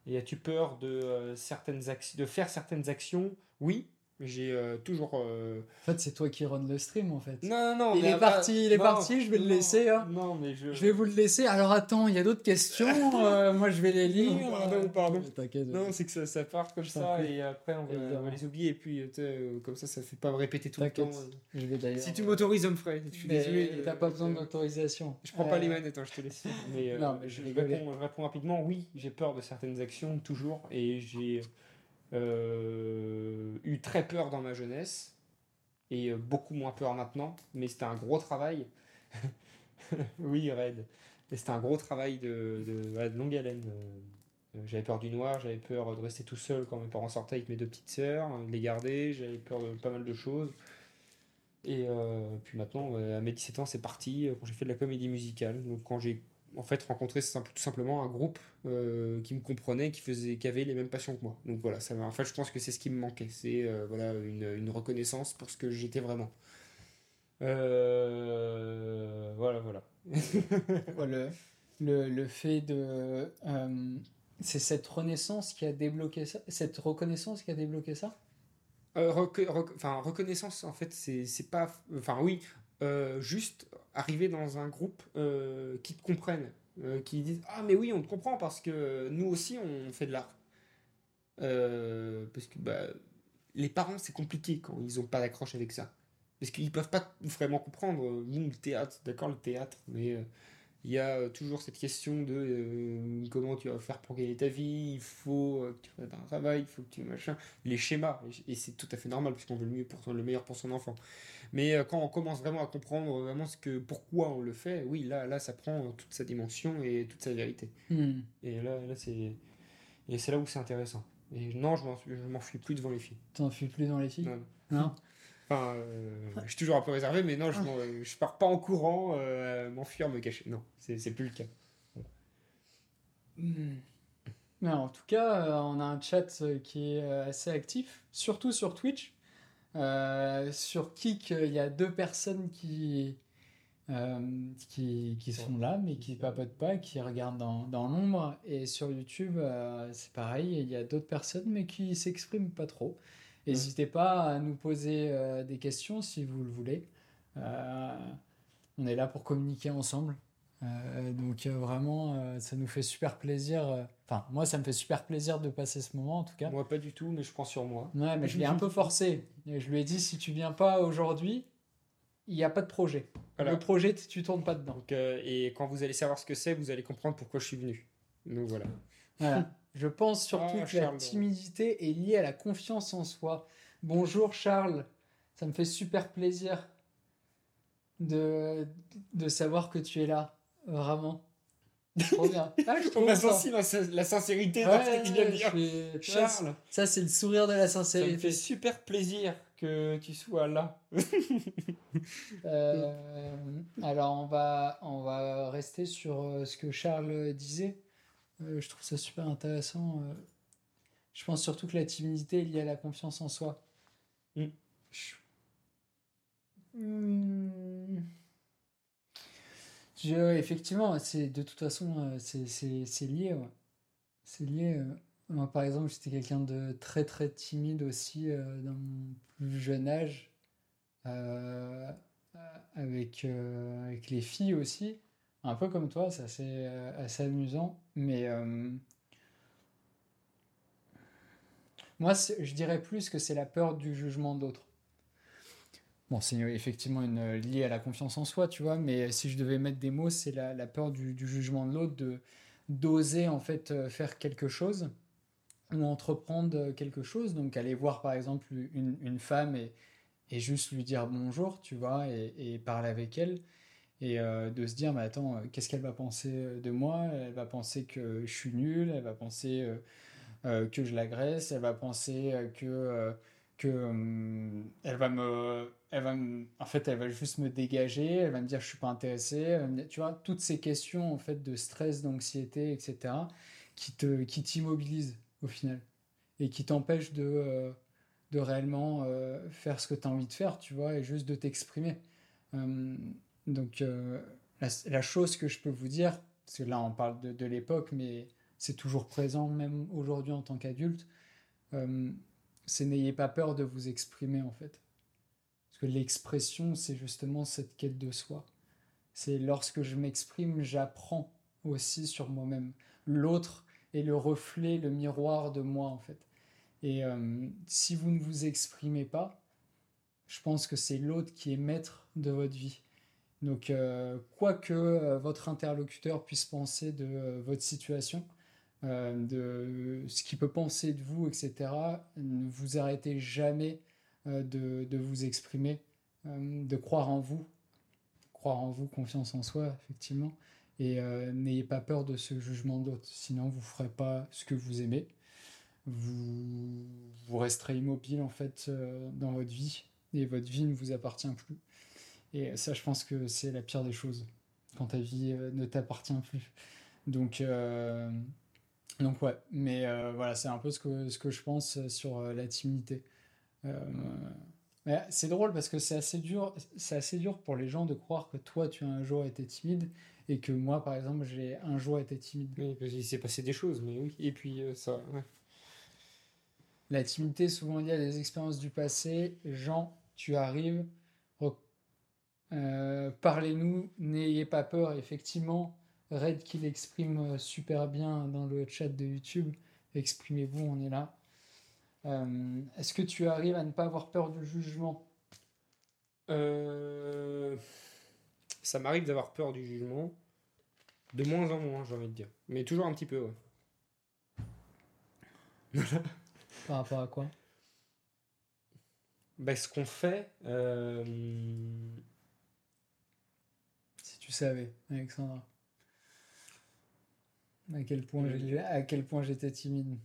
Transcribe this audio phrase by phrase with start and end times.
[0.07, 1.83] et as-tu peur de, certaines
[2.17, 3.37] de faire certaines actions?
[3.61, 3.89] Oui,
[4.21, 5.13] j'ai euh, toujours.
[5.15, 7.41] Euh, en fait, c'est toi qui run le stream en fait.
[7.45, 9.89] Non, non, Il est parti, il est parti, je vais le laisser.
[9.89, 10.09] Hein.
[10.11, 10.73] Non, mais je.
[10.73, 11.47] Je vais vous le laisser.
[11.47, 12.89] Alors attends, il y a d'autres questions.
[13.19, 14.33] Euh, moi, je vais les lire.
[14.51, 15.23] pardon, pardon.
[15.67, 18.75] Non, c'est que ça, ça, part comme ça et après on va, les oublier et
[18.75, 19.11] puis
[19.65, 21.11] comme ça, ça fait pas me répéter tout le temps.
[21.55, 21.99] Je vais.
[21.99, 23.83] Si tu m'autorises, Humphrey, je suis désolé.
[23.85, 25.17] T'as pas besoin d'autorisation.
[25.25, 26.45] Je prends pas les manettes, hein, je te laisse.
[26.75, 28.63] Mais, non, mais je, réponds, je réponds rapidement.
[28.63, 31.43] Oui, j'ai peur de certaines actions toujours et j'ai.
[32.15, 35.15] Euh, eu très peur dans ma jeunesse
[35.91, 38.67] et euh, beaucoup moins peur maintenant, mais c'était un gros travail.
[40.19, 40.87] oui, Red.
[41.33, 43.63] C'était un gros travail de, de, longue haleine.
[43.69, 47.37] Euh, j'avais peur du noir, j'avais peur de rester tout seul quand mes parents sortaient
[47.37, 50.51] avec mes deux petites sœurs, de les garder, j'avais peur de pas mal de choses.
[51.65, 51.87] Et
[52.45, 55.63] puis maintenant, à mes 17 ans, c'est parti, quand j'ai fait de la comédie musicale.
[55.65, 56.23] Donc quand j'ai
[56.57, 60.65] en fait rencontré tout simplement un groupe euh, qui me comprenait, qui faisait, qui avait
[60.65, 61.37] les mêmes passions que moi.
[61.45, 63.87] Donc voilà, ça, en fait, je pense que c'est ce qui me manquait, c'est euh,
[63.87, 66.31] voilà une, une, reconnaissance pour ce que j'étais vraiment.
[67.43, 69.83] Euh, voilà, voilà.
[71.07, 71.31] le,
[71.81, 73.33] le, le, fait de,
[74.41, 78.19] c'est cette renaissance qui a débloqué ça, cette reconnaissance qui a débloqué ça?
[78.97, 82.43] enfin, reconnaissance, en fait, c'est pas, enfin oui,
[83.21, 86.51] juste arriver dans un groupe euh, qui te comprenne,
[86.85, 90.07] euh, qui disent Ah, mais oui, on te comprend parce que nous aussi, on fait
[90.07, 90.35] de l'art.
[91.37, 92.87] parce que bah,
[93.55, 95.93] les parents, c'est compliqué quand ils n'ont pas d'accroche avec ça.
[96.41, 98.23] Parce qu'ils peuvent pas vraiment comprendre.
[98.27, 100.17] Nous, le théâtre, d'accord, le théâtre, mais
[100.85, 104.37] il y a euh, toujours cette question de euh, comment tu vas faire pour gagner
[104.37, 107.37] ta vie, il faut euh, que tu fasses un travail, il faut que tu machin,
[107.65, 110.45] les schémas, et, c'est tout à fait normal puisqu'on veut le mieux pour le meilleur
[110.45, 110.95] pour son enfant.
[111.53, 115.03] Mais quand on commence vraiment à comprendre vraiment ce que pourquoi on le fait, oui
[115.03, 117.71] là là ça prend toute sa dimension et toute sa vérité.
[117.89, 118.21] Hmm.
[118.43, 119.33] Et là là c'est
[120.11, 121.05] et c'est là où c'est intéressant.
[121.35, 123.19] Et non, je m'enfuis plus devant les filles.
[123.35, 124.29] T'enfuis plus devant les filles?
[124.71, 124.95] Non?
[125.51, 127.61] Enfin, euh, je suis toujours un peu réservé, mais non, je,
[128.03, 130.45] je pars pas en courant euh, m'enfuir, me cacher.
[130.47, 131.45] Non, c'est plus le cas.
[133.39, 133.77] Hmm.
[134.61, 138.75] Mais en tout cas, euh, on a un chat qui est assez actif, surtout sur
[138.75, 139.15] Twitch.
[140.53, 143.17] sur Kik, il y a deux personnes qui,
[144.69, 148.37] qui, qui, sont là, mais qui papotent pas, qui regardent dans, dans l'ombre.
[148.45, 149.41] Et sur YouTube,
[149.93, 152.99] c'est pareil, il y a d'autres personnes, mais qui s'expriment pas trop.
[153.49, 156.87] N'hésitez pas à nous poser euh, des questions si vous le voulez.
[157.37, 157.97] Euh,
[158.79, 160.17] on est là pour communiquer ensemble.
[160.63, 163.89] Euh, donc vraiment, ça nous fait super plaisir.
[164.07, 166.51] Enfin, moi, ça me fait super plaisir de passer ce moment, en tout cas.
[166.51, 167.91] Moi, pas du tout, mais je prends sur moi.
[167.95, 169.25] Ouais, mais je l'ai un peu forcé.
[169.47, 171.45] Je lui ai dit, si tu viens pas aujourd'hui,
[172.27, 173.09] il n'y a pas de projet.
[173.39, 174.83] Le projet, tu tournes pas dedans.
[174.91, 177.89] et quand vous allez savoir ce que c'est, vous allez comprendre pourquoi je suis venu.
[178.27, 178.67] Donc voilà.
[179.19, 179.51] Voilà.
[179.79, 183.47] Je pense surtout ah, que la timidité est liée à la confiance en soi.
[183.85, 184.85] Bonjour Charles,
[185.37, 186.69] ça me fait super plaisir
[188.01, 188.67] de,
[189.15, 190.37] de savoir que tu es là,
[190.67, 191.25] vraiment.
[192.11, 192.53] Trop bien.
[192.67, 193.63] Ah, On a senti la,
[194.05, 196.03] sincérité dans ce qu'il vient de dire.
[196.03, 198.11] Charles, ça c'est le sourire de la sincérité.
[198.11, 200.81] Ça me fait super plaisir que tu sois là.
[202.45, 202.93] Euh,
[203.83, 207.77] alors on va, on va rester sur euh, ce que Charles disait.
[208.43, 210.03] Euh, je trouve ça super intéressant.
[210.03, 210.15] Euh.
[211.15, 213.63] je pense surtout que la timidité est liée à la confiance en soi.
[214.37, 214.47] Mm.
[216.75, 217.99] Hmm.
[220.05, 223.37] effectivement, c'est de toute façon, euh, c'est lié.
[224.25, 224.81] C'est lié.
[225.29, 230.31] Moi, par exemple, j'étais quelqu'un de très très timide aussi dans mon plus jeune âge,
[232.75, 234.99] avec, avec les filles aussi
[235.45, 237.81] un peu comme toi, c'est assez, euh, amusant.
[237.95, 238.71] Mais euh,
[241.99, 244.65] moi, je dirais plus que c'est la peur du jugement d'autres.
[246.11, 249.37] Bon, c'est effectivement une, liée à la confiance en soi, tu vois, mais si je
[249.37, 252.21] devais mettre des mots, c'est la, peur du, jugement de l'autre, de
[252.71, 254.91] d'oser en fait euh, faire quelque chose
[255.73, 257.35] ou entreprendre quelque chose.
[257.35, 259.73] Donc aller voir par exemple une, femme et,
[260.31, 263.41] et, juste lui dire bonjour, tu vois, et, et parler avec elle
[264.01, 267.07] et euh, de se dire mais attends euh, qu'est-ce qu'elle va penser euh, de moi?
[267.13, 269.69] Elle va penser que je suis nul elle va penser
[270.45, 273.13] que je l'agresse elle va penser que
[273.59, 276.15] que elle va me elle va
[276.61, 279.59] en fait elle va juste me dégager elle va me dire je suis pas intéressé
[279.89, 283.15] tu vois toutes ces questions en fait de stress d'anxiété etc
[283.75, 285.81] qui te qui t'immobilisent au final.
[286.41, 287.73] Et qui t'empêchent de
[288.31, 289.05] de réellement
[289.51, 291.99] faire ce que tu as envie de faire tu vois et juste de t'exprimer
[293.49, 294.21] donc euh,
[294.61, 298.29] la, chose que je peux vous dire, parce que là on parle de, l'époque, mais
[298.59, 301.07] c'est toujours présent même aujourd'hui en tant qu'adulte,
[301.73, 302.13] euh,
[302.67, 304.81] c'est n'ayez pas peur de vous exprimer en fait.
[305.71, 308.45] Parce que l'expression, c'est justement cette quête de soi.
[309.15, 311.33] C'est lorsque je m'exprime, j'apprends
[311.65, 312.73] aussi sur moi-même.
[313.07, 313.65] L'autre
[313.95, 316.19] est le reflet, le miroir de moi en fait.
[316.83, 319.41] Et euh, si vous ne vous exprimez pas,
[320.27, 322.83] je pense que c'est l'autre qui est maître de votre vie.
[323.43, 328.25] Donc, euh, quoi que euh, votre interlocuteur puisse penser de euh, votre situation,
[328.85, 331.53] de ce qu'il peut penser de vous, etc.,
[332.17, 333.81] ne vous arrêtez jamais
[334.25, 335.83] de, vous exprimer,
[336.25, 337.49] de croire en vous,
[338.33, 340.31] croire en vous, confiance en soi, effectivement,
[340.79, 341.01] et
[341.33, 344.81] n'ayez pas peur de ce jugement d'autres, sinon vous ne ferez pas ce que vous
[344.81, 345.09] aimez,
[345.87, 346.87] vous,
[347.27, 348.71] vous resterez immobile en fait
[349.15, 351.59] dans votre vie, et votre vie ne vous appartient plus.
[352.35, 354.27] Et ça, je pense que c'est la pire des choses.
[354.77, 356.51] quand ta vie euh, ne t'appartient plus.
[357.07, 358.11] Donc, euh,
[359.01, 362.21] donc ouais, mais euh, voilà, c'est un peu ce que, ce que je pense sur
[362.21, 363.03] la timidité.
[365.11, 368.29] c'est drôle parce que c'est assez dur, c'est assez dur pour les gens de croire
[368.29, 369.91] que toi tu as un jour été timide
[370.29, 372.51] et que moi par exemple j'ai un jour été timide.
[372.59, 374.15] Oui, parce qu'il s'est passé des choses, mais oui.
[374.19, 375.01] Et puis ça.
[375.13, 375.25] Ouais.
[376.91, 379.39] La timidité souvent liée à des expériences du passé.
[379.45, 380.85] Jean, tu arrives.
[382.53, 384.93] Euh, parlez-nous, n'ayez pas peur.
[384.93, 385.77] Effectivement,
[386.11, 389.55] Red qui l'exprime euh, super bien dans le chat de YouTube.
[389.95, 391.15] Exprimez-vous, on est là.
[392.05, 395.05] Euh, est-ce que tu arrives à ne pas avoir peur du jugement?
[398.63, 400.13] Ça m'arrive d'avoir peur du jugement.
[401.15, 402.29] De moins en moins, j'ai envie de dire.
[402.49, 403.33] Mais toujours un petit peu, ouais.
[406.67, 407.27] Par rapport à quoi?
[409.39, 410.31] Bah, Ce qu'on fait.
[410.45, 411.03] Euh,
[414.29, 415.43] tu savais, Alexandra.
[417.73, 418.63] À quel point euh.
[418.69, 419.99] à quel point j'étais timide.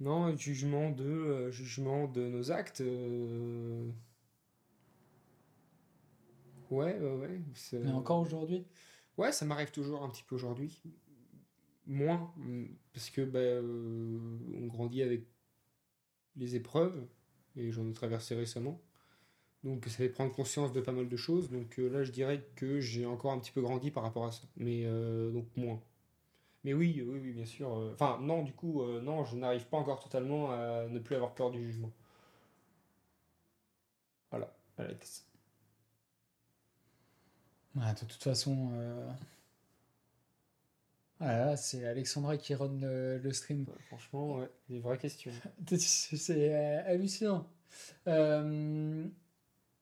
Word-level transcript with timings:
Non, 0.00 0.36
jugement 0.36 0.90
de 0.90 1.04
euh, 1.04 1.52
jugement 1.52 2.08
de 2.08 2.26
nos 2.26 2.50
actes. 2.50 2.80
Ouais, 6.70 6.98
ouais, 6.98 6.98
ouais. 6.98 7.40
Mais 7.74 7.92
encore 7.92 8.18
aujourd'hui? 8.18 8.66
Ouais, 9.16 9.30
ça 9.30 9.44
m'arrive 9.44 9.70
toujours 9.70 10.02
un 10.02 10.08
petit 10.10 10.24
peu 10.24 10.34
aujourd'hui 10.34 10.82
moins, 11.86 12.34
parce 12.92 13.10
que 13.10 13.22
bah, 13.22 13.38
euh, 13.38 14.18
on 14.54 14.66
grandit 14.66 15.02
avec 15.02 15.24
les 16.34 16.56
épreuves, 16.56 17.06
et 17.54 17.70
j'en 17.70 17.88
ai 17.88 17.92
traversé 17.92 18.34
récemment. 18.34 18.82
Donc 19.64 19.84
ça 19.86 19.90
fait 19.96 20.08
prendre 20.08 20.32
conscience 20.32 20.72
de 20.72 20.80
pas 20.80 20.92
mal 20.92 21.08
de 21.08 21.16
choses. 21.16 21.50
Donc 21.50 21.78
euh, 21.78 21.88
là, 21.88 22.04
je 22.04 22.12
dirais 22.12 22.44
que 22.56 22.80
j'ai 22.80 23.06
encore 23.06 23.32
un 23.32 23.38
petit 23.38 23.52
peu 23.52 23.60
grandi 23.60 23.90
par 23.90 24.02
rapport 24.02 24.26
à 24.26 24.32
ça. 24.32 24.42
Mais 24.56 24.82
euh, 24.84 25.30
donc 25.30 25.46
moins. 25.56 25.80
Mais 26.64 26.74
oui, 26.74 27.02
oui, 27.06 27.20
oui, 27.22 27.32
bien 27.32 27.44
sûr. 27.46 27.70
Enfin, 27.92 28.18
non, 28.20 28.42
du 28.42 28.52
coup, 28.52 28.82
non, 29.00 29.24
je 29.24 29.36
n'arrive 29.36 29.66
pas 29.66 29.78
encore 29.78 30.00
totalement 30.00 30.50
à 30.50 30.86
ne 30.88 30.98
plus 30.98 31.14
avoir 31.14 31.34
peur 31.34 31.50
du 31.50 31.62
jugement. 31.64 31.92
Voilà, 34.30 34.52
Alex. 34.76 35.26
de 37.76 38.04
toute 38.06 38.22
façon, 38.22 38.72
ah 41.20 41.56
c'est 41.56 41.84
Alexandra 41.84 42.36
qui 42.36 42.54
run 42.54 42.78
le, 42.80 43.32
stream. 43.32 43.66
franchement, 43.88 44.36
ouais, 44.36 44.48
des 44.68 44.78
vraies 44.78 44.98
questions. 44.98 45.32
c'est 45.76 46.54
euh, 46.54 46.82
hallucinant. 46.86 47.48
Euh, 48.06 49.04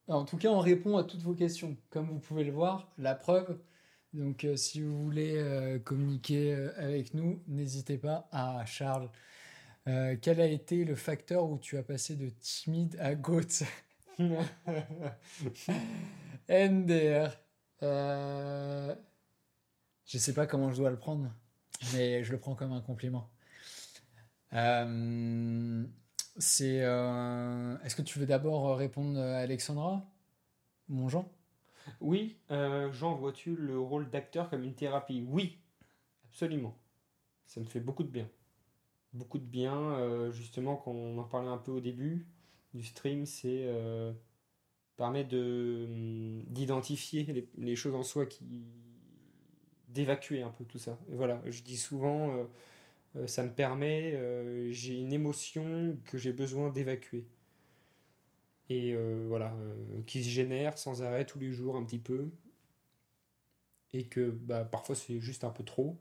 en 0.07 0.25
tout 0.25 0.37
cas, 0.37 0.49
on 0.49 0.59
répond 0.59 0.97
à 0.97 1.03
toutes 1.03 1.21
vos 1.21 1.33
questions. 1.33 1.75
Comme 1.89 2.07
vous 2.07 2.19
pouvez 2.19 2.43
le 2.43 2.51
voir, 2.51 2.91
la 2.97 3.15
preuve. 3.15 3.59
Donc, 4.13 4.45
euh, 4.45 4.55
si 4.55 4.81
vous 4.81 5.03
voulez 5.03 5.79
communiquer 5.85 6.53
avec 6.77 7.13
nous, 7.13 7.43
n'hésitez 7.47 7.97
pas. 7.97 8.27
à 8.31 8.65
Charles, 8.65 9.09
quel 9.85 10.41
a 10.41 10.47
été 10.47 10.85
le 10.85 10.95
facteur 10.95 11.49
où 11.49 11.57
tu 11.57 11.77
as 11.77 11.83
passé 11.83 12.15
de 12.15 12.29
timide 12.29 12.97
à 12.99 13.15
goat 13.15 13.63
NDR. 16.49 17.31
Je 20.07 20.17
sais 20.17 20.33
pas 20.33 20.47
comment 20.47 20.71
je 20.71 20.77
dois 20.77 20.89
le 20.89 20.97
prendre, 20.97 21.29
mais 21.93 22.23
je 22.23 22.31
le 22.31 22.39
prends 22.39 22.55
comme 22.55 22.71
un 22.71 22.81
compliment. 22.81 23.29
Euh, 24.53 25.85
c'est. 26.37 26.81
Euh, 26.83 27.77
est-ce 27.83 27.95
que 27.95 28.01
tu 28.01 28.19
veux 28.19 28.25
d'abord 28.25 28.77
répondre 28.77 29.19
à 29.19 29.37
Alexandra, 29.37 30.05
mon 30.89 31.09
Jean? 31.09 31.31
Oui, 32.01 32.37
euh, 32.51 32.91
Jean, 32.91 33.15
vois-tu 33.15 33.55
le 33.55 33.79
rôle 33.79 34.09
d'acteur 34.09 34.49
comme 34.49 34.63
une 34.63 34.75
thérapie? 34.75 35.25
Oui, 35.27 35.57
absolument. 36.29 36.77
Ça 37.45 37.59
me 37.59 37.65
fait 37.65 37.79
beaucoup 37.79 38.03
de 38.03 38.09
bien. 38.09 38.29
Beaucoup 39.13 39.37
de 39.37 39.45
bien, 39.45 40.31
justement, 40.31 40.75
quand 40.75 40.91
on 40.91 41.17
en 41.17 41.23
parlait 41.23 41.47
un 41.47 41.57
peu 41.57 41.71
au 41.71 41.79
début 41.79 42.27
du 42.73 42.83
stream, 42.83 43.25
c'est 43.25 43.65
permet 44.97 45.23
de 45.23 45.87
d'identifier 46.47 47.47
les, 47.55 47.75
choses 47.75 47.95
en 47.95 48.03
soi 48.03 48.25
qui 48.25 48.65
d'évacuer 49.87 50.41
un 50.41 50.49
peu 50.49 50.65
tout 50.65 50.79
ça. 50.79 50.97
Et 51.09 51.15
voilà, 51.15 51.41
je 51.45 51.61
dis 51.61 51.77
souvent, 51.77 52.31
euh, 52.31 52.33
euh, 52.33 52.45
ça 53.27 53.43
me 53.43 53.51
permet, 53.51 54.13
euh, 54.15 54.71
j'ai 54.71 54.99
une 54.99 55.13
émotion 55.13 55.97
que 56.05 56.17
j'ai 56.17 56.33
besoin 56.33 56.69
d'évacuer. 56.69 57.25
Et 58.69 58.95
voilà, 59.27 59.55
qui 60.07 60.23
se 60.23 60.29
génère 60.29 60.77
sans 60.77 61.01
arrêt 61.01 61.25
tous 61.25 61.39
les 61.39 61.51
jours 61.53 61.77
un 61.77 61.83
petit 61.85 61.99
peu. 61.99 62.29
Et 63.93 64.05
que 64.07 64.29
bah, 64.29 64.65
parfois 64.65 64.95
c'est 64.95 65.19
juste 65.19 65.43
un 65.43 65.49
peu 65.51 65.63
trop. 65.63 65.97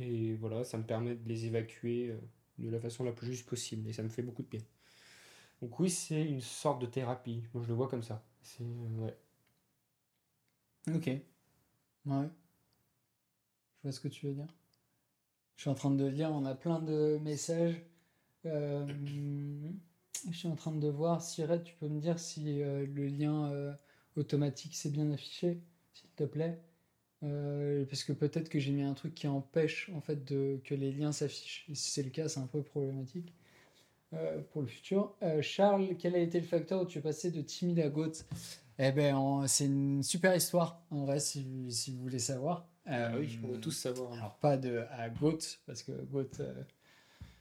Et 0.00 0.34
voilà, 0.34 0.64
ça 0.64 0.78
me 0.78 0.84
permet 0.84 1.14
de 1.14 1.28
les 1.28 1.46
évacuer 1.46 2.14
de 2.58 2.70
la 2.70 2.80
façon 2.80 3.04
la 3.04 3.12
plus 3.12 3.26
juste 3.28 3.46
possible. 3.48 3.88
Et 3.88 3.92
ça 3.92 4.02
me 4.02 4.08
fait 4.08 4.22
beaucoup 4.22 4.42
de 4.42 4.48
bien. 4.48 4.60
Donc 5.62 5.78
oui, 5.80 5.90
c'est 5.90 6.24
une 6.24 6.40
sorte 6.40 6.80
de 6.80 6.86
thérapie. 6.86 7.44
Moi, 7.54 7.62
je 7.62 7.68
le 7.68 7.74
vois 7.74 7.88
comme 7.88 8.02
ça. 8.02 8.24
C'est 8.42 8.64
ouais. 8.64 9.16
Ok. 10.94 11.10
Ouais 12.06 12.30
ce 13.92 14.00
que 14.00 14.08
tu 14.08 14.26
veux 14.26 14.32
dire. 14.34 14.46
Je 15.56 15.62
suis 15.62 15.70
en 15.70 15.74
train 15.74 15.90
de 15.90 16.04
lire, 16.04 16.30
on 16.32 16.44
a 16.44 16.54
plein 16.54 16.80
de 16.80 17.18
messages. 17.22 17.80
Euh, 18.44 18.86
je 20.30 20.36
suis 20.36 20.48
en 20.48 20.54
train 20.54 20.72
de 20.72 20.88
voir, 20.88 21.22
si 21.22 21.44
Red, 21.44 21.64
tu 21.64 21.74
peux 21.80 21.88
me 21.88 21.98
dire 21.98 22.18
si 22.18 22.62
euh, 22.62 22.86
le 22.86 23.06
lien 23.06 23.50
euh, 23.50 23.72
automatique 24.16 24.76
s'est 24.76 24.90
bien 24.90 25.10
affiché, 25.10 25.60
s'il 25.94 26.10
te 26.10 26.24
plaît? 26.24 26.60
parce 27.88 28.04
que 28.04 28.12
peut-être 28.12 28.48
que 28.48 28.60
j'ai 28.60 28.70
mis 28.70 28.84
un 28.84 28.94
truc 28.94 29.12
qui 29.12 29.26
empêche 29.26 29.90
en 29.96 30.00
fait 30.00 30.24
que 30.26 30.74
les 30.76 30.92
liens 30.92 31.10
s'affichent. 31.10 31.64
Et 31.68 31.74
si 31.74 31.90
c'est 31.90 32.04
le 32.04 32.10
cas, 32.10 32.28
c'est 32.28 32.38
un 32.38 32.46
peu 32.46 32.62
problématique 32.62 33.34
pour 34.52 34.62
le 34.62 34.68
futur. 34.68 35.12
Charles, 35.40 35.96
quel 35.98 36.14
a 36.14 36.18
été 36.18 36.38
le 36.38 36.46
facteur 36.46 36.82
où 36.82 36.86
tu 36.86 36.98
es 36.98 37.00
passé 37.00 37.32
de 37.32 37.40
timide 37.40 37.80
à 37.80 37.88
goth? 37.88 38.26
Eh 38.78 38.92
ben, 38.92 39.44
c'est 39.48 39.64
une 39.64 40.04
super 40.04 40.36
histoire, 40.36 40.84
en 40.92 41.04
vrai, 41.04 41.18
si 41.18 41.42
vous 41.88 42.02
voulez 42.02 42.20
savoir. 42.20 42.68
Ah 42.86 43.10
oui, 43.18 43.38
on 43.42 43.48
veut 43.48 43.60
tous 43.60 43.72
savoir. 43.72 44.12
Alors, 44.12 44.36
pas 44.36 44.56
de, 44.56 44.84
à 44.92 45.08
Goat, 45.08 45.38
parce 45.66 45.82
que 45.82 45.90
euh, 45.92 46.62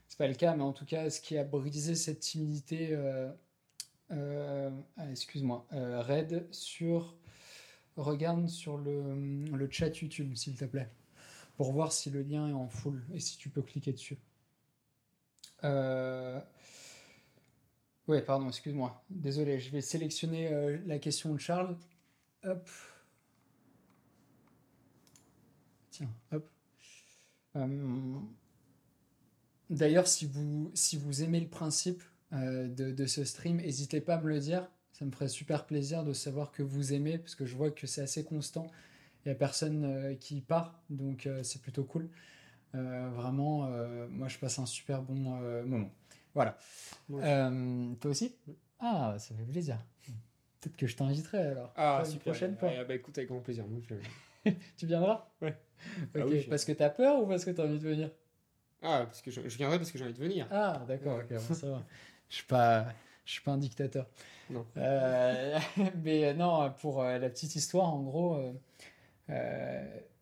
c'est 0.07 0.17
pas 0.17 0.27
le 0.27 0.33
cas, 0.33 0.55
mais 0.55 0.63
en 0.63 0.73
tout 0.73 0.85
cas, 0.85 1.11
ce 1.11 1.21
qui 1.21 1.37
a 1.37 1.43
brisé 1.43 1.93
cette 1.93 2.19
timidité, 2.19 2.89
euh, 2.91 3.29
euh, 4.11 4.71
ah, 4.97 5.11
excuse-moi, 5.11 5.67
Red, 5.71 6.47
sur. 6.51 7.15
Regarde 7.95 8.49
sur 8.49 8.77
le, 8.77 9.45
le 9.45 9.71
chat 9.71 10.01
YouTube, 10.01 10.35
s'il 10.35 10.57
te 10.57 10.65
plaît, 10.65 10.89
pour 11.55 11.71
voir 11.71 11.93
si 11.93 12.09
le 12.09 12.23
lien 12.23 12.49
est 12.49 12.53
en 12.53 12.67
full 12.67 13.05
et 13.13 13.21
si 13.21 13.37
tu 13.37 13.49
peux 13.49 13.61
cliquer 13.61 13.93
dessus. 13.93 14.17
Ouais, 15.63 16.41
pardon, 18.21 18.49
excuse-moi. 18.49 19.01
Désolé, 19.09 19.59
je 19.59 19.71
vais 19.71 19.79
sélectionner 19.79 20.77
la 20.85 20.99
question 20.99 21.33
de 21.33 21.39
Charles. 21.39 21.77
Hop. 22.43 22.69
Tiens, 25.95 26.09
hop. 26.33 26.49
Euh, 27.55 28.19
d'ailleurs, 29.69 30.07
si 30.07 30.25
vous, 30.25 30.69
si 30.73 30.97
vous 30.97 31.23
aimez 31.23 31.39
le 31.39 31.47
principe 31.47 32.03
euh, 32.33 32.67
de, 32.67 33.05
ce 33.05 33.23
stream, 33.23 33.57
n'hésitez 33.57 34.01
pas 34.01 34.15
à 34.15 34.21
me 34.21 34.27
le 34.27 34.39
dire. 34.39 34.69
Ça 34.91 35.05
me 35.05 35.11
ferait 35.11 35.29
super 35.29 35.65
plaisir 35.65 36.03
de 36.03 36.11
savoir 36.11 36.51
que 36.51 36.63
vous 36.63 36.91
aimez, 36.91 37.17
parce 37.17 37.33
que 37.33 37.45
je 37.45 37.55
vois 37.55 37.71
que 37.71 37.87
c'est 37.87 38.01
assez 38.01 38.25
constant. 38.25 38.67
Il 39.23 39.29
n'y 39.29 39.31
a 39.31 39.35
personne 39.35 39.85
euh, 39.85 40.15
qui 40.15 40.41
part, 40.41 40.83
donc 40.89 41.29
c'est 41.43 41.61
plutôt 41.61 41.85
cool. 41.85 42.09
vraiment, 42.73 43.69
moi 44.09 44.27
je 44.27 44.37
passe 44.37 44.59
un 44.59 44.65
super 44.65 45.01
bon 45.01 45.39
moment. 45.65 45.91
Voilà. 46.33 46.57
toi 47.07 48.11
aussi 48.11 48.35
Ah, 48.79 49.15
ça 49.17 49.33
fait 49.33 49.49
plaisir. 49.49 49.79
Peut-être 50.59 50.75
que 50.75 50.87
je 50.87 50.97
t'inviterai 50.97 51.37
alors. 51.37 51.71
Ah, 51.77 52.03
super. 52.03 52.33
prochaine 52.33 52.57
fois. 52.57 52.69
Ah, 52.77 52.83
bah 52.83 52.95
écoute, 52.95 53.17
avec 53.17 53.29
grand 53.29 53.39
plaisir. 53.39 53.63
tu 54.77 54.85
viendras? 54.85 55.27
Ouais. 55.41 55.55
Ah 56.15 56.25
ok, 56.25 56.49
parce 56.49 56.65
que 56.65 56.71
t'as 56.71 56.89
peur 56.89 57.21
ou 57.21 57.27
parce 57.27 57.45
que 57.45 57.51
t'as 57.51 57.63
envie 57.63 57.79
de 57.79 57.87
venir? 57.87 58.09
Ah, 58.81 59.03
parce 59.05 59.21
que 59.21 59.31
je, 59.31 59.41
viendrai 59.41 59.77
parce 59.77 59.91
que 59.91 59.97
j'ai 59.97 60.03
envie 60.03 60.13
de 60.13 60.19
venir. 60.19 60.47
Ah, 60.51 60.83
d'accord, 60.87 61.19
ok, 61.19 61.39
ça 61.39 61.67
va. 61.67 61.83
Je 62.29 62.37
suis 62.37 62.45
pas, 62.45 62.87
Je 63.23 63.33
suis 63.33 63.41
pas 63.41 63.51
un 63.51 63.57
dictateur. 63.57 64.07
Non. 64.49 64.65
Euh, 64.77 65.59
mais 66.03 66.33
non, 66.33 66.71
pour 66.79 67.03
la 67.03 67.29
petite 67.29 67.55
histoire, 67.55 67.93
en 67.93 68.01
gros, 68.01 68.53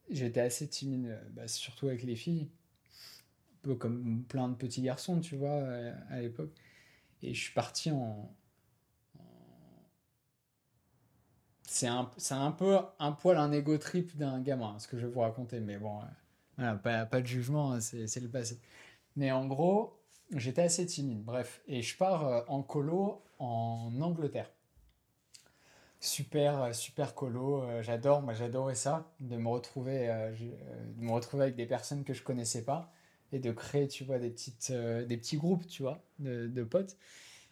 j'étais 0.09 0.41
assez 0.41 0.67
timide, 0.67 1.17
bah, 1.31 1.47
surtout 1.47 1.87
avec 1.87 2.03
les 2.03 2.15
filles. 2.15 2.49
Un 3.55 3.69
peu 3.69 3.75
comme 3.75 4.23
plein 4.27 4.49
de 4.49 4.55
petits 4.55 4.81
garçons, 4.81 5.21
tu 5.21 5.37
vois, 5.37 5.63
à 6.09 6.19
l'époque. 6.19 6.51
Et 7.21 7.33
je 7.33 7.41
suis 7.41 7.53
parti 7.53 7.89
en, 7.89 8.29
c'est 11.83 12.33
un, 12.33 12.41
un 12.41 12.51
peu 12.51 12.77
un 12.99 13.11
poil 13.11 13.37
un 13.37 13.51
ego 13.51 13.77
trip 13.77 14.15
d'un 14.15 14.39
gamin, 14.39 14.77
ce 14.79 14.87
que 14.87 14.97
je 14.97 15.05
vais 15.05 15.11
vous 15.11 15.19
raconter. 15.19 15.59
Mais 15.59 15.77
bon, 15.77 15.99
euh, 16.59 16.73
pas, 16.75 17.05
pas, 17.05 17.21
de 17.21 17.27
jugement, 17.27 17.73
hein, 17.73 17.81
c'est 17.81 18.21
le 18.21 18.29
passé. 18.29 18.59
Mais 19.15 19.31
en 19.31 19.45
gros, 19.45 19.99
j'étais 20.35 20.61
assez 20.61 20.85
timide, 20.85 21.23
bref. 21.23 21.61
Et 21.67 21.81
je 21.81 21.97
pars 21.97 22.25
euh, 22.25 22.41
en 22.47 22.63
colo 22.63 23.23
en 23.39 23.91
Angleterre. 24.01 24.49
Super, 25.99 26.61
euh, 26.61 26.73
super 26.73 27.15
colo. 27.15 27.65
J'adore, 27.81 28.21
moi 28.21 28.33
j'adorais 28.33 28.75
ça, 28.75 29.11
de 29.19 29.35
me 29.35 29.49
retrouver, 29.49 30.07
de 30.37 31.01
me 31.01 31.11
retrouver 31.11 31.43
avec 31.43 31.55
des 31.55 31.65
personnes 31.65 32.03
que 32.03 32.13
je 32.13 32.23
connaissais 32.23 32.63
pas 32.63 32.93
et 33.33 33.39
de 33.39 33.51
créer, 33.51 33.87
tu 33.87 34.03
vois, 34.03 34.19
des 34.19 34.29
petites, 34.29 34.71
des 34.71 35.17
petits 35.17 35.37
groupes, 35.37 35.67
tu 35.67 35.83
vois, 35.83 36.01
de 36.19 36.63
potes. 36.63 36.95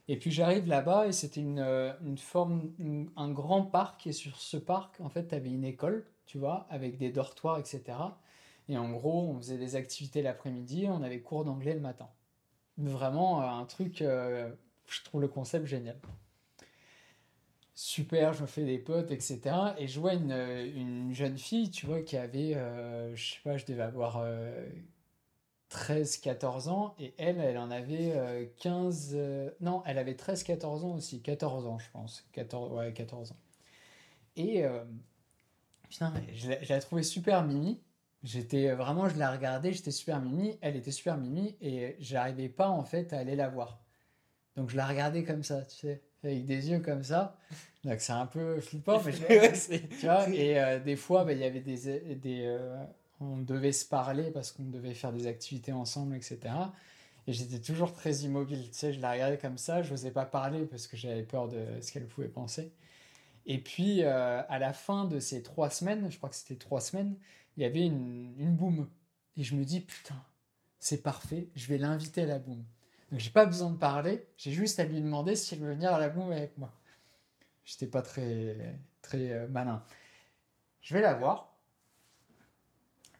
Et 0.07 0.18
puis 0.18 0.32
j'arrive 0.32 0.68
là-bas 0.68 1.07
et 1.07 1.11
c'était 1.11 1.41
une, 1.41 1.60
euh, 1.60 1.94
une, 2.03 2.18
forme, 2.18 2.72
un 3.15 3.32
grand 3.32 3.64
parc. 3.64 4.07
Et 4.07 4.11
sur 4.11 4.38
ce 4.38 4.57
parc, 4.57 4.99
en 4.99 5.10
fait, 5.10 5.28
tu 5.28 5.36
avais 5.36 5.49
une 5.49 5.64
école, 5.64 6.06
tu 6.26 6.38
vois, 6.38 6.68
avec 6.69 6.98
des 6.98 7.11
dortoirs, 7.11 7.60
etc. 7.60 7.98
Et 8.69 8.78
en 8.78 8.90
gros, 8.91 9.30
on 9.30 9.38
faisait 9.38 9.57
des 9.57 9.76
activités 9.76 10.22
l'après-midi, 10.22 10.88
on 10.90 11.03
avait 11.03 11.19
cours 11.22 11.45
d'anglais 11.45 11.73
le 11.73 11.80
matin. 11.80 12.10
Vraiment 12.78 13.41
euh, 13.41 13.45
un 13.45 13.65
truc, 13.65 14.02
euh, 14.02 14.52
je 14.88 15.03
trouve 15.03 15.22
le 15.22 15.28
concept 15.28 15.65
génial. 15.65 15.98
Super, 17.73 18.34
je 18.34 18.41
me 18.41 18.48
fais 18.48 18.65
des 18.65 18.78
potes, 18.78 19.11
etc. 19.11 19.40
Et 19.78 19.88
je 19.88 19.99
vois 19.99 20.14
une, 20.14 20.32
une 20.32 21.14
jeune 21.14 21.38
fille, 21.38 21.72
tu 21.72 21.86
vois, 21.86 22.02
qui 22.02 22.15
avait, 22.15 22.53
je 23.15 23.34
sais 23.34 23.40
pas, 23.44 23.57
je 23.57 23.65
devais 23.65 23.82
avoir 23.82 24.23
13-14 25.72 26.68
ans 26.69 26.95
et 26.99 27.14
elle, 27.18 27.39
elle 27.39 27.57
en 27.57 27.72
avait 27.72 28.52
15... 28.60 29.11
Euh, 29.14 29.18
euh, 29.18 29.49
non, 29.61 29.81
elle 29.85 29.98
avait 29.98 30.14
13-14 30.14 30.65
ans 30.84 30.95
aussi. 30.95 31.22
14 31.22 31.65
ans, 31.65 31.80
je 31.80 31.89
pense. 31.91 32.26
14, 32.34 32.73
ouais, 32.73 32.91
14 32.93 33.31
ans. 33.31 33.38
Et 34.35 34.65
euh, 34.65 34.84
putain, 35.89 36.14
je 36.34 36.49
l'ai 36.49 36.80
trouvé 36.80 37.03
super 37.03 37.43
mimi. 37.43 37.80
J'étais 38.23 38.72
vraiment, 38.73 39.10
je 39.10 39.18
la 39.18 39.31
regardais, 39.31 39.72
j'étais 39.72 39.91
super 39.91 40.22
mimi. 40.22 40.57
Elle 40.61 40.76
était 40.76 40.91
super 40.91 41.18
mimi 41.18 41.56
et 41.61 41.95
j'arrivais 41.99 42.49
pas 42.49 42.69
en 42.69 42.84
fait 42.84 43.14
à 43.14 43.19
aller 43.19 43.35
la 43.35 43.49
voir. 43.49 43.80
Donc 44.57 44.69
je 44.69 44.76
la 44.76 44.85
regardais 44.85 45.23
comme 45.23 45.43
ça, 45.43 45.61
tu 45.64 45.77
sais, 45.77 46.02
avec 46.23 46.45
des 46.45 46.69
yeux 46.69 46.81
comme 46.81 47.03
ça. 47.03 47.38
Donc 47.84 47.99
c'est 47.99 48.11
un 48.11 48.27
peu 48.27 48.60
flippant, 48.60 49.02
mais 49.03 49.11
je... 49.14 49.77
tu 49.77 50.06
vois. 50.06 50.30
Et 50.30 50.80
des 50.81 50.98
fois, 50.98 51.23
bah, 51.23 51.31
il 51.31 51.39
y 51.39 51.45
avait 51.45 51.61
des, 51.61 52.15
des 52.15 52.57
on 53.22 53.38
devait 53.38 53.72
se 53.72 53.85
parler 53.85 54.31
parce 54.31 54.52
qu'on 54.52 54.64
devait 54.64 54.93
faire 54.93 55.14
des 55.14 55.27
activités 55.27 55.72
ensemble, 55.72 56.15
etc. 56.15 56.39
Et 57.27 57.34
j'étais 57.34 57.60
toujours 57.60 57.93
très 57.93 58.14
immobile, 58.18 58.69
tu 58.72 58.77
sais, 58.77 58.93
je 58.93 58.99
la 58.99 59.11
regardais 59.11 59.38
comme 59.38 59.57
ça, 59.57 59.84
je 59.84 59.91
n'osais 59.91 60.11
pas 60.11 60.26
parler 60.26 60.65
parce 60.65 60.88
que 60.88 60.98
j'avais 60.98 61.23
peur 61.23 61.48
de 61.48 61.64
ce 61.81 61.91
qu'elle 61.91 62.07
pouvait 62.07 62.27
penser. 62.27 62.72
Et 63.45 63.60
puis, 63.60 64.03
euh, 64.03 64.41
à 64.48 64.60
la 64.60 64.73
fin 64.73 65.06
de 65.06 65.19
ces 65.19 65.43
trois 65.43 65.69
semaines, 65.69 66.10
je 66.10 66.18
crois 66.18 66.30
que 66.30 66.35
c'était 66.35 66.56
trois 66.56 66.81
semaines, 66.81 67.15
il 67.57 67.64
y 67.64 67.65
avait 67.65 67.85
une, 67.85 68.34
une 68.39 68.56
boum. 68.56 68.89
Et 69.38 69.43
je 69.43 69.56
me 69.56 69.64
dis, 69.64 69.81
putain, 69.81 70.22
c'est 70.80 71.03
parfait, 71.03 71.48
je 71.56 71.68
vais 71.68 71.77
l'inviter 71.77 72.23
à 72.23 72.26
la 72.26 72.39
boum. 72.39 72.64
Donc, 73.11 73.19
j'ai 73.19 73.30
pas 73.30 73.45
besoin 73.45 73.69
de 73.69 73.77
parler, 73.77 74.26
j'ai 74.38 74.52
juste 74.52 74.80
à 74.80 74.85
lui 74.85 74.99
demander 75.02 75.35
s'il 75.35 75.60
veut 75.60 75.73
venir 75.73 75.93
à 75.93 75.99
la 75.99 76.10
boum 76.10 76.31
avec 76.31 76.57
moi. 76.57 76.73
J'étais 77.65 77.88
pas 77.88 78.02
très, 78.02 78.80
très 79.02 79.31
euh, 79.31 79.48
malin. 79.48 79.84
Je 80.81 80.93
vais 80.95 81.02
la 81.02 81.14
voir, 81.14 81.51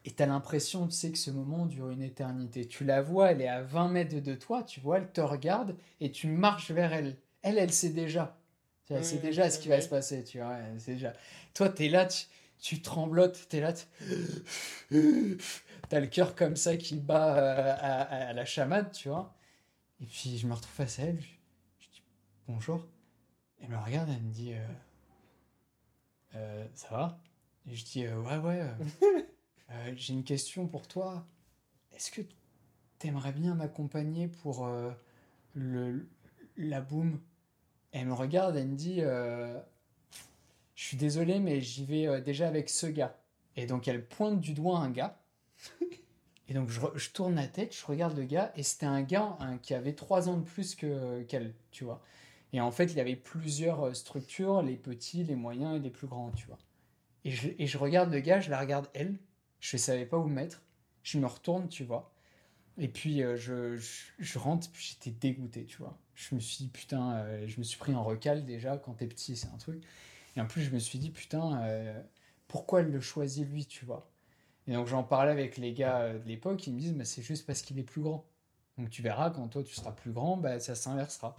et 0.04 0.10
tu 0.10 0.22
as 0.22 0.26
l'impression, 0.26 0.86
tu 0.86 0.94
sais, 0.94 1.12
que 1.12 1.18
ce 1.18 1.30
moment 1.30 1.66
dure 1.66 1.90
une 1.90 2.02
éternité. 2.02 2.66
Tu 2.66 2.84
la 2.84 3.02
vois, 3.02 3.32
elle 3.32 3.40
est 3.40 3.48
à 3.48 3.62
20 3.62 3.88
mètres 3.88 4.20
de 4.20 4.34
toi, 4.34 4.62
tu 4.64 4.80
vois, 4.80 4.98
elle 4.98 5.10
te 5.10 5.20
regarde 5.20 5.76
et 6.00 6.10
tu 6.10 6.26
marches 6.26 6.72
vers 6.72 6.92
elle. 6.92 7.16
Elle, 7.42 7.58
elle 7.58 7.72
sait 7.72 7.90
déjà. 7.90 8.36
Elle 8.90 9.04
sait 9.04 9.18
déjà 9.18 9.48
ce 9.48 9.58
qui 9.58 9.68
va 9.68 9.80
se 9.80 9.88
passer, 9.88 10.22
tu 10.24 10.38
vois. 10.38 10.58
déjà. 10.86 11.14
Toi, 11.54 11.68
tu 11.70 11.86
es 11.86 11.88
là, 11.88 12.06
tu, 12.60 12.82
tremblotes, 12.82 13.46
tu 13.48 13.56
es 13.56 13.60
là. 13.60 13.72
Tu 13.72 15.38
as 15.90 16.00
le 16.00 16.06
cœur 16.08 16.34
comme 16.34 16.56
ça 16.56 16.76
qui 16.76 16.96
bat 16.96 17.36
euh, 17.38 17.76
à, 17.78 18.32
la 18.32 18.44
chamade, 18.44 18.92
tu 18.92 19.08
vois. 19.08 19.34
Et 20.00 20.06
puis, 20.06 20.36
je 20.36 20.46
me 20.46 20.52
retrouve 20.52 20.74
face 20.74 20.98
à 20.98 21.04
elle. 21.04 21.20
Je, 21.78 21.88
dis 21.88 22.02
bonjour. 22.46 22.86
Elle 23.60 23.70
me 23.70 23.78
regarde, 23.78 24.10
elle 24.10 24.22
me 24.22 24.32
dit 24.32 24.52
euh, 24.52 24.66
euh, 26.34 26.66
Ça 26.74 26.88
va? 26.90 27.20
Et 27.66 27.74
je 27.74 27.84
dis 27.84 28.08
Ouais, 28.08 28.36
ouais. 28.36 28.66
Euh, 29.72 29.92
j'ai 29.96 30.12
une 30.12 30.24
question 30.24 30.66
pour 30.66 30.86
toi. 30.88 31.26
Est-ce 31.92 32.10
que 32.10 32.20
tu 32.98 33.06
aimerais 33.06 33.32
bien 33.32 33.54
m'accompagner 33.54 34.28
pour 34.28 34.66
euh, 34.66 34.90
le, 35.54 36.06
la 36.56 36.80
boum? 36.80 37.20
Elle 37.92 38.06
me 38.06 38.14
regarde, 38.14 38.56
elle 38.56 38.68
me 38.68 38.76
dit 38.76 38.98
euh, 39.00 39.58
Je 40.74 40.84
suis 40.84 40.96
désolé, 40.96 41.40
mais 41.40 41.60
j'y 41.60 41.84
vais 41.84 42.20
déjà 42.20 42.48
avec 42.48 42.68
ce 42.68 42.86
gars. 42.86 43.16
Et 43.56 43.66
donc 43.66 43.86
elle 43.88 44.06
pointe 44.06 44.40
du 44.40 44.54
doigt 44.54 44.78
un 44.78 44.90
gars. 44.90 45.18
Et 46.48 46.54
donc 46.54 46.68
je, 46.68 47.10
tourne 47.10 47.36
la 47.36 47.46
tête, 47.46 47.74
je 47.74 47.86
regarde 47.86 48.14
le 48.14 48.24
gars, 48.24 48.52
et 48.56 48.62
c'était 48.62 48.84
un 48.84 49.00
gars 49.00 49.38
qui 49.62 49.72
avait 49.72 49.94
trois 49.94 50.28
ans 50.28 50.36
de 50.36 50.44
plus 50.44 50.74
que 50.74 51.22
qu'elle, 51.22 51.54
tu 51.70 51.84
vois. 51.84 52.02
Et 52.52 52.60
en 52.60 52.70
fait, 52.70 52.92
il 52.92 53.00
avait 53.00 53.16
plusieurs 53.16 53.96
structures, 53.96 54.60
les 54.60 54.76
petits, 54.76 55.24
les 55.24 55.36
moyens 55.36 55.76
et 55.76 55.78
les 55.78 55.88
plus 55.88 56.08
grands, 56.08 56.30
tu 56.32 56.46
vois. 56.46 56.58
Et 57.24 57.30
je, 57.30 57.48
et 57.58 57.66
je 57.66 57.78
regarde 57.78 58.12
le 58.12 58.20
gars, 58.20 58.40
je 58.40 58.50
la 58.50 58.60
regarde 58.60 58.88
elle, 58.92 59.16
je 59.62 59.76
savais 59.78 60.04
pas 60.04 60.18
où 60.18 60.26
me 60.26 60.34
mettre. 60.34 60.62
Je 61.04 61.18
me 61.18 61.26
retourne, 61.26 61.68
tu 61.68 61.84
vois. 61.84 62.12
Et 62.78 62.88
puis 62.88 63.22
euh, 63.22 63.36
je, 63.36 63.76
je, 64.18 64.38
rentre, 64.38 64.68
j'étais 64.78 65.10
dégoûté, 65.10 65.64
tu 65.64 65.78
vois. 65.78 65.98
Je 66.14 66.34
me 66.34 66.40
suis 66.40 66.64
dit, 66.64 66.68
putain, 66.68 67.14
euh, 67.14 67.46
je 67.46 67.58
me 67.58 67.64
suis 67.64 67.78
pris 67.78 67.94
en 67.94 68.02
recal 68.04 68.44
déjà, 68.44 68.76
quand 68.76 68.94
t'es 68.94 69.06
petit, 69.06 69.36
c'est 69.36 69.48
un 69.48 69.58
truc. 69.58 69.82
Et 70.36 70.40
en 70.40 70.46
plus, 70.46 70.62
je 70.62 70.70
me 70.72 70.78
suis 70.78 70.98
dit, 70.98 71.10
putain, 71.10 71.60
euh, 71.62 72.02
pourquoi 72.48 72.80
elle 72.80 72.90
le 72.90 73.00
choisit 73.00 73.48
lui, 73.48 73.66
tu 73.66 73.84
vois? 73.84 74.10
Et 74.68 74.72
donc 74.74 74.86
j'en 74.88 75.04
parlais 75.04 75.32
avec 75.32 75.58
les 75.58 75.72
gars 75.74 76.14
de 76.14 76.28
l'époque, 76.28 76.66
ils 76.66 76.74
me 76.74 76.80
disent, 76.80 76.94
mais 76.94 77.04
c'est 77.04 77.22
juste 77.22 77.46
parce 77.46 77.62
qu'il 77.62 77.78
est 77.78 77.84
plus 77.84 78.02
grand. 78.02 78.24
Donc 78.78 78.90
tu 78.90 79.02
verras, 79.02 79.30
quand 79.30 79.48
toi 79.48 79.62
tu 79.64 79.74
seras 79.74 79.92
plus 79.92 80.12
grand, 80.12 80.36
bah, 80.36 80.60
ça 80.60 80.74
s'inversera. 80.74 81.36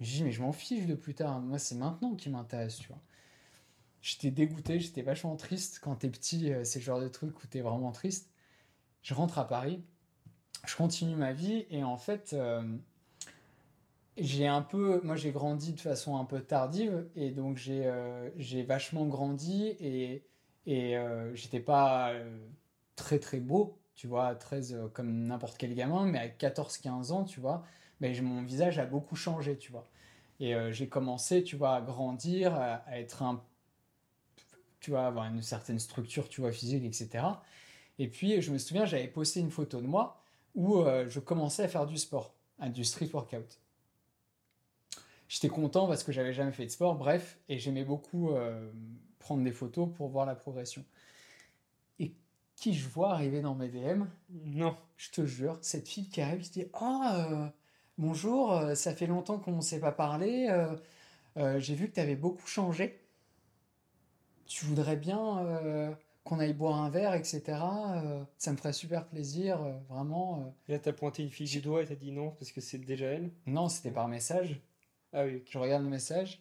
Je 0.00 0.10
dis, 0.10 0.24
mais 0.24 0.32
je 0.32 0.42
m'en 0.42 0.52
fiche 0.52 0.86
de 0.86 0.94
plus 0.94 1.14
tard, 1.14 1.40
moi 1.40 1.58
c'est 1.58 1.76
maintenant 1.76 2.14
qui 2.16 2.30
m'intéresse, 2.30 2.78
tu 2.78 2.88
vois. 2.88 3.00
J'étais 4.04 4.30
dégoûté, 4.30 4.80
j'étais 4.80 5.00
vachement 5.00 5.34
triste. 5.34 5.80
Quand 5.82 5.94
t'es 5.94 6.10
petit, 6.10 6.52
euh, 6.52 6.62
c'est 6.62 6.78
le 6.78 6.84
genre 6.84 7.00
de 7.00 7.08
truc 7.08 7.42
où 7.42 7.46
t'es 7.46 7.62
vraiment 7.62 7.90
triste. 7.90 8.30
Je 9.00 9.14
rentre 9.14 9.38
à 9.38 9.48
Paris, 9.48 9.82
je 10.66 10.76
continue 10.76 11.16
ma 11.16 11.32
vie 11.32 11.64
et 11.70 11.84
en 11.84 11.96
fait, 11.96 12.34
euh, 12.34 12.62
j'ai 14.18 14.46
un 14.46 14.60
peu, 14.60 15.00
moi 15.04 15.16
j'ai 15.16 15.32
grandi 15.32 15.72
de 15.72 15.80
façon 15.80 16.18
un 16.18 16.26
peu 16.26 16.42
tardive 16.42 17.08
et 17.16 17.30
donc 17.30 17.56
j'ai 17.56 17.86
euh, 17.86 18.28
vachement 18.68 19.06
grandi 19.06 19.68
et, 19.80 20.26
et 20.66 20.96
j'étais 21.32 21.60
pas 21.60 22.12
très 22.96 23.18
très 23.18 23.40
beau, 23.40 23.78
tu 23.94 24.06
vois, 24.06 24.26
à 24.26 24.34
13 24.34 24.90
comme 24.92 25.24
n'importe 25.24 25.56
quel 25.56 25.74
gamin, 25.74 26.04
mais 26.04 26.18
à 26.18 26.28
14-15 26.28 27.10
ans, 27.10 27.24
tu 27.24 27.40
vois, 27.40 27.64
ben, 28.02 28.14
mon 28.22 28.42
visage 28.42 28.78
a 28.78 28.84
beaucoup 28.84 29.16
changé, 29.16 29.56
tu 29.56 29.72
vois. 29.72 29.88
Et 30.40 30.54
j'ai 30.72 30.88
commencé, 30.88 31.42
tu 31.42 31.56
vois, 31.56 31.76
à 31.76 31.80
grandir, 31.80 32.54
à 32.54 32.98
être 32.98 33.22
un 33.22 33.42
tu 34.84 34.90
vois, 34.90 35.06
avoir 35.06 35.24
une 35.24 35.40
certaine 35.40 35.78
structure, 35.78 36.28
tu 36.28 36.42
vois, 36.42 36.52
physique, 36.52 36.84
etc. 36.84 37.24
Et 37.98 38.06
puis, 38.06 38.42
je 38.42 38.52
me 38.52 38.58
souviens, 38.58 38.84
j'avais 38.84 39.08
posté 39.08 39.40
une 39.40 39.50
photo 39.50 39.80
de 39.80 39.86
moi 39.86 40.20
où 40.54 40.76
euh, 40.76 41.08
je 41.08 41.20
commençais 41.20 41.62
à 41.62 41.68
faire 41.68 41.86
du 41.86 41.96
sport, 41.96 42.34
du 42.60 42.84
street 42.84 43.08
workout. 43.14 43.58
J'étais 45.26 45.48
content 45.48 45.88
parce 45.88 46.04
que 46.04 46.12
j'avais 46.12 46.34
jamais 46.34 46.52
fait 46.52 46.66
de 46.66 46.70
sport, 46.70 46.96
bref, 46.96 47.38
et 47.48 47.58
j'aimais 47.58 47.84
beaucoup 47.84 48.32
euh, 48.32 48.70
prendre 49.18 49.42
des 49.42 49.52
photos 49.52 49.88
pour 49.96 50.08
voir 50.08 50.26
la 50.26 50.34
progression. 50.34 50.84
Et 51.98 52.12
qui 52.54 52.74
je 52.74 52.86
vois 52.86 53.12
arriver 53.12 53.40
dans 53.40 53.54
mes 53.54 53.68
DM 53.68 54.04
Non. 54.28 54.76
Je 54.98 55.10
te 55.12 55.24
jure, 55.24 55.56
cette 55.62 55.88
fille 55.88 56.10
qui 56.10 56.20
arrive, 56.20 56.44
je 56.44 56.50
dis 56.50 56.66
Ah, 56.74 57.26
euh, 57.30 57.46
bonjour, 57.96 58.62
ça 58.74 58.94
fait 58.94 59.06
longtemps 59.06 59.38
qu'on 59.38 59.56
ne 59.56 59.62
s'est 59.62 59.80
pas 59.80 59.92
parlé, 59.92 60.54
j'ai 61.56 61.74
vu 61.74 61.88
que 61.88 61.94
tu 61.94 62.00
avais 62.00 62.16
beaucoup 62.16 62.46
changé 62.46 63.03
tu 64.54 64.66
voudrais 64.66 64.94
bien 64.94 65.44
euh, 65.44 65.92
qu'on 66.22 66.38
aille 66.38 66.52
boire 66.52 66.76
un 66.80 66.88
verre, 66.88 67.14
etc. 67.14 67.42
Euh, 67.48 68.22
ça 68.38 68.52
me 68.52 68.56
ferait 68.56 68.72
super 68.72 69.04
plaisir, 69.04 69.60
euh, 69.60 69.72
vraiment. 69.88 70.54
Et 70.68 70.72
là, 70.72 70.78
t'as 70.78 70.92
pointé 70.92 71.24
une 71.24 71.30
fille 71.30 71.48
du 71.48 71.60
doigt 71.60 71.82
et 71.82 71.86
t'as 71.86 71.96
dit 71.96 72.12
non 72.12 72.30
parce 72.30 72.52
que 72.52 72.60
c'est 72.60 72.78
déjà 72.78 73.06
elle? 73.06 73.32
Non, 73.46 73.68
c'était 73.68 73.90
par 73.90 74.06
message. 74.06 74.60
Ah 75.12 75.24
oui. 75.24 75.42
Je 75.50 75.58
regarde 75.58 75.82
le 75.82 75.90
message 75.90 76.40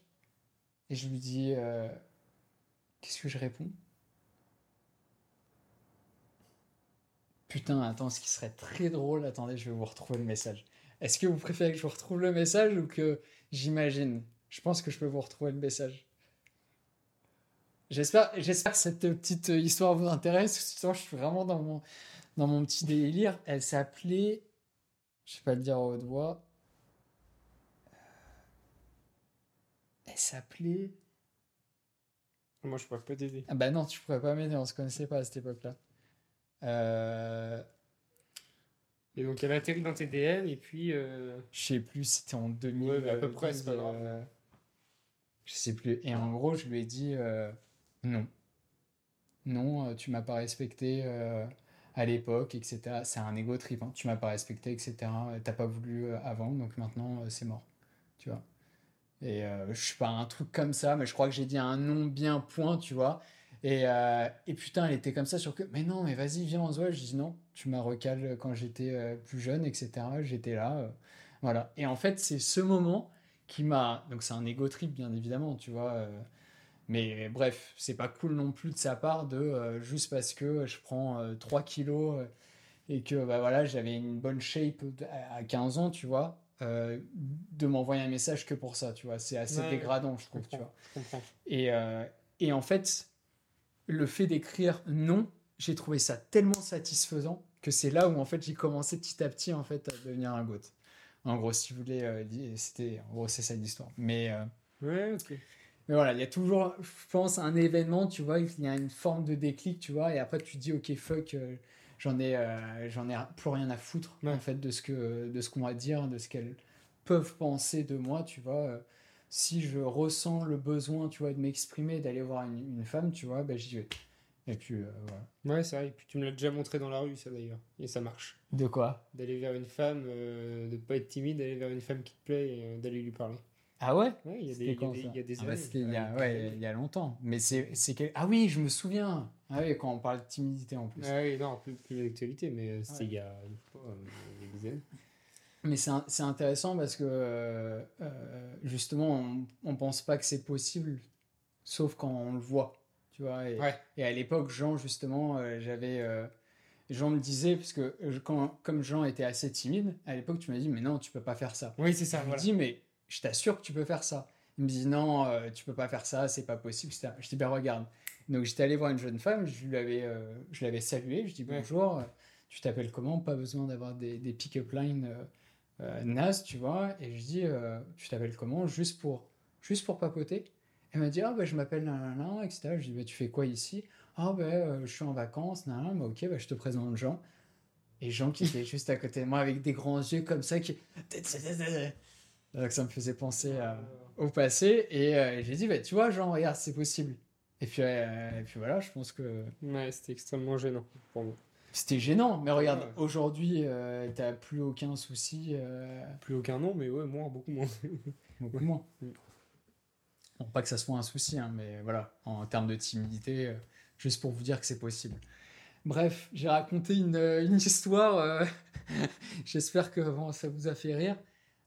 et 0.91 0.95
je 0.95 1.07
lui 1.07 1.17
dis 1.17 1.55
Qu'est-ce 3.01 3.19
que 3.19 3.29
je 3.29 3.39
réponds? 3.39 3.71
Putain, 7.47 7.81
attends, 7.81 8.11
ce 8.11 8.19
qui 8.19 8.29
serait 8.29 8.51
très 8.51 8.91
drôle, 8.91 9.25
attendez, 9.25 9.57
je 9.57 9.71
vais 9.71 9.75
vous 9.75 9.85
retrouver 9.85 10.19
le 10.19 10.25
message. 10.25 10.65
Est-ce 11.01 11.17
que 11.17 11.25
vous 11.25 11.37
préférez 11.37 11.71
que 11.71 11.77
je 11.77 11.83
vous 11.83 11.89
retrouve 11.89 12.19
le 12.21 12.31
message 12.31 12.77
ou 12.77 12.85
que 12.85 13.21
j'imagine? 13.51 14.23
Je 14.49 14.61
pense 14.61 14.83
que 14.83 14.91
je 14.91 14.99
peux 14.99 15.07
vous 15.07 15.21
retrouver 15.21 15.51
le 15.51 15.57
message. 15.57 16.07
J'espère, 17.89 18.31
j'espère 18.37 18.71
que 18.73 18.77
cette 18.77 18.99
petite 18.99 19.47
histoire 19.49 19.95
vous 19.95 20.07
intéresse. 20.07 20.59
Sinon, 20.59 20.93
je 20.93 20.99
suis 21.01 21.17
vraiment 21.17 21.45
dans 21.45 21.61
mon, 21.61 21.81
dans 22.37 22.47
mon 22.47 22.65
petit 22.65 22.85
délire. 22.85 23.39
Elle 23.45 23.61
s'appelait, 23.61 24.43
je 25.25 25.37
vais 25.37 25.43
pas 25.45 25.55
le 25.55 25.61
dire 25.61 25.77
à 25.77 25.81
haute 25.81 26.03
voix. 26.03 26.43
Elle 30.05 30.17
s'appelait. 30.17 30.93
Moi, 32.63 32.77
je 32.77 32.85
pourrais 32.87 33.01
pas 33.01 33.15
t'aider. 33.15 33.43
Ah 33.47 33.55
bah 33.55 33.69
non, 33.71 33.85
tu 33.85 33.99
pourrais 34.01 34.21
pas 34.21 34.35
m'aider, 34.35 34.55
on 34.55 34.65
se 34.65 34.73
connaissait 34.73 35.07
pas 35.07 35.17
à 35.17 35.23
cette 35.23 35.37
époque-là. 35.37 35.75
Euh, 36.63 37.63
Et 39.15 39.23
donc, 39.23 39.43
elle 39.43 39.51
atterrit 39.51 39.81
dans 39.81 39.93
tes 39.93 40.05
DM 40.07 40.47
et 40.47 40.55
puis. 40.55 40.91
euh, 40.93 41.39
Je 41.51 41.63
sais 41.65 41.79
plus, 41.79 42.03
c'était 42.03 42.35
en 42.35 42.49
2000. 42.49 42.89
Ouais, 42.89 42.99
mais 43.01 43.09
à 43.09 43.17
peu 43.17 43.31
près, 43.31 43.53
c'est 43.53 43.65
pas 43.65 43.71
euh, 43.71 43.77
grave. 43.77 44.25
Je 45.45 45.53
sais 45.53 45.73
plus. 45.75 45.99
Et 46.03 46.15
en 46.15 46.31
gros, 46.33 46.55
je 46.55 46.67
lui 46.67 46.81
ai 46.81 46.85
dit 46.85 47.15
euh, 47.15 47.51
non. 48.03 48.27
Non, 49.45 49.89
euh, 49.89 49.95
tu 49.95 50.11
m'as 50.11 50.21
pas 50.21 50.35
respecté 50.35 51.01
euh, 51.05 51.45
à 51.95 52.05
l'époque, 52.05 52.55
etc. 52.55 53.01
C'est 53.03 53.19
un 53.19 53.35
ego 53.35 53.57
trip, 53.57 53.83
hein. 53.83 53.91
Tu 53.93 54.07
m'as 54.07 54.15
pas 54.15 54.29
respecté, 54.29 54.71
etc. 54.71 54.95
T'as 55.43 55.53
pas 55.53 55.65
voulu 55.65 56.05
euh, 56.05 56.19
avant, 56.23 56.51
donc 56.51 56.77
maintenant, 56.77 57.23
c'est 57.29 57.45
mort. 57.45 57.63
Tu 58.17 58.29
vois. 58.29 58.41
Et 59.21 59.45
euh, 59.45 59.73
je 59.73 59.81
sais 59.81 59.97
pas, 59.97 60.09
un 60.09 60.25
truc 60.25 60.51
comme 60.51 60.73
ça, 60.73 60.95
mais 60.97 61.05
je 61.05 61.13
crois 61.13 61.27
que 61.29 61.35
j'ai 61.35 61.45
dit 61.45 61.57
un 61.57 61.77
nom 61.77 62.05
bien 62.07 62.39
point, 62.41 62.77
tu 62.77 62.93
vois. 62.95 63.21
Et, 63.63 63.83
et 64.47 64.53
putain, 64.55 64.85
elle 64.87 64.93
était 64.93 65.13
comme 65.13 65.25
ça 65.25 65.39
sur 65.39 65.55
que, 65.55 65.63
mais 65.73 65.83
non, 65.83 66.03
mais 66.03 66.15
vas-y, 66.15 66.45
viens, 66.45 66.61
on 66.61 66.71
se. 66.73 66.91
Je 66.91 66.99
dis 66.99 67.15
non, 67.15 67.37
tu 67.53 67.69
m'as 67.69 67.81
recalé 67.81 68.35
quand 68.39 68.53
j'étais 68.55 69.17
plus 69.25 69.39
jeune, 69.39 69.65
etc. 69.65 69.91
J'étais 70.23 70.55
là. 70.55 70.91
voilà. 71.41 71.71
Et 71.77 71.85
en 71.85 71.95
fait, 71.95 72.19
c'est 72.19 72.39
ce 72.39 72.61
moment 72.61 73.11
qui 73.47 73.63
m'a. 73.63 74.05
Donc, 74.11 74.23
c'est 74.23 74.33
un 74.33 74.45
ego 74.45 74.67
trip, 74.69 74.93
bien 74.93 75.13
évidemment, 75.13 75.55
tu 75.55 75.71
vois. 75.71 76.07
Mais 76.87 77.29
bref, 77.29 77.73
c'est 77.77 77.95
pas 77.95 78.07
cool 78.07 78.35
non 78.35 78.51
plus 78.51 78.71
de 78.71 78.77
sa 78.77 78.95
part 78.95 79.25
de 79.27 79.37
euh, 79.37 79.81
juste 79.81 80.09
parce 80.09 80.33
que 80.33 80.65
je 80.65 80.79
prends 80.81 81.19
euh, 81.19 81.35
3 81.35 81.63
kilos 81.63 82.19
euh, 82.19 82.25
et 82.89 83.01
que 83.03 83.23
bah, 83.25 83.39
voilà, 83.39 83.65
j'avais 83.65 83.95
une 83.95 84.19
bonne 84.19 84.41
shape 84.41 84.83
à 85.11 85.35
à 85.35 85.43
15 85.43 85.77
ans, 85.77 85.89
tu 85.89 86.05
vois, 86.07 86.39
euh, 86.61 86.99
de 87.11 87.67
m'envoyer 87.67 88.01
un 88.01 88.09
message 88.09 88.45
que 88.45 88.53
pour 88.53 88.75
ça, 88.75 88.93
tu 88.93 89.07
vois. 89.07 89.19
C'est 89.19 89.37
assez 89.37 89.61
Ouais, 89.61 89.69
dégradant, 89.71 90.17
je 90.17 90.23
Je 90.25 90.29
trouve, 90.29 90.47
tu 90.47 90.57
vois. 90.57 90.73
Et, 91.47 91.69
et 92.39 92.51
en 92.53 92.61
fait, 92.61 93.09
le 93.87 94.05
fait 94.05 94.27
d'écrire 94.27 94.81
non, 94.87 95.29
j'ai 95.57 95.75
trouvé 95.75 95.99
ça 95.99 96.17
tellement 96.17 96.53
satisfaisant 96.61 97.43
que 97.61 97.71
c'est 97.71 97.91
là 97.91 98.09
où 98.09 98.19
en 98.19 98.25
fait 98.25 98.41
j'ai 98.43 98.53
commencé 98.53 98.97
petit 98.99 99.23
à 99.23 99.29
petit 99.29 99.53
en 99.53 99.63
fait 99.63 99.87
à 99.89 99.91
devenir 100.05 100.33
un 100.33 100.43
goth. 100.43 100.73
En 101.25 101.37
gros, 101.37 101.53
si 101.53 101.73
vous 101.73 101.79
voulez, 101.83 102.25
c'était 102.57 103.01
en 103.09 103.13
gros 103.13 103.27
c'est 103.29 103.41
ça 103.41 103.55
l'histoire. 103.55 103.89
Mais 103.97 104.31
Ouais, 104.81 105.13
ok. 105.13 105.39
Mais 105.87 105.95
voilà, 105.95 106.13
il 106.13 106.19
y 106.19 106.23
a 106.23 106.27
toujours, 106.27 106.75
je 106.81 106.89
pense, 107.11 107.39
un 107.39 107.55
événement, 107.55 108.07
tu 108.07 108.21
vois, 108.21 108.39
il 108.39 108.59
y 108.59 108.67
a 108.67 108.75
une 108.75 108.89
forme 108.89 109.25
de 109.25 109.35
déclic, 109.35 109.79
tu 109.79 109.91
vois, 109.91 110.13
et 110.13 110.19
après 110.19 110.39
tu 110.39 110.53
te 110.57 110.61
dis 110.61 110.73
ok 110.73 110.95
fuck, 110.95 111.33
euh, 111.33 111.55
j'en 111.99 112.19
ai, 112.19 112.35
euh, 112.37 112.89
j'en 112.89 113.09
ai 113.09 113.17
plus 113.37 113.49
rien 113.49 113.69
à 113.69 113.77
foutre 113.77 114.17
Ouais. 114.23 114.31
en 114.31 114.39
fait 114.39 114.59
de 114.59 114.71
ce 114.71 114.81
que, 114.81 115.29
de 115.31 115.41
ce 115.41 115.49
qu'on 115.49 115.61
va 115.61 115.73
dire, 115.73 116.07
de 116.07 116.17
ce 116.17 116.29
qu'elles 116.29 116.55
peuvent 117.05 117.35
penser 117.37 117.83
de 117.83 117.97
moi, 117.97 118.23
tu 118.23 118.41
vois. 118.41 118.55
euh, 118.67 118.79
si 119.29 119.61
je 119.61 119.79
ressens 119.79 120.45
le 120.45 120.57
besoin, 120.57 121.09
tu 121.09 121.19
vois, 121.23 121.33
de 121.33 121.39
m'exprimer, 121.39 121.99
d'aller 121.99 122.21
voir 122.21 122.43
une, 122.45 122.59
une 122.79 122.85
femme, 122.85 123.11
tu 123.11 123.25
vois, 123.25 123.43
ben 123.43 123.57
j'y 123.57 123.77
vais. 123.77 123.87
Et 124.47 124.55
puis 124.55 124.75
euh, 124.75 124.91
voilà. 125.07 125.27
Ouais, 125.45 125.63
c'est 125.63 125.75
vrai. 125.77 125.87
Et 125.87 125.91
puis 125.91 126.05
tu 126.07 126.17
me 126.17 126.25
l'as 126.25 126.31
déjà 126.31 126.51
montré 126.51 126.79
dans 126.79 126.89
la 126.89 126.99
rue, 126.99 127.15
ça 127.17 127.29
d'ailleurs. 127.31 127.59
Et 127.79 127.87
ça 127.87 128.01
marche. 128.01 128.39
De 128.51 128.67
quoi? 128.67 129.09
D'aller 129.13 129.39
vers 129.39 129.53
une 129.53 129.65
femme, 129.65 130.03
euh, 130.07 130.69
de 130.69 130.77
pas 130.77 130.95
être 130.97 131.09
timide, 131.09 131.37
d'aller 131.37 131.55
vers 131.55 131.69
une 131.69 131.81
femme 131.81 132.03
qui 132.03 132.13
te 132.15 132.23
plaît 132.25 132.57
et 132.57 132.65
euh, 132.65 132.77
d'aller 132.79 133.01
lui 133.01 133.11
parler. 133.11 133.37
Ah 133.79 133.95
ouais? 133.97 134.11
Ouais, 134.25 134.39
il 134.41 134.47
y 134.47 134.51
a 134.51 134.55
des, 134.55 134.65
C'était 134.71 134.71
il 134.73 134.81
y 134.81 134.85
a 134.85 134.91
des, 134.91 135.17
y 135.17 135.19
a 135.19 135.23
des 135.23 135.39
Ah 135.39 135.43
bah, 135.45 135.51
années. 135.53 135.69
il 135.73 135.91
y 135.91 135.95
a, 135.97 136.13
Ouais, 136.13 136.19
ouais, 136.19 136.51
il 136.53 136.59
y 136.59 136.65
a 136.65 136.73
longtemps. 136.73 137.17
Mais 137.21 137.39
c'est, 137.39 137.73
quel- 137.95 138.11
Ah 138.15 138.27
oui, 138.27 138.47
je 138.47 138.59
me 138.61 138.69
souviens. 138.69 139.29
Ah 139.49 139.59
oui, 139.61 139.77
quand 139.77 139.91
on 139.93 139.99
parle 139.99 140.19
de 140.19 140.27
timidité 140.27 140.77
en 140.77 140.87
plus. 140.87 141.05
Ah 141.05 141.21
oui, 141.21 141.37
non, 141.37 141.57
plus, 141.61 141.73
plus 141.75 142.01
d'actualité, 142.03 142.49
mais 142.49 142.69
euh, 142.69 142.83
c'était 142.83 142.99
Ouais. 143.03 143.05
il 143.09 143.13
y 143.13 143.19
a 143.19 143.35
une 143.47 143.57
fois, 143.71 143.81
euh, 143.89 143.95
il 144.41 144.47
y 144.47 144.49
a 144.49 144.53
des 144.59 144.67
années. 144.67 144.81
Mais 145.65 145.77
c'est 145.77 146.23
intéressant 146.23 146.75
parce 146.75 146.95
que 146.97 147.03
euh, 147.05 147.81
justement, 148.63 149.15
on, 149.19 149.45
on 149.63 149.75
pense 149.75 150.01
pas 150.01 150.17
que 150.17 150.25
c'est 150.25 150.43
possible, 150.43 150.99
sauf 151.63 151.95
quand 151.95 152.09
on 152.09 152.33
le 152.33 152.39
voit, 152.39 152.73
tu 153.11 153.21
vois. 153.21 153.49
Et, 153.49 153.57
Ouais. 153.59 153.73
et 153.97 154.03
à 154.03 154.11
l'époque, 154.11 154.49
Jean, 154.49 154.77
justement, 154.77 155.37
euh, 155.37 155.59
j'avais. 155.61 155.99
euh, 156.01 156.25
Jean 156.89 157.09
me 157.09 157.19
disait, 157.19 157.55
parce 157.55 157.71
que 157.71 157.95
quand, 158.25 158.59
comme 158.61 158.81
Jean 158.83 159.05
était 159.05 159.23
assez 159.23 159.49
timide, 159.51 159.95
à 160.05 160.15
l'époque, 160.15 160.39
tu 160.39 160.51
m'as 160.51 160.59
dit, 160.59 160.67
mais 160.67 160.81
non, 160.81 160.99
tu 160.99 161.11
peux 161.11 161.21
pas 161.21 161.35
faire 161.35 161.55
ça. 161.55 161.73
Oui, 161.77 161.93
c'est 161.93 162.03
ça, 162.05 162.19
Je 162.21 162.25
voilà. 162.27 162.41
dis, 162.41 162.51
mais 162.51 162.81
je 163.13 163.21
t'assure 163.21 163.57
que 163.57 163.61
tu 163.61 163.73
peux 163.73 163.85
faire 163.85 164.03
ça. 164.03 164.27
Il 164.57 164.63
me 164.63 164.69
dit, 164.69 164.87
non, 164.87 165.25
euh, 165.25 165.49
tu 165.51 165.63
peux 165.65 165.73
pas 165.73 165.87
faire 165.87 166.05
ça, 166.05 166.27
c'est 166.27 166.45
pas 166.45 166.57
possible, 166.57 166.91
etc. 166.93 167.13
Je 167.19 167.29
dis, 167.29 167.35
ben 167.35 167.47
regarde. 167.47 167.85
Donc 168.29 168.43
j'étais 168.45 168.63
allé 168.63 168.75
voir 168.75 168.89
une 168.91 168.97
jeune 168.97 169.19
femme, 169.19 169.45
je 169.45 169.67
l'avais 169.67 170.03
euh, 170.03 170.33
je 170.51 170.65
l'avais 170.65 170.79
saluée, 170.79 171.27
je 171.27 171.33
dis, 171.33 171.43
bonjour, 171.43 171.99
euh, 171.99 172.03
tu 172.49 172.61
t'appelles 172.61 172.91
comment? 172.91 173.19
Pas 173.19 173.35
besoin 173.35 173.67
d'avoir 173.67 173.93
des, 173.93 174.17
des 174.17 174.33
pick-up 174.33 174.71
lines 174.71 175.05
euh, 175.05 175.23
euh, 175.81 176.03
nazes, 176.03 176.43
tu 176.43 176.57
vois. 176.57 176.95
Et 177.01 177.15
je 177.17 177.23
dis, 177.23 177.41
euh, 177.43 177.79
tu 177.97 178.09
t'appelles 178.09 178.35
comment? 178.35 178.65
Juste 178.65 178.99
pour, 178.99 179.27
juste 179.61 179.85
pour 179.85 179.99
papoter. 179.99 180.45
Elle 180.91 181.01
m'a 181.01 181.09
dit, 181.09 181.21
ah 181.21 181.33
ben 181.33 181.45
je 181.45 181.55
m'appelle 181.55 181.83
nanana, 181.83 182.43
etc. 182.43 182.77
Je 182.79 182.85
dis, 182.85 182.93
bah, 182.93 183.03
tu 183.03 183.15
fais 183.15 183.29
quoi 183.29 183.45
ici? 183.45 183.83
Ah 184.15 184.33
ben 184.35 184.85
je 184.85 184.91
suis 184.91 185.03
en 185.03 185.13
vacances, 185.13 185.67
nanana, 185.67 185.93
bah, 185.93 186.05
ok, 186.05 186.27
bah, 186.29 186.37
je 186.37 186.47
te 186.47 186.53
présente 186.55 186.95
Jean. 186.95 187.21
Et 188.01 188.09
Jean 188.09 188.31
qui 188.31 188.45
était 188.45 188.65
juste 188.65 188.89
à 188.89 188.95
côté 188.95 189.21
de 189.21 189.25
moi 189.25 189.39
avec 189.39 189.61
des 189.61 189.73
grands 189.73 189.99
yeux 189.99 190.21
comme 190.21 190.43
ça, 190.43 190.59
qui... 190.59 190.77
Donc 192.53 192.71
ça 192.71 192.83
me 192.83 192.89
faisait 192.89 193.13
penser 193.15 193.57
à- 193.57 193.79
au 194.17 194.29
passé. 194.29 194.87
Et 194.89 195.15
euh, 195.15 195.43
j'ai 195.43 195.55
dit, 195.55 195.67
bah, 195.67 195.79
tu 195.79 195.95
vois, 195.95 196.09
Jean, 196.11 196.31
regarde, 196.31 196.55
c'est 196.55 196.73
possible. 196.75 197.15
Et 197.61 197.65
puis, 197.67 197.81
euh, 197.81 198.39
et 198.39 198.43
puis 198.43 198.59
voilà, 198.59 198.79
je 198.79 198.91
pense 198.91 199.11
que 199.11 199.45
Ouais, 199.61 199.91
c'était 199.91 200.11
extrêmement 200.11 200.57
gênant 200.57 200.85
pour 201.13 201.23
moi. 201.23 201.35
c'était 201.71 201.99
gênant. 201.99 202.39
Mais 202.41 202.51
regarde, 202.51 202.81
Ouais. 202.81 202.91
aujourd'hui, 202.97 203.61
euh, 203.65 204.09
t'as 204.13 204.33
plus 204.33 204.61
aucun 204.61 204.95
souci. 204.95 205.51
euh, 205.53 206.03
Plus 206.21 206.35
aucun 206.35 206.59
nom, 206.59 206.73
mais 206.75 206.89
ouais, 206.89 207.05
moi, 207.05 207.29
beaucoup 207.29 207.51
moins. 207.51 207.67
beaucoup 208.39 208.59
moins. 208.63 208.85
Bon, 210.39 210.45
pas 210.45 210.61
que 210.61 210.67
ça 210.67 210.77
soit 210.77 210.97
un 210.97 211.03
souci, 211.03 211.37
hein, 211.39 211.51
mais 211.55 211.81
voilà, 211.83 212.11
en 212.25 212.45
termes 212.47 212.67
de 212.67 212.75
timidité, 212.75 213.47
euh, 213.47 213.53
juste 213.97 214.19
pour 214.21 214.31
vous 214.31 214.41
dire 214.43 214.59
que 214.59 214.65
c'est 214.65 214.79
possible. 214.79 215.15
Bref, 215.85 216.29
j'ai 216.33 216.49
raconté 216.49 216.95
une, 216.95 217.15
euh, 217.15 217.45
une 217.45 217.55
histoire. 217.57 218.17
euh, 218.17 218.45
J'espère 219.45 219.91
que 219.91 220.01
bon, 220.01 220.31
ça 220.31 220.49
vous 220.49 220.67
a 220.67 220.75
fait 220.75 220.95
rire. 220.95 221.17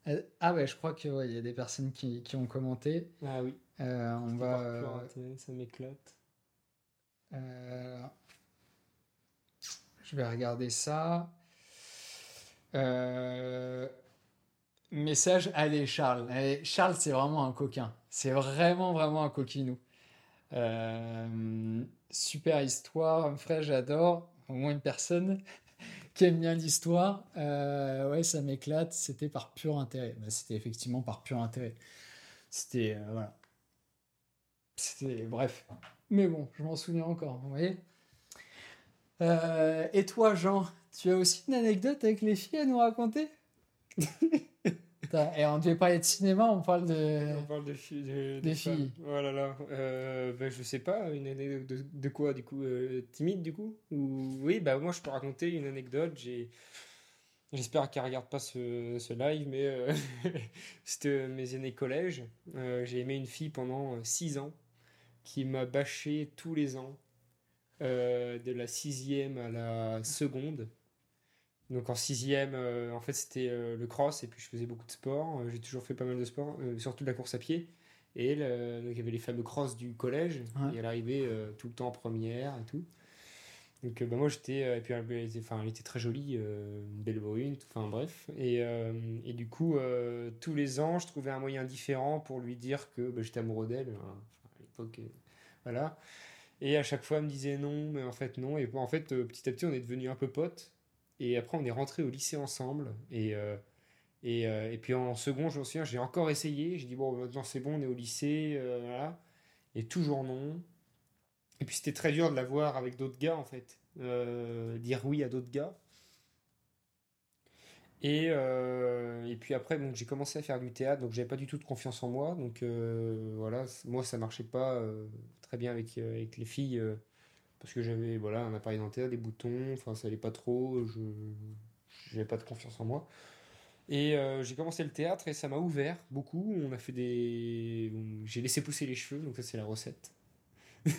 Euh, 0.08 0.22
ah 0.40 0.54
ouais, 0.54 0.66
je 0.66 0.76
crois 0.76 0.94
qu'il 0.94 1.12
y 1.12 1.38
a 1.38 1.42
des 1.42 1.52
personnes 1.52 1.92
qui, 1.92 2.22
qui 2.22 2.36
ont 2.36 2.46
commenté. 2.46 3.10
Ah 3.24 3.42
oui. 3.42 3.54
Euh, 3.80 4.14
on 4.14 4.36
va. 4.36 4.60
euh, 4.60 5.36
ça 5.36 5.52
m'éclate. 5.52 6.16
Euh, 7.32 8.02
je 10.02 10.16
vais 10.16 10.28
regarder 10.28 10.70
ça. 10.70 11.30
Euh, 12.74 13.88
Message, 14.92 15.50
allez 15.54 15.86
Charles. 15.86 16.30
Allez, 16.30 16.64
Charles, 16.64 16.96
c'est 16.96 17.10
vraiment 17.10 17.44
un 17.44 17.52
coquin. 17.52 17.92
C'est 18.08 18.30
vraiment, 18.30 18.92
vraiment 18.92 19.24
un 19.24 19.30
coquinou. 19.30 19.78
Super 22.10 22.62
histoire, 22.62 23.38
frère, 23.38 23.62
j'adore. 23.62 24.30
Au 24.48 24.52
moins 24.54 24.70
une 24.70 24.80
personne 24.80 25.42
qui 26.16 26.30
bien 26.30 26.54
l'histoire. 26.54 27.24
Euh, 27.36 28.10
ouais, 28.10 28.22
ça 28.22 28.40
m'éclate. 28.42 28.92
C'était 28.92 29.28
par 29.28 29.52
pur 29.52 29.78
intérêt. 29.78 30.16
Bah, 30.18 30.30
C'était 30.30 30.54
effectivement 30.54 31.02
par 31.02 31.22
pur 31.22 31.38
intérêt. 31.40 31.74
C'était, 32.50 32.96
euh, 32.96 33.12
voilà. 33.12 33.38
C'était, 34.76 35.24
bref. 35.24 35.66
Mais 36.10 36.28
bon, 36.28 36.48
je 36.54 36.62
m'en 36.62 36.76
souviens 36.76 37.04
encore, 37.04 37.38
vous 37.38 37.50
voyez. 37.50 37.78
Euh, 39.22 39.88
et 39.92 40.06
toi, 40.06 40.34
Jean, 40.34 40.66
tu 40.96 41.10
as 41.10 41.16
aussi 41.16 41.44
une 41.48 41.54
anecdote 41.54 42.02
avec 42.04 42.20
les 42.20 42.36
filles 42.36 42.60
à 42.60 42.64
nous 42.66 42.78
raconter? 42.78 43.28
Et 45.36 45.46
on 45.46 45.58
devait 45.58 45.74
parler 45.76 45.98
de 45.98 46.04
cinéma, 46.04 46.50
on 46.50 46.62
parle 46.62 46.86
de... 46.86 47.36
On 47.38 47.42
parle 47.44 47.64
de, 47.64 47.74
fi- 47.74 48.02
de- 48.02 48.40
des 48.40 48.50
de 48.50 48.54
femmes. 48.54 48.76
filles. 48.76 48.90
Oh 49.06 49.10
là 49.20 49.32
là. 49.32 49.56
Euh, 49.70 50.32
ben, 50.32 50.50
je 50.50 50.62
sais 50.62 50.78
pas, 50.78 51.10
une 51.10 51.26
anecdote 51.26 51.66
de, 51.66 51.84
de 51.92 52.08
quoi 52.08 52.32
du 52.34 52.42
coup 52.42 52.62
euh, 52.62 53.02
Timide 53.12 53.42
du 53.42 53.52
coup 53.52 53.76
Ou 53.90 54.38
oui, 54.42 54.60
bah 54.60 54.78
moi 54.78 54.92
je 54.92 55.00
peux 55.00 55.10
raconter 55.10 55.50
une 55.50 55.66
anecdote. 55.66 56.18
J'espère 57.52 57.90
qu'elle 57.90 58.04
regarde 58.04 58.28
pas 58.28 58.38
ce, 58.40 58.96
ce 58.98 59.12
live, 59.14 59.48
mais 59.48 59.66
euh, 59.66 59.92
c'était 60.84 61.28
mes 61.28 61.54
années 61.54 61.74
collège. 61.74 62.24
J'ai 62.84 63.00
aimé 63.00 63.14
une 63.14 63.26
fille 63.26 63.50
pendant 63.50 64.02
6 64.04 64.38
ans 64.38 64.52
qui 65.24 65.44
m'a 65.44 65.66
bâché 65.66 66.32
tous 66.36 66.54
les 66.54 66.76
ans, 66.76 66.98
de 67.80 68.52
la 68.52 68.66
sixième 68.66 69.38
à 69.38 69.48
la 69.50 70.04
seconde. 70.04 70.68
Donc 71.70 71.90
en 71.90 71.94
sixième, 71.94 72.52
euh, 72.54 72.92
en 72.92 73.00
fait 73.00 73.12
c'était 73.12 73.48
euh, 73.50 73.76
le 73.76 73.86
cross 73.86 74.22
et 74.22 74.28
puis 74.28 74.40
je 74.40 74.48
faisais 74.48 74.66
beaucoup 74.66 74.86
de 74.86 74.90
sport. 74.90 75.40
Euh, 75.40 75.48
j'ai 75.50 75.58
toujours 75.58 75.82
fait 75.82 75.94
pas 75.94 76.04
mal 76.04 76.18
de 76.18 76.24
sport, 76.24 76.58
surtout 76.78 77.04
de 77.04 77.10
la 77.10 77.14
course 77.14 77.34
à 77.34 77.38
pied. 77.38 77.68
Et 78.18 78.36
donc, 78.36 78.92
il 78.92 78.96
y 78.96 79.00
avait 79.00 79.10
les 79.10 79.18
fameux 79.18 79.42
cross 79.42 79.76
du 79.76 79.92
collège. 79.92 80.42
Ouais. 80.56 80.74
Et 80.74 80.78
elle 80.78 80.86
arrivait 80.86 81.28
tout 81.58 81.66
le 81.66 81.74
temps 81.74 81.88
en 81.88 81.90
première 81.90 82.58
et 82.58 82.64
tout. 82.64 82.82
Donc 83.82 84.02
bah, 84.02 84.16
moi 84.16 84.30
j'étais, 84.30 84.78
et 84.78 84.80
puis 84.80 84.94
elle 84.94 85.10
était, 85.12 85.38
enfin, 85.40 85.60
elle 85.60 85.68
était 85.68 85.82
très 85.82 86.00
jolie, 86.00 86.32
une 86.36 87.02
belle 87.02 87.20
brune, 87.20 87.56
enfin 87.68 87.86
bref. 87.86 88.30
Et, 88.38 88.62
et 89.26 89.32
du 89.34 89.48
coup, 89.48 89.76
tous 90.40 90.54
les 90.54 90.80
ans, 90.80 90.98
je 90.98 91.06
trouvais 91.06 91.30
un 91.30 91.40
moyen 91.40 91.64
différent 91.64 92.18
pour 92.18 92.40
lui 92.40 92.56
dire 92.56 92.90
que 92.94 93.10
bah, 93.10 93.20
j'étais 93.20 93.40
amoureux 93.40 93.66
d'elle. 93.66 93.90
Hein. 93.90 94.14
à 94.44 94.62
l'époque, 94.62 94.98
voilà. 95.64 95.98
Et 96.62 96.78
à 96.78 96.82
chaque 96.82 97.02
fois, 97.02 97.18
elle 97.18 97.24
me 97.24 97.28
disait 97.28 97.58
non, 97.58 97.92
mais 97.92 98.02
en 98.02 98.12
fait 98.12 98.38
non. 98.38 98.56
Et 98.56 98.66
en 98.72 98.88
fait, 98.88 99.08
petit 99.08 99.46
à 99.46 99.52
petit, 99.52 99.66
on 99.66 99.72
est 99.74 99.80
devenus 99.80 100.08
un 100.08 100.16
peu 100.16 100.28
potes. 100.28 100.72
Et 101.20 101.36
après, 101.36 101.58
on 101.58 101.64
est 101.64 101.70
rentré 101.70 102.02
au 102.02 102.10
lycée 102.10 102.36
ensemble. 102.36 102.94
Et, 103.10 103.34
euh, 103.34 103.56
et, 104.22 104.46
euh, 104.48 104.72
et, 104.72 104.78
puis 104.78 104.94
en 104.94 105.14
second, 105.14 105.48
je 105.50 105.58
me 105.58 105.64
souviens, 105.64 105.84
j'ai 105.84 105.98
encore 105.98 106.30
essayé. 106.30 106.78
J'ai 106.78 106.86
dit, 106.86 106.96
bon, 106.96 107.12
maintenant 107.12 107.42
c'est 107.44 107.60
bon, 107.60 107.76
on 107.76 107.82
est 107.82 107.86
au 107.86 107.94
lycée. 107.94 108.54
Euh, 108.58 108.80
voilà. 108.82 109.18
Et 109.74 109.86
toujours 109.86 110.24
non. 110.24 110.60
Et 111.60 111.64
puis 111.64 111.76
c'était 111.76 111.92
très 111.92 112.12
dur 112.12 112.30
de 112.30 112.36
la 112.36 112.44
voir 112.44 112.76
avec 112.76 112.96
d'autres 112.96 113.18
gars, 113.18 113.36
en 113.36 113.44
fait. 113.44 113.78
dire 113.96 115.06
oui 115.06 115.22
à 115.24 115.28
d'autres 115.28 115.50
gars. 115.50 115.76
Et, 118.02 118.26
et 118.26 119.36
puis 119.36 119.54
après, 119.54 119.78
donc, 119.78 119.94
j'ai 119.96 120.04
commencé 120.04 120.38
à 120.38 120.42
faire 120.42 120.60
du 120.60 120.72
théâtre, 120.72 121.02
donc 121.02 121.12
j'avais 121.12 121.28
pas 121.28 121.36
du 121.36 121.46
tout 121.46 121.58
de 121.58 121.64
confiance 121.64 122.02
en 122.02 122.08
moi. 122.08 122.34
Donc 122.34 122.62
voilà, 122.62 123.64
moi 123.86 124.04
ça 124.04 124.18
marchait 124.18 124.44
pas 124.44 124.82
très 125.42 125.56
bien 125.56 125.72
avec, 125.72 125.96
avec 125.98 126.36
les 126.36 126.44
filles 126.44 126.82
parce 127.60 127.72
que 127.72 127.82
j'avais 127.82 128.16
voilà, 128.18 128.40
un 128.40 128.54
appareil 128.54 128.78
dentaire, 128.78 129.08
des 129.08 129.16
boutons, 129.16 129.72
enfin 129.72 129.94
ça 129.94 130.08
allait 130.08 130.16
pas 130.16 130.30
trop, 130.30 130.84
je 130.86 132.16
n'avais 132.16 132.26
pas 132.26 132.36
de 132.36 132.44
confiance 132.44 132.78
en 132.80 132.84
moi. 132.84 133.08
Et 133.88 134.16
euh, 134.16 134.42
j'ai 134.42 134.54
commencé 134.56 134.82
le 134.82 134.90
théâtre 134.90 135.28
et 135.28 135.32
ça 135.32 135.48
m'a 135.48 135.58
ouvert 135.58 135.96
beaucoup. 136.10 136.54
On 136.56 136.72
a 136.72 136.78
fait 136.78 136.92
des. 136.92 137.92
J'ai 138.24 138.40
laissé 138.40 138.62
pousser 138.62 138.86
les 138.86 138.96
cheveux, 138.96 139.20
donc 139.22 139.36
ça 139.36 139.42
c'est 139.42 139.56
la 139.56 139.64
recette. 139.64 140.10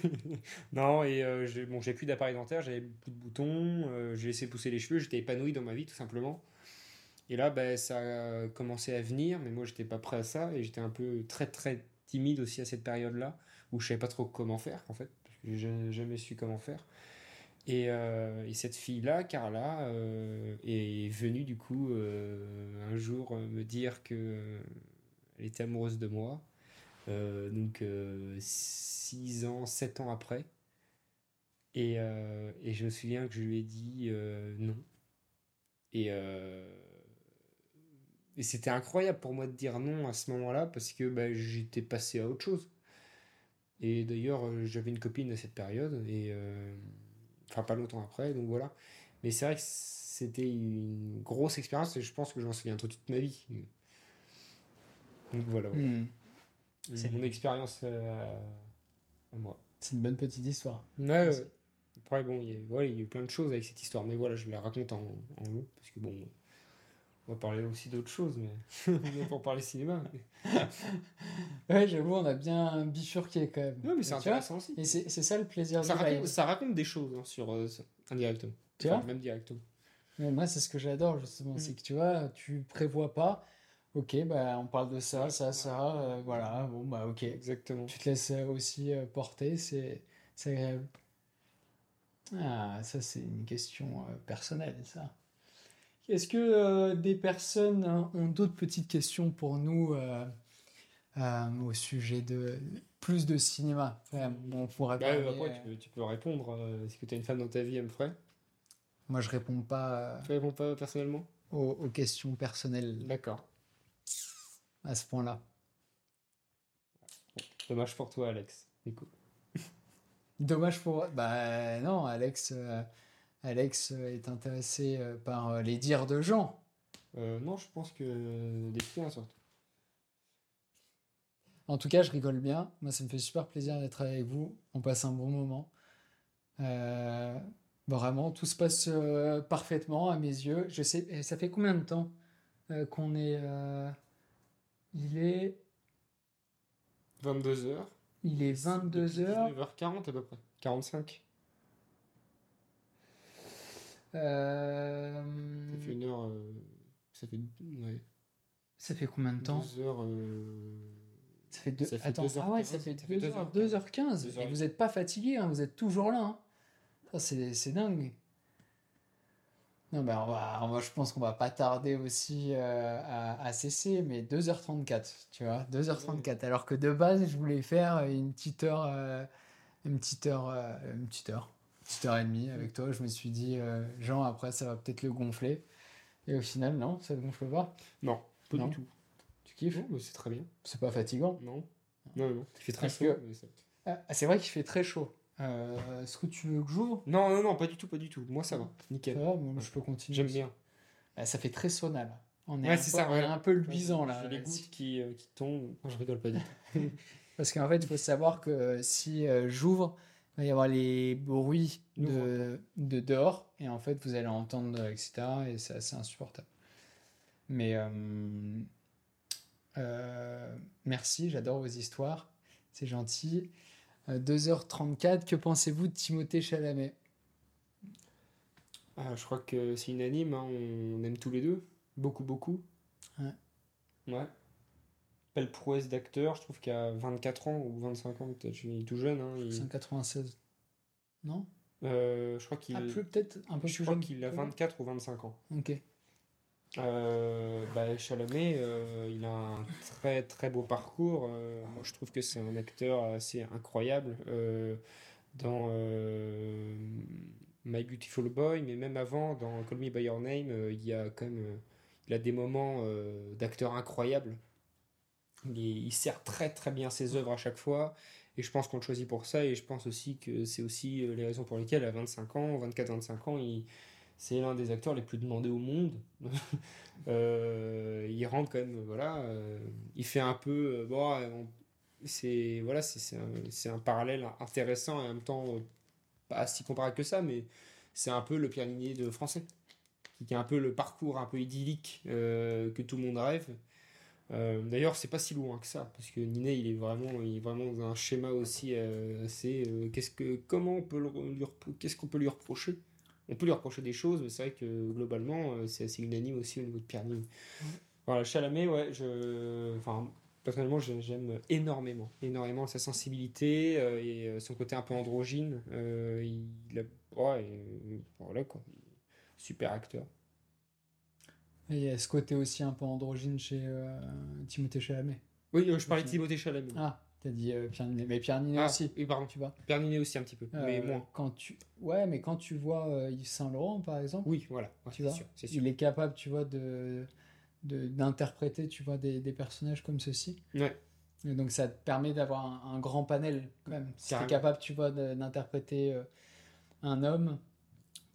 non, 0.73 1.03
et 1.03 1.23
euh, 1.23 1.45
j'ai 1.47 1.93
plus 1.93 2.05
d'appareil 2.05 2.35
dentaire, 2.35 2.61
j'avais 2.61 2.81
plus 2.81 3.11
de 3.11 3.15
boutons, 3.15 3.87
euh, 3.89 4.15
j'ai 4.15 4.27
laissé 4.27 4.47
pousser 4.49 4.69
les 4.69 4.79
cheveux, 4.79 4.99
j'étais 4.99 5.17
épanoui 5.17 5.53
dans 5.53 5.61
ma 5.61 5.73
vie 5.73 5.85
tout 5.85 5.95
simplement. 5.95 6.43
Et 7.29 7.37
là, 7.37 7.49
ben, 7.49 7.77
ça 7.77 7.97
a 7.97 8.47
commencé 8.49 8.93
à 8.93 9.01
venir, 9.01 9.39
mais 9.39 9.49
moi 9.49 9.65
j'étais 9.65 9.85
pas 9.85 9.97
prêt 9.97 10.17
à 10.17 10.23
ça 10.23 10.51
et 10.53 10.63
j'étais 10.63 10.81
un 10.81 10.89
peu 10.89 11.23
très 11.27 11.47
très 11.47 11.85
timide 12.07 12.39
aussi 12.41 12.61
à 12.61 12.65
cette 12.65 12.83
période-là 12.83 13.37
où 13.71 13.79
je 13.79 13.87
savais 13.87 13.99
pas 13.99 14.07
trop 14.07 14.25
comment 14.25 14.57
faire 14.57 14.83
en 14.87 14.93
fait 14.93 15.09
j'ai 15.55 15.91
jamais 15.91 16.17
su 16.17 16.35
comment 16.35 16.59
faire. 16.59 16.83
Et, 17.67 17.89
euh, 17.89 18.45
et 18.47 18.53
cette 18.53 18.75
fille-là, 18.75 19.23
Carla, 19.25 19.81
euh, 19.89 20.55
est 20.63 21.09
venue 21.09 21.43
du 21.43 21.57
coup 21.57 21.91
euh, 21.91 22.93
un 22.93 22.97
jour 22.97 23.35
me 23.37 23.63
dire 23.63 24.03
que 24.03 24.39
elle 25.37 25.45
était 25.45 25.63
amoureuse 25.63 25.99
de 25.99 26.07
moi. 26.07 26.41
donc 27.07 27.83
6 28.39 29.45
ans, 29.45 29.65
7 29.65 29.99
ans 29.99 30.11
après. 30.11 30.45
Et, 31.75 31.95
je 31.95 32.85
me 32.85 32.89
souviens 32.89 33.27
que 33.27 33.35
je 33.35 33.41
lui 33.41 33.59
ai 33.59 33.63
dit 33.63 34.11
non. 34.59 34.77
Et, 35.93 36.07
et 38.37 38.43
c'était 38.43 38.69
incroyable 38.69 39.19
pour 39.19 39.33
moi 39.33 39.45
de 39.47 39.51
dire 39.51 39.79
non 39.79 40.07
à 40.07 40.13
ce 40.13 40.31
moment-là 40.31 40.65
parce 40.67 40.93
que 40.93 41.09
bah, 41.09 41.33
j'étais 41.33 41.81
passé 41.81 42.19
à 42.19 42.27
autre 42.27 42.45
chose. 42.45 42.67
Et 43.81 44.03
d'ailleurs, 44.03 44.45
euh, 44.45 44.65
j'avais 44.65 44.89
une 44.91 44.99
copine 44.99 45.31
à 45.31 45.37
cette 45.37 45.53
période, 45.53 46.03
et 46.07 46.29
euh, 46.31 46.75
enfin 47.49 47.63
pas 47.63 47.75
longtemps 47.75 48.01
après, 48.01 48.33
donc 48.33 48.47
voilà. 48.47 48.73
Mais 49.23 49.31
c'est 49.31 49.45
vrai 49.45 49.55
que 49.55 49.61
c'était 49.63 50.49
une 50.49 51.21
grosse 51.21 51.57
expérience 51.57 51.95
et 51.97 52.01
je 52.01 52.13
pense 52.13 52.33
que 52.33 52.41
j'en 52.41 52.53
souviendrai 52.53 52.87
toute 52.87 53.07
ma 53.09 53.19
vie. 53.19 53.45
Donc 55.33 55.45
voilà. 55.47 55.69
Hmm. 55.69 56.07
C'est 56.95 57.11
mon 57.11 57.21
expérience 57.21 57.81
euh, 57.83 58.39
à 59.33 59.37
moi. 59.37 59.59
C'est 59.79 59.95
une 59.95 60.01
bonne 60.01 60.15
petite 60.15 60.45
histoire. 60.45 60.83
Ouais, 60.97 61.29
Après, 61.97 62.23
bon, 62.23 62.41
il 62.41 62.49
y, 62.49 62.53
a, 62.53 62.83
il 62.85 62.95
y 62.95 62.99
a 62.99 63.01
eu 63.01 63.05
plein 63.05 63.21
de 63.21 63.29
choses 63.29 63.47
avec 63.47 63.63
cette 63.65 63.81
histoire, 63.81 64.05
mais 64.05 64.15
voilà, 64.15 64.35
je 64.35 64.49
la 64.49 64.61
raconte 64.61 64.91
en, 64.93 65.03
en 65.37 65.49
long, 65.49 65.65
parce 65.75 65.91
que 65.91 65.99
bon, 65.99 66.15
on 67.27 67.33
va 67.33 67.39
parler 67.39 67.63
aussi 67.63 67.89
d'autres 67.89 68.09
choses, 68.09 68.37
mais 68.37 69.25
pour 69.29 69.41
parler 69.41 69.61
cinéma. 69.61 70.01
ouais, 71.69 71.87
j'avoue, 71.87 72.15
on 72.15 72.25
a 72.25 72.33
bien 72.33 72.85
bifurqué 72.85 73.49
quand 73.49 73.61
même. 73.61 73.81
Oui, 73.83 73.93
mais 73.97 74.03
c'est 74.03 74.13
intéressant 74.13 74.57
aussi. 74.57 74.73
Et 74.77 74.85
c'est 74.85 75.09
ça 75.09 75.37
le 75.37 75.45
plaisir 75.45 75.83
ça 75.83 75.95
raconte, 75.95 76.27
ça 76.27 76.45
raconte 76.45 76.73
des 76.73 76.85
choses 76.85 77.13
hein, 77.17 77.23
sur 77.25 77.53
euh, 77.53 77.67
indirectement. 78.11 78.53
Tu 78.77 78.87
vois 78.87 79.03
Même 79.03 79.19
directement. 79.19 79.59
Mais 80.19 80.31
moi, 80.31 80.47
c'est 80.47 80.61
ce 80.61 80.69
que 80.69 80.79
j'adore 80.79 81.19
justement, 81.19 81.55
mm. 81.55 81.59
c'est 81.59 81.75
que 81.75 81.81
tu 81.81 81.93
vois, 81.93 82.29
tu 82.29 82.63
prévois 82.69 83.13
pas. 83.13 83.45
Ok, 83.93 84.15
bah, 84.25 84.57
on 84.59 84.67
parle 84.67 84.89
de 84.89 84.99
ça, 84.99 85.29
ça, 85.29 85.51
ça, 85.51 85.95
euh, 85.95 86.21
voilà, 86.23 86.67
bon, 86.71 86.83
bah, 86.85 87.07
ok. 87.07 87.23
Exactement. 87.23 87.87
Tu 87.87 87.99
te 87.99 88.09
laisses 88.09 88.31
euh, 88.31 88.45
aussi 88.45 88.91
porter, 89.13 89.57
c'est 89.57 90.01
agréable. 90.45 90.87
Ah, 92.37 92.79
ça, 92.83 93.01
c'est 93.01 93.19
une 93.19 93.43
question 93.43 94.05
personnelle, 94.25 94.77
ça. 94.83 95.13
Est-ce 96.09 96.27
que 96.27 96.37
euh, 96.37 96.95
des 96.95 97.15
personnes 97.15 97.85
ont 98.13 98.27
d'autres 98.27 98.55
petites 98.55 98.87
questions 98.87 99.29
pour 99.29 99.57
nous 99.57 99.93
euh, 99.93 100.25
euh, 101.17 101.59
au 101.65 101.73
sujet 101.73 102.21
de 102.21 102.59
plus 103.01 103.25
de 103.25 103.37
cinéma? 103.37 104.01
Bon, 104.13 104.69
bah, 104.79 104.93
après, 104.93 105.77
tu 105.79 105.89
peux, 105.89 106.03
répondre. 106.03 106.57
Est-ce 106.85 106.97
que 106.97 107.05
tu 107.05 107.13
as 107.13 107.17
une 107.17 107.23
femme 107.23 107.39
dans 107.39 107.47
ta 107.47 107.61
vie, 107.63 107.79
Humphrey? 107.79 108.11
Moi, 109.09 109.19
je 109.21 109.29
réponds 109.29 109.61
pas. 109.61 110.21
tu 110.25 110.31
réponds 110.31 110.51
pas 110.51 110.75
personnellement? 110.75 111.25
aux, 111.51 111.89
questions 111.89 112.35
personnelles. 112.35 113.05
D'accord. 113.05 113.45
À 114.83 114.95
ce 114.95 115.05
point-là. 115.05 115.41
Dommage 117.69 117.95
pour 117.95 118.09
toi, 118.09 118.29
Alex. 118.29 118.67
Écoute. 118.85 119.11
Dommage 120.39 120.79
pour. 120.79 121.07
Bah 121.09 121.79
non, 121.81 122.05
Alex. 122.05 122.53
Alex 123.47 123.91
est 123.91 124.27
intéressé 124.27 124.97
euh, 124.99 125.15
par 125.17 125.47
euh, 125.47 125.61
les 125.61 125.77
dires 125.77 126.05
de 126.05 126.21
gens. 126.21 126.61
Euh, 127.17 127.39
non, 127.39 127.55
je 127.55 127.67
pense 127.73 127.93
que 127.93 128.69
des 128.69 128.83
filles, 128.83 129.09
sorte. 129.09 129.27
En 131.69 131.77
tout 131.77 131.87
cas, 131.87 132.03
je 132.03 132.11
rigole 132.11 132.39
bien. 132.39 132.69
Moi, 132.81 132.91
ça 132.91 133.03
me 133.03 133.09
fait 133.09 133.19
super 133.19 133.47
plaisir 133.47 133.79
d'être 133.79 134.01
avec 134.01 134.25
vous. 134.25 134.55
On 134.73 134.81
passe 134.81 135.05
un 135.05 135.11
bon 135.11 135.29
moment. 135.29 135.69
vraiment, 137.87 138.31
tout 138.31 138.45
se 138.45 138.55
passe 138.55 138.89
parfaitement 139.49 140.09
à 140.09 140.17
mes 140.17 140.27
yeux. 140.27 140.65
Je 140.69 140.83
sais, 140.83 141.23
ça 141.23 141.37
fait 141.37 141.49
combien 141.49 141.73
de 141.73 141.83
temps 141.83 142.11
qu'on 142.89 143.15
est. 143.15 143.41
il 144.93 145.17
est. 145.17 145.57
22h. 147.23 147.77
Il 148.23 148.43
est 148.43 148.53
22h. 148.53 149.53
19h40 149.53 150.09
à 150.09 150.11
peu 150.13 150.23
près. 150.23 150.37
45. 150.61 151.21
Euh... 154.17 155.21
Ça 155.71 155.85
fait 155.85 155.91
une 155.93 156.03
heure. 156.03 156.25
Euh, 156.25 156.53
ça 157.13 157.27
fait. 157.27 157.37
Ouais. 157.37 158.01
Ça 158.77 158.95
fait 158.95 159.07
combien 159.07 159.33
de 159.33 159.43
temps? 159.43 159.63
Deux 159.75 159.81
heures. 159.81 160.03
Euh, 160.03 160.77
ça 161.49 161.61
fait 161.61 161.71
deux. 161.71 161.85
Ça 161.85 161.97
fait 161.97 162.07
Attends, 162.09 162.27
ah 162.41 162.49
ouais, 162.51 162.63
ça 162.63 162.79
fait 162.79 162.93
2h15. 162.93 164.39
Et 164.39 164.47
vous 164.47 164.57
n'êtes 164.57 164.77
pas 164.77 164.89
fatigué, 164.89 165.37
hein, 165.37 165.47
vous 165.47 165.61
êtes 165.61 165.75
toujours 165.75 166.11
là. 166.11 166.37
Hein. 167.13 167.19
C'est 167.19 167.71
dingue. 167.71 168.13
Non, 169.93 170.03
ben 170.03 170.19
on 170.19 170.31
va, 170.31 170.59
on 170.63 170.67
va, 170.67 170.81
je 170.81 170.91
pense 170.91 171.13
qu'on 171.13 171.21
va 171.21 171.31
pas 171.31 171.49
tarder 171.49 171.95
aussi 171.95 172.53
euh, 172.53 173.01
à, 173.05 173.41
à, 173.41 173.53
cesser, 173.53 174.01
mais 174.01 174.21
2h34, 174.21 175.27
tu 175.31 175.45
vois, 175.45 175.65
2h34. 175.71 176.45
Alors 176.45 176.65
que 176.65 176.75
de 176.75 176.91
base, 176.91 177.25
je 177.25 177.37
voulais 177.37 177.61
faire 177.61 178.03
une 178.03 178.33
petite 178.33 178.65
heure, 178.65 178.85
une 179.85 179.97
petite 179.97 180.25
heure, 180.25 180.49
une 180.93 181.07
petite 181.07 181.29
heure 181.29 181.56
petite 181.87 182.05
heure 182.05 182.17
et 182.17 182.23
demie 182.23 182.49
avec 182.49 182.73
toi. 182.73 182.91
Je 182.91 183.01
me 183.01 183.07
suis 183.07 183.29
dit, 183.29 183.57
euh, 183.57 183.83
Jean, 183.99 184.23
après, 184.23 184.51
ça 184.51 184.65
va 184.65 184.75
peut-être 184.75 185.01
le 185.03 185.11
gonfler. 185.11 185.63
Et 186.27 186.35
au 186.35 186.41
final, 186.41 186.75
non, 186.75 186.99
ça 187.01 187.15
ne 187.15 187.21
gonfle 187.21 187.45
pas. 187.45 187.75
Non, 188.03 188.19
pas 188.49 188.57
du 188.57 188.69
tout. 188.69 188.85
Tu 189.45 189.55
kiffes? 189.55 189.79
C'est 189.99 190.13
très 190.13 190.29
bien. 190.29 190.43
C'est 190.63 190.79
pas 190.79 190.91
fatigant? 190.91 191.39
Non. 191.41 191.63
Non, 192.15 192.29
non, 192.29 192.45
il 192.55 192.61
fait 192.61 192.71
très 192.73 192.89
chaud. 192.89 193.05
Ah, 193.85 194.01
c'est 194.11 194.25
vrai 194.25 194.37
qu'il 194.37 194.49
fait 194.49 194.63
très 194.63 194.83
chaud. 194.83 195.15
Euh, 195.39 196.03
est-ce 196.03 196.17
que 196.17 196.25
tu 196.25 196.47
veux 196.47 196.63
que 196.63 196.69
j'ouvre? 196.69 197.03
Non, 197.05 197.29
non, 197.29 197.43
non, 197.43 197.55
pas 197.55 197.67
du 197.67 197.77
tout, 197.77 197.87
pas 197.87 197.97
du 197.97 198.09
tout. 198.09 198.25
Moi, 198.27 198.43
ça 198.43 198.57
va. 198.57 198.69
Nickel. 198.91 199.15
Ça 199.15 199.23
va, 199.23 199.35
moi, 199.35 199.61
je 199.61 199.69
peux 199.69 199.81
continuer. 199.81 200.15
J'aime 200.15 200.27
bien. 200.27 200.51
Bah, 201.15 201.25
ça 201.25 201.37
fait 201.37 201.51
très 201.51 201.69
sonal. 201.69 202.11
On 202.47 202.63
est, 202.63 202.69
un, 202.69 202.77
peu, 202.77 203.11
on 203.11 203.15
est 203.15 203.23
un 203.23 203.39
peu 203.39 203.51
luisant 203.51 204.05
là. 204.05 204.21
J'ai 204.23 204.29
les 204.29 204.41
gouttes 204.41 204.69
qui, 204.71 205.01
euh, 205.01 205.13
qui 205.17 205.27
tombent. 205.35 205.75
Je 205.85 205.97
rigole 205.97 206.19
pas 206.19 206.31
du 206.31 206.39
tout. 206.39 206.79
Parce 207.37 207.51
qu'en 207.51 207.67
fait, 207.67 207.77
il 207.77 207.87
faut 207.87 207.97
savoir 207.97 208.41
que 208.41 208.81
si 208.81 209.27
j'ouvre, 209.47 209.95
il 210.37 210.41
va 210.41 210.45
y 210.45 210.51
avoir 210.51 210.67
les 210.67 211.15
bruits 211.15 211.81
de, 211.97 212.59
de, 212.75 212.99
dehors, 212.99 213.47
et 213.59 213.69
en 213.69 213.79
fait, 213.79 214.05
vous 214.05 214.13
allez 214.13 214.27
entendre, 214.27 214.85
etc. 214.85 215.23
Et 215.47 215.57
c'est 215.57 215.73
assez 215.73 215.95
insupportable. 215.95 216.47
Mais 217.49 217.75
euh, 217.75 217.89
euh, 219.77 220.55
merci, 220.85 221.31
j'adore 221.31 221.59
vos 221.59 221.65
histoires, 221.65 222.29
c'est 222.71 222.85
gentil. 222.85 223.49
2h34, 224.07 225.07
euh, 225.07 225.17
que 225.17 225.35
pensez-vous 225.35 225.87
de 225.87 225.93
Timothée 225.93 226.41
Chalamet? 226.41 226.93
Ah, 228.95 229.15
Je 229.15 229.25
crois 229.25 229.39
que 229.39 229.75
c'est 229.75 229.91
unanime, 229.91 230.35
hein, 230.35 230.45
on 230.47 231.03
aime 231.03 231.17
tous 231.17 231.31
les 231.31 231.41
deux, 231.41 231.63
beaucoup, 231.97 232.23
beaucoup. 232.23 232.61
Ouais. 233.19 233.33
Ouais 234.07 234.27
belle 235.37 235.51
prouesse 235.51 235.87
d'acteur. 235.87 236.35
Je 236.35 236.41
trouve 236.41 236.59
qu'à 236.59 236.91
24 236.91 237.47
ans 237.47 237.57
ou 237.63 237.79
25 237.79 238.21
ans, 238.21 238.27
peut-être, 238.33 238.63
il 238.63 238.81
est 238.81 238.83
tout 238.83 238.97
jeune. 238.97 239.21
Hein, 239.21 239.35
il... 239.37 239.67
96. 239.69 240.37
Non? 241.23 241.45
Euh, 241.83 242.39
je 242.39 242.45
crois 242.45 242.57
qu'il 242.57 242.75
Ah, 242.75 242.81
plus- 242.81 243.03
peut-être 243.03 243.37
un 243.49 243.59
peu 243.59 243.67
je 243.67 243.75
plus 243.75 243.83
crois 243.83 243.93
jeune. 243.93 244.03
qu'il 244.03 244.25
a 244.25 244.29
24 244.31 244.81
ou 244.81 244.83
25 244.85 245.25
ans. 245.25 245.35
Ok. 245.55 245.71
Euh, 246.79 247.65
bah, 247.75 247.95
Chalamet, 247.97 248.55
euh, 248.57 249.07
il 249.15 249.23
a 249.25 249.29
un 249.31 249.65
très 249.99 250.23
très 250.23 250.49
beau 250.49 250.63
parcours. 250.63 251.27
Moi, 251.29 251.83
je 251.83 251.93
trouve 251.93 252.11
que 252.11 252.21
c'est 252.21 252.39
un 252.39 252.55
acteur 252.55 253.03
assez 253.03 253.43
incroyable 253.53 254.17
dans 255.35 255.67
My 257.63 257.83
Beautiful 257.83 258.29
Boy, 258.29 258.63
mais 258.63 258.75
même 258.75 258.97
avant, 258.97 259.35
dans 259.35 259.61
Call 259.63 259.77
Me 259.77 259.89
by 259.89 260.01
Your 260.03 260.19
Name, 260.19 260.69
il 260.71 260.83
y 260.83 260.93
a 260.93 261.09
quand 261.11 261.25
même, 261.25 261.59
il 262.07 262.13
a 262.13 262.19
des 262.19 262.31
moments 262.31 262.81
euh, 262.85 263.33
d'acteur 263.35 263.75
incroyable. 263.75 264.35
Il, 265.55 265.91
sert 265.91 266.23
très 266.23 266.49
très 266.49 266.71
bien 266.71 266.89
ses 266.89 267.15
œuvres 267.15 267.31
à 267.33 267.37
chaque 267.37 267.57
fois, 267.57 267.95
et 268.37 268.43
je 268.43 268.51
pense 268.51 268.67
qu'on 268.67 268.77
le 268.77 268.83
choisit 268.83 269.07
pour 269.07 269.25
ça. 269.25 269.45
Et 269.45 269.55
je 269.55 269.63
pense 269.63 269.87
aussi 269.87 270.17
que 270.17 270.45
c'est 270.45 270.63
aussi 270.63 271.03
euh, 271.05 271.15
les 271.15 271.25
raisons 271.25 271.43
pour 271.43 271.57
lesquelles 271.57 271.83
à 271.85 271.91
25 271.91 272.35
ans, 272.35 272.57
24-25 272.59 273.27
ans, 273.27 273.37
il 273.37 273.65
c'est 274.19 274.41
l'un 274.41 274.55
des 274.55 274.71
acteurs 274.71 274.95
les 274.95 275.01
plus 275.03 275.17
demandés 275.19 275.49
au 275.49 275.57
monde. 275.59 275.93
Euh, 277.07 278.05
il 278.09 278.25
rentre 278.27 278.51
quand 278.51 278.59
même, 278.59 278.83
voilà, 278.85 279.17
euh, 279.19 279.59
il 279.95 280.03
fait 280.05 280.19
un 280.19 280.33
peu, 280.33 280.85
bon, 280.89 281.15
on- 281.15 281.47
c'est 282.05 282.61
voilà, 282.65 282.81
c'est 282.81 283.69
un, 283.69 283.79
parallèle 283.79 284.27
intéressant 284.39 284.99
et 285.01 285.05
en 285.05 285.07
même 285.13 285.21
temps 285.21 285.45
pas 286.27 286.47
si 286.47 286.63
comparable 286.63 286.95
que 286.95 287.03
ça, 287.03 287.21
mais 287.21 287.45
c'est 287.93 288.11
un 288.11 288.21
peu 288.21 288.37
le 288.37 288.49
Pierre 288.49 288.67
de 288.67 289.09
français, 289.11 289.45
qui 290.27 290.35
a 290.35 290.39
un 290.39 290.43
peu 290.43 290.59
le 290.59 290.73
parcours 290.75 291.19
un 291.19 291.25
peu 291.25 291.39
idyllique 291.39 292.01
que 292.05 292.81
tout 292.83 292.97
le 292.97 293.03
monde 293.03 293.17
rêve. 293.17 293.47
Euh, 294.31 294.61
D'ailleurs, 294.61 294.95
c'est 294.95 295.07
pas 295.07 295.19
si 295.19 295.33
loin 295.35 295.57
que 295.59 295.67
ça, 295.67 295.91
parce 295.95 296.11
que 296.11 296.19
Ninet, 296.19 296.57
il 296.59 296.67
est 296.67 296.73
vraiment, 296.73 297.21
il 297.21 297.37
est 297.37 297.39
vraiment 297.39 297.71
dans 297.71 297.85
un 297.85 297.95
schéma 297.95 298.29
aussi 298.31 298.71
euh, 298.75 299.23
assez. 299.25 299.63
euh, 299.67 299.89
qu'est-ce 299.89 300.11
que, 300.11 300.37
comment 300.47 300.77
on 300.77 300.81
peut 300.81 300.99
lui 300.99 301.45
qu'est-ce 301.79 301.95
qu'on 301.95 302.07
peut 302.07 302.17
lui 302.17 302.27
reprocher? 302.27 302.77
On 303.29 303.35
peut 303.35 303.45
lui 303.45 303.53
reprocher 303.53 303.81
des 303.81 303.93
choses, 303.93 304.21
mais 304.21 304.29
c'est 304.29 304.43
vrai 304.43 304.51
que 304.53 304.91
globalement, 304.91 305.53
euh, 305.53 305.67
c'est 305.67 305.85
assez 305.85 306.01
unanime 306.03 306.39
aussi 306.39 306.59
au 306.59 306.63
niveau 306.63 306.79
de 306.79 306.83
Pierre. 306.83 307.03
Voilà, 308.05 308.23
Chalamet, 308.23 308.67
ouais, 308.67 308.93
je, 308.93 309.75
enfin, 309.77 310.09
personnellement, 310.43 310.79
j'aime 310.79 311.39
énormément, 311.49 312.09
énormément 312.21 312.67
sa 312.67 312.79
sensibilité 312.79 313.79
euh, 313.79 314.01
et 314.01 314.27
euh, 314.29 314.39
son 314.39 314.55
côté 314.55 314.75
un 314.75 314.81
peu 314.81 314.93
androgyne. 314.93 315.61
Il 315.71 316.79
a, 316.79 316.83
ouais, 317.21 317.43
et, 317.43 318.01
voilà 318.19 318.43
quoi, 318.45 318.61
super 319.37 319.71
acteur. 319.73 320.05
Et 321.69 321.75
il 321.75 321.83
y 321.83 321.89
a 321.89 321.97
ce 321.97 322.07
côté 322.07 322.35
aussi 322.35 322.63
un 322.63 322.71
peu 322.71 322.85
androgyne 322.85 323.37
chez 323.37 323.61
euh, 323.63 323.99
Timothée 324.47 324.79
Chalamet. 324.79 325.19
Oui, 325.53 325.69
euh, 325.69 325.77
je 325.79 325.87
parlais 325.87 326.03
de. 326.03 326.07
Timothée 326.09 326.37
Chalamet. 326.37 326.71
Ah, 326.77 327.01
t'as 327.21 327.29
dit 327.29 327.51
euh, 327.51 327.67
Pierre 327.67 327.87
Ninet. 327.87 328.05
Mais 328.05 328.19
Pierre 328.19 328.41
Ninet 328.41 328.59
Ah, 328.59 328.65
aussi, 328.67 328.91
oui, 328.95 329.05
pardon. 329.05 329.25
tu 329.25 329.37
vois. 329.39 329.53
Pierre 329.65 329.79
Niney 329.81 329.99
aussi 329.99 330.17
un 330.17 330.23
petit 330.23 330.35
peu, 330.37 330.47
mais 330.53 330.81
moins. 330.81 331.05
Quand 331.13 331.31
tu... 331.31 331.57
Ouais, 331.81 332.07
mais 332.07 332.21
quand 332.21 332.37
tu 332.37 332.55
vois 332.55 332.87
Yves 333.11 333.27
Saint-Laurent, 333.27 333.81
par 333.81 333.99
exemple, 333.99 334.29
Oui, 334.29 334.45
voilà, 334.49 334.71
ouais, 334.85 334.91
tu 334.93 335.03
vois, 335.03 335.11
sûr, 335.11 335.25
c'est 335.35 335.47
sûr. 335.47 335.61
il 335.61 335.67
est 335.67 335.75
capable, 335.75 336.13
tu 336.13 336.29
vois, 336.29 336.45
de 336.45 337.05
d'interpréter, 337.63 338.67
tu 338.69 338.83
vois, 338.83 338.97
des, 338.97 339.19
des 339.19 339.33
personnages 339.33 339.83
comme 339.83 339.99
ceci. 339.99 340.41
Ouais. 340.55 340.79
Et 341.25 341.33
donc 341.33 341.51
ça 341.51 341.67
te 341.67 341.83
permet 341.83 342.13
d'avoir 342.13 342.45
un, 342.45 342.75
un 342.75 342.79
grand 342.79 343.03
panel 343.03 343.49
quand 343.65 343.71
même. 343.71 343.91
Si 343.97 344.15
t'es 344.17 344.25
capable, 344.27 344.59
tu 344.59 344.73
vois, 344.73 344.91
d'interpréter 344.91 345.91
euh, 345.93 346.03
un 346.83 347.03
homme, 347.03 347.39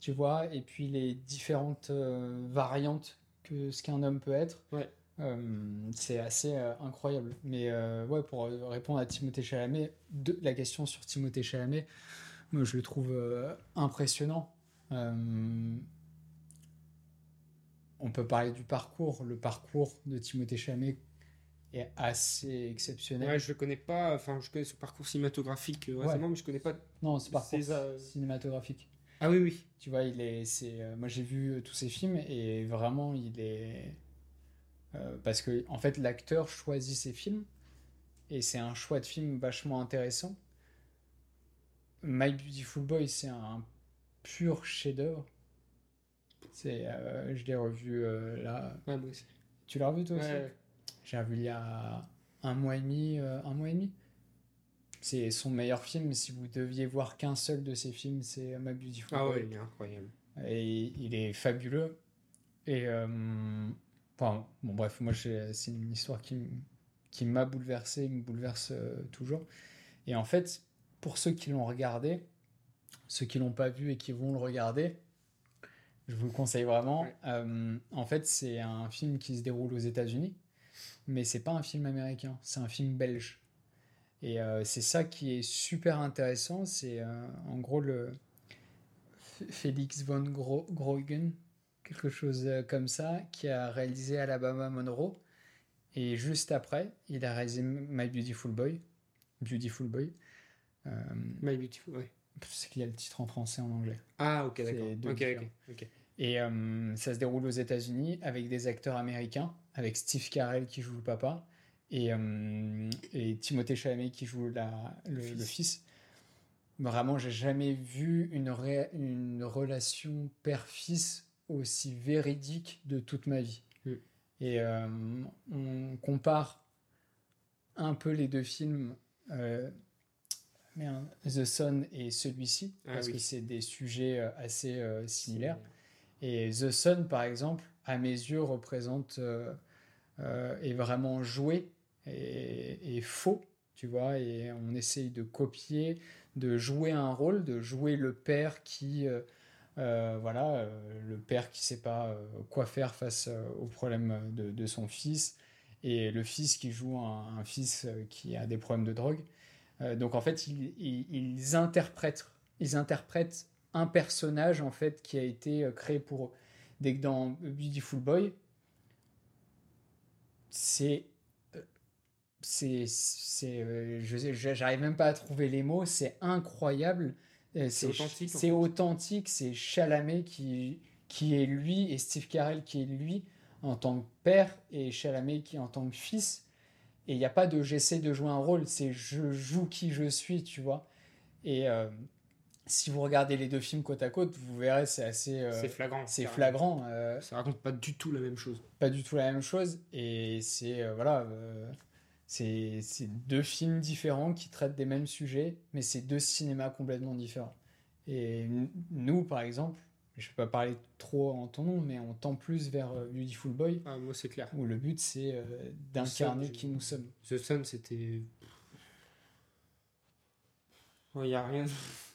tu 0.00 0.12
vois, 0.12 0.46
et 0.54 0.62
puis 0.62 0.88
les 0.88 1.14
différentes 1.14 1.90
euh, 1.90 2.46
variantes 2.48 3.18
que 3.52 3.70
ce 3.70 3.82
qu'un 3.82 4.02
homme 4.02 4.20
peut 4.20 4.32
être. 4.32 4.58
Ouais. 4.72 4.90
euh, 5.20 5.90
c'est 5.94 6.18
assez 6.18 6.54
euh, 6.54 6.72
incroyable. 6.80 7.36
Mais 7.44 7.70
euh, 7.70 8.06
ouais, 8.06 8.22
pour 8.22 8.46
répondre 8.46 8.98
à 8.98 9.06
Timothée 9.06 9.42
Chalamet, 9.42 9.92
de, 10.10 10.38
la 10.42 10.54
question 10.54 10.86
sur 10.86 11.04
Timothée 11.04 11.42
Chalamet, 11.42 11.86
moi 12.50 12.64
je 12.64 12.76
le 12.76 12.82
trouve 12.82 13.14
impressionnant. 13.76 14.52
On 18.04 18.10
peut 18.10 18.26
parler 18.26 18.50
du 18.50 18.64
parcours. 18.64 19.22
Le 19.24 19.36
parcours 19.36 19.94
de 20.06 20.18
Timothée 20.18 20.56
Chalamet 20.56 20.96
est 21.72 21.90
assez 21.96 22.68
exceptionnel. 22.70 23.28
Ouais, 23.28 23.38
je 23.38 23.48
le 23.48 23.54
connais 23.54 23.76
pas, 23.76 24.14
enfin, 24.14 24.40
je 24.42 24.50
connais 24.50 24.64
son 24.64 24.76
parcours 24.76 25.06
cinématographique 25.06 25.90
récemment, 25.96 26.28
mais 26.28 26.36
je 26.36 26.44
connais 26.44 26.58
pas. 26.58 26.74
Non, 27.00 27.18
c'est 27.18 27.30
parcours 27.30 27.62
Ses, 27.62 27.98
cinématographique. 27.98 28.91
Ah 29.22 29.30
oui, 29.30 29.38
oui. 29.38 29.66
Tu 29.80 29.88
vois, 29.90 30.02
il 30.02 30.20
est, 30.20 30.44
c'est, 30.44 30.82
euh, 30.82 30.96
moi 30.96 31.08
j'ai 31.08 31.22
vu 31.22 31.54
euh, 31.54 31.60
tous 31.62 31.72
ses 31.74 31.88
films 31.88 32.16
et 32.28 32.64
vraiment 32.66 33.14
il 33.14 33.40
est, 33.40 33.94
euh, 34.94 35.16
parce 35.24 35.42
que 35.42 35.64
en 35.68 35.78
fait 35.78 35.98
l'acteur 35.98 36.48
choisit 36.48 36.96
ses 36.96 37.12
films 37.12 37.44
et 38.30 38.42
c'est 38.42 38.58
un 38.58 38.74
choix 38.74 39.00
de 39.00 39.06
film 39.06 39.38
vachement 39.38 39.80
intéressant. 39.82 40.36
My 42.04 42.30
Beautiful 42.32 42.82
Boy, 42.84 43.08
c'est 43.08 43.26
un 43.28 43.64
pur 44.22 44.64
chef-d'œuvre. 44.64 45.26
C'est, 46.52 46.86
euh, 46.86 47.34
je 47.36 47.44
l'ai 47.44 47.56
revu 47.56 48.04
euh, 48.04 48.42
là. 48.42 48.76
Ouais, 48.86 48.96
moi 48.96 49.08
aussi. 49.10 49.24
Tu 49.66 49.78
l'as 49.78 49.88
revu 49.88 50.04
toi 50.04 50.16
aussi? 50.16 50.30
Ouais, 50.30 50.54
J'ai 51.04 51.18
revu 51.18 51.36
il 51.36 51.42
y 51.42 51.48
a 51.48 52.06
un 52.42 52.54
mois 52.54 52.76
et 52.76 52.80
demi, 52.80 53.18
euh, 53.20 53.40
un 53.44 53.54
mois 53.54 53.70
et 53.70 53.74
demi? 53.74 53.92
C'est 55.02 55.32
son 55.32 55.50
meilleur 55.50 55.84
film. 55.84 56.14
Si 56.14 56.30
vous 56.30 56.46
deviez 56.46 56.86
voir 56.86 57.16
qu'un 57.16 57.34
seul 57.34 57.64
de 57.64 57.74
ses 57.74 57.90
films, 57.90 58.22
c'est 58.22 58.56
My 58.60 58.72
Beautiful 58.72 59.18
Ah 59.18 59.28
ouais, 59.28 59.44
il 59.44 59.52
est 59.52 59.58
incroyable. 59.58 60.08
Et 60.46 60.92
il 60.96 61.14
est 61.14 61.32
fabuleux. 61.32 61.98
Et 62.68 62.86
euh, 62.86 63.68
enfin, 64.16 64.46
bon, 64.62 64.74
bref, 64.74 65.00
moi, 65.00 65.12
c'est 65.12 65.52
une 65.66 65.90
histoire 65.90 66.22
qui, 66.22 66.48
qui 67.10 67.24
m'a 67.24 67.44
bouleversé, 67.44 68.08
me 68.08 68.22
bouleverse 68.22 68.70
euh, 68.70 69.02
toujours. 69.10 69.44
Et 70.06 70.14
en 70.14 70.24
fait, 70.24 70.62
pour 71.00 71.18
ceux 71.18 71.32
qui 71.32 71.50
l'ont 71.50 71.66
regardé, 71.66 72.24
ceux 73.08 73.26
qui 73.26 73.40
l'ont 73.40 73.52
pas 73.52 73.70
vu 73.70 73.90
et 73.90 73.96
qui 73.96 74.12
vont 74.12 74.30
le 74.30 74.38
regarder, 74.38 74.96
je 76.06 76.14
vous 76.14 76.26
le 76.26 76.32
conseille 76.32 76.64
vraiment. 76.64 77.02
Ouais. 77.02 77.14
Euh, 77.26 77.76
en 77.90 78.06
fait, 78.06 78.24
c'est 78.26 78.60
un 78.60 78.88
film 78.88 79.18
qui 79.18 79.36
se 79.36 79.42
déroule 79.42 79.74
aux 79.74 79.78
États-Unis, 79.78 80.32
mais 81.08 81.24
c'est 81.24 81.40
pas 81.40 81.52
un 81.52 81.62
film 81.62 81.86
américain, 81.86 82.38
c'est 82.42 82.60
un 82.60 82.68
film 82.68 82.96
belge. 82.96 83.41
Et 84.22 84.40
euh, 84.40 84.64
c'est 84.64 84.82
ça 84.82 85.04
qui 85.04 85.34
est 85.34 85.42
super 85.42 85.98
intéressant. 86.00 86.64
C'est 86.64 87.00
euh, 87.00 87.26
en 87.48 87.58
gros 87.58 87.80
le 87.80 88.16
F- 89.40 89.50
Félix 89.50 90.02
von 90.04 90.22
Gro 90.22 90.66
Groegen, 90.70 91.32
quelque 91.84 92.08
chose 92.10 92.46
euh, 92.46 92.62
comme 92.62 92.88
ça, 92.88 93.20
qui 93.32 93.48
a 93.48 93.70
réalisé 93.70 94.18
Alabama 94.18 94.70
Monroe. 94.70 95.16
Et 95.94 96.16
juste 96.16 96.52
après, 96.52 96.92
il 97.08 97.24
a 97.24 97.34
réalisé 97.34 97.62
My 97.62 98.08
Beautiful 98.08 98.52
Boy. 98.52 98.80
Beautiful 99.40 99.88
Boy. 99.88 100.12
Euh, 100.86 100.90
My 101.42 101.56
Beautiful, 101.56 101.96
ouais. 101.96 102.10
c'est 102.48 102.70
qu'il 102.70 102.80
y 102.80 102.82
a 102.84 102.86
le 102.86 102.94
titre 102.94 103.20
en 103.20 103.26
français 103.26 103.60
et 103.60 103.64
en 103.64 103.70
anglais. 103.70 104.00
Ah, 104.18 104.46
ok, 104.46 104.62
d'accord. 104.62 104.96
deux 104.96 105.10
Ok, 105.10 105.16
différents. 105.18 105.42
ok, 105.68 105.82
ok. 105.82 105.88
Et 106.18 106.36
ça 106.96 107.14
se 107.14 107.18
déroule 107.18 107.46
aux 107.46 107.50
États-Unis 107.50 108.18
avec 108.22 108.48
des 108.48 108.66
acteurs 108.68 108.96
américains, 108.96 109.52
avec 109.74 109.96
Steve 109.96 110.28
Carell 110.28 110.66
qui 110.66 110.80
joue 110.82 110.94
le 110.94 111.00
papa 111.02 111.44
et, 111.92 112.12
euh, 112.12 112.90
et 113.12 113.36
Timothée 113.36 113.76
Chalamet 113.76 114.10
qui 114.10 114.24
joue 114.26 114.48
la, 114.48 114.96
le, 115.06 115.20
fils. 115.20 115.38
le 115.38 115.44
fils. 115.44 115.84
Vraiment, 116.78 117.18
j'ai 117.18 117.30
jamais 117.30 117.74
vu 117.74 118.30
une, 118.32 118.50
ré- 118.50 118.88
une 118.94 119.44
relation 119.44 120.30
père-fils 120.42 121.28
aussi 121.48 121.94
véridique 121.94 122.80
de 122.86 122.98
toute 122.98 123.26
ma 123.26 123.42
vie. 123.42 123.62
Mm. 123.84 123.92
Et 124.40 124.60
euh, 124.60 124.88
on 125.52 125.96
compare 125.98 126.64
un 127.76 127.94
peu 127.94 128.10
les 128.10 128.26
deux 128.26 128.42
films, 128.42 128.96
euh, 129.30 129.70
merde, 130.76 131.06
The 131.24 131.44
Son 131.44 131.84
et 131.92 132.10
celui-ci, 132.10 132.74
Ah 132.86 132.94
parce 132.94 133.06
oui. 133.06 133.12
que 133.12 133.18
c'est 133.18 133.42
des 133.42 133.60
sujets 133.60 134.18
assez 134.38 134.80
euh, 134.80 135.06
similaires. 135.06 135.58
Et 136.22 136.50
The 136.50 136.70
Sun, 136.70 137.06
par 137.06 137.22
exemple, 137.22 137.64
à 137.84 137.98
mes 137.98 138.10
yeux, 138.10 138.42
représente 138.42 139.20
est 140.18 140.74
vraiment 140.74 141.22
joué 141.22 141.68
et 142.06 143.00
faux, 143.02 143.42
tu 143.74 143.86
vois. 143.86 144.18
Et 144.18 144.52
on 144.52 144.74
essaye 144.74 145.10
de 145.10 145.22
copier, 145.22 146.00
de 146.36 146.56
jouer 146.58 146.92
un 146.92 147.12
rôle, 147.12 147.44
de 147.44 147.60
jouer 147.60 147.96
le 147.96 148.12
père 148.14 148.62
qui, 148.62 149.06
euh, 149.06 149.20
euh, 149.78 150.18
voilà, 150.20 150.54
euh, 150.56 151.00
le 151.08 151.18
père 151.18 151.50
qui 151.50 151.64
sait 151.64 151.80
pas 151.80 152.16
quoi 152.50 152.66
faire 152.66 152.94
face 152.94 153.28
aux 153.58 153.66
problèmes 153.66 154.30
de, 154.34 154.66
son 154.66 154.88
fils, 154.88 155.36
et 155.84 156.10
le 156.10 156.22
fils 156.24 156.56
qui 156.56 156.72
joue 156.72 156.98
un, 156.98 157.44
fils 157.44 157.86
qui 158.10 158.36
a 158.36 158.46
des 158.46 158.58
problèmes 158.58 158.86
de 158.86 158.92
drogue. 158.92 159.20
Donc 159.98 160.14
en 160.14 160.20
fait, 160.20 160.46
ils, 160.46 160.74
ils- 160.78 161.56
interprètent, 161.56 162.26
ils 162.60 162.76
interprètent 162.76 163.46
un 163.74 163.86
personnage 163.86 164.60
en 164.60 164.70
fait 164.70 165.02
qui 165.02 165.18
a 165.18 165.22
été 165.24 165.68
créé 165.76 165.98
pour. 165.98 166.32
Dès 166.80 166.96
que 166.96 167.00
dans 167.02 167.30
Beautiful 167.40 168.00
Boy, 168.00 168.32
c'est 170.50 171.06
c'est 172.42 172.84
c'est 172.86 173.62
euh, 173.62 174.00
je 174.02 174.32
j'arrive 174.32 174.80
même 174.80 174.96
pas 174.96 175.06
à 175.06 175.12
trouver 175.14 175.48
les 175.48 175.62
mots, 175.62 175.84
c'est 175.84 176.16
incroyable. 176.20 177.14
Euh, 177.56 177.68
C'est 177.70 177.86
authentique, 177.86 178.34
en 178.34 178.38
C'est 178.38 178.46
fait. 178.48 178.50
authentique, 178.50 179.28
c'est 179.28 179.52
Chalamet 179.54 180.24
qui 180.24 180.80
qui 181.08 181.34
est 181.40 181.46
lui 181.46 181.92
et 181.92 181.98
Steve 181.98 182.26
Carell 182.28 182.64
qui 182.64 182.82
est 182.82 182.86
lui 182.86 183.24
en 183.62 183.76
tant 183.76 184.00
que 184.00 184.06
père 184.24 184.56
et 184.70 184.90
Chalamet 184.90 185.42
qui 185.42 185.58
en 185.58 185.68
tant 185.68 185.88
que 185.88 185.94
fils. 185.96 186.46
Et 187.08 187.12
il 187.12 187.18
n'y 187.18 187.24
a 187.24 187.30
pas 187.30 187.46
de 187.46 187.62
j'essaie 187.62 187.98
de 187.98 188.12
jouer 188.12 188.28
un 188.30 188.36
rôle, 188.38 188.66
c'est 188.66 188.92
je 188.92 189.32
joue 189.32 189.66
qui 189.66 189.90
je 189.90 190.08
suis, 190.08 190.42
tu 190.44 190.60
vois. 190.60 190.88
Et, 191.44 191.68
euh, 191.68 191.88
si 192.66 192.90
vous 192.90 193.00
regardez 193.02 193.36
les 193.36 193.48
deux 193.48 193.58
films 193.60 193.82
côte 193.82 194.02
à 194.04 194.08
côte, 194.08 194.36
vous 194.36 194.56
verrez, 194.56 194.86
c'est 194.86 195.02
assez. 195.04 195.40
euh, 195.40 195.52
c'est 195.52 195.68
flagrant. 195.68 196.04
c'est 196.06 196.26
flagrant. 196.26 196.84
euh, 196.88 197.20
Ça 197.20 197.36
raconte 197.36 197.58
pas 197.60 197.72
du 197.72 197.94
tout 197.94 198.12
la 198.12 198.20
même 198.20 198.36
chose. 198.38 198.62
pas 198.78 198.88
du 198.88 199.02
tout 199.02 199.16
la 199.16 199.32
même 199.32 199.42
chose. 199.42 199.80
Et 199.92 200.40
c'est. 200.40 200.88
voilà. 200.94 201.26
C'est 202.34 203.06
deux 203.28 203.42
films 203.42 203.80
différents 203.80 204.32
qui 204.32 204.48
traitent 204.48 204.74
des 204.74 204.86
mêmes 204.86 205.06
sujets, 205.06 205.56
mais 205.74 205.82
c'est 205.82 206.00
deux 206.00 206.18
cinémas 206.18 206.70
complètement 206.70 207.14
différents. 207.14 207.54
Et 208.08 208.48
nous, 208.90 209.22
par 209.24 209.40
exemple, 209.40 209.80
je 210.16 210.28
vais 210.28 210.34
pas 210.34 210.46
parler 210.46 210.76
trop 210.98 211.30
en 211.32 211.46
ton 211.46 211.62
nom, 211.64 211.80
mais 211.80 211.98
on 211.98 212.14
tend 212.14 212.34
plus 212.34 212.68
vers 212.70 212.90
euh, 212.92 213.06
Beautiful 213.12 213.52
Boy, 213.52 213.82
Ah, 213.84 213.96
moi, 213.98 214.14
c'est 214.14 214.28
clair. 214.28 214.48
où 214.54 214.64
le 214.64 214.76
but 214.76 214.98
c'est 214.98 215.34
euh, 215.34 215.42
d'incarner 215.92 216.50
qui 216.50 216.66
nous 216.66 216.80
sommes. 216.80 217.04
The 217.28 217.38
Sun, 217.38 217.64
c'était. 217.64 218.22
Il 221.16 221.26
y 221.26 221.34
a 221.34 221.46
rien. 221.46 221.66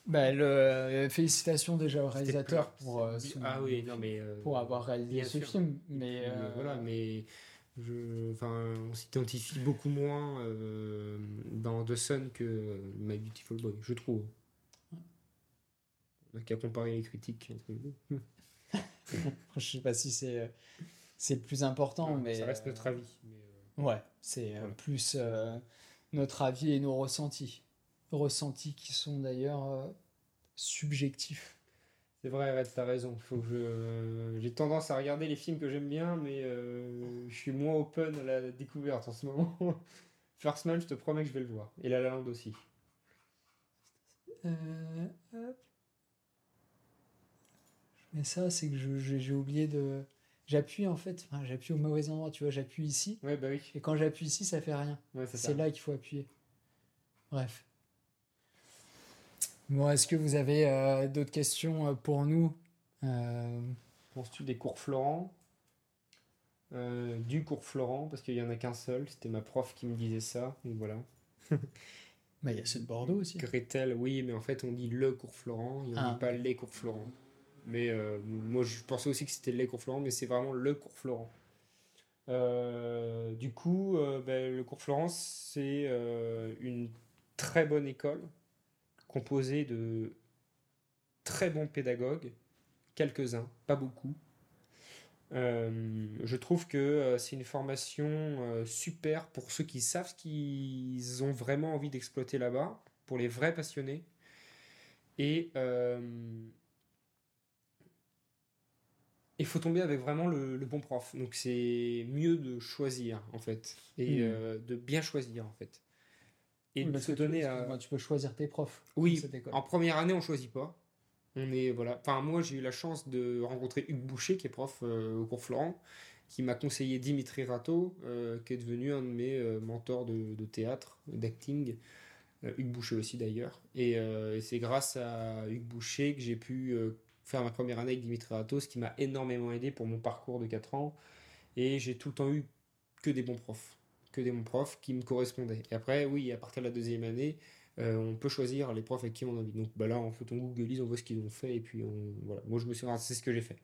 Bah, 0.08 0.32
le, 0.32 0.44
euh, 0.44 1.10
félicitations 1.10 1.78
déjà 1.78 2.04
au 2.04 2.10
réalisateur 2.10 2.72
plus- 2.72 2.86
pour, 2.86 3.08
ce- 3.20 3.38
Ah 3.44 3.62
oui, 3.62 3.84
non, 3.84 3.98
mais. 3.98 4.20
pour 4.42 4.58
avoir 4.58 4.86
réalisé 4.86 5.24
ce 5.26 5.40
sûr. 5.40 5.48
film. 5.50 5.78
Mais, 5.90 5.98
Mais 6.00 6.24
euh, 6.28 6.50
voilà, 6.56 6.76
mais 6.78 7.26
je, 7.80 8.32
enfin, 8.32 8.74
on 8.90 8.94
s'identifie 8.94 9.60
beaucoup 9.60 9.90
moins 9.90 10.42
euh, 10.42 11.18
dans 11.52 11.84
The 11.86 11.96
Sun 11.96 12.30
que 12.32 12.82
My 12.98 13.18
Beautiful 13.18 13.58
Boy, 13.62 13.74
je 13.82 13.94
trouve. 13.94 14.26
On 14.94 16.38
n'a 16.38 16.44
qu'à 16.44 16.56
comparer 16.58 16.96
les 16.98 17.02
critiques 17.04 17.52
entre 17.54 17.72
les 17.72 17.80
deux. 17.80 18.22
je 19.58 19.72
sais 19.72 19.82
pas 19.82 19.94
si 19.94 20.12
c'est 20.12 20.40
euh, 20.42 20.48
c'est 21.18 21.36
le 21.36 21.42
plus 21.42 21.64
important, 21.64 22.16
mais 22.18 22.36
ça 22.36 22.46
reste 22.46 22.66
euh, 22.68 22.70
notre 22.72 22.88
avis. 22.88 23.18
mais, 23.24 23.36
euh, 23.80 23.82
Ouais, 23.84 24.04
c'est 24.22 24.56
euh, 24.56 24.60
Voilà. 24.60 24.74
plus 24.76 25.16
euh, 25.20 25.58
notre 26.14 26.42
avis 26.42 26.72
et 26.74 26.80
nos 26.80 26.96
ressentis. 26.96 27.64
Ressentis 28.12 28.74
qui 28.74 28.94
sont 28.94 29.20
d'ailleurs 29.20 29.64
euh, 29.66 29.88
subjectifs. 30.56 31.57
C'est 32.22 32.30
vrai, 32.30 32.58
Red, 32.58 32.68
t'as 32.74 32.86
raison. 32.86 33.16
Faut 33.20 33.38
que 33.38 33.48
je... 33.48 34.40
J'ai 34.40 34.54
tendance 34.54 34.92
à 34.92 34.98
regarder 34.98 35.28
les 35.28 35.36
films 35.36 35.60
que 35.60 35.70
j'aime 35.70 35.88
bien, 35.88 36.16
mais 36.16 36.44
euh, 36.44 37.28
je 37.30 37.36
suis 37.36 37.52
moins 37.52 37.76
open 37.76 38.16
à 38.20 38.24
la 38.24 38.52
découverte 38.52 39.08
en 39.08 39.12
ce 39.14 39.26
moment. 39.26 39.58
First 40.38 40.66
Man, 40.66 40.80
je 40.82 40.88
te 40.88 40.94
promets 40.94 41.24
que 41.24 41.30
je 41.30 41.34
vais 41.34 41.40
le 41.42 41.48
voir. 41.48 41.72
Et 41.84 41.90
La 41.90 42.00
La 42.02 42.10
Land 42.10 42.26
aussi. 42.28 42.54
Euh, 44.46 45.08
hop. 45.34 45.58
Ça, 48.24 48.50
c'est 48.50 48.70
que 48.70 48.78
je- 48.78 48.98
j'ai 49.20 49.34
oublié 49.34 49.68
de. 49.68 50.04
J'appuie 50.48 50.88
en 50.88 50.96
fait, 50.96 51.28
enfin, 51.30 51.44
j'appuie 51.46 51.74
au 51.74 51.78
mauvais 51.78 52.10
endroit, 52.10 52.32
tu 52.32 52.44
vois, 52.44 52.52
j'appuie 52.52 52.86
ici. 52.86 53.20
Ouais, 53.22 53.36
bah 53.38 53.50
oui. 53.50 53.62
Et 53.76 53.82
quand 53.82 53.96
j'appuie 53.98 54.26
ici, 54.26 54.46
ça 54.46 54.62
fait 54.62 54.74
rien. 54.74 54.98
Ouais, 55.14 55.26
c'est 55.28 55.38
ça. 55.38 55.50
C'est 55.50 55.54
là 55.56 55.70
qu'il 55.70 55.82
faut 55.82 55.92
appuyer. 55.92 56.28
Bref. 57.32 57.67
Bon, 59.70 59.90
est-ce 59.90 60.08
que 60.08 60.16
vous 60.16 60.36
avez 60.36 60.68
euh, 60.70 61.08
d'autres 61.08 61.32
questions 61.32 61.88
euh, 61.88 61.94
pour 61.94 62.26
nous 62.26 62.54
Euh, 63.04 63.60
Penses-tu 64.14 64.44
des 64.44 64.58
cours 64.58 64.80
Florent? 64.80 65.34
Euh, 66.74 67.18
Du 67.20 67.44
cours 67.44 67.64
Florent, 67.64 68.08
parce 68.08 68.22
qu'il 68.22 68.36
y 68.36 68.42
en 68.42 68.50
a 68.50 68.56
qu'un 68.56 68.74
seul. 68.74 69.08
C'était 69.10 69.30
ma 69.30 69.42
prof 69.42 69.74
qui 69.76 69.86
me 69.86 69.96
disait 69.96 70.20
ça. 70.22 70.56
Donc 70.66 70.76
voilà. 70.78 70.96
bah, 72.44 72.52
Il 72.52 72.58
y 72.58 72.62
a 72.62 72.66
ceux 72.66 72.80
de 72.80 72.86
Bordeaux 72.86 73.20
aussi. 73.22 73.38
Gretel, 73.38 73.94
oui, 73.94 74.22
mais 74.24 74.34
en 74.34 74.42
fait, 74.42 74.64
on 74.64 74.72
dit 74.72 74.90
le 74.90 75.12
cours 75.14 75.34
Florent. 75.34 75.86
Et 75.88 75.94
on 75.94 75.98
Ah. 75.98 76.12
dit 76.14 76.20
pas 76.20 76.32
les 76.32 76.56
cours 76.56 76.74
Florent. 76.74 77.12
Mais 77.66 77.90
euh, 77.90 78.20
moi, 78.26 78.64
je 78.64 78.82
pensais 78.84 79.10
aussi 79.10 79.26
que 79.26 79.32
c'était 79.32 79.52
les 79.52 79.68
cours 79.68 79.82
Florent, 79.82 80.00
mais 80.00 80.12
c'est 80.12 80.26
vraiment 80.26 80.54
le 80.54 80.74
cours 80.74 80.94
Florent. 80.94 81.32
Euh, 82.30 83.34
du 83.36 83.52
coup, 83.52 83.98
euh, 83.98 84.22
ben, 84.22 84.56
le 84.56 84.64
cours 84.64 84.82
Florent, 84.82 85.08
c'est 85.10 85.86
euh, 85.88 86.54
une 86.60 86.90
très 87.38 87.66
bonne 87.66 87.88
école 87.88 88.22
composée 89.08 89.66
de 89.66 90.14
très 91.24 91.52
bons 91.52 91.68
pédagogues, 91.68 92.34
quelques-uns, 92.96 93.50
pas 93.68 93.76
beaucoup. 93.76 94.16
Euh, 95.34 96.08
je 96.24 96.36
trouve 96.38 96.68
que 96.68 96.78
euh, 96.78 97.18
c'est 97.18 97.36
une 97.36 97.44
formation 97.44 98.08
euh, 98.08 98.66
super 98.66 99.28
pour 99.28 99.52
ceux 99.52 99.66
qui 99.66 99.82
savent 99.82 100.08
ce 100.08 100.16
qu'ils 100.16 101.24
ont 101.24 101.34
vraiment 101.34 101.74
envie 101.76 101.90
d'exploiter 101.90 102.38
là-bas, 102.38 102.82
pour 103.06 103.18
les 103.18 103.28
vrais 103.28 103.54
passionnés. 103.54 104.06
Et 105.18 105.52
euh, 105.56 106.00
il 109.40 109.46
faut 109.48 109.60
tomber 109.60 109.82
avec 109.82 110.00
vraiment 110.00 110.28
le, 110.28 110.58
le 110.58 110.66
bon 110.66 110.80
prof. 110.80 111.16
Donc 111.16 111.34
c'est 111.36 112.06
mieux 112.10 112.38
de 112.38 112.60
choisir 112.60 113.24
en 113.34 113.40
fait, 113.40 113.76
et 113.98 114.20
Mm. 114.20 114.22
euh, 114.22 114.58
de 114.60 114.76
bien 114.76 115.02
choisir 115.02 115.46
en 115.46 115.54
fait. 115.54 115.82
Et 116.76 116.86
Oui, 116.86 116.92
se 117.02 117.08
que 117.08 117.12
tu- 117.14 117.18
donner 117.18 117.44
à... 117.44 117.54
excuse-moi, 117.54 117.78
tu 117.78 117.90
peux 117.90 117.98
choisir 117.98 118.36
tes 118.36 118.48
profs. 118.48 118.82
Oui, 118.96 119.16
dans 119.16 119.22
cette 119.22 119.34
école. 119.36 119.54
en 119.54 119.62
première 119.62 119.98
année, 119.98 120.14
on 120.14 120.22
choisit 120.22 120.52
pas. 120.52 120.78
On 121.36 121.52
est 121.52 121.72
voilà. 121.72 122.00
Enfin, 122.02 122.22
moi, 122.22 122.42
j'ai 122.42 122.58
eu 122.58 122.62
la 122.62 122.72
chance 122.72 123.08
de 123.08 123.42
rencontrer 123.42 123.86
Hugues 123.88 124.06
Boucher, 124.06 124.38
qui 124.38 124.48
est 124.48 124.50
prof 124.50 124.80
euh, 124.84 125.16
au 125.20 125.26
cours 125.26 125.44
Florent, 125.44 125.80
qui 126.30 126.42
m'a 126.44 126.56
conseillé 126.56 127.00
Dimitri 127.00 127.44
Rato, 127.46 127.96
euh, 128.06 128.40
qui 128.46 128.54
est 128.54 128.58
devenu 128.58 128.92
un 128.94 129.02
de 129.02 129.08
mes 129.08 129.38
euh, 129.38 129.60
mentors 129.60 130.06
de, 130.06 130.34
de 130.36 130.46
théâtre, 130.46 130.98
d'acting. 131.08 131.78
Hugues 132.44 132.72
Boucher 132.72 132.96
aussi 132.96 133.18
d'ailleurs. 133.18 133.60
Et, 133.76 133.94
et 133.94 134.42
c'est 134.42 134.60
grâce 134.60 134.96
à 134.96 135.48
Hugues 135.50 135.64
Boucher 135.64 136.14
que 136.16 136.22
j'ai 136.22 136.36
pu 136.36 136.78
faire 137.26 137.44
ma 137.44 137.50
première 137.52 137.80
année 137.80 137.94
avec 137.94 138.02
Dimitri 138.02 138.34
Rato, 138.34 138.60
ce 138.60 138.68
qui 138.68 138.78
m'a 138.80 138.94
énormément 139.00 139.52
aidé 139.52 139.72
pour 139.72 139.88
mon 139.88 139.98
parcours 139.98 140.40
de 140.40 140.46
4 140.46 140.76
ans. 140.76 140.96
Et 141.58 141.80
j'ai 141.80 141.98
tout 141.98 142.10
le 142.10 142.16
temps 142.16 142.32
eu 142.32 142.46
que 143.02 143.10
des 143.10 143.24
bons 143.24 143.38
profs, 143.38 143.78
que 144.18 144.22
des 144.22 144.32
bons 144.32 144.44
profs 144.44 144.80
qui 144.82 144.94
me 144.94 145.04
correspondaient. 145.04 145.64
Et 145.72 145.76
après, 145.76 146.06
oui, 146.06 146.32
à 146.32 146.38
partir 146.38 146.64
de 146.64 146.68
la 146.68 146.74
deuxième 146.74 147.04
année, 147.04 147.38
euh, 147.80 147.96
on 147.96 148.16
peut 148.16 148.30
choisir 148.30 148.74
les 148.74 148.82
profs 148.82 149.04
avec 149.04 149.14
qui 149.14 149.26
on 149.26 149.38
a 149.38 149.40
envie. 149.40 149.52
Donc 149.52 149.70
bah 149.76 149.88
là, 149.88 150.00
on 150.00 150.12
fait 150.12 150.26
ton 150.26 150.38
Google, 150.38 150.82
on 150.82 150.86
voit 150.86 150.98
ce 150.98 151.04
qu'ils 151.04 151.20
ont 151.20 151.30
fait, 151.30 151.56
et 151.56 151.60
puis 151.60 151.84
on, 151.84 152.14
voilà. 152.26 152.42
Moi, 152.48 152.60
je 152.60 152.66
me 152.66 152.74
suis, 152.74 152.88
c'est 152.98 153.14
ce 153.14 153.22
que 153.22 153.32
j'ai 153.34 153.42
fait. 153.42 153.58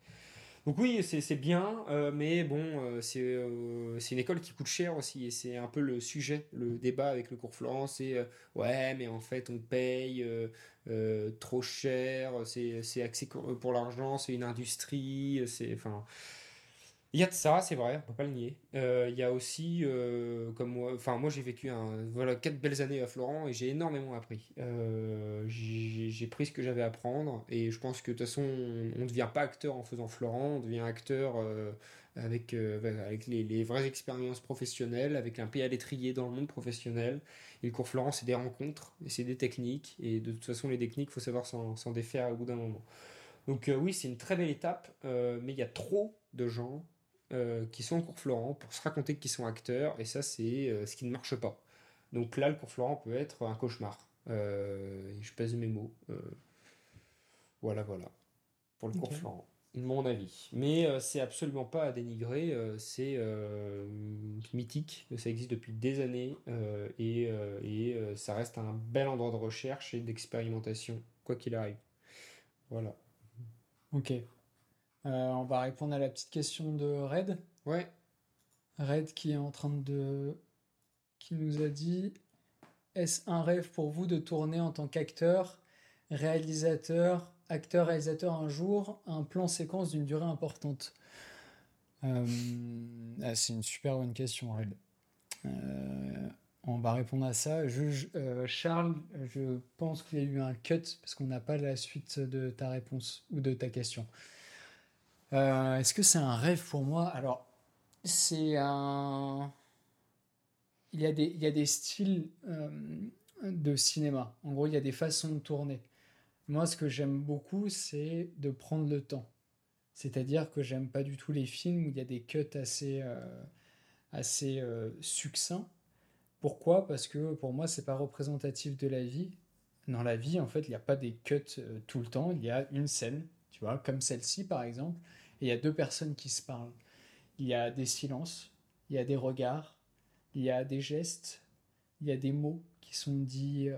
Donc 0.66 0.78
oui, 0.78 1.04
c'est 1.04 1.36
bien, 1.36 1.84
euh, 1.90 2.10
mais 2.14 2.46
bon, 2.46 2.64
euh, 2.64 3.02
c'est 3.02 3.20
euh, 3.20 4.00
c'est 4.00 4.16
une 4.16 4.20
école 4.20 4.40
qui 4.40 4.54
coûte 4.54 4.68
cher 4.68 4.96
aussi, 4.96 5.26
et 5.26 5.32
c'est 5.32 5.58
un 5.58 5.68
peu 5.68 5.82
le 5.82 6.00
sujet, 6.00 6.48
le 6.54 6.78
débat 6.78 7.10
avec 7.10 7.32
le 7.32 7.36
cours 7.38 7.54
Florence, 7.54 7.98
c'est 7.98 8.26
ouais, 8.56 8.96
mais 8.96 9.08
en 9.10 9.20
fait, 9.20 9.50
on 9.50 9.60
paye 9.60 10.26
trop 11.42 11.62
cher, 11.62 12.32
c'est 12.46 13.02
axé 13.02 13.28
pour 13.60 13.74
l'argent, 13.74 14.18
c'est 14.18 14.34
une 14.34 14.44
industrie, 14.44 15.44
c'est 15.48 15.74
enfin. 15.74 16.06
Il 17.16 17.20
y 17.20 17.24
a 17.24 17.32
ça, 17.32 17.62
c'est 17.62 17.76
vrai, 17.76 17.98
on 17.98 18.08
peut 18.08 18.14
pas 18.14 18.24
le 18.24 18.32
nier. 18.32 18.58
Euh, 18.74 19.08
il 19.12 19.16
y 19.16 19.22
a 19.22 19.32
aussi, 19.32 19.82
euh, 19.84 20.52
comme 20.54 20.72
moi, 20.72 20.94
enfin 20.96 21.16
moi 21.20 21.30
j'ai 21.30 21.44
vécu 21.44 21.70
un, 21.70 22.08
voilà, 22.12 22.36
quatre 22.36 22.60
belles 22.60 22.82
années 22.82 23.02
à 23.04 23.08
Florent 23.08 23.48
et 23.48 23.54
j'ai 23.54 23.70
énormément 23.70 24.16
appris. 24.16 24.50
Euh, 24.58 25.44
j'ai 25.48 26.28
pris 26.28 26.48
ce 26.48 26.52
que 26.52 26.64
j'avais 26.64 26.82
à 26.82 26.88
apprendre 26.88 27.46
et 27.50 27.70
je 27.70 27.80
pense 27.80 28.02
que 28.02 28.12
de 28.12 28.18
toute 28.18 28.26
façon 28.26 28.42
on 28.42 29.00
ne 29.00 29.06
devient 29.06 29.30
pas 29.32 29.42
acteur 29.42 29.76
en 29.76 29.84
faisant 29.84 30.08
Florent, 30.08 30.56
on 30.56 30.60
devient 30.62 30.80
acteur 30.80 31.36
avec, 32.16 32.56
euh, 32.56 33.06
avec 33.08 33.28
les, 33.28 33.64
vraies 33.64 33.86
expériences 33.86 34.40
professionnelles, 34.40 35.16
avec 35.16 35.38
un 35.38 35.46
pied 35.46 35.62
à 35.62 35.68
l'étrier 35.68 36.14
dans 36.14 36.28
le 36.28 36.34
monde 36.34 36.48
professionnel. 36.48 37.22
Et 37.62 37.68
le 37.68 37.72
cours 37.72 37.88
Florent 37.88 38.12
c'est 38.12 38.26
des 38.26 38.36
rencontres 38.36 38.94
c'est 39.08 39.24
des 39.24 39.38
techniques 39.38 39.96
et 40.02 40.20
de 40.20 40.32
toute 40.32 40.46
façon 40.46 40.68
les 40.68 40.80
techniques 40.80 41.12
faut 41.12 41.20
savoir 41.20 41.46
s'en 41.46 41.92
défaire 41.92 42.32
au 42.32 42.36
bout 42.36 42.46
d'un 42.46 42.56
moment. 42.56 42.82
Donc 43.48 43.70
oui 43.78 43.94
c'est 43.94 44.08
une 44.08 44.18
très 44.18 44.36
belle 44.36 44.50
étape, 44.50 44.90
mais 45.04 45.54
il 45.54 45.60
y 45.60 45.62
a 45.62 45.68
trop 45.68 46.16
de 46.34 46.48
gens 46.48 46.84
euh, 47.34 47.66
qui 47.72 47.82
sont 47.82 47.98
au 47.98 48.02
cours 48.02 48.20
Florent 48.20 48.54
pour 48.54 48.72
se 48.74 48.82
raconter 48.84 49.16
qu'ils 49.16 49.32
sont 49.32 49.46
acteurs, 49.46 50.00
et 50.00 50.06
ça, 50.06 50.22
c'est 50.22 50.70
euh, 50.70 50.86
ce 50.86 50.96
qui 50.96 51.06
ne 51.06 51.12
marche 51.12 51.36
pas. 51.36 51.60
Donc 52.12 52.38
là, 52.38 52.50
le 52.50 52.56
cours 52.56 52.70
Florent 52.70 52.98
peut 52.98 53.16
être 53.16 53.44
un 53.44 53.56
cauchemar. 53.56 54.08
Euh, 54.30 55.12
je 55.20 55.34
pèse 55.34 55.56
mes 55.56 55.68
mots. 55.68 55.92
Voilà, 57.64 57.82
voilà. 57.82 58.06
Pour 58.78 58.90
le 58.90 58.94
cours. 58.94 59.14
Florent. 59.14 59.48
Mon 59.74 60.06
avis. 60.06 60.50
Mais 60.54 60.88
c'est 61.00 61.22
absolument 61.22 61.66
pas 61.66 61.86
à 61.86 61.92
dénigrer. 61.92 62.56
c'est 62.78 63.18
mythique. 64.54 65.08
Ça 65.18 65.32
existe 65.32 65.50
depuis 65.50 65.74
des 65.74 66.02
années. 66.02 66.38
et 67.00 67.32
et 67.64 68.16
ça 68.16 68.36
reste 68.36 68.60
un 68.60 68.74
bel 68.74 69.08
endroit 69.08 69.32
de 69.32 69.38
recherche 69.38 69.96
et 69.96 70.02
d'expérimentation, 70.02 71.02
quoi 71.24 71.36
qu'il 71.36 71.56
arrive. 71.56 71.78
Voilà. 72.70 72.96
Ok. 73.92 74.14
Euh, 75.06 75.10
on 75.10 75.44
va 75.44 75.62
répondre 75.62 75.94
à 75.94 76.00
la 76.00 76.10
petite 76.10 76.30
question 76.30 76.74
de 76.74 76.86
Red. 76.86 77.38
Ouais. 77.66 77.88
Red 78.80 79.14
qui 79.14 79.32
est 79.32 79.38
en 79.38 79.52
train 79.52 79.70
de... 79.70 80.36
qui 81.20 81.36
nous 81.36 81.62
a 81.62 81.70
dit 81.70 82.14
Est-ce 82.96 83.30
un 83.30 83.44
rêve 83.44 83.70
pour 83.72 83.90
vous 83.90 84.06
de 84.08 84.18
tourner 84.18 84.60
en 84.60 84.72
tant 84.72 84.88
qu'acteur, 84.88 85.60
réalisateur, 86.10 87.32
acteur-réalisateur 87.50 88.34
un 88.34 88.50
jour, 88.50 89.02
un 89.06 89.24
plan 89.24 89.48
séquence 89.48 89.92
d'une 89.92 90.06
durée 90.06 90.26
importante? 90.26 90.94
Euh, 92.04 92.26
ah, 93.22 93.36
C'est 93.36 93.54
une 93.54 93.64
super 93.64 93.98
bonne 93.98 94.14
question, 94.14 94.54
Red. 94.54 94.74
Euh, 95.46 96.30
on 96.64 96.78
va 96.80 96.94
répondre 96.94 97.26
à 97.26 97.34
ça. 97.34 97.68
Je- 97.68 97.90
je- 97.90 98.08
euh, 98.16 98.48
Charles, 98.48 98.96
je 99.26 99.60
pense 99.78 100.02
qu'il 100.04 100.20
y 100.20 100.22
a 100.22 100.26
eu 100.26 100.40
un 100.40 100.54
cut 100.54 100.82
parce 101.02 101.14
qu'on 101.16 101.26
n'a 101.28 101.42
pas 101.42 101.58
la 101.58 101.76
suite 101.76 102.20
de 102.20 102.50
ta 102.50 102.70
réponse 102.70 103.26
ou 103.32 103.42
de 103.42 103.54
ta 103.54 103.68
question. 103.70 104.08
Euh, 105.34 105.78
Est-ce 105.80 105.94
que 105.94 106.04
c'est 106.04 106.20
un 106.20 106.36
rêve 106.36 106.64
pour 106.70 106.84
moi? 106.84 107.10
Alors, 107.10 107.46
c'est 108.04 108.58
un. 108.58 109.54
Il 110.94 111.02
y 111.02 111.06
a 111.06 111.12
des, 111.12 111.26
il 111.26 111.42
y 111.42 111.46
a 111.46 111.52
des 111.52 111.66
styles 111.66 112.30
euh, 112.48 112.70
de 113.44 113.76
cinéma. 113.76 114.38
En 114.44 114.54
gros, 114.54 114.68
il 114.68 114.74
y 114.74 114.78
a 114.78 114.82
des 114.82 114.92
façons 114.92 115.30
de 115.30 115.40
tourner. 115.40 115.82
Moi, 116.48 116.66
ce 116.68 116.78
que 116.78 116.90
j'aime 116.90 117.22
beaucoup, 117.22 117.70
c'est 117.70 118.30
de 118.38 118.52
prendre 118.52 118.90
le 118.90 119.02
temps. 119.04 119.30
C'est-à-dire 119.96 120.52
que 120.52 120.64
j'aime 120.64 120.90
pas 120.90 121.04
du 121.04 121.18
tout 121.18 121.32
les 121.34 121.46
films 121.46 121.86
où 121.86 121.90
il 121.90 121.98
y 121.98 122.02
a 122.02 122.06
des 122.06 122.22
cuts 122.24 122.48
assez, 122.56 123.02
euh, 123.04 123.44
assez 124.14 124.64
succincts. 125.02 125.68
Pourquoi? 126.42 126.88
Parce 126.88 127.08
que 127.08 127.34
pour 127.36 127.54
moi, 127.54 127.68
c'est 127.68 127.86
pas 127.86 127.96
représentatif 127.96 128.78
de 128.78 128.88
la 128.88 129.04
vie. 129.04 129.32
Dans 129.88 130.04
la 130.04 130.16
vie, 130.18 130.40
en 130.40 130.48
fait, 130.48 130.62
il 130.62 130.70
n'y 130.70 130.76
a 130.76 130.80
pas 130.80 130.96
des 130.96 131.14
cuts 131.26 131.62
tout 131.88 132.00
le 132.00 132.08
temps. 132.08 132.32
Il 132.32 132.44
y 132.44 132.52
a 132.52 132.68
une 132.72 132.88
scène, 132.88 133.28
tu 133.52 133.62
vois, 133.62 133.80
comme 133.80 134.02
celle-ci 134.02 134.46
par 134.46 134.64
exemple, 134.64 135.00
il 135.44 135.50
y 135.50 135.52
a 135.52 135.58
deux 135.58 135.74
personnes 135.74 136.16
qui 136.16 136.30
se 136.30 136.42
parlent. 136.42 136.74
Il 137.40 137.48
y 137.48 137.54
a 137.54 137.72
des 137.72 137.86
silences, 137.86 138.52
il 138.90 138.96
y 138.96 139.00
a 139.00 139.06
des 139.06 139.16
regards, 139.16 139.76
il 140.36 140.44
y 140.44 140.52
a 140.52 140.64
des 140.64 140.82
gestes, 140.82 141.42
il 142.02 142.08
y 142.08 142.12
a 142.12 142.18
des 142.18 142.32
mots 142.32 142.62
qui 142.82 142.96
sont 142.96 143.18
dits 143.18 143.70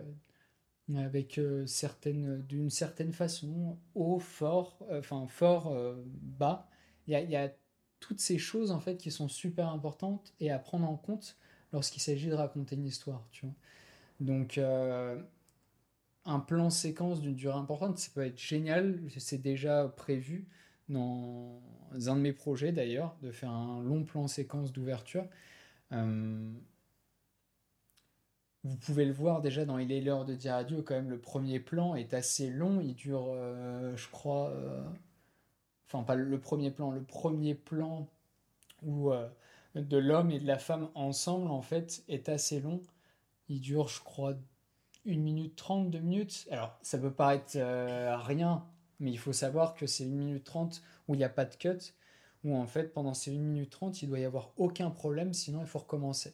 avec 0.93 1.39
euh, 1.39 1.65
certaines, 1.65 2.41
d'une 2.43 2.69
certaine 2.69 3.11
façon, 3.11 3.79
haut, 3.95 4.19
fort, 4.19 4.77
euh, 4.89 4.99
enfin 4.99 5.25
fort, 5.27 5.71
euh, 5.71 5.95
bas. 6.21 6.69
Il 7.07 7.13
y 7.13 7.15
a, 7.15 7.21
y 7.21 7.35
a, 7.35 7.51
toutes 7.99 8.19
ces 8.19 8.37
choses 8.37 8.71
en 8.71 8.79
fait 8.79 8.97
qui 8.97 9.09
sont 9.09 9.27
super 9.27 9.69
importantes 9.69 10.33
et 10.39 10.51
à 10.51 10.59
prendre 10.59 10.87
en 10.87 10.95
compte 10.95 11.37
lorsqu'il 11.73 12.03
s'agit 12.03 12.27
de 12.27 12.35
raconter 12.35 12.75
une 12.75 12.85
histoire, 12.85 13.25
tu 13.31 13.47
vois. 13.47 13.55
Donc 14.19 14.59
un 16.25 16.39
plan 16.39 16.69
séquence 16.69 17.19
d'une 17.19 17.35
durée 17.35 17.57
importante, 17.57 17.97
ça 17.97 18.11
peut 18.13 18.23
être 18.23 18.37
génial, 18.37 18.99
c'est 19.17 19.41
déjà 19.41 19.87
prévu 19.87 20.47
dans 20.89 21.61
un 21.93 22.15
de 22.15 22.21
mes 22.21 22.33
projets 22.33 22.71
d'ailleurs, 22.71 23.15
de 23.21 23.31
faire 23.31 23.51
un 23.51 23.81
long 23.81 24.03
plan 24.03 24.27
séquence 24.27 24.71
d'ouverture. 24.71 25.25
Vous 28.65 28.77
pouvez 28.77 29.05
le 29.05 29.13
voir 29.13 29.41
déjà 29.41 29.63
dans 29.63 29.77
Il 29.77 29.91
est 29.91 30.01
l'heure 30.01 30.25
de 30.25 30.33
dire 30.33 30.55
adieu, 30.55 30.81
quand 30.81 30.95
même 30.95 31.11
le 31.11 31.19
premier 31.19 31.59
plan 31.59 31.93
est 31.93 32.15
assez 32.15 32.49
long, 32.49 32.81
il 32.81 32.95
dure, 32.95 33.27
euh, 33.29 33.95
je 33.95 34.09
crois, 34.09 34.49
euh, 34.49 34.83
enfin 35.85 36.03
pas 36.03 36.15
le 36.15 36.39
premier 36.39 36.71
plan, 36.71 36.89
le 36.89 37.03
premier 37.03 37.53
plan 37.53 38.07
où 38.81 39.11
euh, 39.11 39.29
de 39.75 39.97
l'homme 39.97 40.31
et 40.31 40.39
de 40.39 40.47
la 40.47 40.57
femme 40.57 40.89
ensemble 40.95 41.51
en 41.51 41.61
fait 41.61 42.03
est 42.07 42.27
assez 42.27 42.59
long. 42.59 42.81
Il 43.49 43.61
dure, 43.61 43.87
je 43.87 44.01
crois, 44.01 44.33
une 45.05 45.21
minute 45.21 45.55
trente, 45.55 45.91
deux 45.91 45.99
minutes. 45.99 46.47
Alors 46.49 46.75
ça 46.81 46.97
peut 46.97 47.13
paraître 47.13 47.59
rien, 48.25 48.65
mais 48.99 49.11
il 49.11 49.19
faut 49.19 49.33
savoir 49.33 49.75
que 49.75 49.87
c'est 49.87 50.05
une 50.05 50.15
minute 50.17 50.43
trente 50.43 50.81
où 51.07 51.15
il 51.15 51.17
n'y 51.17 51.23
a 51.23 51.29
pas 51.29 51.45
de 51.45 51.55
cut, 51.55 51.93
où 52.43 52.55
en 52.55 52.67
fait 52.67 52.93
pendant 52.93 53.13
ces 53.13 53.33
une 53.33 53.43
minute 53.43 53.71
trente 53.71 54.01
il 54.01 54.09
doit 54.09 54.19
y 54.19 54.25
avoir 54.25 54.51
aucun 54.57 54.89
problème, 54.89 55.33
sinon 55.33 55.61
il 55.61 55.67
faut 55.67 55.79
recommencer. 55.79 56.33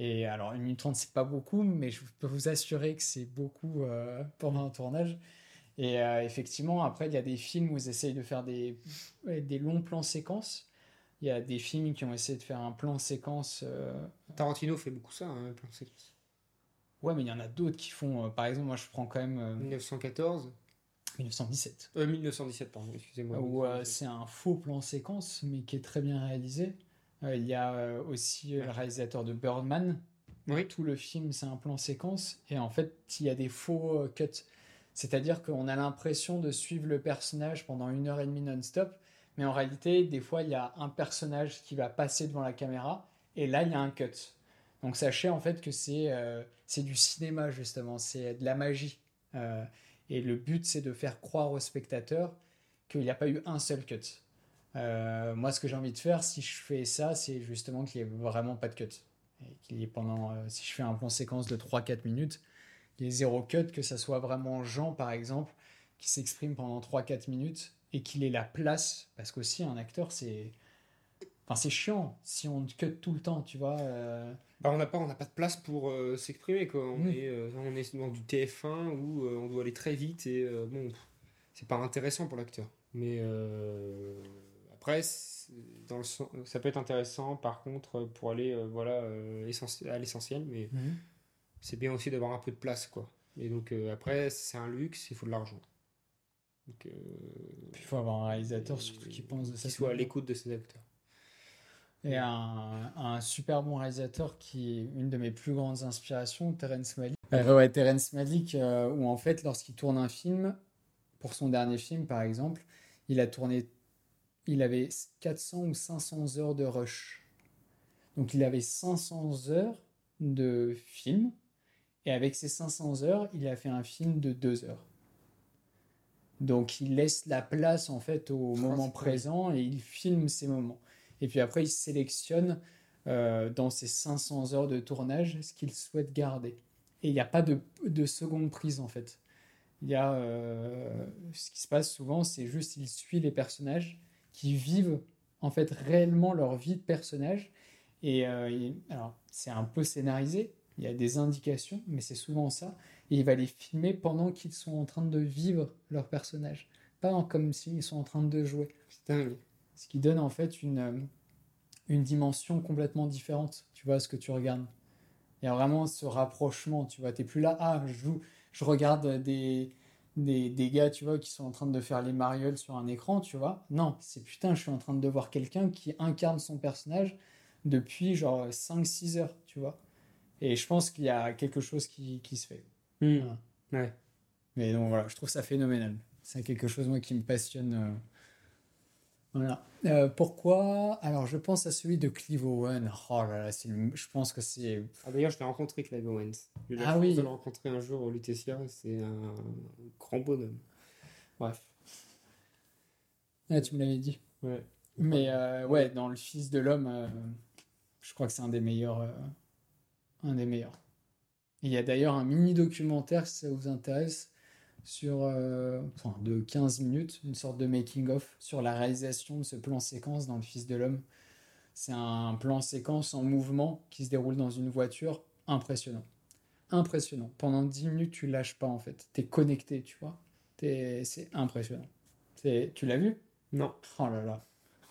Et 0.00 0.24
alors, 0.24 0.52
une 0.54 0.62
minute 0.62 0.78
trente, 0.78 0.96
c'est 0.96 1.12
pas 1.12 1.24
beaucoup, 1.24 1.62
mais 1.62 1.90
je 1.90 2.00
peux 2.20 2.26
vous 2.26 2.48
assurer 2.48 2.96
que 2.96 3.02
c'est 3.02 3.26
beaucoup 3.26 3.82
euh, 3.82 4.24
pendant 4.38 4.64
un 4.66 4.70
tournage. 4.70 5.18
Et 5.76 6.00
euh, 6.00 6.22
effectivement, 6.24 6.84
après, 6.84 7.06
il 7.06 7.12
y 7.12 7.18
a 7.18 7.22
des 7.22 7.36
films 7.36 7.72
où 7.72 7.76
ils 7.76 7.88
essayent 7.88 8.14
de 8.14 8.22
faire 8.22 8.42
des, 8.42 8.78
des 9.26 9.58
longs 9.58 9.82
plans 9.82 10.02
séquences. 10.02 10.70
Il 11.20 11.28
y 11.28 11.30
a 11.30 11.42
des 11.42 11.58
films 11.58 11.92
qui 11.92 12.06
ont 12.06 12.14
essayé 12.14 12.38
de 12.38 12.42
faire 12.42 12.60
un 12.60 12.72
plan 12.72 12.98
séquence. 12.98 13.62
Euh, 13.66 13.92
Tarantino 14.36 14.76
fait 14.78 14.90
beaucoup 14.90 15.12
ça, 15.12 15.26
un 15.26 15.50
hein, 15.50 15.52
plan 15.52 15.70
séquence. 15.70 16.14
Ouais, 17.02 17.14
mais 17.14 17.22
il 17.22 17.28
y 17.28 17.32
en 17.32 17.40
a 17.40 17.48
d'autres 17.48 17.76
qui 17.76 17.90
font. 17.90 18.30
par 18.30 18.46
exemple, 18.46 18.68
moi, 18.68 18.76
je 18.76 18.86
prends 18.90 19.06
quand 19.06 19.20
même. 19.20 19.58
1914 19.58 20.50
1917. 21.20 21.90
1917, 21.94 22.72
pardon, 22.72 22.92
excusez-moi. 22.94 23.38
Où 23.40 23.64
c'est 23.84 24.06
un 24.06 24.26
faux 24.26 24.54
plan 24.54 24.80
séquence, 24.80 25.42
mais 25.42 25.62
qui 25.62 25.76
est 25.76 25.84
très 25.84 26.00
bien 26.00 26.20
réalisé. 26.26 26.76
Euh, 27.22 27.36
il 27.36 27.46
y 27.46 27.54
a 27.54 27.74
euh, 27.74 28.02
aussi 28.04 28.56
euh, 28.56 28.64
le 28.64 28.70
réalisateur 28.70 29.24
de 29.24 29.32
Birdman. 29.32 30.00
Oui. 30.48 30.66
Tout 30.66 30.82
le 30.82 30.96
film, 30.96 31.32
c'est 31.32 31.46
un 31.46 31.56
plan 31.56 31.76
séquence. 31.76 32.42
Et 32.48 32.58
en 32.58 32.70
fait, 32.70 32.94
il 33.20 33.26
y 33.26 33.30
a 33.30 33.34
des 33.34 33.48
faux 33.48 34.08
cuts. 34.14 34.26
C'est-à-dire 34.94 35.42
qu'on 35.42 35.68
a 35.68 35.76
l'impression 35.76 36.40
de 36.40 36.50
suivre 36.50 36.86
le 36.86 37.00
personnage 37.00 37.66
pendant 37.66 37.88
une 37.90 38.08
heure 38.08 38.20
et 38.20 38.26
demie 38.26 38.40
non-stop. 38.40 38.98
Mais 39.36 39.44
en 39.44 39.52
réalité, 39.52 40.02
des 40.04 40.20
fois, 40.20 40.42
il 40.42 40.48
y 40.48 40.54
a 40.54 40.72
un 40.76 40.88
personnage 40.88 41.62
qui 41.62 41.74
va 41.76 41.88
passer 41.88 42.26
devant 42.26 42.42
la 42.42 42.52
caméra. 42.52 43.08
Et 43.36 43.46
là, 43.46 43.62
il 43.62 43.70
y 43.70 43.74
a 43.74 43.80
un 43.80 43.90
cut. 43.90 44.34
Donc 44.82 44.96
sachez 44.96 45.28
en 45.28 45.40
fait 45.40 45.60
que 45.60 45.70
c'est 45.70 46.10
c'est 46.66 46.82
du 46.82 46.96
cinéma, 46.96 47.50
justement. 47.50 47.98
C'est 47.98 48.34
de 48.34 48.44
la 48.44 48.54
magie. 48.54 48.98
Et 50.10 50.20
le 50.20 50.36
but, 50.36 50.66
c'est 50.66 50.80
de 50.80 50.92
faire 50.92 51.20
croire 51.20 51.52
au 51.52 51.60
spectateur 51.60 52.34
qu'il 52.88 53.00
n'y 53.00 53.10
a 53.10 53.14
pas 53.14 53.28
eu 53.28 53.40
un 53.46 53.60
seul 53.60 53.84
cut. 53.86 54.00
Euh, 54.76 55.34
moi, 55.36 55.52
ce 55.52 55.60
que 55.60 55.68
j'ai 55.68 55.76
envie 55.76 55.92
de 55.92 55.98
faire, 55.98 56.24
si 56.24 56.42
je 56.42 56.56
fais 56.56 56.84
ça, 56.84 57.14
c'est 57.14 57.40
justement 57.40 57.84
qu'il 57.84 58.04
n'y 58.04 58.08
ait 58.08 58.18
vraiment 58.18 58.56
pas 58.56 58.68
de 58.68 58.74
cut. 58.74 58.88
Qu'il 59.62 59.78
y 59.78 59.84
ait 59.84 59.86
pendant, 59.86 60.32
euh, 60.32 60.48
si 60.48 60.66
je 60.66 60.74
fais 60.74 60.82
un 60.82 60.94
plan 60.94 61.08
séquence 61.08 61.46
de 61.46 61.56
3-4 61.56 62.04
minutes, 62.04 62.40
il 62.98 63.04
y 63.04 63.08
ait 63.08 63.12
zéro 63.12 63.42
cut, 63.42 63.68
que 63.68 63.82
ça 63.82 63.96
soit 63.96 64.18
vraiment 64.18 64.64
Jean, 64.64 64.92
par 64.92 65.10
exemple, 65.12 65.54
qui 65.96 66.10
s'exprime 66.10 66.56
pendant 66.56 66.80
3-4 66.80 67.30
minutes 67.30 67.72
et 67.92 68.02
qu'il 68.02 68.24
ait 68.24 68.30
la 68.30 68.44
place. 68.44 69.08
Parce 69.16 69.32
qu'aussi, 69.32 69.62
un 69.62 69.76
acteur, 69.76 70.12
c'est. 70.12 70.50
Enfin, 71.46 71.54
c'est 71.54 71.70
chiant 71.70 72.18
si 72.24 72.48
on 72.48 72.66
cut 72.66 72.96
tout 72.96 73.12
le 73.12 73.20
temps, 73.20 73.42
tu 73.42 73.58
vois. 73.58 73.80
Euh. 73.80 74.34
Bah, 74.60 74.70
on 74.70 74.76
n'a 74.76 74.86
pas, 74.86 74.98
on 74.98 75.08
pas 75.08 75.24
de 75.24 75.30
place 75.30 75.56
pour 75.56 75.92
s'exprimer, 76.16 76.66
quoi. 76.66 76.84
On, 76.84 76.98
mm. 76.98 77.08
est, 77.08 77.30
on 77.56 77.74
est 77.74 77.96
dans 77.96 78.08
du 78.08 78.20
TF1 78.20 78.90
où 78.90 79.26
on 79.26 79.46
doit 79.46 79.62
aller 79.62 79.72
très 79.72 79.94
vite 79.94 80.26
et 80.26 80.46
bon, 80.66 80.88
c'est 81.54 81.66
pas 81.66 81.76
intéressant 81.76 82.26
pour 82.26 82.36
l'acteur. 82.36 82.66
Mais 82.92 83.22
après, 84.72 85.02
dans 85.88 85.98
le, 85.98 86.04
ça 86.44 86.60
peut 86.60 86.68
être 86.68 86.76
intéressant 86.76 87.36
par 87.36 87.62
contre 87.62 88.04
pour 88.04 88.30
aller 88.30 88.52
euh, 88.52 88.66
voilà, 88.66 89.02
euh, 89.02 89.50
à 89.86 89.98
l'essentiel, 89.98 90.44
mais 90.46 90.68
mhm. 90.72 90.96
c'est 91.60 91.78
bien 91.78 91.92
aussi 91.92 92.10
d'avoir 92.10 92.32
un 92.32 92.38
peu 92.38 92.50
de 92.50 92.56
place. 92.56 92.86
quoi. 92.86 93.10
Et 93.36 93.48
donc 93.48 93.72
euh, 93.72 93.92
après, 93.92 94.30
c'est 94.30 94.58
un 94.58 94.68
luxe, 94.68 95.10
il 95.10 95.16
faut 95.16 95.26
de 95.26 95.30
l'argent. 95.30 95.60
il 96.84 97.82
faut 97.82 97.96
avoir 97.96 98.24
un 98.24 98.28
réalisateur 98.28 98.80
surtout 98.80 99.08
qui 99.08 99.22
pense 99.22 99.50
de 99.50 99.56
ça. 99.56 99.68
Qui 99.68 99.74
soit 99.74 99.90
à 99.90 99.94
l'écoute 99.94 100.24
de 100.26 100.34
ses 100.34 100.52
acteurs. 100.52 100.82
Et 102.02 102.16
un, 102.16 102.92
un, 102.96 103.20
super 103.20 103.62
bon 103.62 103.76
réalisateur 103.76 104.38
qui 104.38 104.78
est 104.78 104.84
une 104.98 105.10
de 105.10 105.18
mes 105.18 105.30
plus 105.30 105.52
grandes 105.52 105.82
inspirations, 105.82 106.52
Terence 106.52 106.96
Malick. 106.96 107.18
ouais, 107.30 107.68
Terence 107.68 108.14
Malick, 108.14 108.56
où 108.56 109.06
en 109.06 109.16
fait, 109.18 109.42
lorsqu'il 109.42 109.74
tourne 109.74 109.98
un 109.98 110.08
film, 110.08 110.56
pour 111.18 111.34
son 111.34 111.50
dernier 111.50 111.76
film 111.76 112.06
par 112.06 112.22
exemple, 112.22 112.64
il 113.08 113.20
a 113.20 113.26
tourné 113.26 113.68
il 114.46 114.62
avait 114.62 114.88
400 115.20 115.58
ou 115.64 115.74
500 115.74 116.38
heures 116.38 116.54
de 116.54 116.64
rush. 116.64 117.22
Donc 118.16 118.34
il 118.34 118.42
avait 118.42 118.60
500 118.60 119.50
heures 119.50 119.78
de 120.18 120.74
film, 120.86 121.32
et 122.04 122.12
avec 122.12 122.34
ces 122.34 122.48
500 122.48 123.02
heures, 123.02 123.28
il 123.32 123.46
a 123.46 123.56
fait 123.56 123.68
un 123.68 123.82
film 123.82 124.20
de 124.20 124.32
2 124.32 124.64
heures. 124.64 124.84
Donc 126.40 126.80
il 126.80 126.96
laisse 126.96 127.26
la 127.26 127.42
place 127.42 127.90
en 127.90 128.00
fait 128.00 128.30
au 128.30 128.56
moment 128.56 128.88
présent 128.90 129.52
et 129.52 129.60
il 129.60 129.80
filme 129.80 130.28
ces 130.28 130.48
moments. 130.48 130.80
Et 131.20 131.28
puis 131.28 131.40
après, 131.40 131.64
il 131.64 131.68
sélectionne 131.68 132.60
euh, 133.06 133.50
dans 133.50 133.70
ces 133.70 133.86
500 133.86 134.54
heures 134.54 134.68
de 134.68 134.78
tournage 134.78 135.40
ce 135.40 135.54
qu'il 135.54 135.72
souhaite 135.72 136.12
garder. 136.12 136.58
Et 137.02 137.08
il 137.08 137.14
n'y 137.14 137.20
a 137.20 137.24
pas 137.24 137.42
de, 137.42 137.60
de, 137.86 138.04
seconde 138.04 138.50
prise 138.50 138.80
en 138.80 138.88
fait. 138.88 139.18
Il 139.82 139.88
y 139.88 139.94
a 139.94 140.12
euh, 140.12 141.06
ce 141.32 141.50
qui 141.50 141.60
se 141.60 141.68
passe 141.68 141.90
souvent, 141.90 142.24
c'est 142.24 142.46
juste 142.46 142.76
il 142.76 142.86
suit 142.86 143.20
les 143.20 143.30
personnages 143.30 143.98
qui 144.34 144.54
vivent 144.54 145.00
en 145.40 145.50
fait 145.50 145.70
réellement 145.70 146.34
leur 146.34 146.56
vie 146.56 146.76
de 146.76 146.80
personnage. 146.80 147.50
Et, 148.02 148.26
euh, 148.26 148.70
alors, 148.90 149.16
c'est 149.30 149.50
un 149.50 149.64
peu 149.64 149.82
scénarisé, 149.82 150.52
il 150.76 150.84
y 150.84 150.86
a 150.86 150.94
des 150.94 151.18
indications, 151.18 151.82
mais 151.86 152.00
c'est 152.00 152.14
souvent 152.14 152.50
ça. 152.50 152.76
Et 153.10 153.16
il 153.16 153.24
va 153.24 153.34
les 153.34 153.46
filmer 153.46 153.94
pendant 153.94 154.30
qu'ils 154.30 154.52
sont 154.52 154.78
en 154.78 154.84
train 154.84 155.04
de 155.04 155.18
vivre 155.18 155.72
leur 155.90 156.06
personnage, 156.08 156.68
pas 157.00 157.22
comme 157.24 157.52
s'ils 157.52 157.82
sont 157.82 157.96
en 157.96 158.04
train 158.04 158.22
de 158.22 158.44
jouer. 158.44 158.68
Ce 159.80 159.88
qui 159.88 159.98
donne 159.98 160.18
en 160.18 160.28
fait 160.28 160.62
une, 160.62 160.78
euh, 160.78 160.92
une 161.88 162.02
dimension 162.02 162.60
complètement 162.60 163.06
différente, 163.06 163.64
tu 163.72 163.86
vois, 163.86 163.98
ce 163.98 164.08
que 164.08 164.16
tu 164.16 164.30
regardes. 164.30 164.66
Il 165.40 165.46
y 165.46 165.48
a 165.48 165.54
vraiment 165.54 165.86
ce 165.86 166.04
rapprochement, 166.04 166.84
tu 166.84 167.00
vois, 167.00 167.12
t'es 167.14 167.24
plus 167.24 167.40
là, 167.40 167.56
ah, 167.60 167.82
je 167.86 167.94
joue, 167.94 168.20
je 168.52 168.64
regarde 168.64 169.22
des, 169.22 169.72
des, 170.18 170.50
des, 170.50 170.70
gars, 170.70 170.90
tu 170.90 171.06
vois, 171.06 171.18
qui 171.18 171.30
sont 171.30 171.44
en 171.44 171.50
train 171.50 171.66
de 171.66 171.80
faire 171.80 172.02
les 172.02 172.12
marioles 172.12 172.58
sur 172.58 172.76
un 172.76 172.88
écran, 172.88 173.22
tu 173.22 173.38
vois. 173.38 173.64
Non, 173.70 173.96
c'est 174.00 174.22
putain, 174.22 174.54
je 174.54 174.60
suis 174.60 174.70
en 174.70 174.76
train 174.76 174.92
de 174.92 175.08
voir 175.08 175.30
quelqu'un 175.30 175.70
qui 175.70 175.94
incarne 175.98 176.38
son 176.38 176.58
personnage 176.58 177.16
depuis 177.64 178.14
genre 178.16 178.48
5-6 178.48 179.16
heures, 179.16 179.34
tu 179.46 179.60
vois. 179.60 179.80
Et 180.42 180.56
je 180.56 180.66
pense 180.66 180.90
qu'il 180.90 181.04
y 181.04 181.08
a 181.08 181.32
quelque 181.32 181.62
chose 181.62 181.86
qui, 181.86 182.20
qui 182.20 182.36
se 182.36 182.46
fait. 182.46 182.66
Hmm. 183.00 183.34
Ouais. 183.72 183.94
Mais 184.56 184.74
donc 184.74 184.90
voilà, 184.90 185.08
je 185.08 185.16
trouve 185.16 185.30
ça 185.30 185.42
phénoménal. 185.42 185.96
C'est 186.22 186.42
quelque 186.42 186.68
chose, 186.68 186.86
moi, 186.86 187.00
qui 187.00 187.14
me 187.14 187.22
passionne. 187.22 187.72
Euh, 187.72 187.94
voilà. 189.32 189.64
Euh, 189.86 190.08
pourquoi? 190.08 190.98
Alors, 191.02 191.26
je 191.26 191.36
pense 191.36 191.66
à 191.66 191.72
celui 191.72 191.98
de 191.98 192.08
Clive 192.08 192.44
Owen. 192.44 192.90
Oh 193.08 193.22
là 193.22 193.46
là, 193.46 193.50
je 193.50 194.08
pense 194.12 194.32
que 194.32 194.40
c'est. 194.40 194.84
Ah, 195.04 195.12
d'ailleurs, 195.12 195.30
je 195.30 195.38
l'ai 195.38 195.44
rencontré, 195.44 195.82
Clive. 195.82 196.08
J'ai 196.68 196.76
eu 196.76 196.78
ah, 196.84 196.98
oui. 196.98 197.14
de 197.14 197.22
le 197.22 197.28
rencontrer 197.28 197.68
un 197.68 197.80
jour 197.80 198.02
au 198.02 198.10
Lutetia. 198.10 198.58
C'est 198.66 199.02
un 199.02 199.34
grand 199.98 200.18
bonhomme. 200.18 200.58
Bref. 201.38 201.62
Ah, 203.48 203.60
tu 203.60 203.74
me 203.74 203.80
l'avais 203.80 203.98
dit. 203.98 204.20
Ouais. 204.42 204.64
Mais 204.98 205.30
euh, 205.30 205.66
ouais, 205.66 205.88
dans 205.88 206.08
Le 206.08 206.16
Fils 206.16 206.50
de 206.50 206.58
l'homme, 206.58 206.86
euh, 206.86 207.08
je 208.00 208.12
crois 208.12 208.26
que 208.26 208.32
c'est 208.32 208.42
un 208.42 208.48
des 208.48 208.60
meilleurs. 208.60 209.08
un 210.24 210.34
des 210.34 210.46
meilleurs. 210.46 210.78
Il 211.62 211.70
y 211.70 211.76
a 211.76 211.82
d'ailleurs 211.82 212.14
un 212.14 212.24
mini 212.24 212.54
documentaire, 212.54 213.26
si 213.26 213.40
ça 213.40 213.50
vous 213.50 213.68
intéresse, 213.68 214.29
sur, 214.84 215.22
euh, 215.22 215.80
enfin, 215.96 216.16
de 216.22 216.40
15 216.40 216.80
minutes, 216.80 217.20
une 217.24 217.34
sorte 217.34 217.58
de 217.58 217.66
making-of 217.66 218.34
sur 218.38 218.62
la 218.62 218.74
réalisation 218.74 219.38
de 219.38 219.42
ce 219.42 219.56
plan 219.56 219.80
séquence 219.80 220.26
dans 220.26 220.36
Le 220.36 220.42
Fils 220.42 220.66
de 220.66 220.74
l'Homme. 220.76 221.02
C'est 221.74 221.92
un 221.92 222.34
plan 222.34 222.60
séquence 222.60 223.14
en 223.14 223.22
mouvement 223.22 223.84
qui 223.90 224.04
se 224.04 224.10
déroule 224.10 224.36
dans 224.36 224.50
une 224.50 224.68
voiture 224.68 225.22
impressionnant. 225.46 226.04
Impressionnant. 226.70 227.30
Pendant 227.38 227.62
10 227.62 227.88
minutes, 227.88 228.12
tu 228.12 228.26
lâches 228.26 228.58
pas 228.58 228.66
en 228.66 228.78
fait. 228.78 229.08
Tu 229.12 229.22
es 229.22 229.24
connecté, 229.24 229.82
tu 229.82 229.96
vois. 230.00 230.20
C'est 230.58 231.28
impressionnant. 231.32 231.86
Tu 232.42 232.86
l'as 232.86 232.96
vu? 232.96 233.16
Non. 233.52 233.72
Oh 233.98 234.04
là 234.08 234.22
là. 234.24 234.44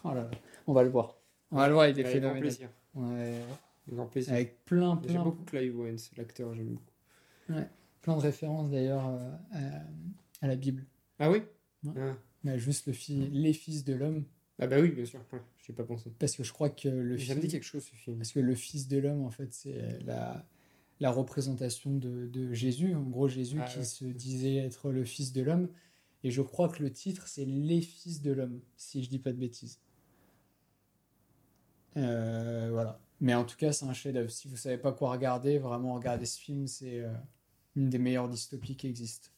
Oh 0.03 0.10
là 0.14 0.24
là. 0.24 0.32
On 0.68 0.74
va 0.74 0.84
le 0.84 0.90
voir. 0.90 1.16
On 1.52 1.57
va 1.57 1.68
le 1.68 1.74
voir, 1.74 1.88
il 1.88 1.99
est 1.99 2.06
Avec 2.06 2.06
grand 2.06 2.14
phénoménal. 2.14 2.41
plaisir. 2.41 2.70
Ouais. 2.95 3.41
Avec 3.88 3.95
grand 3.95 4.06
plaisir. 4.07 4.34
Avec 4.34 4.66
plein, 4.66 4.99
J'aime 5.03 5.14
plein, 5.14 5.24
beaucoup 5.24 5.44
Clive 5.45 5.80
Owens, 5.80 6.10
l'acteur, 6.18 6.53
j'aime 6.53 6.70
beaucoup. 6.76 7.60
Plein 8.01 8.15
de 8.15 8.21
références 8.21 8.69
d'ailleurs 8.69 9.07
euh, 9.07 9.31
à, 9.51 10.45
à 10.45 10.47
la 10.47 10.55
Bible. 10.55 10.85
Ah 11.19 11.30
oui? 11.31 11.41
Ouais. 11.84 11.93
ah. 11.97 12.17
Mais 12.43 12.57
juste 12.57 12.88
le 12.88 12.93
fi- 12.93 13.30
les 13.31 13.53
fils 13.53 13.84
de 13.84 13.93
l'homme. 13.93 14.23
Ah 14.59 14.67
bah 14.67 14.80
oui, 14.80 14.91
bien 14.91 15.05
sûr. 15.05 15.19
Ouais, 15.34 15.39
ai 15.69 15.73
pas 15.73 15.84
pensé. 15.84 16.11
Parce 16.19 16.35
que 16.35 16.43
je 16.43 16.51
crois 16.53 16.69
que 16.69 16.88
le 16.89 17.17
Ça 17.17 17.35
me 17.35 17.39
dit 17.39 17.47
fils, 17.47 17.51
quelque 17.53 17.63
chose 17.63 17.84
ce 17.84 17.95
film. 17.95 18.17
parce 18.17 18.31
que 18.31 18.39
le 18.39 18.55
fils 18.55 18.88
de 18.88 18.97
l'homme, 18.97 19.21
en 19.23 19.30
fait, 19.30 19.53
c'est 19.53 19.99
la, 20.03 20.45
la 20.99 21.11
représentation 21.11 21.95
de, 21.95 22.27
de 22.27 22.53
Jésus. 22.53 22.95
En 22.95 23.03
gros, 23.03 23.27
Jésus 23.27 23.59
Ah 23.61 23.65
qui 23.65 23.80
ouais. 23.80 23.85
se 23.85 24.05
disait 24.05 24.55
être 24.55 24.91
le 24.91 25.03
fils 25.05 25.31
de 25.34 25.41
l'homme. 25.41 25.69
Et 26.23 26.31
je 26.31 26.41
crois 26.41 26.67
que 26.69 26.81
le 26.84 26.91
titre, 26.91 27.27
c'est 27.27 27.45
Les 27.45 27.81
fils 27.81 28.21
de 28.21 28.31
l'homme, 28.31 28.59
si 28.76 29.03
je 29.03 29.09
dis 29.09 29.19
pas 29.19 29.31
de 29.31 29.38
bêtises. 29.38 29.80
Euh, 31.97 32.69
voilà. 32.71 32.99
Mais 33.21 33.34
en 33.34 33.43
tout 33.45 33.57
cas, 33.57 33.71
c'est 33.73 33.85
un 33.85 33.93
chef-d'œuvre. 33.93 34.30
Si 34.30 34.47
vous 34.47 34.55
savez 34.57 34.77
pas 34.77 34.91
quoi 34.93 35.11
regarder, 35.11 35.57
vraiment 35.59 35.93
regarder 35.95 36.26
ce 36.26 36.39
film, 36.39 36.67
c'est 36.67 36.99
euh, 37.01 37.13
une 37.75 37.89
des 37.89 37.97
meilleures 37.99 38.29
dystopies 38.29 38.75
qui 38.75 38.87
existent. 38.87 39.29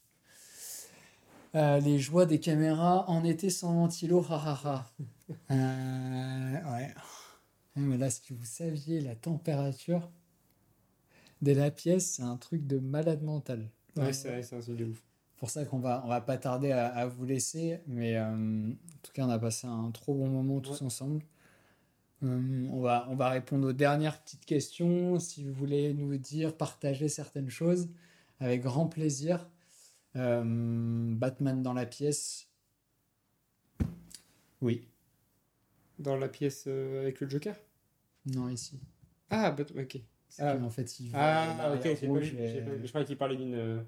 Euh, 1.54 1.80
les 1.80 1.98
joies 1.98 2.24
des 2.26 2.40
caméras 2.40 3.08
en 3.10 3.24
été 3.24 3.50
sans 3.50 3.74
ventilo, 3.74 4.24
ha 4.28 4.36
ha 4.36 4.60
ha. 4.64 4.92
Euh, 5.50 6.72
ouais. 6.72 6.94
Mais 7.76 7.98
là, 7.98 8.08
que 8.08 8.32
vous 8.34 8.44
saviez, 8.44 9.00
la 9.00 9.14
température 9.14 10.10
de 11.42 11.52
la 11.52 11.70
pièce, 11.70 12.12
c'est 12.16 12.22
un 12.22 12.36
truc 12.36 12.66
de 12.66 12.78
malade 12.78 13.22
mental. 13.22 13.68
Ouais, 13.96 14.12
c'est 14.12 14.28
vrai, 14.28 14.42
c'est 14.42 14.56
un 14.56 14.60
truc 14.60 14.76
de 14.76 14.84
ouf. 14.86 15.02
pour 15.36 15.50
ça 15.50 15.64
qu'on 15.66 15.78
va, 15.80 16.02
on 16.04 16.08
va 16.08 16.20
pas 16.20 16.38
tarder 16.38 16.70
à, 16.72 16.86
à 16.86 17.06
vous 17.06 17.24
laisser, 17.24 17.80
mais 17.86 18.16
euh, 18.16 18.30
en 18.70 18.98
tout 19.02 19.12
cas, 19.12 19.26
on 19.26 19.30
a 19.30 19.38
passé 19.38 19.66
un 19.66 19.90
trop 19.90 20.14
bon 20.14 20.28
moment 20.28 20.60
tous 20.60 20.80
Ouais. 20.80 20.86
ensemble. 20.86 21.22
On, 22.24 22.80
va, 22.80 23.08
on 23.10 23.16
va 23.16 23.30
répondre 23.30 23.66
aux 23.68 23.72
dernières 23.72 24.22
petites 24.22 24.44
questions. 24.44 25.18
Si 25.18 25.42
vous 25.44 25.52
voulez 25.52 25.92
nous 25.92 26.16
dire, 26.16 26.56
partager 26.56 27.08
certaines 27.08 27.50
choses, 27.50 27.88
avec 28.42 28.62
grand 28.62 28.86
plaisir. 28.86 29.48
Euh, 30.16 30.42
Batman 31.14 31.62
dans 31.62 31.72
la 31.72 31.86
pièce. 31.86 32.48
Oui. 34.60 34.88
Dans 35.98 36.16
la 36.16 36.28
pièce 36.28 36.64
euh, 36.66 37.00
avec 37.02 37.20
le 37.20 37.28
Joker? 37.28 37.56
Non, 38.26 38.48
ici. 38.48 38.80
Ah, 39.30 39.54
ok. 39.76 40.00
Ah, 40.38 40.56
en 40.56 40.70
fait, 40.70 41.00
il 41.00 41.10
va 41.10 41.18
Ah, 41.62 41.74
ok, 41.74 41.82
j'ai 41.82 41.94
pas 41.94 42.06
rouge 42.06 42.32
vu, 42.32 42.38
et- 42.38 42.48
j'ai 42.48 42.62
pas 42.62 42.70
vu. 42.72 42.82
Je 42.84 42.88
croyais 42.88 43.06
qu'il 43.06 43.16
parlait 43.16 43.36
d'une 43.36 43.54
euh, 43.54 43.82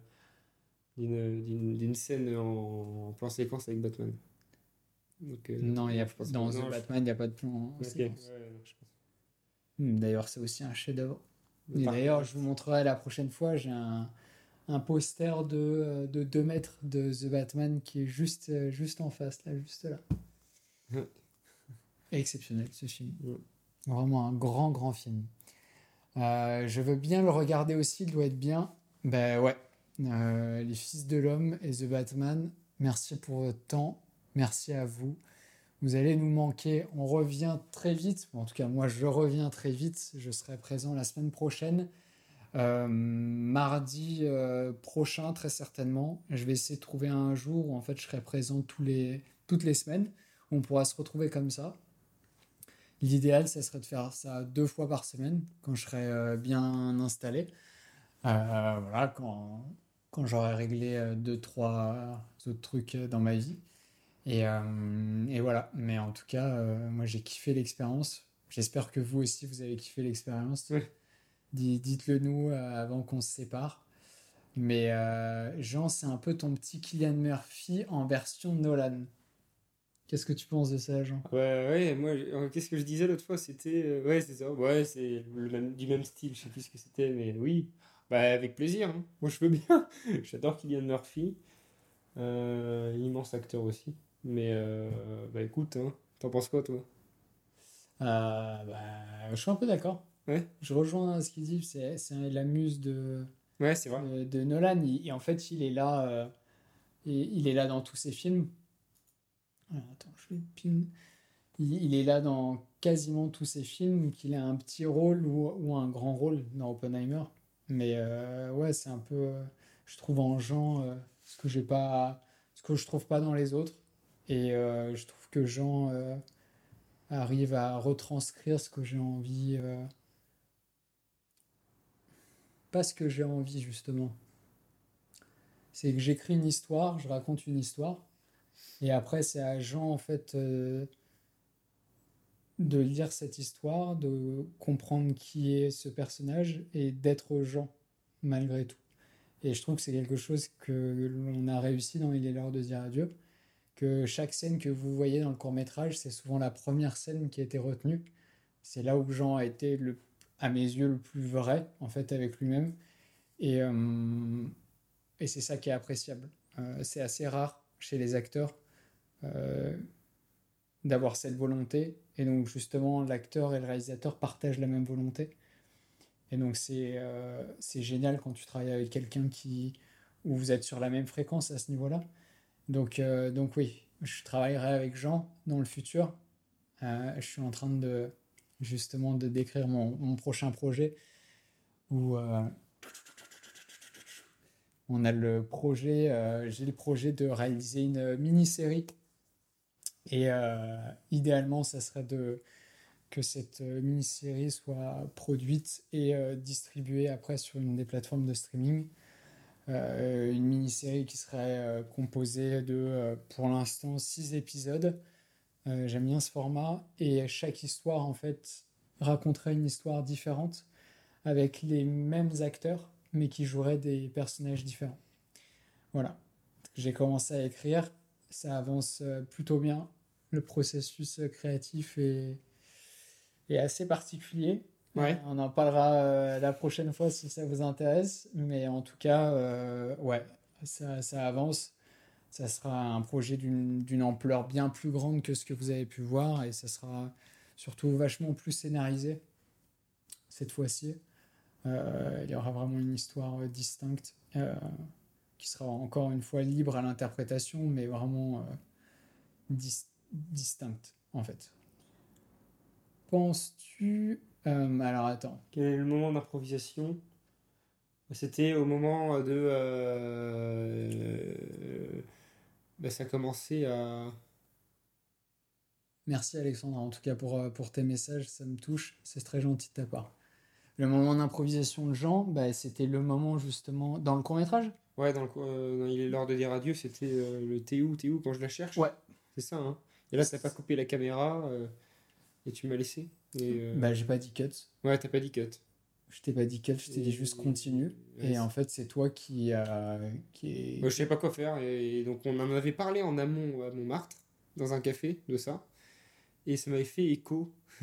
d'une 0.96 1.94
scène 1.94 2.36
en, 2.36 3.08
en 3.08 3.12
plan 3.14 3.28
séquence 3.28 3.68
avec 3.68 3.80
Batman. 3.80 4.14
Donc, 5.20 5.50
euh, 5.50 5.58
Non, 5.60 5.88
il 5.88 5.96
y 5.96 6.00
a, 6.00 6.06
je 6.06 6.14
pense 6.14 6.30
dans 6.30 6.50
The 6.50 6.54
non, 6.56 6.70
Batman, 6.70 6.98
il 6.98 7.04
n'y 7.04 7.10
a 7.10 7.14
pas 7.14 7.26
de 7.26 7.32
plan 7.32 7.48
en 7.48 7.78
Ok, 7.78 7.84
séquence. 7.84 8.28
ouais, 8.32 8.38
non, 8.50 8.60
je 8.64 8.72
pense. 8.78 8.88
Hmm, 9.78 9.98
D'ailleurs, 9.98 10.28
c'est 10.28 10.40
aussi 10.40 10.62
un 10.64 10.74
chef-d'œuvre. 10.74 11.20
D'ailleurs, 11.68 12.22
je 12.24 12.34
vous 12.34 12.40
montrerai 12.42 12.84
la 12.84 12.94
prochaine 12.94 13.30
fois, 13.30 13.56
j'ai 13.56 13.70
un, 13.70 14.10
un 14.68 14.80
poster 14.80 15.44
de, 15.44 15.56
euh, 15.56 16.06
de 16.06 16.22
2 16.22 16.42
mètres 16.42 16.78
de 16.82 17.12
The 17.12 17.30
Batman 17.30 17.80
qui 17.82 18.02
est 18.02 18.06
juste, 18.06 18.48
euh, 18.48 18.70
juste 18.70 19.00
en 19.00 19.10
face, 19.10 19.44
là, 19.44 19.58
juste 19.58 19.84
là. 19.84 19.98
Ouais. 20.92 21.08
Exceptionnel 22.12 22.68
ce 22.72 22.86
film. 22.86 23.12
Ouais. 23.22 23.36
Vraiment 23.86 24.26
un 24.26 24.32
grand, 24.32 24.70
grand 24.70 24.92
film. 24.92 25.26
Euh, 26.16 26.66
je 26.68 26.80
veux 26.80 26.96
bien 26.96 27.22
le 27.22 27.30
regarder 27.30 27.74
aussi, 27.74 28.04
il 28.04 28.12
doit 28.12 28.26
être 28.26 28.38
bien. 28.38 28.72
Ben 29.04 29.40
ouais. 29.40 29.56
Euh, 30.00 30.62
Les 30.62 30.74
Fils 30.74 31.06
de 31.06 31.16
l'Homme 31.16 31.58
et 31.62 31.70
The 31.70 31.84
Batman, 31.84 32.50
merci 32.80 33.16
pour 33.16 33.40
votre 33.40 33.64
temps. 33.66 34.00
Merci 34.34 34.72
à 34.72 34.84
vous. 34.84 35.16
Vous 35.82 35.96
allez 35.96 36.16
nous 36.16 36.30
manquer. 36.30 36.86
On 36.96 37.06
revient 37.06 37.58
très 37.70 37.94
vite. 37.94 38.28
Bon, 38.32 38.40
en 38.40 38.44
tout 38.44 38.54
cas, 38.54 38.66
moi, 38.66 38.88
je 38.88 39.06
reviens 39.06 39.50
très 39.50 39.70
vite. 39.70 40.12
Je 40.16 40.30
serai 40.30 40.56
présent 40.56 40.94
la 40.94 41.04
semaine 41.04 41.30
prochaine. 41.30 41.88
Euh, 42.56 42.86
mardi 42.88 44.20
euh, 44.22 44.72
prochain, 44.72 45.32
très 45.32 45.48
certainement. 45.48 46.22
Je 46.30 46.44
vais 46.44 46.52
essayer 46.52 46.76
de 46.76 46.80
trouver 46.80 47.08
un 47.08 47.34
jour 47.34 47.70
où 47.70 47.76
en 47.76 47.80
fait 47.80 47.96
je 47.96 48.02
serai 48.02 48.20
présent 48.20 48.64
les, 48.78 49.24
toutes 49.46 49.64
les 49.64 49.74
semaines. 49.74 50.12
On 50.50 50.60
pourra 50.60 50.84
se 50.84 50.94
retrouver 50.94 51.30
comme 51.30 51.50
ça. 51.50 51.76
L'idéal, 53.02 53.48
ça 53.48 53.60
serait 53.60 53.80
de 53.80 53.86
faire 53.86 54.12
ça 54.12 54.44
deux 54.44 54.66
fois 54.66 54.88
par 54.88 55.04
semaine 55.04 55.44
quand 55.62 55.74
je 55.74 55.84
serai 55.84 56.06
euh, 56.06 56.36
bien 56.36 56.62
installé. 57.00 57.48
Voilà, 58.22 59.12
quand, 59.16 59.64
quand 60.10 60.26
j'aurai 60.26 60.54
réglé 60.54 61.12
deux, 61.16 61.38
trois 61.40 62.24
autres 62.46 62.60
trucs 62.60 62.96
dans 62.96 63.20
ma 63.20 63.34
vie. 63.34 63.58
Et, 64.24 64.44
et 65.28 65.40
voilà. 65.40 65.70
Mais 65.74 65.98
en 65.98 66.10
tout 66.12 66.24
cas, 66.26 66.62
moi 66.88 67.04
j'ai 67.04 67.20
kiffé 67.20 67.52
l'expérience. 67.52 68.22
J'espère 68.48 68.90
que 68.90 69.00
vous 69.00 69.18
aussi 69.18 69.44
vous 69.46 69.60
avez 69.60 69.76
kiffé 69.76 70.02
l'expérience. 70.02 70.70
Ouais. 70.70 70.90
Dites-le 71.54 72.18
nous 72.18 72.50
euh, 72.50 72.82
avant 72.82 73.02
qu'on 73.02 73.20
se 73.22 73.30
sépare. 73.30 73.86
Mais 74.56 74.90
euh, 74.92 75.60
Jean, 75.62 75.88
c'est 75.88 76.06
un 76.06 76.18
peu 76.18 76.36
ton 76.36 76.54
petit 76.54 76.80
Kylian 76.80 77.14
Murphy 77.14 77.84
en 77.88 78.06
version 78.06 78.54
Nolan. 78.54 79.02
Qu'est-ce 80.06 80.24
que 80.24 80.32
tu 80.32 80.46
penses 80.46 80.70
de 80.70 80.78
ça, 80.78 81.02
Jean? 81.04 81.22
Ouais, 81.32 81.38
ouais, 81.68 81.94
moi, 81.94 82.12
qu'est-ce 82.50 82.68
que 82.70 82.76
je 82.76 82.82
disais 82.82 83.06
l'autre 83.06 83.24
fois 83.24 83.38
C'était. 83.38 83.82
euh, 83.84 84.04
ouais, 84.04 84.20
c'est 84.20 84.34
ça. 84.34 84.50
Ouais, 84.52 84.84
c'est 84.84 85.24
même, 85.34 85.74
du 85.74 85.86
même 85.86 86.04
style, 86.04 86.34
je 86.34 86.42
sais 86.42 86.48
plus 86.48 86.62
ce 86.62 86.70
que 86.70 86.78
c'était, 86.78 87.10
mais 87.10 87.32
oui. 87.32 87.68
Bah, 88.10 88.20
avec 88.20 88.54
plaisir. 88.54 88.90
hein. 88.90 89.04
Moi, 89.20 89.30
je 89.30 89.38
veux 89.40 89.48
bien. 89.48 89.88
J'adore 90.22 90.56
Kylian 90.56 90.82
Murphy. 90.82 91.36
Euh, 92.18 92.96
immense 93.00 93.34
acteur 93.34 93.62
aussi. 93.64 93.94
Mais, 94.24 94.50
euh, 94.52 94.90
bah, 95.34 95.42
écoute, 95.42 95.76
hein. 95.78 95.92
T'en 96.20 96.30
penses 96.30 96.48
quoi, 96.48 96.62
toi? 96.62 96.84
Bah, 98.00 98.64
Je 99.30 99.36
suis 99.36 99.50
un 99.50 99.56
peu 99.56 99.66
d'accord. 99.66 100.04
Ouais. 100.28 100.46
Je 100.60 100.74
rejoins 100.74 101.20
ce 101.20 101.30
qu'il 101.30 101.44
dit. 101.44 101.62
C'est 101.62 101.96
la 102.30 102.44
muse 102.44 102.80
de, 102.80 103.26
Ouais, 103.60 103.74
c'est 103.74 103.88
vrai. 103.90 104.02
de, 104.02 104.24
de 104.24 104.44
Nolan. 104.44 104.82
Il- 104.82 105.06
et 105.06 105.12
en 105.12 105.18
fait, 105.18 105.50
il 105.50 105.62
est 105.62 105.70
là. 105.70 106.08
euh, 106.08 106.28
il, 107.04 107.14
il 107.38 107.48
est 107.48 107.54
là 107.54 107.66
dans 107.66 107.80
tous 107.82 107.96
ses 107.96 108.12
films. 108.12 108.48
Alors, 109.70 109.84
attends, 109.92 110.12
je 110.16 110.34
vais. 110.34 110.40
Il, 111.58 111.72
il 111.72 111.94
est 111.94 112.02
là 112.04 112.20
dans 112.20 112.66
quasiment 112.80 113.28
tous 113.28 113.44
ses 113.44 113.62
films, 113.62 114.12
qu'il 114.12 114.34
a 114.34 114.44
un 114.44 114.56
petit 114.56 114.86
rôle 114.86 115.24
ou, 115.26 115.48
ou 115.50 115.76
un 115.76 115.88
grand 115.88 116.14
rôle 116.14 116.44
dans 116.54 116.70
Oppenheimer. 116.70 117.22
Mais 117.68 117.94
euh, 117.96 118.50
ouais, 118.52 118.72
c'est 118.72 118.90
un 118.90 118.98
peu, 118.98 119.14
euh, 119.14 119.44
je 119.84 119.96
trouve 119.96 120.20
en 120.20 120.38
Jean 120.38 120.82
euh, 120.82 120.94
ce 121.24 121.36
que 121.36 121.48
j'ai 121.48 121.62
pas, 121.62 122.22
ce 122.54 122.62
que 122.62 122.74
je 122.74 122.84
trouve 122.86 123.06
pas 123.06 123.20
dans 123.20 123.34
les 123.34 123.54
autres. 123.54 123.72
Et 124.28 124.52
euh, 124.52 124.94
je 124.96 125.06
trouve 125.06 125.28
que 125.30 125.44
Jean 125.46 125.90
euh, 125.90 126.16
arrive 127.10 127.54
à 127.54 127.78
retranscrire 127.78 128.58
ce 128.60 128.68
que 128.68 128.82
j'ai 128.82 128.98
envie, 128.98 129.56
euh, 129.62 129.82
pas 132.74 132.82
ce 132.82 132.92
que 132.92 133.08
j'ai 133.08 133.22
envie 133.22 133.60
justement. 133.60 134.12
C'est 135.72 135.92
que 135.92 136.00
j'écris 136.00 136.34
une 136.34 136.44
histoire, 136.44 136.98
je 136.98 137.06
raconte 137.06 137.46
une 137.46 137.56
histoire, 137.56 138.04
et 138.82 138.90
après 138.90 139.22
c'est 139.22 139.40
à 139.40 139.60
Jean 139.60 139.90
en 139.90 139.96
fait 139.96 140.34
euh, 140.34 140.84
de 142.58 142.80
lire 142.80 143.12
cette 143.12 143.38
histoire, 143.38 143.94
de 143.94 144.44
comprendre 144.58 145.14
qui 145.14 145.54
est 145.54 145.70
ce 145.70 145.88
personnage 145.88 146.64
et 146.74 146.90
d'être 146.90 147.44
Jean 147.44 147.68
malgré 148.24 148.66
tout. 148.66 148.82
Et 149.44 149.54
je 149.54 149.62
trouve 149.62 149.76
que 149.76 149.82
c'est 149.82 149.92
quelque 149.92 150.16
chose 150.16 150.48
que 150.58 150.72
l'on 151.12 151.46
a 151.46 151.60
réussi 151.60 152.00
dans 152.00 152.12
Il 152.12 152.26
est 152.26 152.32
l'heure 152.32 152.50
de 152.50 152.60
dire 152.60 152.80
adieu, 152.80 153.14
que 153.76 154.04
chaque 154.04 154.34
scène 154.34 154.58
que 154.58 154.68
vous 154.68 154.96
voyez 154.96 155.20
dans 155.20 155.30
le 155.30 155.36
court 155.36 155.52
métrage, 155.52 155.96
c'est 155.96 156.10
souvent 156.10 156.38
la 156.38 156.50
première 156.50 156.96
scène 156.96 157.30
qui 157.30 157.40
a 157.40 157.44
été 157.44 157.58
retenue. 157.58 158.02
C'est 158.62 158.82
là 158.82 158.96
où 158.96 159.08
Jean 159.12 159.36
a 159.36 159.44
été, 159.44 159.76
le, 159.76 159.96
à 160.38 160.48
mes 160.48 160.60
yeux, 160.60 160.88
le 160.88 160.98
plus 160.98 161.22
vrai, 161.22 161.66
en 161.80 161.88
fait, 161.88 162.12
avec 162.12 162.38
lui-même. 162.38 162.74
Et, 163.38 163.62
euh, 163.62 164.46
et 165.20 165.26
c'est 165.26 165.40
ça 165.40 165.56
qui 165.56 165.70
est 165.70 165.72
appréciable. 165.72 166.28
Euh, 166.58 166.82
c'est 166.82 167.00
assez 167.00 167.26
rare 167.26 167.64
chez 167.78 167.98
les 167.98 168.14
acteurs 168.14 168.56
euh, 169.24 169.76
d'avoir 170.84 171.16
cette 171.16 171.36
volonté. 171.36 171.98
Et 172.16 172.24
donc, 172.24 172.46
justement, 172.46 173.02
l'acteur 173.02 173.54
et 173.54 173.60
le 173.60 173.66
réalisateur 173.66 174.18
partagent 174.18 174.58
la 174.58 174.66
même 174.66 174.84
volonté. 174.84 175.30
Et 176.30 176.36
donc, 176.36 176.56
c'est 176.56 177.00
c'est 177.60 177.82
génial 177.82 178.20
quand 178.20 178.32
tu 178.32 178.44
travailles 178.46 178.72
avec 178.72 178.90
quelqu'un 178.90 179.28
qui 179.28 179.74
où 180.24 180.36
vous 180.36 180.52
êtes 180.52 180.64
sur 180.64 180.80
la 180.80 180.90
même 180.90 181.06
fréquence 181.06 181.50
à 181.50 181.58
ce 181.58 181.70
niveau-là. 181.70 182.02
Donc, 182.68 183.00
donc 183.32 183.56
oui, 183.56 183.86
je 184.02 184.24
travaillerai 184.24 184.68
avec 184.68 184.96
Jean 184.96 185.30
dans 185.46 185.58
le 185.58 185.64
futur. 185.64 186.16
Je 186.82 187.20
suis 187.20 187.42
en 187.42 187.50
train 187.50 187.70
de 187.70 188.10
justement 188.64 189.14
de 189.14 189.28
décrire 189.28 189.68
mon, 189.68 190.16
prochain 190.16 190.50
projet 190.50 190.94
où, 191.90 192.16
euh, 192.16 192.42
on 194.88 195.04
a 195.04 195.12
le 195.12 195.44
projet, 195.44 196.10
j'ai 196.50 196.66
le 196.66 196.72
projet 196.72 197.12
de 197.12 197.26
réaliser 197.26 197.82
une 197.82 198.16
mini-série. 198.16 198.86
Et 200.10 200.28
idéalement, 201.10 201.62
ça 201.62 201.80
serait 201.80 202.02
de 202.02 202.42
que 203.08 203.22
cette 203.22 203.60
mini-série 203.60 204.50
soit 204.50 205.10
produite 205.14 205.84
et 205.92 206.14
distribuée 206.36 207.08
après 207.08 207.38
sur 207.38 207.60
une 207.60 207.76
des 207.76 207.86
plateformes 207.86 208.26
de 208.26 208.34
streaming. 208.34 208.88
Euh, 209.70 210.30
une 210.32 210.44
mini-série 210.44 211.06
qui 211.06 211.16
serait 211.16 211.58
euh, 211.58 211.82
composée 211.82 212.60
de, 212.62 212.74
euh, 212.74 213.16
pour 213.30 213.48
l'instant, 213.48 213.98
six 213.98 214.34
épisodes. 214.34 215.00
J'aime 215.66 216.04
bien 216.04 216.20
ce 216.20 216.30
format 216.30 216.84
et 216.98 217.26
chaque 217.26 217.62
histoire, 217.62 218.04
en 218.04 218.12
fait, 218.12 218.64
raconterait 219.00 219.54
une 219.54 219.64
histoire 219.64 220.02
différente 220.02 220.66
avec 221.24 221.62
les 221.62 221.84
mêmes 221.84 222.42
acteurs, 222.42 222.90
mais 223.14 223.28
qui 223.28 223.46
joueraient 223.46 223.78
des 223.78 224.08
personnages 224.08 224.64
différents. 224.64 224.98
Voilà. 225.94 226.18
J'ai 226.74 226.92
commencé 226.92 227.34
à 227.34 227.44
écrire, 227.44 227.90
ça 228.28 228.58
avance 228.58 229.02
plutôt 229.30 229.58
bien. 229.58 229.88
Le 230.30 230.42
processus 230.42 231.20
créatif 231.32 231.96
est, 231.96 232.36
est 233.48 233.58
assez 233.58 233.86
particulier. 233.86 234.64
On 234.96 235.38
en 235.38 235.50
parlera 235.50 235.94
euh, 235.94 236.38
la 236.38 236.52
prochaine 236.52 236.92
fois 236.92 237.10
si 237.10 237.28
ça 237.28 237.44
vous 237.46 237.62
intéresse. 237.62 238.28
Mais 238.34 238.68
en 238.68 238.82
tout 238.82 238.96
cas, 238.98 239.32
euh, 239.32 239.96
ouais, 239.96 240.24
ça, 240.62 241.02
ça, 241.02 241.26
avance. 241.26 241.73
Ça 242.34 242.48
sera 242.48 242.86
un 242.94 243.00
projet 243.00 243.36
d'une 243.36 244.02
ampleur 244.02 244.48
bien 244.48 244.68
plus 244.68 244.90
grande 244.90 245.22
que 245.22 245.34
ce 245.34 245.44
que 245.44 245.54
vous 245.54 245.70
avez 245.70 245.86
pu 245.86 246.02
voir. 246.02 246.42
Et 246.42 246.50
ça 246.50 246.66
sera 246.66 247.14
surtout 247.54 247.96
vachement 247.96 248.34
plus 248.34 248.50
scénarisé 248.50 249.22
cette 250.28 250.50
fois-ci. 250.50 250.96
Euh, 251.64 252.22
il 252.24 252.30
y 252.32 252.34
aura 252.34 252.50
vraiment 252.50 252.76
une 252.76 252.92
histoire 252.92 253.38
distincte 253.48 254.16
qui 255.38 255.48
sera 255.48 255.66
encore 255.66 256.10
une 256.10 256.22
fois 256.22 256.42
libre 256.42 256.74
à 256.74 256.82
l'interprétation, 256.82 257.68
mais 257.68 257.86
vraiment 257.86 258.44
distincte 259.48 260.96
en 261.12 261.22
fait. 261.22 261.52
Penses-tu 263.10 264.20
euh, 264.48 264.80
alors 264.80 265.06
attends. 265.06 265.40
Quel 265.52 265.66
est 265.66 265.76
le 265.76 265.84
moment 265.84 266.12
d'improvisation? 266.12 266.98
C'était 268.10 268.54
au 268.54 268.64
moment 268.64 269.20
de. 269.20 270.64
Euh, 272.78 272.82
bah, 272.82 272.90
ça 272.90 273.04
commençait 273.04 273.66
à. 273.66 274.12
Merci 276.06 276.36
Alexandre, 276.36 276.76
en 276.76 276.90
tout 276.90 277.00
cas 277.00 277.14
pour, 277.14 277.38
euh, 277.38 277.48
pour 277.48 277.72
tes 277.72 277.82
messages, 277.82 278.28
ça 278.28 278.44
me 278.44 278.56
touche, 278.56 278.98
c'est 279.04 279.24
très 279.24 279.40
gentil 279.40 279.68
de 279.68 279.74
ta 279.74 279.86
part. 279.86 280.12
Le 280.76 280.86
moment 280.86 281.14
d'improvisation 281.14 281.86
de 281.86 281.94
Jean, 281.94 282.24
bah, 282.24 282.52
c'était 282.52 282.86
le 282.86 283.00
moment 283.00 283.38
justement 283.38 283.98
dans 283.98 284.16
le 284.16 284.22
court 284.22 284.36
métrage 284.36 284.70
Ouais, 284.98 285.12
dans, 285.12 285.24
le, 285.24 285.88
Il 285.90 286.00
est 286.00 286.08
l'heure 286.08 286.26
de 286.26 286.34
dire 286.34 286.52
adieu, 286.52 286.74
c'était 286.74 287.08
le 287.40 287.58
T'es 287.62 287.80
où, 287.80 287.96
t'es 287.96 288.10
où 288.10 288.20
quand 288.20 288.34
je 288.34 288.40
la 288.40 288.48
cherche? 288.48 288.76
Ouais. 288.76 288.90
C'est 289.34 289.40
ça, 289.40 289.56
hein 289.56 289.78
Et 290.12 290.16
là, 290.16 290.26
t'as 290.26 290.38
pas 290.38 290.50
coupé 290.50 290.76
la 290.76 290.84
caméra 290.84 291.48
et 292.46 292.52
tu 292.52 292.68
m'as 292.68 292.76
laissé 292.76 293.08
euh, 293.40 293.74
bah, 293.76 293.92
j'ai 293.94 294.04
pas 294.04 294.18
dit 294.18 294.30
cut. 294.30 294.50
Ouais, 294.84 294.98
t'as 294.98 295.08
pas 295.08 295.20
dit 295.20 295.30
cut. 295.30 295.50
Je 296.10 296.20
t'ai 296.20 296.32
pas 296.32 296.44
dit 296.44 296.60
cut, 296.60 296.76
je 296.78 296.92
t'ai 296.92 297.00
dit 297.00 297.12
juste 297.12 297.36
continue. 297.36 297.92
et 298.20 298.38
en 298.38 298.48
fait, 298.48 298.70
c'est 298.70 298.86
toi 298.86 299.10
qui 299.10 299.52
a. 299.52 300.00
Qui 300.32 300.76
est... 300.76 300.80
Moi, 300.80 300.88
je 300.88 300.96
sais 300.96 301.06
pas 301.06 301.16
quoi 301.16 301.30
faire. 301.32 301.58
Et 301.58 302.04
donc, 302.04 302.20
on 302.24 302.38
en 302.38 302.50
avait 302.52 302.72
parlé 302.72 303.02
en 303.02 303.18
amont 303.18 303.62
à 303.62 303.70
Montmartre, 303.70 304.16
dans 304.56 304.72
un 304.72 304.80
café, 304.80 305.18
de 305.28 305.36
ça. 305.36 305.66
Et 306.46 306.56
ça 306.56 306.70
m'avait 306.70 306.84
fait 306.84 307.04
écho. 307.04 307.52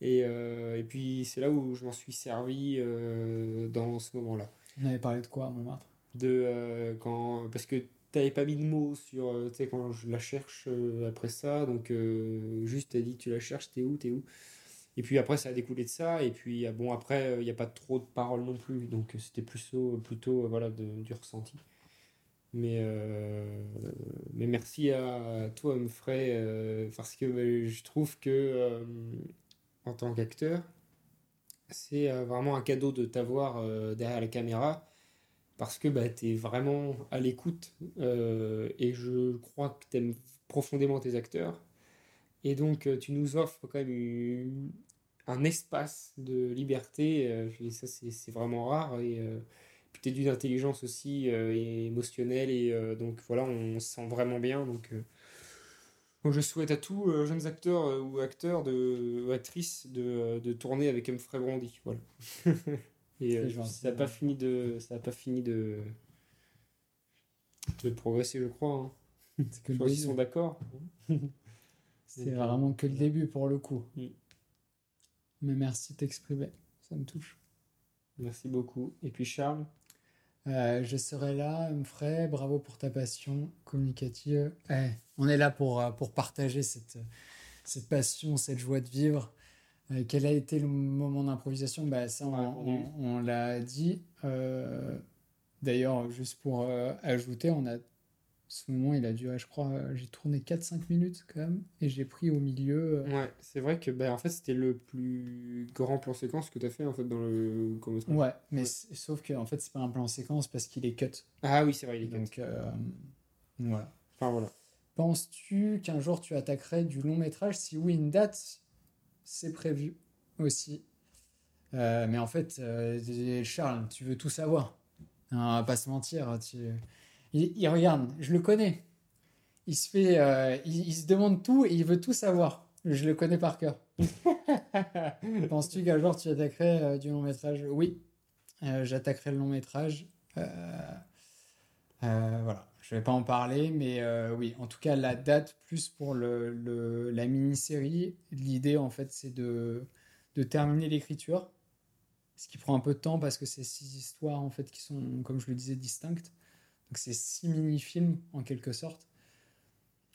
et, 0.00 0.22
euh, 0.24 0.78
et 0.78 0.82
puis, 0.82 1.24
c'est 1.24 1.40
là 1.40 1.50
où 1.50 1.74
je 1.74 1.84
m'en 1.84 1.92
suis 1.92 2.12
servi 2.12 2.76
euh, 2.78 3.68
dans 3.68 3.98
ce 3.98 4.16
moment-là. 4.18 4.50
On 4.82 4.86
avait 4.86 4.98
parlé 4.98 5.22
de 5.22 5.26
quoi 5.26 5.46
à 5.46 5.50
Montmartre? 5.50 5.86
De, 6.14 6.94
quand, 7.00 7.48
Parce 7.50 7.64
que 7.64 7.82
t'avais 8.10 8.30
pas 8.30 8.44
mis 8.44 8.56
de 8.56 8.64
mots 8.64 8.94
sur. 8.94 9.48
Tu 9.48 9.54
sais, 9.54 9.68
quand 9.68 9.92
je 9.92 10.10
la 10.10 10.18
cherche 10.18 10.68
après 11.08 11.28
ça. 11.28 11.64
Donc, 11.64 11.90
juste, 12.64 12.92
t'as 12.92 13.00
dit 13.00 13.16
tu 13.16 13.30
la 13.30 13.40
cherches, 13.40 13.70
t'es 13.72 13.82
où, 13.82 13.96
t'es 13.96 14.10
où? 14.10 14.22
Et 14.96 15.02
puis 15.02 15.18
après, 15.18 15.36
ça 15.36 15.48
a 15.50 15.52
découlé 15.52 15.84
de 15.84 15.88
ça. 15.88 16.22
Et 16.22 16.30
puis, 16.30 16.66
euh, 16.66 16.72
bon, 16.72 16.92
après, 16.92 17.32
euh, 17.32 17.40
il 17.40 17.44
n'y 17.44 17.50
a 17.50 17.54
pas 17.54 17.66
trop 17.66 17.98
de 17.98 18.04
paroles 18.04 18.42
non 18.44 18.56
plus. 18.56 18.86
Donc, 18.86 19.14
euh, 19.14 19.18
c'était 19.18 19.42
plutôt, 19.42 20.00
voilà, 20.48 20.70
du 20.70 21.12
ressenti. 21.14 21.54
Mais, 22.54 22.84
mais 24.34 24.46
merci 24.46 24.90
à 24.90 25.48
toi, 25.56 25.74
Humphrey, 25.74 26.90
parce 26.94 27.16
que 27.16 27.66
je 27.66 27.82
trouve 27.82 28.18
que, 28.18 28.84
en 29.86 29.94
tant 29.94 30.12
qu'acteur, 30.12 30.62
c'est 31.70 32.10
vraiment 32.24 32.54
un 32.54 32.60
cadeau 32.60 32.92
de 32.92 33.06
t'avoir 33.06 33.64
derrière 33.96 34.20
la 34.20 34.26
caméra 34.26 34.86
parce 35.56 35.78
que 35.78 35.88
bah, 35.88 36.10
tu 36.10 36.32
es 36.32 36.34
vraiment 36.34 36.94
à 37.10 37.20
l'écoute 37.20 37.74
et 37.98 38.92
je 38.92 39.38
crois 39.38 39.70
que 39.70 39.86
tu 39.90 39.96
aimes 39.96 40.14
profondément 40.48 41.00
tes 41.00 41.14
acteurs 41.14 41.58
et 42.44 42.54
donc, 42.54 42.86
euh, 42.86 42.98
tu 42.98 43.12
nous 43.12 43.36
offres 43.36 43.66
quand 43.66 43.78
même 43.78 44.72
un 45.26 45.44
espace 45.44 46.12
de 46.18 46.48
liberté. 46.48 47.30
Euh, 47.30 47.50
et 47.60 47.70
ça, 47.70 47.86
c'est 47.86 48.32
vraiment 48.32 48.66
rare. 48.66 49.00
Et 49.00 49.18
euh, 49.20 49.38
puis, 49.92 50.02
tu 50.02 50.08
es 50.08 50.12
d'une 50.12 50.28
intelligence 50.28 50.82
aussi 50.82 51.28
et 51.28 51.86
émotionnelle. 51.86 52.50
Et 52.50 52.96
donc, 52.98 53.20
voilà, 53.28 53.44
on 53.44 53.78
se 53.78 53.94
sent 53.94 54.06
vraiment 54.08 54.40
bien. 54.40 54.66
Donc, 54.66 54.90
je 56.24 56.40
souhaite 56.40 56.70
à 56.70 56.76
tous 56.76 57.26
jeunes 57.26 57.46
acteurs 57.46 58.04
ou 58.04 58.18
acteurs 58.20 58.62
de, 58.62 59.24
ou 59.26 59.32
actrices 59.32 59.86
de, 59.88 60.40
de 60.40 60.52
tourner 60.52 60.88
avec 60.88 61.08
Humphrey 61.08 61.38
Brandy. 61.38 61.80
Voilà. 61.84 62.00
et 63.20 63.48
ça 63.50 63.90
n'a 63.90 63.96
pas 63.96 64.06
fini 64.08 64.34
de. 64.34 64.78
Ça 64.80 64.98
pas 64.98 65.12
fini 65.12 65.42
de. 65.42 65.80
de 67.84 67.90
progresser, 67.90 68.40
je 68.40 68.46
crois. 68.46 68.74
Hein. 68.74 68.92
Que 69.64 69.72
je 69.72 69.78
crois 69.78 69.88
qu'ils 69.88 69.98
sont 69.98 70.14
d'accord. 70.14 70.58
C'est 72.14 72.32
vraiment 72.32 72.74
que 72.74 72.86
le 72.86 72.92
début 72.92 73.26
pour 73.26 73.48
le 73.48 73.58
coup. 73.58 73.84
Mm. 73.96 74.06
Mais 75.42 75.54
merci 75.54 75.94
de 75.94 75.98
t'exprimer, 75.98 76.52
ça 76.80 76.94
me 76.94 77.04
touche. 77.04 77.38
Merci 78.18 78.48
beaucoup. 78.48 78.94
Et 79.02 79.10
puis 79.10 79.24
Charles? 79.24 79.64
Euh, 80.46 80.84
Je 80.84 80.96
serai 80.98 81.34
là, 81.34 81.70
Humphrey, 81.70 82.28
bravo 82.28 82.58
pour 82.58 82.76
ta 82.76 82.90
passion 82.90 83.50
communicative. 83.64 84.52
Eh, 84.68 84.90
on 85.16 85.26
est 85.26 85.38
là 85.38 85.50
pour, 85.50 85.80
euh, 85.80 85.90
pour 85.90 86.12
partager 86.12 86.62
cette, 86.62 86.98
cette 87.64 87.88
passion, 87.88 88.36
cette 88.36 88.58
joie 88.58 88.80
de 88.80 88.88
vivre. 88.90 89.32
Euh, 89.90 90.04
quel 90.06 90.26
a 90.26 90.32
été 90.32 90.58
le 90.58 90.68
moment 90.68 91.24
d'improvisation? 91.24 91.86
Bah, 91.86 92.08
Ça, 92.08 92.26
on, 92.26 92.92
on 92.98 93.20
l'a 93.20 93.58
dit. 93.60 94.02
D'ailleurs, 95.62 96.10
juste 96.10 96.40
pour 96.42 96.68
ajouter, 97.02 97.50
on 97.50 97.66
a 97.66 97.78
ce 98.52 98.70
moment, 98.70 98.92
il 98.92 99.06
a 99.06 99.14
duré, 99.14 99.38
je 99.38 99.46
crois, 99.46 99.72
j'ai 99.94 100.06
tourné 100.06 100.40
4-5 100.40 100.82
minutes 100.90 101.24
quand 101.26 101.40
même, 101.40 101.62
et 101.80 101.88
j'ai 101.88 102.04
pris 102.04 102.30
au 102.30 102.38
milieu. 102.38 102.98
Euh, 102.98 103.10
ouais, 103.10 103.32
c'est 103.40 103.60
vrai 103.60 103.80
que 103.80 103.90
ben, 103.90 104.12
en 104.12 104.18
fait, 104.18 104.28
c'était 104.28 104.52
le 104.52 104.76
plus 104.76 105.70
grand 105.74 105.98
plan 105.98 106.12
séquence 106.12 106.50
que 106.50 106.58
tu 106.58 106.66
as 106.66 106.70
fait 106.70 106.84
en 106.84 106.92
fait, 106.92 107.04
dans 107.04 107.18
le. 107.18 107.78
Ouais, 108.08 108.34
mais 108.50 108.66
sauf 108.66 109.22
que 109.22 109.32
en 109.32 109.46
fait, 109.46 109.62
c'est 109.62 109.72
pas 109.72 109.80
un 109.80 109.88
plan 109.88 110.06
séquence 110.06 110.48
parce 110.48 110.66
qu'il 110.66 110.84
est 110.84 110.92
cut. 110.92 111.24
Ah 111.42 111.64
oui, 111.64 111.72
c'est 111.72 111.86
vrai, 111.86 111.98
il 111.98 112.04
est 112.04 112.08
cut. 112.08 112.18
Donc, 112.18 112.38
euh, 112.40 112.70
voilà. 113.58 113.90
Enfin, 114.16 114.30
voilà. 114.30 114.52
Penses-tu 114.96 115.80
qu'un 115.82 116.00
jour 116.00 116.20
tu 116.20 116.36
attaquerais 116.36 116.84
du 116.84 117.00
long 117.00 117.16
métrage? 117.16 117.56
Si 117.56 117.78
oui, 117.78 117.94
une 117.94 118.10
date, 118.10 118.60
c'est 119.24 119.54
prévu 119.54 119.96
aussi. 120.38 120.84
Euh, 121.72 122.06
mais 122.06 122.18
en 122.18 122.26
fait, 122.26 122.60
Charles, 123.44 123.88
tu 123.88 124.04
veux 124.04 124.18
tout 124.18 124.28
savoir. 124.28 124.76
on 125.30 125.36
va 125.36 125.62
pas 125.62 125.76
se 125.76 125.88
mentir. 125.88 126.38
Tu 126.38 126.58
il, 127.32 127.68
regarde, 127.68 128.12
je 128.18 128.32
le 128.32 128.40
connais. 128.40 128.84
Il 129.66 129.76
se 129.76 129.88
fait, 129.88 130.18
euh, 130.18 130.56
il, 130.64 130.92
se 130.92 131.06
demande 131.06 131.42
tout 131.42 131.64
et 131.64 131.72
il 131.72 131.84
veut 131.84 132.00
tout 132.00 132.12
savoir. 132.12 132.68
Je 132.84 133.06
le 133.06 133.14
connais 133.14 133.38
par 133.38 133.58
cœur. 133.58 133.78
Penses-tu 135.48 135.84
qu'un 135.84 135.98
jour 135.98 136.16
tu 136.16 136.28
attaquerais 136.28 136.82
euh, 136.82 136.98
du 136.98 137.10
long 137.10 137.22
métrage? 137.22 137.64
Oui, 137.68 138.02
euh, 138.64 138.84
j'attaquerai 138.84 139.30
le 139.30 139.38
long 139.38 139.46
métrage. 139.46 140.08
voilà, 140.34 141.06
je 142.80 142.96
vais 142.96 143.02
pas 143.02 143.12
en 143.12 143.22
parler, 143.22 143.70
mais 143.70 144.02
oui, 144.30 144.56
en 144.58 144.66
tout 144.66 144.80
cas 144.80 144.96
la 144.96 145.14
date 145.14 145.56
plus 145.64 145.88
pour 145.88 146.14
le, 146.14 147.10
la 147.10 147.26
mini-série. 147.26 148.16
L'idée 148.32 148.76
en 148.76 148.90
fait, 148.90 149.12
c'est 149.12 149.32
de, 149.32 149.86
de 150.34 150.42
terminer 150.42 150.88
l'écriture, 150.88 151.52
ce 152.34 152.48
qui 152.48 152.58
prend 152.58 152.74
un 152.74 152.80
peu 152.80 152.94
de 152.94 152.98
temps 152.98 153.20
parce 153.20 153.38
que 153.38 153.46
c'est 153.46 153.62
six 153.62 153.96
histoires 153.96 154.40
en 154.40 154.50
fait 154.50 154.68
qui 154.70 154.82
sont, 154.82 155.22
comme 155.22 155.40
je 155.40 155.46
le 155.46 155.54
disais, 155.54 155.76
distinctes. 155.76 156.32
Donc 156.92 156.98
c'est 156.98 157.14
six 157.14 157.48
mini-films 157.48 158.18
en 158.34 158.42
quelque 158.42 158.72
sorte. 158.72 159.08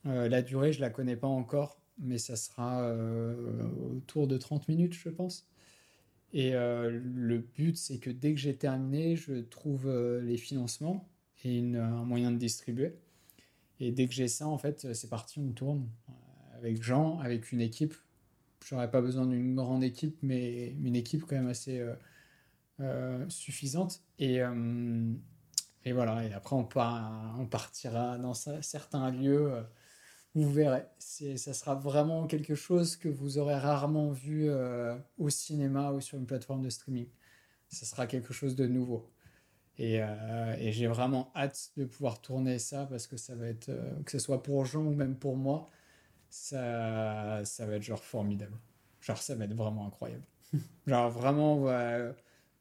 Euh, 0.05 0.29
la 0.29 0.43
durée, 0.43 0.73
je 0.73 0.79
la 0.79 0.91
connais 0.91 1.15
pas 1.15 1.25
encore, 1.25 1.81
mais 1.97 2.19
ça 2.19 2.35
sera 2.35 2.83
euh, 2.83 3.67
autour 3.95 4.27
de 4.27 4.37
30 4.37 4.67
minutes, 4.67 4.93
je 4.93 5.09
pense. 5.09 5.49
Et 6.33 6.53
euh, 6.53 6.91
le 6.91 7.39
but, 7.39 7.75
c'est 7.75 7.97
que 7.97 8.11
dès 8.11 8.35
que 8.35 8.39
j'ai 8.39 8.55
terminé, 8.55 9.15
je 9.15 9.41
trouve 9.41 9.91
les 10.21 10.37
financements 10.37 11.09
et 11.43 11.57
un 11.75 12.03
moyen 12.03 12.29
de 12.29 12.37
distribuer. 12.37 12.93
Et 13.79 13.91
dès 13.91 14.07
que 14.07 14.13
j'ai 14.13 14.27
ça, 14.27 14.47
en 14.47 14.59
fait, 14.59 14.93
c'est 14.93 15.09
parti, 15.09 15.39
on 15.39 15.53
tourne 15.53 15.89
avec 16.57 16.83
Jean, 16.83 17.17
avec 17.21 17.51
une 17.51 17.61
équipe. 17.61 17.95
J'aurais 18.63 18.91
pas 18.91 19.01
besoin 19.01 19.25
d'une 19.25 19.55
grande 19.55 19.83
équipe, 19.83 20.15
mais 20.21 20.75
une 20.83 20.95
équipe 20.95 21.23
quand 21.23 21.37
même 21.37 21.47
assez 21.47 21.83
suffisante. 23.29 24.03
Et, 24.19 24.43
et 25.87 25.93
voilà, 25.93 26.21
et 26.25 26.33
après 26.33 26.53
on, 26.53 26.65
partira 26.65 28.17
dans 28.17 28.33
certains 28.33 29.09
lieux. 29.09 29.53
Euh, 29.53 29.63
vous 30.35 30.51
verrez, 30.51 30.83
ça 30.99 31.53
sera 31.53 31.75
vraiment 31.75 32.27
quelque 32.27 32.55
chose 32.55 32.97
que 32.97 33.07
vous 33.07 33.37
aurez 33.37 33.55
rarement 33.55 34.11
vu 34.11 34.49
euh, 34.49 34.97
au 35.17 35.29
cinéma 35.29 35.91
ou 35.91 36.01
sur 36.01 36.17
une 36.17 36.25
plateforme 36.25 36.61
de 36.61 36.69
streaming. 36.69 37.07
Ça 37.69 37.85
sera 37.85 38.05
quelque 38.05 38.33
chose 38.33 38.55
de 38.55 38.67
nouveau. 38.67 39.09
Et, 39.77 40.03
euh, 40.03 40.71
j'ai 40.71 40.87
vraiment 40.87 41.31
hâte 41.35 41.71
de 41.77 41.85
pouvoir 41.85 42.21
tourner 42.21 42.59
ça 42.59 42.85
parce 42.85 43.07
que 43.07 43.15
ça 43.15 43.35
va 43.35 43.47
être, 43.47 43.71
que 44.03 44.11
ce 44.11 44.19
soit 44.19 44.43
pour 44.43 44.65
Jean 44.65 44.81
ou 44.81 44.93
même 44.93 45.15
pour 45.15 45.37
moi, 45.37 45.69
ça 46.29 47.41
va 47.59 47.75
être 47.75 47.83
genre 47.83 48.03
formidable. 48.03 48.57
Genre 48.99 49.17
ça 49.17 49.35
va 49.35 49.45
être 49.45 49.55
vraiment 49.55 49.87
incroyable. 49.87 50.25
genre 50.87 51.09
vraiment, 51.09 51.65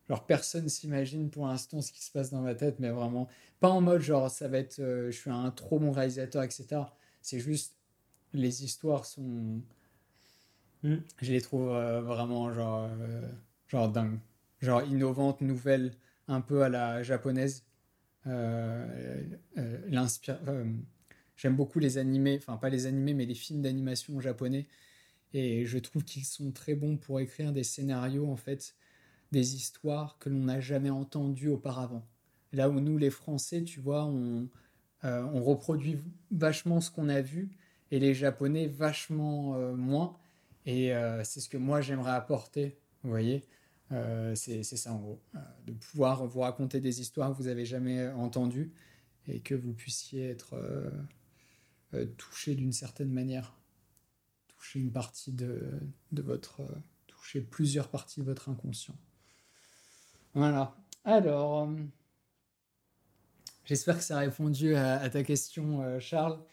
Genre, 0.09 0.25
personne 0.25 0.69
s'imagine 0.69 1.31
pour 1.31 1.47
l'instant 1.49 1.81
ce 1.81 1.91
qui 1.91 2.03
se 2.05 2.13
passe 2.13 2.31
dans 2.31 2.41
ma 2.41 2.55
tête, 2.55 2.79
mais 2.79 2.91
vraiment, 2.91 3.29
pas 3.59 3.71
en 3.71 3.81
mode 3.81 4.01
genre, 4.03 4.31
ça 4.31 4.47
va 4.47 4.59
être, 4.59 4.79
euh, 4.79 5.11
je 5.11 5.17
suis 5.17 5.31
un 5.31 5.51
trop 5.51 5.81
bon 5.81 5.91
réalisateur, 5.91 6.45
etc. 6.45 6.83
C'est 7.23 7.41
juste, 7.41 7.75
les 8.33 8.65
histoires 8.65 9.05
sont. 9.05 9.61
Hmm. 10.83 10.99
Je 11.21 11.33
les 11.33 11.41
trouve 11.41 11.71
euh, 11.71 12.01
vraiment, 12.03 12.53
genre, 12.53 12.89
euh, 13.01 13.29
genre 13.67 13.91
dingue. 13.91 14.19
Genre, 14.61 14.83
innovantes, 14.85 15.41
nouvelles, 15.41 15.93
un 16.29 16.41
peu 16.41 16.63
à 16.63 16.69
la 16.69 17.03
japonaise. 17.03 17.65
l'inspire. 19.87 20.39
J'aime 21.37 21.57
beaucoup 21.57 21.79
les 21.81 21.99
animés, 21.99 22.37
enfin, 22.39 22.57
pas 22.57 22.71
les 22.71 22.87
animés, 22.87 23.15
mais 23.15 23.27
les 23.27 23.35
films 23.35 23.63
d'animation 23.63 24.21
japonais. 24.21 24.67
Et 25.35 25.67
je 25.67 25.79
trouve 25.79 26.05
qu'ils 26.05 26.25
sont 26.25 26.53
très 26.53 26.75
bons 26.75 26.97
pour 26.97 27.21
écrire 27.21 27.53
des 27.53 27.65
scénarios, 27.65 28.31
en 28.31 28.37
fait 28.37 28.75
des 29.33 29.57
histoires 29.57 30.19
que 30.19 30.29
l'on 30.29 30.45
n'a 30.45 30.61
jamais 30.61 30.91
entendues 30.91 31.49
auparavant. 31.49 32.07
Là 32.53 32.71
où 32.71 32.81
nous, 32.81 32.97
les 32.97 33.11
Français, 33.11 33.63
tu 33.65 33.81
vois, 33.81 34.05
on, 34.05 34.49
euh, 35.05 35.25
reproduit 35.25 35.99
vachement 36.31 36.81
ce 36.81 36.91
qu'on 36.91 37.09
a 37.09 37.21
vu 37.21 37.51
et 37.91 38.01
les 38.01 38.15
Japonais 38.15 38.67
vachement 38.67 39.55
euh, 39.55 39.75
moins. 39.75 40.17
Et 40.65 40.95
euh, 40.95 41.23
c'est 41.23 41.41
ce 41.41 41.49
que 41.49 41.59
moi 41.59 41.81
j'aimerais 41.81 42.13
apporter, 42.13 42.79
vous 43.03 43.11
voyez. 43.11 43.45
c'est 44.35 44.65
ça 44.65 44.93
en 44.93 44.99
gros, 44.99 45.21
de 45.67 45.73
pouvoir 45.73 46.27
vous 46.27 46.41
raconter 46.41 46.81
des 46.81 47.01
histoires 47.01 47.31
que 47.31 47.37
vous 47.37 47.47
avez 47.47 47.65
jamais 47.65 48.09
entendues 48.09 48.73
et 49.29 49.41
que 49.41 49.55
vous 49.55 49.73
puissiez 49.73 50.29
être 50.31 50.57
touché 52.17 52.57
d'une 52.57 52.73
certaine 52.73 53.13
manière, 53.13 53.55
toucher 54.49 54.81
une 54.81 54.91
partie 54.91 55.31
de 55.31 55.81
votre, 56.13 56.63
toucher 57.07 57.41
plusieurs 57.41 57.89
parties 57.89 58.19
de 58.21 58.25
votre 58.25 58.49
inconscient. 58.49 58.97
Voilà. 60.37 60.77
Alors, 61.07 61.63
euh, 61.63 61.77
j'espère 63.65 63.97
que 63.97 64.05
ça 64.05 64.19
a 64.19 64.21
répondu 64.21 64.77
à, 64.77 65.09
ta 65.09 65.23
question, 65.23 65.83
euh, 65.83 65.99
Charles. 65.99 66.39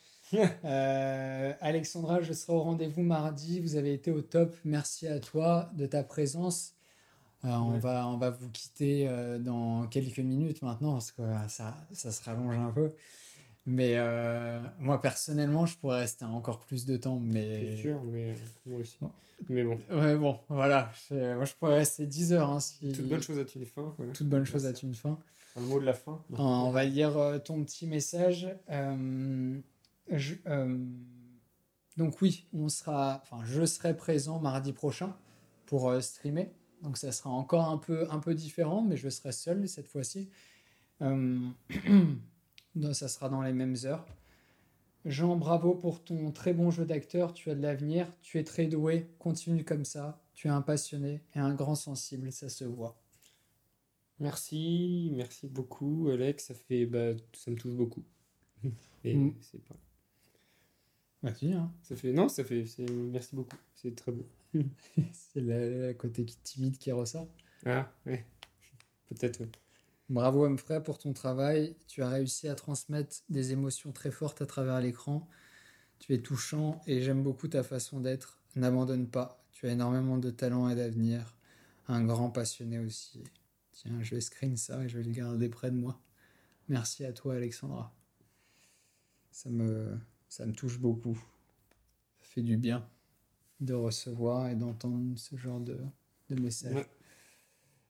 Euh, 0.65 1.53
Alexandra, 1.61 2.21
je 2.21 2.33
serai 2.33 2.53
au 2.53 2.63
rendez-vous 2.63 3.03
mardi. 3.03 3.59
Vous 3.59 3.75
avez 3.75 3.93
été 3.93 4.09
au 4.09 4.21
top. 4.21 4.55
Merci 4.65 5.07
à 5.07 5.19
toi 5.19 5.69
de 5.75 5.85
ta 5.85 6.01
présence. 6.01 6.73
on, 7.43 7.77
va, 7.77 8.07
on 8.07 8.17
va 8.17 8.31
vous 8.31 8.49
quitter 8.49 9.07
dans 9.41 9.85
quelques 9.87 10.17
minutes 10.17 10.63
maintenant 10.63 10.93
parce 10.93 11.11
que 11.11 11.21
ça, 11.49 11.75
ça 11.91 12.11
se 12.11 12.23
rallonge 12.23 12.57
un 12.57 12.71
peu. 12.71 12.93
Mais 13.65 13.97
moi, 14.79 15.01
personnellement, 15.01 15.65
je 15.65 15.77
pourrais 15.77 15.99
rester 15.99 16.25
encore 16.25 16.59
plus 16.59 16.85
de 16.85 16.97
temps. 16.97 17.19
Mais... 17.19 17.75
C'est 17.75 17.81
sûr, 17.83 18.03
mais 18.03 18.35
moi 18.65 18.79
aussi. 18.79 18.97
Mais 19.49 19.63
bon. 19.63 19.79
Ouais, 19.89 20.15
bon, 20.15 20.39
voilà. 20.49 20.91
Moi, 21.11 21.45
je 21.45 21.53
pourrais 21.53 21.77
rester 21.77 22.05
10 22.05 22.33
heures. 22.33 22.49
Hein, 22.49 22.59
Toute 22.81 23.07
bonne 23.07 23.21
chose 23.21 23.39
a 23.39 23.43
une 23.55 23.65
fin. 23.65 23.95
Toute 24.13 24.27
bonne 24.27 24.45
chose 24.45 24.65
a 24.65 24.71
une 24.83 24.95
fin. 24.95 25.17
Un 25.55 25.61
mot 25.61 25.79
de 25.79 25.85
la 25.85 25.93
fin? 25.93 26.23
On 26.37 26.71
va 26.71 26.83
lire 26.83 27.17
euh, 27.17 27.37
ton 27.37 27.63
petit 27.63 27.85
message. 27.85 28.47
Euh, 28.69 29.59
euh, 30.47 30.77
donc 31.97 32.21
oui, 32.21 32.47
on 32.53 32.69
sera, 32.69 33.21
enfin, 33.21 33.43
je 33.45 33.63
serai 33.65 33.95
présent 33.95 34.39
mardi 34.39 34.73
prochain 34.73 35.15
pour 35.67 35.93
streamer. 36.01 36.51
Donc 36.81 36.97
ça 36.97 37.11
sera 37.11 37.29
encore 37.29 37.69
un 37.69 37.77
peu, 37.77 38.07
un 38.09 38.19
peu 38.19 38.33
différent, 38.33 38.81
mais 38.81 38.97
je 38.97 39.09
serai 39.09 39.31
seul 39.31 39.67
cette 39.67 39.87
fois-ci. 39.87 40.29
ça 42.93 43.07
sera 43.07 43.29
dans 43.29 43.41
les 43.41 43.53
mêmes 43.53 43.75
heures. 43.85 44.05
Jean, 45.05 45.35
bravo 45.35 45.75
pour 45.75 46.03
ton 46.03 46.31
très 46.31 46.53
bon 46.53 46.71
jeu 46.71 46.85
d'acteur, 46.85 47.33
tu 47.33 47.49
as 47.49 47.55
de 47.55 47.61
l'avenir, 47.61 48.07
tu 48.21 48.39
es 48.39 48.43
très 48.43 48.67
doué, 48.67 49.09
continue 49.19 49.65
comme 49.65 49.83
ça, 49.83 50.21
tu 50.33 50.47
es 50.47 50.49
un 50.49 50.61
passionné 50.61 51.21
et 51.35 51.39
un 51.39 51.53
grand 51.53 51.75
sensible, 51.75 52.31
ça 52.31 52.47
se 52.47 52.63
voit. 52.63 52.97
Merci, 54.19 55.11
merci 55.13 55.47
beaucoup 55.47 56.07
Alex, 56.09 56.45
ça 56.45 56.53
fait 56.53 56.85
bah, 56.85 57.13
ça 57.33 57.51
me 57.51 57.57
touche 57.57 57.73
beaucoup. 57.73 58.03
Et 59.03 59.15
mm. 59.15 59.35
c'est 59.41 59.61
pas 59.65 59.75
Merci 61.23 61.51
hein. 61.51 61.71
Ça 61.81 61.95
fait 61.95 62.13
non, 62.13 62.29
ça 62.29 62.43
fait 62.43 62.63
merci 62.79 63.35
beaucoup, 63.35 63.57
c'est 63.75 63.95
très 63.95 64.11
beau. 64.11 64.25
c'est 65.11 65.41
le 65.41 65.93
côté 65.93 66.25
timide 66.43 66.77
qui 66.77 66.91
ressort. 66.91 67.27
Ah, 67.65 67.91
ouais. 68.05 68.25
Peut-être 69.09 69.43
Bravo 70.09 70.57
frère 70.57 70.83
pour 70.83 70.97
ton 70.97 71.13
travail. 71.13 71.75
Tu 71.87 72.03
as 72.03 72.09
réussi 72.09 72.47
à 72.47 72.55
transmettre 72.55 73.17
des 73.29 73.51
émotions 73.51 73.91
très 73.91 74.11
fortes 74.11 74.41
à 74.41 74.45
travers 74.45 74.79
l'écran. 74.81 75.27
Tu 75.99 76.13
es 76.13 76.21
touchant 76.21 76.81
et 76.87 77.01
j'aime 77.01 77.23
beaucoup 77.23 77.47
ta 77.47 77.63
façon 77.63 77.99
d'être. 77.99 78.41
N'abandonne 78.55 79.07
pas. 79.07 79.43
Tu 79.51 79.67
as 79.67 79.71
énormément 79.71 80.17
de 80.17 80.29
talent 80.29 80.69
et 80.69 80.75
d'avenir. 80.75 81.35
Un 81.87 82.03
grand 82.03 82.29
passionné 82.29 82.79
aussi. 82.79 83.23
Tiens, 83.71 84.01
je 84.01 84.15
vais 84.15 84.21
screen 84.21 84.57
ça 84.57 84.83
et 84.83 84.89
je 84.89 84.97
vais 84.97 85.03
le 85.03 85.11
garder 85.11 85.49
près 85.49 85.71
de 85.71 85.77
moi. 85.77 85.99
Merci 86.69 87.05
à 87.05 87.13
toi 87.13 87.35
Alexandra. 87.35 87.93
Ça 89.31 89.49
me, 89.49 89.97
ça 90.29 90.45
me 90.45 90.53
touche 90.53 90.79
beaucoup. 90.79 91.15
Ça 92.19 92.25
fait 92.27 92.41
du 92.41 92.57
bien 92.57 92.87
de 93.59 93.73
recevoir 93.73 94.49
et 94.49 94.55
d'entendre 94.55 95.17
ce 95.17 95.35
genre 95.37 95.59
de, 95.59 95.79
de 96.29 96.41
messages. 96.41 96.85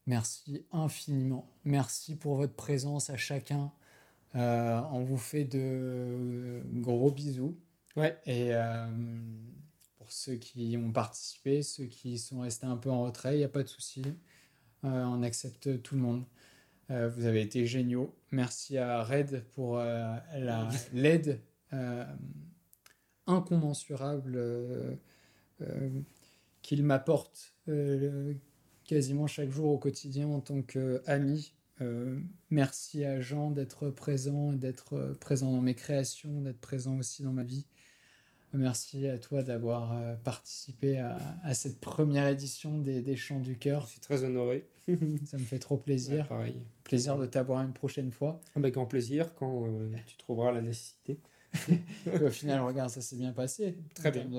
Merci 0.06 0.66
infiniment. 0.72 1.50
Merci 1.64 2.16
pour 2.16 2.36
votre 2.36 2.54
présence 2.54 3.10
à 3.10 3.18
chacun. 3.18 3.72
Euh, 4.36 4.82
on 4.92 5.04
vous 5.04 5.18
fait 5.18 5.46
de 5.46 6.62
gros 6.74 7.12
bisous. 7.12 7.58
Ouais. 7.96 8.18
Et 8.26 8.54
euh, 8.54 8.88
pour 9.98 10.12
ceux 10.12 10.36
qui 10.36 10.76
ont 10.78 10.92
participé, 10.92 11.62
ceux 11.62 11.86
qui 11.86 12.18
sont 12.18 12.42
restés 12.42 12.66
un 12.66 12.78
peu 12.78 12.90
en 12.90 13.04
retrait, 13.04 13.36
il 13.36 13.38
n'y 13.38 13.44
a 13.44 13.50
pas 13.50 13.64
de 13.64 13.68
souci. 13.68 14.02
Euh, 14.84 15.06
on 15.06 15.24
accepte 15.24 15.82
tout 15.82 15.96
le 15.96 16.02
monde. 16.02 16.26
vous 16.90 17.26
avez 17.26 17.42
été 17.42 17.66
géniaux. 17.66 18.14
Merci 18.32 18.78
à 18.78 19.04
Red 19.04 19.46
pour 19.54 19.80
l'aide 20.94 21.40
incommensurable 23.26 24.98
qu'il 26.62 26.84
m'apporte 26.84 27.54
quasiment 28.86 29.28
chaque 29.28 29.50
jour 29.50 29.72
au 29.72 29.78
quotidien 29.78 30.28
en 30.28 30.40
tant 30.40 30.62
qu'ami. 30.62 31.54
Euh, 31.82 32.20
merci 32.50 33.04
à 33.04 33.20
Jean 33.20 33.52
d'être 33.52 33.90
présent, 33.90 34.54
d'être 34.54 34.94
euh, 34.94 35.14
présent 35.20 35.52
dans 35.52 35.62
mes 35.62 35.74
créations, 35.74 36.42
d'être 36.42 36.60
présent 36.60 36.98
aussi 36.98 37.24
dans 37.24 37.34
ma 37.34 37.44
vie. 37.44 37.66
Merci 38.56 39.08
à 39.08 39.18
toi 39.18 39.42
d'avoir 39.42 39.94
euh, 39.94 40.14
participé 40.16 41.00
à, 41.00 41.54
cette 41.56 41.80
première 41.80 42.28
édition 42.28 42.78
des, 42.78 43.02
des 43.02 43.16
Chants 43.16 43.40
du 43.40 43.58
Cœur. 43.58 43.86
Je 43.88 43.94
suis 43.94 44.00
très 44.00 44.24
honoré. 44.24 44.68
Ça 45.26 45.38
me 45.38 45.44
fait 45.44 45.58
trop 45.58 45.78
plaisir. 45.78 46.28
pareil. 46.28 46.62
Plaisir 46.84 47.18
de 47.18 47.26
t'avoir 47.26 47.64
une 47.64 47.74
prochaine 47.74 48.12
fois. 48.12 48.30
Avec 48.30 48.56
ah 48.56 48.60
bah, 48.60 48.70
grand 48.70 48.86
plaisir 48.86 49.34
quand 49.34 49.68
tu 50.06 50.18
trouveras 50.18 50.52
la 50.52 50.62
nécessité. 50.62 51.18
au 52.22 52.30
final, 52.30 52.62
regarde, 52.62 52.92
ça 52.92 53.02
s'est 53.02 53.16
bien 53.16 53.34
passé. 53.34 53.76
Très 53.96 54.12
bien. 54.12 54.30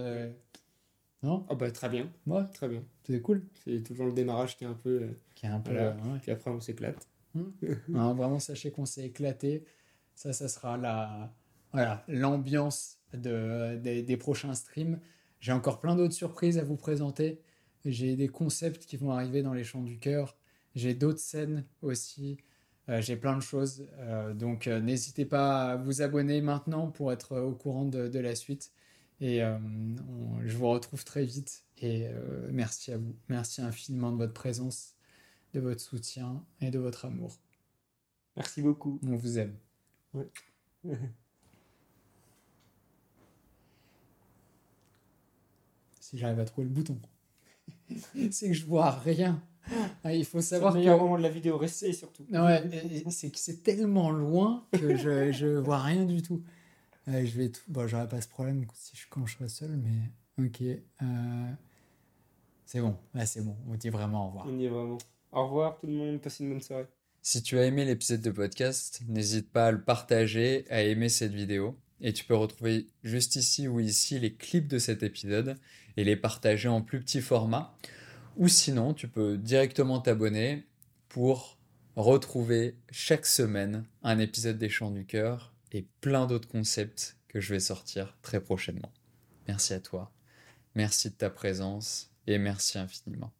Non? 1.24 1.44
Ah 1.48 1.54
bah 1.54 1.70
très 1.72 1.88
bien. 1.88 2.08
Ouais. 2.26 2.42
Très 2.52 2.68
bien. 2.68 2.84
C'est 3.04 3.20
cool. 3.20 3.42
C'est 3.64 3.82
toujours 3.82 4.06
le 4.06 4.12
démarrage 4.12 4.56
qui 4.56 4.64
est 4.64 4.66
un 4.66 4.74
peu. 4.74 5.02
Euh, 5.02 5.08
qui 5.34 5.46
est 5.46 5.50
un 5.50 5.60
peu. 5.60 5.72
Euh, 5.74 5.92
Puis 6.22 6.30
après 6.30 6.50
on 6.50 6.60
s'éclate. 6.60 7.08
Hmm. 7.36 8.12
vraiment 8.12 8.38
sachez 8.38 8.70
qu'on 8.70 8.86
s'est 8.86 9.06
éclaté. 9.06 9.64
Ça, 10.14 10.32
ça 10.32 10.46
sera 10.46 10.76
la 10.76 11.34
voilà 11.72 12.04
l'ambiance 12.06 13.00
de, 13.12 13.74
des, 13.74 14.16
prochains 14.16 14.54
streams. 14.54 15.00
J'ai 15.40 15.50
encore 15.50 15.80
plein 15.80 15.96
d'autres 15.96 16.14
surprises 16.14 16.58
à 16.58 16.62
vous 16.62 16.76
présenter. 16.76 17.40
J'ai 17.84 18.14
des 18.14 18.28
concepts 18.28 18.86
qui 18.86 18.96
vont 18.96 19.10
arriver 19.10 19.42
dans 19.42 19.52
les 19.52 19.64
champs 19.64 19.82
du 19.82 19.98
cœur. 19.98 20.36
J'ai 20.76 20.94
d'autres 20.94 21.18
scènes 21.18 21.64
aussi. 21.82 22.36
Euh, 22.88 23.00
j'ai 23.00 23.16
plein 23.16 23.36
de 23.36 23.42
choses. 23.42 23.84
donc 24.36 24.68
n'hésitez 24.68 25.24
pas 25.24 25.72
à 25.72 25.76
vous 25.76 26.02
abonner 26.02 26.40
maintenant 26.40 26.92
pour 26.92 27.12
être 27.12 27.36
au 27.40 27.50
courant 27.50 27.84
de, 27.84 28.06
de 28.06 28.18
la 28.20 28.36
suite. 28.36 28.70
Et 29.20 29.42
euh, 29.42 29.58
je 30.44 30.56
vous 30.56 30.68
retrouve 30.68 31.04
très 31.04 31.24
vite. 31.24 31.64
Et 31.78 32.06
euh, 32.06 32.48
merci 32.50 32.92
à 32.92 32.98
vous. 32.98 33.14
Merci 33.28 33.62
infiniment 33.62 34.12
de 34.12 34.16
votre 34.16 34.32
présence, 34.32 34.94
de 35.52 35.60
votre 35.60 35.80
soutien 35.80 36.44
et 36.60 36.70
de 36.70 36.78
votre 36.78 37.04
amour. 37.04 37.38
Merci 38.36 38.62
beaucoup. 38.62 39.00
On 39.06 39.16
vous 39.16 39.38
aime. 39.38 39.56
si 46.00 46.18
j'arrive 46.18 46.40
à 46.40 46.44
trouver 46.44 46.68
le 46.68 46.74
bouton. 46.74 46.98
C'est 48.30 48.48
que 48.48 48.54
je 48.54 48.66
vois 48.66 48.90
rien. 48.90 49.42
Ah, 50.02 50.14
il 50.14 50.24
faut 50.26 50.42
savoir 50.42 50.72
le 50.72 50.74
que 50.74 50.80
meilleur 50.80 50.98
moment 50.98 51.16
de 51.16 51.22
la 51.22 51.30
vidéo, 51.30 51.56
restez 51.56 51.94
surtout. 51.94 52.26
Ouais, 52.30 52.62
c'est 53.08 53.30
que 53.30 53.38
c'est 53.38 53.62
tellement 53.62 54.10
loin 54.10 54.66
que 54.72 54.94
je, 54.94 55.32
je 55.32 55.46
vois 55.46 55.82
rien 55.82 56.04
du 56.04 56.20
tout. 56.20 56.42
Euh, 57.08 57.24
je 57.24 57.38
vais 57.38 57.50
tout... 57.50 57.60
Bon, 57.68 57.86
j'aurai 57.86 58.08
pas 58.08 58.20
ce 58.20 58.28
problème 58.28 58.64
si 58.74 58.96
je, 58.96 59.06
quand 59.10 59.26
je 59.26 59.36
serai 59.36 59.48
seul, 59.48 59.76
mais 59.76 60.44
ok. 60.44 60.62
euh, 60.62 61.50
C'est 62.66 62.80
bon, 62.80 62.96
là 63.14 63.26
c'est 63.26 63.42
bon, 63.42 63.56
on 63.68 63.74
dit 63.74 63.90
vraiment 63.90 64.24
au 64.24 64.28
revoir. 64.28 64.46
On 64.48 64.58
est 64.58 64.68
vraiment. 64.68 64.98
Au 65.32 65.46
revoir 65.46 65.78
tout 65.78 65.86
le 65.86 65.92
monde, 65.92 66.20
passez 66.20 66.44
une 66.44 66.50
bonne 66.50 66.60
soirée. 66.62 66.86
Si 67.22 67.42
tu 67.42 67.58
as 67.58 67.64
aimé 67.64 67.84
l'épisode 67.84 68.20
de 68.20 68.30
podcast, 68.30 69.02
n'hésite 69.08 69.50
pas 69.50 69.68
à 69.68 69.70
le 69.72 69.82
partager, 69.82 70.66
à 70.70 70.82
aimer 70.82 71.08
cette 71.08 71.32
vidéo. 71.32 71.78
Et 72.00 72.12
tu 72.12 72.24
peux 72.24 72.34
retrouver 72.34 72.86
juste 73.02 73.36
ici 73.36 73.66
ou 73.66 73.80
ici 73.80 74.18
les 74.18 74.34
clips 74.34 74.68
de 74.68 74.78
cet 74.78 75.02
épisode 75.02 75.56
et 75.96 76.04
les 76.04 76.16
partager 76.16 76.68
en 76.68 76.82
plus 76.82 77.00
petit 77.00 77.22
format. 77.22 77.74
Ou 78.36 78.48
sinon, 78.48 78.92
tu 78.92 79.08
peux 79.08 79.38
directement 79.38 80.00
t'abonner 80.00 80.66
pour 81.08 81.56
retrouver 81.96 82.76
chaque 82.90 83.24
semaine 83.24 83.86
un 84.02 84.18
épisode 84.18 84.58
des 84.58 84.68
Chants 84.68 84.90
du 84.90 85.06
Cœur 85.06 85.53
et 85.74 85.86
plein 86.00 86.26
d'autres 86.26 86.48
concepts 86.48 87.18
que 87.28 87.40
je 87.40 87.52
vais 87.52 87.60
sortir 87.60 88.16
très 88.22 88.40
prochainement. 88.40 88.92
Merci 89.48 89.74
à 89.74 89.80
toi, 89.80 90.10
merci 90.74 91.10
de 91.10 91.16
ta 91.16 91.28
présence 91.28 92.10
et 92.26 92.38
merci 92.38 92.78
infiniment. 92.78 93.34